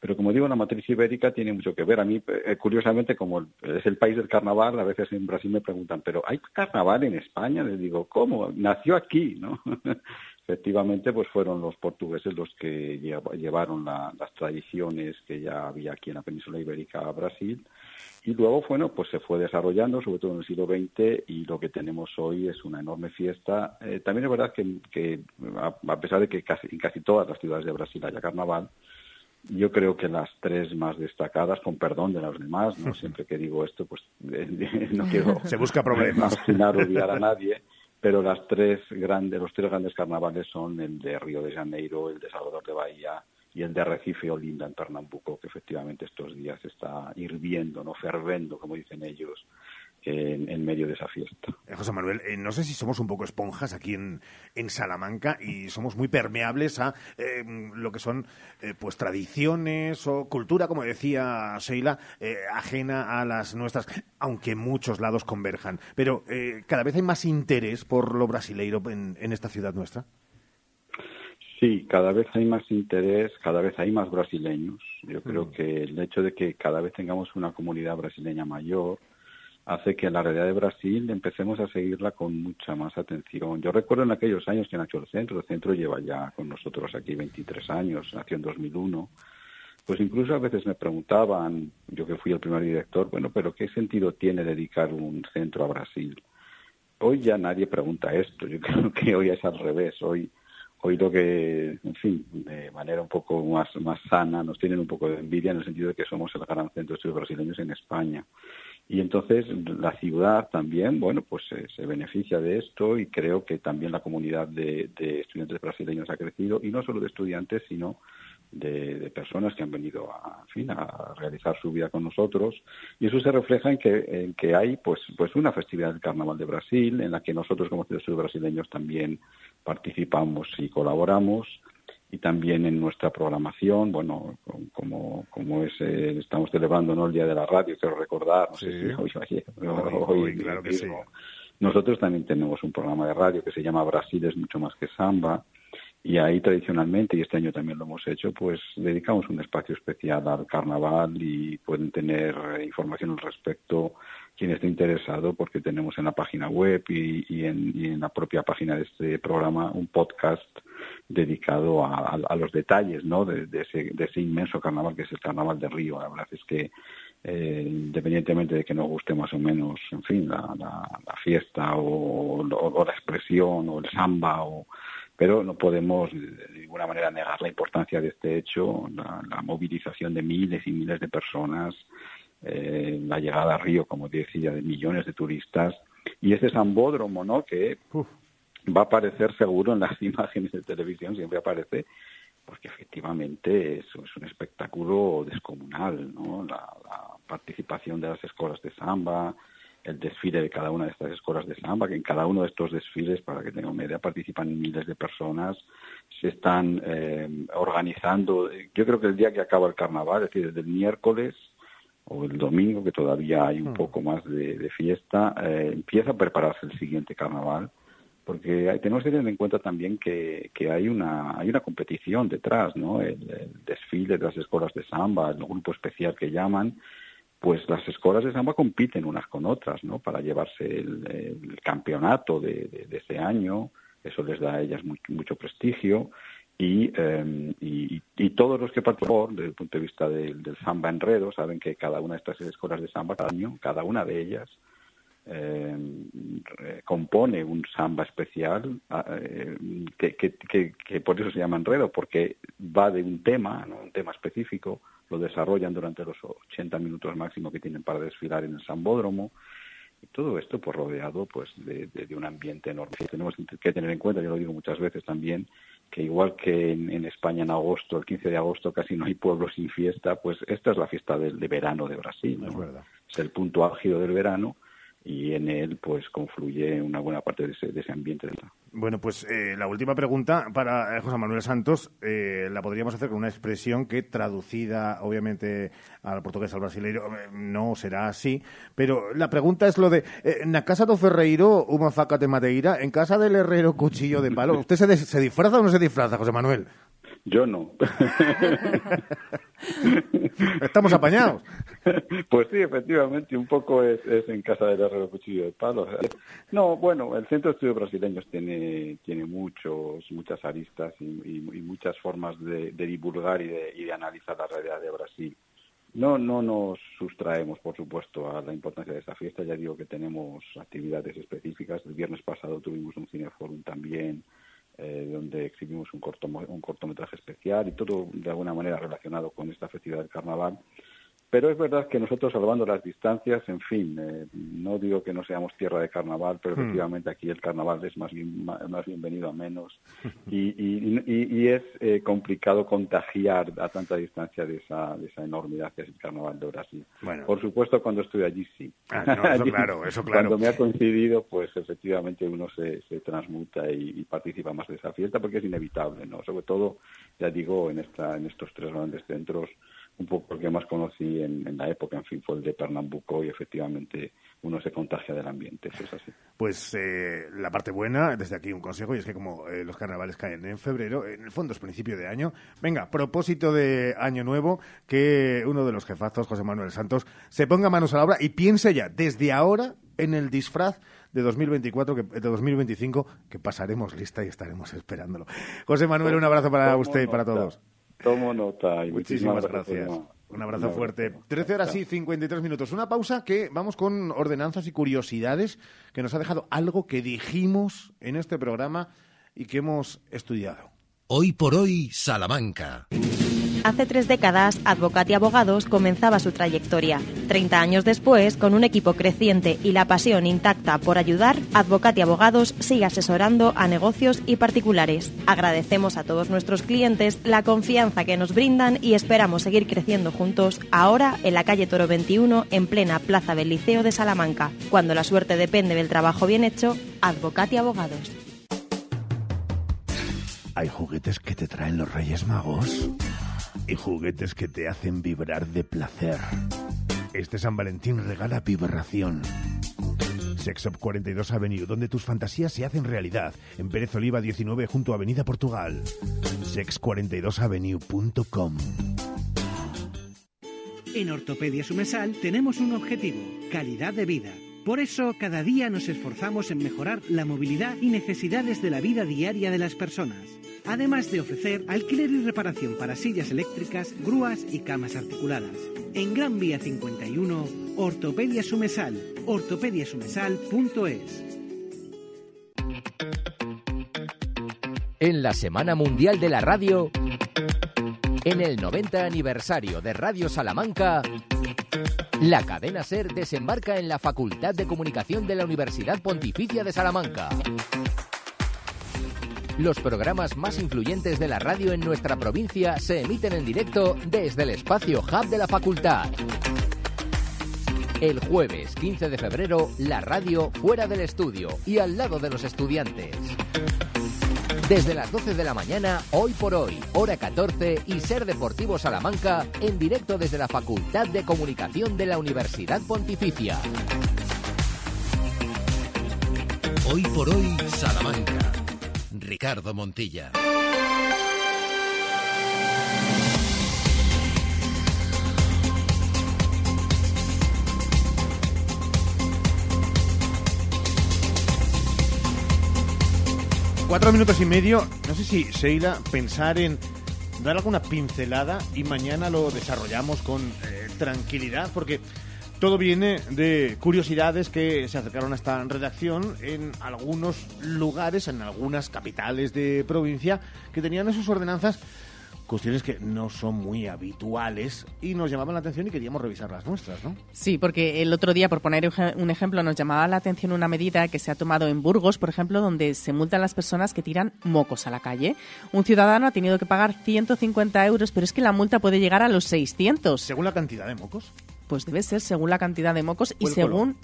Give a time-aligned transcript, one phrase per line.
[0.00, 1.98] Pero como digo, la matriz ibérica tiene mucho que ver.
[2.00, 5.62] A mí, eh, curiosamente, como es el país del carnaval, a veces en Brasil me
[5.62, 7.62] preguntan, ¿pero hay carnaval en España?
[7.62, 8.52] Les digo, ¿cómo?
[8.54, 9.60] Nació aquí, ¿no?
[10.44, 16.10] efectivamente pues fueron los portugueses los que llevaron la, las tradiciones que ya había aquí
[16.10, 17.64] en la península ibérica a Brasil.
[18.24, 21.58] Y luego bueno pues se fue desarrollando sobre todo en el siglo XX y lo
[21.58, 23.78] que tenemos hoy es una enorme fiesta.
[23.80, 25.20] Eh, también es verdad que, que
[25.56, 28.68] a, a, pesar de que casi, en casi todas las ciudades de Brasil haya carnaval
[29.50, 33.38] yo creo que las tres más destacadas, con perdón de las demás, no siempre que
[33.38, 34.02] digo esto, pues
[34.32, 37.62] eh, no quiero se busca problemas, odiar a nadie,
[38.04, 42.18] pero las tres grandes, los tres grandes carnavales son el de Río de Janeiro, el
[42.18, 43.24] de Salvador de Bahía
[43.54, 47.94] y el de Recife o Linda en Pernambuco, que efectivamente estos días está hirviendo, no
[47.94, 49.46] fervendo, como dicen ellos,
[50.04, 51.54] en, en, medio de esa fiesta.
[51.66, 54.20] Eh, José Manuel, eh, no sé si somos un poco esponjas aquí en,
[54.54, 57.44] en Salamanca y somos muy permeables a eh,
[57.74, 58.26] lo que son
[58.62, 61.98] eh, pues tradiciones o cultura, como decía Sheila,
[62.54, 63.86] ajena a las nuestras,
[64.18, 65.78] aunque muchos lados converjan.
[65.94, 66.24] Pero
[66.66, 70.04] cada vez hay más interés por lo brasileiro en, en esta ciudad nuestra.
[71.60, 74.82] Sí, cada vez hay más interés, cada vez hay más brasileños.
[75.02, 78.98] Yo creo que el hecho de que cada vez tengamos una comunidad brasileña mayor,
[79.66, 83.62] hace que la realidad de Brasil empecemos a seguirla con mucha más atención.
[83.62, 86.94] Yo recuerdo en aquellos años que nació el centro, el centro lleva ya con nosotros
[86.94, 89.08] aquí 23 años, nació en 2001,
[89.86, 93.68] pues incluso a veces me preguntaban, yo que fui el primer director, bueno, pero ¿qué
[93.68, 96.22] sentido tiene dedicar un centro a Brasil?
[96.98, 100.30] Hoy ya nadie pregunta esto, yo creo que hoy es al revés, hoy
[100.86, 104.86] hoy lo que, en fin, de manera un poco más, más sana, nos tienen un
[104.86, 107.58] poco de envidia en el sentido de que somos el gran centro de estudios brasileños
[107.58, 108.22] en España
[108.86, 113.58] Y entonces la ciudad también, bueno, pues se, se beneficia de esto y creo que
[113.58, 114.90] también la comunidad de,
[115.20, 117.96] estudiantes brasileños ha crecido, y no solo de estudiantes, sino
[118.52, 122.54] de, personas que han venido a, fin, a realizar su vida con nosotros.
[123.00, 126.36] Y eso se refleja en que, en que hay pues, pues una festividad del Carnaval
[126.36, 129.18] de Brasil en la que nosotros como ciudadanos brasileños también
[129.64, 131.48] participamos y colaboramos
[132.14, 137.06] y también en nuestra programación, bueno, com- como, como es, eh, estamos celebrando ¿no?
[137.06, 140.22] el Día de la Radio, quiero recordar, no sé si hoy, o ayer, Hoy, hoy
[140.22, 140.86] hoy, claro que sí.
[141.58, 144.86] Nosotros también tenemos un programa de radio que se llama Brasil es mucho más que
[144.96, 145.44] samba
[146.04, 150.28] y ahí tradicionalmente, y este año también lo hemos hecho, pues dedicamos un espacio especial
[150.28, 153.94] al carnaval y pueden tener información al respecto
[154.36, 158.08] quien esté interesado porque tenemos en la página web y, y en, y en la
[158.10, 160.50] propia página de este programa un podcast
[161.08, 163.24] dedicado a, los detalles ¿no?
[163.24, 166.00] de, ese, de ese inmenso carnaval que es el carnaval de Río.
[166.00, 166.70] La verdad es que
[167.22, 171.72] eh, independientemente de que nos guste más o menos, en fin, la, la- la fiesta
[171.76, 172.42] o,
[172.84, 174.66] la expresión o el samba, o,
[175.16, 180.12] pero no podemos de ninguna manera negar la importancia de este hecho, la, la movilización
[180.14, 181.74] de miles y miles de personas,
[182.42, 185.74] eh, la llegada a Río, como decía, de millones de turistas
[186.20, 187.44] y ese sambódromo, ¿no?
[187.44, 187.78] Que
[188.66, 191.86] va a aparecer seguro en las imágenes de televisión, siempre aparece,
[192.44, 196.44] porque efectivamente es, es un espectáculo descomunal, ¿no?
[196.48, 199.34] La, la participación de las escuelas de samba,
[199.84, 202.48] el desfile de cada una de estas escuelas de samba, que en cada uno de
[202.48, 205.56] estos desfiles, para que tengan una idea, participan miles de personas,
[206.20, 210.46] se están eh, organizando, yo creo que el día que acaba el carnaval, es decir,
[210.46, 211.34] desde el miércoles
[212.06, 216.16] o el domingo, que todavía hay un poco más de, de fiesta, eh, empieza a
[216.16, 217.70] prepararse el siguiente carnaval,
[218.24, 222.74] porque tenemos que tener en cuenta también que, que hay una hay una competición detrás,
[222.76, 223.00] ¿no?
[223.02, 223.18] El,
[223.66, 226.74] desfile de las escuelas de samba, el grupo especial que llaman,
[227.38, 229.98] pues las escuelas de samba compiten unas con otras, ¿no?
[229.98, 233.70] Para llevarse el, campeonato de, de- ese año,
[234.02, 236.10] eso les da a ellas mu- mucho prestigio
[236.56, 240.56] y, eh, y, y todos los que participan desde el punto de vista del, del
[240.58, 244.04] samba enredo saben que cada una de estas escuelas de samba cada año, cada una
[244.04, 244.48] de ellas
[245.26, 249.56] eh, compone un samba especial ah, eh,
[249.98, 253.76] que, que, que, que por eso se llama enredo, porque va de un tema, ¿no?
[253.82, 254.80] un tema específico,
[255.10, 259.30] lo desarrollan durante los 80 minutos máximo que tienen para desfilar en el sambódromo
[260.02, 262.94] y todo esto pues rodeado pues de, de- de un ambiente enorme.
[263.10, 265.46] Tenemos que tener en cuenta, yo lo digo muchas veces también,
[265.90, 269.14] que igual que en, en España en agosto, el 15 de agosto casi no hay
[269.14, 272.38] pueblo sin fiesta, pues esta es la fiesta de verano de Brasil.
[272.40, 272.48] ¿no?
[272.48, 272.82] Es verdad.
[273.08, 274.56] es el punto álgido del verano
[275.04, 278.28] y en él pues confluye una buena parte de ese, de ese ambiente.
[278.72, 283.10] Bueno, pues eh, la última pregunta para eh, José Manuel Santos eh, la podríamos hacer
[283.10, 285.70] con una expresión que traducida obviamente
[286.02, 288.42] al portugués al brasileiro eh, no será así,
[288.74, 292.26] pero la pregunta es lo de eh, en la casa do ferreiro uma faca de
[292.26, 294.58] madeira, en casa del herrero cuchillo de palo.
[294.58, 296.66] ¿Usted se, se disfraza o no se disfraza, José Manuel?
[297.26, 297.72] Yo no.
[300.62, 301.42] Estamos apañados.
[302.28, 305.86] Pues sí, efectivamente, un poco es, es en casa del herrero cuchillo de palo.
[306.52, 311.62] No, bueno, el Centro de Estudios Brasileños tiene, tiene muchos, muchas aristas y, y- y
[311.62, 315.36] muchas formas de, de divulgar y de, y de analizar la realidad de Brasil.
[315.94, 319.44] No, no nos sustraemos, por supuesto, a la importancia de esta fiesta.
[319.44, 321.80] Ya digo que tenemos actividades específicas.
[321.86, 324.24] El viernes pasado tuvimos un cineforum también,
[324.78, 329.50] eh, donde exhibimos un, corto, un cortometraje especial y todo de alguna manera relacionado con
[329.50, 330.58] esta festividad del carnaval.
[331.30, 335.24] Pero es verdad que nosotros, salvando las distancias, en fin, eh, no digo que no
[335.24, 336.60] seamos tierra de carnaval, pero Hmm.
[336.60, 339.72] efectivamente aquí el carnaval es más bien, más bienvenido a menos
[340.30, 345.24] y, y, y- y es eh, complicado contagiar a tanta distancia de esa, de esa
[345.24, 346.84] enormidad que es el carnaval de Brasil.
[347.02, 347.26] Bueno.
[347.26, 348.72] Por supuesto, cuando estuve allí sí.
[348.90, 350.28] Ah, no, eso Allí, claro, eso claro.
[350.28, 354.76] Cuando me ha coincidido, pues efectivamente uno se, se transmuta y, y participa más de
[354.76, 356.22] esa fiesta porque es inevitable, ¿no?
[356.22, 356.78] Sobre todo,
[357.18, 359.50] ya digo, en, esta, en estos tres grandes centros,
[359.98, 362.54] un poco el que más conocí en, en la época, en fin, fue el de
[362.54, 364.12] Pernambuco y efectivamente
[364.44, 366.12] uno se contagia del ambiente, eso es así.
[366.36, 369.76] Pues eh, la parte buena, desde aquí un consejo, y es que como eh, los
[369.76, 374.22] carnavales caen en febrero, en el fondo es principio de año, venga, propósito de año
[374.22, 378.16] nuevo, que uno de los jefazos, José Manuel Santos, se ponga manos a la obra
[378.20, 380.78] y piense ya, desde ahora, en el disfraz
[381.12, 385.26] de 2024, que, de 2025, que pasaremos lista y estaremos esperándolo.
[385.66, 387.60] José Manuel, un abrazo para usted y para todos.
[388.04, 389.90] Tomo nota y Muchísimas muchísimas gracias.
[390.28, 391.14] Un abrazo fuerte.
[391.28, 392.72] 13 horas y 53 minutos.
[392.72, 395.58] Una pausa que vamos con ordenanzas y curiosidades
[395.92, 398.90] que nos ha dejado algo que dijimos en este programa
[399.34, 400.70] y que hemos estudiado.
[401.06, 402.88] Hoy por hoy, Salamanca.
[403.64, 407.00] Hace tres décadas, Advocati Abogados comenzaba su trayectoria.
[407.28, 412.54] Treinta años después, con un equipo creciente y la pasión intacta por ayudar, Advocati Abogados
[412.60, 415.10] sigue asesorando a negocios y particulares.
[415.26, 420.60] Agradecemos a todos nuestros clientes la confianza que nos brindan y esperamos seguir creciendo juntos
[420.70, 424.50] ahora en la calle Toro 21, en plena plaza del Liceo de Salamanca.
[424.68, 428.12] Cuando la suerte depende del trabajo bien hecho, Advocati Abogados.
[430.54, 432.90] Hay juguetes que te traen los Reyes Magos
[433.66, 436.18] y juguetes que te hacen vibrar de placer.
[437.12, 439.22] Este San Valentín regala vibración.
[440.36, 443.34] Sex Shop 42 Avenue, donde tus fantasías se hacen realidad.
[443.56, 445.82] En Pérez Oliva 19 junto a Avenida Portugal.
[446.42, 448.58] sex42avenue.com
[450.94, 453.20] En Ortopedia Sumesal tenemos un objetivo,
[453.50, 454.32] calidad de vida.
[454.64, 459.04] Por eso, cada día nos esforzamos en mejorar la movilidad y necesidades de la vida
[459.04, 460.43] diaria de las personas.
[460.66, 465.56] Además de ofrecer alquiler y reparación para sillas eléctricas, grúas y camas articuladas.
[465.92, 471.24] En Gran Vía 51, Ortopedia Sumesal, ortopediasumesal.es.
[475.00, 476.90] En la Semana Mundial de la Radio,
[478.24, 481.02] en el 90 aniversario de Radio Salamanca,
[482.22, 487.28] la cadena SER desembarca en la Facultad de Comunicación de la Universidad Pontificia de Salamanca.
[489.58, 494.42] Los programas más influyentes de la radio en nuestra provincia se emiten en directo desde
[494.42, 496.10] el espacio Hub de la facultad.
[498.00, 502.42] El jueves 15 de febrero, la radio fuera del estudio y al lado de los
[502.42, 503.14] estudiantes.
[504.68, 509.46] Desde las 12 de la mañana, hoy por hoy, hora 14 y Ser Deportivo Salamanca,
[509.60, 513.58] en directo desde la Facultad de Comunicación de la Universidad Pontificia.
[516.90, 518.63] Hoy por hoy, Salamanca.
[519.24, 520.32] Ricardo Montilla.
[533.88, 534.86] Cuatro minutos y medio.
[535.08, 536.78] No sé si, Sheila, pensar en
[537.42, 542.00] dar alguna pincelada y mañana lo desarrollamos con eh, tranquilidad, porque
[542.60, 548.88] todo viene de curiosidades que se acercaron a esta redacción en algunos lugares, en algunas
[548.88, 550.40] capitales de provincia,
[550.72, 551.78] que tenían en sus ordenanzas
[552.46, 556.66] cuestiones que no son muy habituales y nos llamaban la atención y queríamos revisar las
[556.66, 557.16] nuestras, ¿no?
[557.32, 561.08] Sí, porque el otro día, por poner un ejemplo, nos llamaba la atención una medida
[561.08, 564.34] que se ha tomado en Burgos, por ejemplo, donde se multan las personas que tiran
[564.44, 565.36] mocos a la calle.
[565.72, 569.22] Un ciudadano ha tenido que pagar 150 euros, pero es que la multa puede llegar
[569.22, 570.20] a los 600.
[570.20, 571.32] ¿Según la cantidad de mocos?
[571.66, 573.96] Pues debe ser según la cantidad de mocos y según...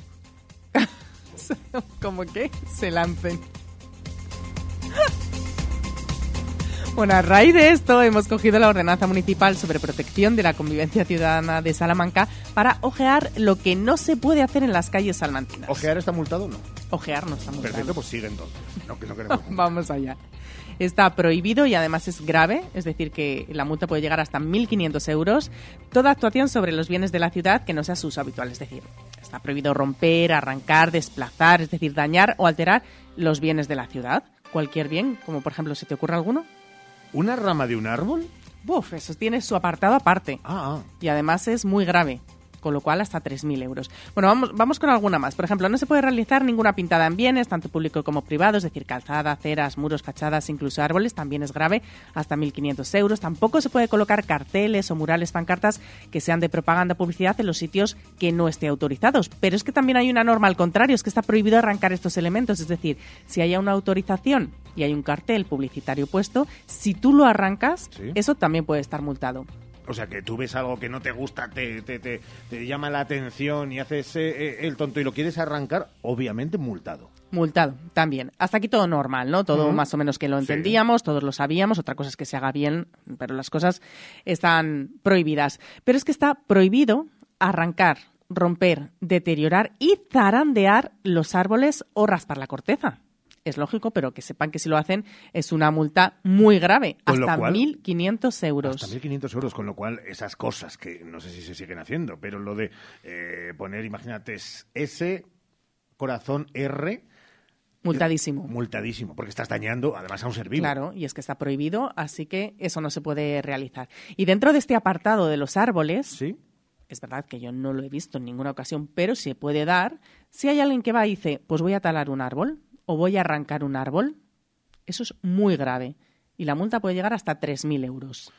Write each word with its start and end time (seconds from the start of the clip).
como 2.01 2.25
que 2.25 2.51
se 2.79 2.91
lancen. 2.91 3.41
Bueno, 6.95 7.15
a 7.15 7.23
raíz 7.23 7.55
de 7.55 7.71
esto 7.71 8.03
hemos 8.03 8.27
cogido 8.27 8.59
la 8.59 8.69
ordenanza 8.69 9.07
municipal 9.07 9.57
sobre 9.57 9.81
protección 9.81 10.37
de 10.37 10.43
la 10.43 10.55
convivencia 10.55 11.05
ciudadana 11.05 11.63
de 11.63 11.73
Salamanca 11.73 12.29
para 12.53 12.79
ojear 12.81 13.31
lo 13.37 13.57
que 13.57 13.77
no 13.77 13.97
se 13.97 14.17
puede 14.17 14.43
hacer 14.43 14.65
en 14.65 14.73
las 14.73 14.91
calles 14.91 15.17
salmantinas. 15.17 15.71
¿Ojear 15.71 15.99
está 15.99 16.13
multado 16.13 16.45
o 16.45 16.49
no? 16.49 16.59
Ojear 16.91 17.27
no 17.27 17.37
está 17.37 17.53
multado. 17.53 17.73
Perfecto, 17.73 17.95
pues 17.95 18.07
sigue 18.07 18.27
entonces. 18.27 18.57
No, 18.87 18.99
que 18.99 19.07
no 19.07 19.17
queremos. 19.17 19.41
Vamos 19.51 19.91
allá. 19.91 20.17
Está 20.81 21.15
prohibido 21.15 21.67
y 21.67 21.75
además 21.75 22.09
es 22.09 22.25
grave, 22.25 22.63
es 22.73 22.85
decir, 22.87 23.11
que 23.11 23.47
la 23.53 23.67
multa 23.67 23.87
puede 23.87 24.01
llegar 24.01 24.19
hasta 24.19 24.39
1.500 24.39 25.09
euros. 25.11 25.51
Toda 25.93 26.11
actuación 26.11 26.49
sobre 26.49 26.73
los 26.73 26.89
bienes 26.89 27.13
de 27.13 27.19
la 27.19 27.29
ciudad 27.29 27.67
que 27.67 27.75
no 27.75 27.85
sea 27.85 27.97
su 27.97 28.07
uso 28.07 28.23
habitual, 28.23 28.51
es 28.51 28.59
decir, 28.59 28.83
está 29.21 29.41
prohibido 29.41 29.75
romper, 29.75 30.33
arrancar, 30.33 30.91
desplazar, 30.91 31.61
es 31.61 31.71
decir, 31.71 31.93
dañar 31.93 32.35
o 32.39 32.47
alterar 32.47 32.83
los 33.19 33.41
bienes 33.41 33.69
de 33.69 33.75
la 33.77 33.89
ciudad. 33.89 34.25
Cualquier 34.55 34.89
bien, 34.89 35.19
como 35.27 35.43
por 35.43 35.53
ejemplo, 35.53 35.75
¿se 35.75 35.85
te 35.85 35.93
ocurre 35.93 36.15
alguno? 36.15 36.47
¿Una 37.13 37.37
rama 37.37 37.67
de 37.67 37.77
un 37.77 37.87
árbol? 37.87 38.27
Buf, 38.65 38.95
eso 38.95 39.13
tiene 39.15 39.43
su 39.43 39.55
apartado 39.57 39.95
aparte. 39.95 40.41
Ah, 40.45 40.79
Y 41.03 41.09
además 41.09 41.47
es 41.47 41.67
muy 41.67 41.85
grave, 41.85 42.21
con 42.61 42.75
lo 42.75 42.81
cual 42.81 43.01
hasta 43.01 43.23
3.000 43.23 43.63
euros. 43.63 43.91
Bueno, 44.15 44.29
vamos, 44.29 44.51
vamos 44.55 44.79
con 44.79 44.91
alguna 44.91 45.19
más. 45.19 45.35
Por 45.35 45.45
ejemplo, 45.45 45.69
no 45.69 45.79
se 45.79 45.87
puede 45.87 46.03
realizar 46.03 46.45
ninguna 46.45 46.75
pintada 46.75 47.07
en 47.07 47.17
bienes, 47.17 47.49
tanto 47.49 47.69
público 47.69 48.03
como 48.05 48.23
privado, 48.23 48.59
es 48.59 48.63
decir, 48.63 48.85
calzada, 48.87 49.33
aceras, 49.33 49.79
muros, 49.79 50.03
fachadas, 50.03 50.49
incluso 50.51 50.83
árboles, 50.83 51.15
también 51.15 51.43
es 51.43 51.53
grave, 51.53 51.83
hasta 52.15 52.37
1.500 52.37 52.99
euros. 52.99 53.21
Tampoco 53.21 53.61
se 53.61 53.71
puede 53.71 53.89
colocar 53.89 54.25
carteles 54.25 54.91
o 54.91 54.97
murales, 54.97 55.33
pancartas 55.33 55.81
que 56.11 56.21
sean 56.21 56.41
de 56.41 56.49
propaganda 56.49 56.95
publicidad 56.95 57.39
en 57.41 57.47
los 57.47 57.59
sitios 57.59 57.97
que 58.19 58.33
no 58.33 58.49
esté 58.49 58.69
autorizados. 58.69 59.29
Pero 59.41 59.57
es 59.57 59.65
que 59.65 59.73
también 59.73 59.97
hay 59.97 60.11
una 60.11 60.25
norma 60.25 60.47
al 60.49 60.57
contrario, 60.57 60.95
es 60.95 61.03
que 61.03 61.11
está 61.11 61.23
prohibido 61.23 61.59
arrancar 61.59 61.93
estos 61.93 62.17
elementos, 62.17 62.61
es 62.61 62.69
decir, 62.69 62.99
si 63.27 63.41
haya 63.41 63.59
una 63.59 63.73
autorización 63.73 64.51
y 64.77 64.83
hay 64.83 64.93
un 64.95 65.03
cartel 65.03 65.45
publicitario 65.47 66.07
puesto, 66.07 66.47
si 66.67 66.95
tú 66.95 67.13
lo 67.13 67.25
arrancas, 67.25 67.89
Sí. 67.91 68.13
eso 68.15 68.35
también 68.35 68.65
puede 68.65 68.81
estar 68.81 69.03
multado. 69.03 69.45
O 69.91 69.95
sea, 69.95 70.07
que 70.07 70.23
tú 70.23 70.37
ves 70.37 70.55
algo 70.57 70.79
que 70.79 70.89
no 70.89 71.01
te 71.01 71.11
gusta, 71.13 71.49
te, 71.49 71.83
te, 71.83 71.99
te, 71.99 72.21
te 72.49 72.67
llama 72.67 72.91
la 72.91 73.01
atención 73.01 73.73
y 73.73 73.81
haces 73.81 74.17
eh, 74.17 74.29
eh, 74.31 74.57
el 74.67 74.77
tonto 74.77 75.01
y 75.01 75.05
lo 75.05 75.13
quieres 75.13 75.39
arrancar, 75.39 75.89
obviamente 76.03 76.59
multado. 76.59 77.11
Multado, 77.33 77.75
también. 77.95 78.33
Hasta 78.39 78.57
aquí 78.57 78.69
todo 78.69 78.87
normal, 78.89 79.31
¿no? 79.31 79.45
Todo 79.45 79.71
más 79.73 79.93
o 79.95 79.97
menos 79.97 80.19
que 80.19 80.29
lo 80.29 80.39
Sí. 80.39 80.43
entendíamos, 80.53 81.03
todos 81.05 81.23
lo 81.23 81.31
sabíamos. 81.33 81.79
Otra 81.79 81.95
cosa 81.95 82.09
es 82.09 82.17
que 82.17 82.25
se 82.25 82.37
haga 82.37 82.51
bien, 82.51 82.89
pero 83.19 83.35
las 83.37 83.51
cosas 83.51 83.83
están 84.25 84.91
prohibidas. 85.03 85.61
Pero 85.85 85.97
es 85.97 86.05
que 86.05 86.11
está 86.13 86.35
prohibido 86.47 87.07
arrancar, 87.39 87.99
romper, 88.29 88.91
deteriorar 89.01 89.73
y 89.79 89.95
zarandear 90.13 90.93
los 91.03 91.35
árboles 91.35 91.85
o 91.95 92.07
raspar 92.07 92.39
la 92.39 92.47
corteza. 92.47 92.99
Es 93.45 93.57
lógico, 93.57 93.91
pero 93.91 94.13
que 94.13 94.21
sepan 94.21 94.51
que 94.51 94.59
si 94.59 94.69
lo 94.69 94.77
hacen 94.77 95.05
es 95.33 95.51
una 95.53 95.71
multa 95.71 96.21
muy 96.25 96.59
grave, 96.59 96.99
Con 97.05 97.21
hasta 97.23 97.39
cual- 97.39 97.55
1.500 97.55 98.43
euros. 98.47 98.83
Hasta 98.83 98.95
1.500 98.95 99.33
euros, 99.35 99.55
con 99.55 99.65
lo 99.67 99.75
cual 99.75 100.01
esas 100.07 100.37
cosas 100.37 100.77
que 100.77 101.03
no 101.05 101.21
sé 101.21 101.31
si 101.31 101.41
se 101.43 101.55
siguen 101.55 101.79
haciendo, 101.79 102.21
pero 102.21 102.39
lo 102.39 102.55
de 102.55 102.71
eh, 103.03 103.55
poner, 103.57 103.85
imagínate, 103.87 104.35
es 104.35 104.67
S, 104.75 105.25
corazón 105.97 106.49
R, 106.53 107.05
Multadísimo. 107.83 108.47
multadísimo, 108.47 109.17
porque 109.17 109.31
estás 109.31 109.49
dañando 109.49 109.97
además 109.97 110.23
a 110.23 110.27
un 110.27 110.35
ser 110.35 110.51
vivo. 110.51 110.61
Claro, 110.63 110.93
y 110.93 111.07
es 111.07 111.15
que 111.15 111.23
está 111.23 111.39
prohibido, 111.39 111.93
así 111.97 112.27
que 112.27 112.55
eso 112.59 112.83
no 112.83 112.91
se 112.91 113.01
puede 113.01 113.41
realizar. 113.41 113.89
Y 114.19 114.27
dentro 114.27 114.53
de 114.53 114.59
este 114.59 114.75
apartado 114.75 115.29
de 115.29 115.39
los 115.39 115.57
árboles, 115.57 116.23
es 116.89 117.01
verdad 117.01 117.25
que 117.25 117.41
yo 117.41 117.53
no 117.53 117.73
lo 117.73 117.83
he 117.83 117.89
visto 117.89 118.19
en 118.19 118.27
ninguna 118.27 118.51
ocasión, 118.51 118.87
pero 118.87 119.15
se 119.15 119.35
puede 119.35 119.65
dar 119.65 119.99
si 120.29 120.49
hay 120.49 120.61
alguien 120.61 120.83
que 120.83 120.93
va 120.93 121.07
y 121.07 121.11
dice, 121.11 121.41
pues 121.47 121.63
voy 121.63 121.73
a 121.73 121.81
talar 121.81 122.11
un 122.11 122.21
árbol 122.21 122.61
o 122.91 122.97
voy 122.97 123.17
a 123.17 123.21
arrancar 123.21 123.63
un 123.63 123.77
árbol. 123.77 124.17
Eso 124.87 125.03
es 125.05 125.15
muy 125.23 125.57
grave 125.57 125.97
y 126.37 126.45
la 126.45 126.55
multa 126.57 126.81
puede 126.81 126.95
llegar 126.97 127.13
hasta 127.13 127.39
3.000 127.39 127.85
euros. 127.85 128.33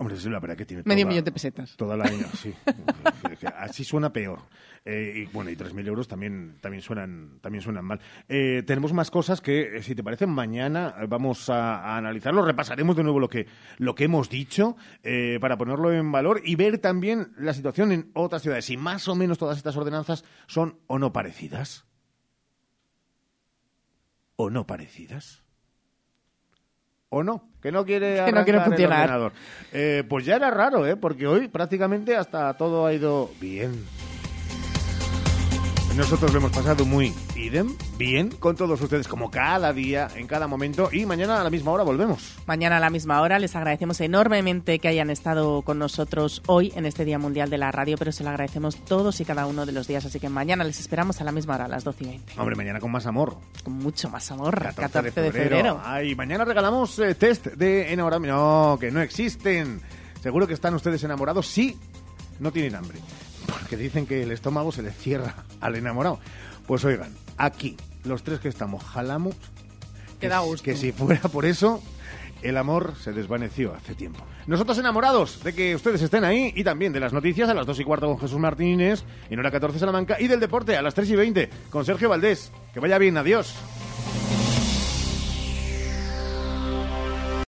Hombre, 0.00 0.14
es 0.14 0.24
la 0.26 0.38
verdad 0.38 0.56
que 0.56 0.64
tiene 0.64 0.82
Medio 0.86 1.02
toda- 1.04 1.08
millón 1.10 1.24
de 1.24 1.32
pesetas. 1.32 1.76
Toda 1.76 1.96
la 1.96 2.06
sí. 2.06 2.54
Así 3.56 3.82
suena 3.84 4.12
peor. 4.12 4.40
Eh, 4.84 5.24
y 5.28 5.32
bueno, 5.32 5.50
y 5.50 5.56
3.000 5.56 5.86
euros 5.88 6.06
también, 6.06 6.56
también, 6.60 6.82
suenan, 6.82 7.38
también 7.40 7.62
suenan 7.62 7.84
mal. 7.84 8.00
Eh, 8.28 8.62
tenemos 8.64 8.92
más 8.92 9.10
cosas 9.10 9.40
que, 9.40 9.78
eh, 9.78 9.82
si 9.82 9.94
te 9.96 10.04
parece, 10.04 10.26
mañana 10.26 10.94
eh, 11.00 11.06
vamos 11.08 11.48
a, 11.50 11.78
a 11.80 11.96
analizarlo. 11.96 12.42
Repasaremos 12.44 12.94
de 12.96 13.02
nuevo 13.02 13.18
lo 13.18 13.28
que, 13.28 13.46
lo 13.78 13.94
que 13.96 14.04
hemos 14.04 14.28
dicho 14.30 14.76
eh, 15.02 15.38
para 15.40 15.56
ponerlo 15.58 15.92
en 15.92 16.12
valor 16.12 16.42
y 16.44 16.54
ver 16.54 16.78
también 16.78 17.32
la 17.36 17.52
situación 17.52 17.90
en 17.90 18.10
otras 18.14 18.42
ciudades. 18.42 18.66
Si 18.66 18.76
más 18.76 19.08
o 19.08 19.16
menos 19.16 19.38
todas 19.38 19.56
estas 19.56 19.76
ordenanzas 19.76 20.24
son 20.46 20.78
o 20.86 21.00
no 21.00 21.12
parecidas. 21.12 21.87
¿O 24.40 24.50
no 24.50 24.68
parecidas? 24.68 25.42
¿O 27.08 27.24
no? 27.24 27.48
Que 27.60 27.72
no 27.72 27.84
quiere 27.84 28.22
Que 28.24 28.30
no 28.30 28.44
quiere 28.44 28.58
el 28.62 28.72
ordenador. 28.72 29.32
Eh, 29.72 30.04
pues 30.08 30.24
ya 30.24 30.36
era 30.36 30.48
raro, 30.52 30.86
¿eh? 30.86 30.94
Porque 30.94 31.26
hoy 31.26 31.48
prácticamente 31.48 32.14
hasta 32.14 32.56
todo 32.56 32.86
ha 32.86 32.94
ido 32.94 33.32
bien. 33.40 33.84
Nosotros 35.98 36.32
lo 36.32 36.38
hemos 36.38 36.52
pasado 36.52 36.84
muy 36.84 37.12
idem, 37.34 37.74
bien, 37.98 38.28
con 38.30 38.54
todos 38.54 38.80
ustedes, 38.80 39.08
como 39.08 39.32
cada 39.32 39.72
día, 39.72 40.06
en 40.14 40.28
cada 40.28 40.46
momento. 40.46 40.90
Y 40.92 41.04
mañana 41.06 41.40
a 41.40 41.42
la 41.42 41.50
misma 41.50 41.72
hora 41.72 41.82
volvemos. 41.82 42.36
Mañana 42.46 42.76
a 42.76 42.80
la 42.80 42.88
misma 42.88 43.20
hora 43.20 43.40
les 43.40 43.56
agradecemos 43.56 44.00
enormemente 44.00 44.78
que 44.78 44.86
hayan 44.86 45.10
estado 45.10 45.62
con 45.62 45.80
nosotros 45.80 46.40
hoy 46.46 46.72
en 46.76 46.86
este 46.86 47.04
Día 47.04 47.18
Mundial 47.18 47.50
de 47.50 47.58
la 47.58 47.72
Radio, 47.72 47.96
pero 47.98 48.12
se 48.12 48.22
lo 48.22 48.30
agradecemos 48.30 48.76
todos 48.76 49.20
y 49.20 49.24
cada 49.24 49.46
uno 49.46 49.66
de 49.66 49.72
los 49.72 49.88
días. 49.88 50.04
Así 50.04 50.20
que 50.20 50.28
mañana 50.28 50.62
les 50.62 50.78
esperamos 50.78 51.20
a 51.20 51.24
la 51.24 51.32
misma 51.32 51.56
hora, 51.56 51.64
a 51.64 51.68
las 51.68 51.82
12 51.82 52.04
y 52.04 52.06
20. 52.06 52.32
Hombre, 52.38 52.54
mañana 52.54 52.78
con 52.78 52.92
más 52.92 53.06
amor. 53.06 53.36
Con 53.64 53.72
mucho 53.72 54.08
más 54.08 54.30
amor, 54.30 54.56
14, 54.56 54.80
14 54.80 55.20
de 55.20 55.32
febrero. 55.32 55.80
Ay, 55.84 56.14
mañana 56.14 56.44
regalamos 56.44 56.96
eh, 57.00 57.16
test 57.16 57.46
de 57.46 57.92
enamoramiento. 57.92 58.36
No, 58.36 58.78
que 58.78 58.92
no 58.92 59.02
existen. 59.02 59.80
Seguro 60.22 60.46
que 60.46 60.54
están 60.54 60.74
ustedes 60.74 61.02
enamorados 61.02 61.48
si 61.48 61.76
no 62.38 62.52
tienen 62.52 62.76
hambre. 62.76 63.00
Porque 63.48 63.76
dicen 63.76 64.06
que 64.06 64.22
el 64.22 64.30
estómago 64.30 64.72
se 64.72 64.82
le 64.82 64.92
cierra 64.92 65.34
al 65.60 65.76
enamorado. 65.76 66.20
Pues 66.66 66.84
oigan, 66.84 67.12
aquí, 67.36 67.76
los 68.04 68.22
tres 68.22 68.40
que 68.40 68.48
estamos, 68.48 68.84
jalamos. 68.84 69.34
Que 70.20 70.28
da 70.28 70.40
gusto. 70.40 70.64
Que 70.64 70.76
si 70.76 70.92
fuera 70.92 71.22
por 71.22 71.46
eso, 71.46 71.82
el 72.42 72.56
amor 72.56 72.94
se 73.00 73.12
desvaneció 73.12 73.74
hace 73.74 73.94
tiempo. 73.94 74.24
Nosotros 74.46 74.78
enamorados 74.78 75.42
de 75.42 75.54
que 75.54 75.74
ustedes 75.74 76.02
estén 76.02 76.24
ahí 76.24 76.52
y 76.54 76.64
también 76.64 76.92
de 76.92 77.00
las 77.00 77.12
noticias 77.12 77.48
a 77.48 77.54
las 77.54 77.66
2 77.66 77.80
y 77.80 77.84
cuarto 77.84 78.06
con 78.06 78.18
Jesús 78.18 78.38
Martínez, 78.38 79.04
en 79.30 79.38
hora 79.38 79.50
14 79.50 79.78
Salamanca, 79.78 80.20
y 80.20 80.28
del 80.28 80.40
deporte 80.40 80.76
a 80.76 80.82
las 80.82 80.94
3 80.94 81.10
y 81.10 81.16
20 81.16 81.50
con 81.70 81.84
Sergio 81.84 82.08
Valdés. 82.08 82.52
Que 82.72 82.80
vaya 82.80 82.98
bien, 82.98 83.16
adiós. 83.16 83.54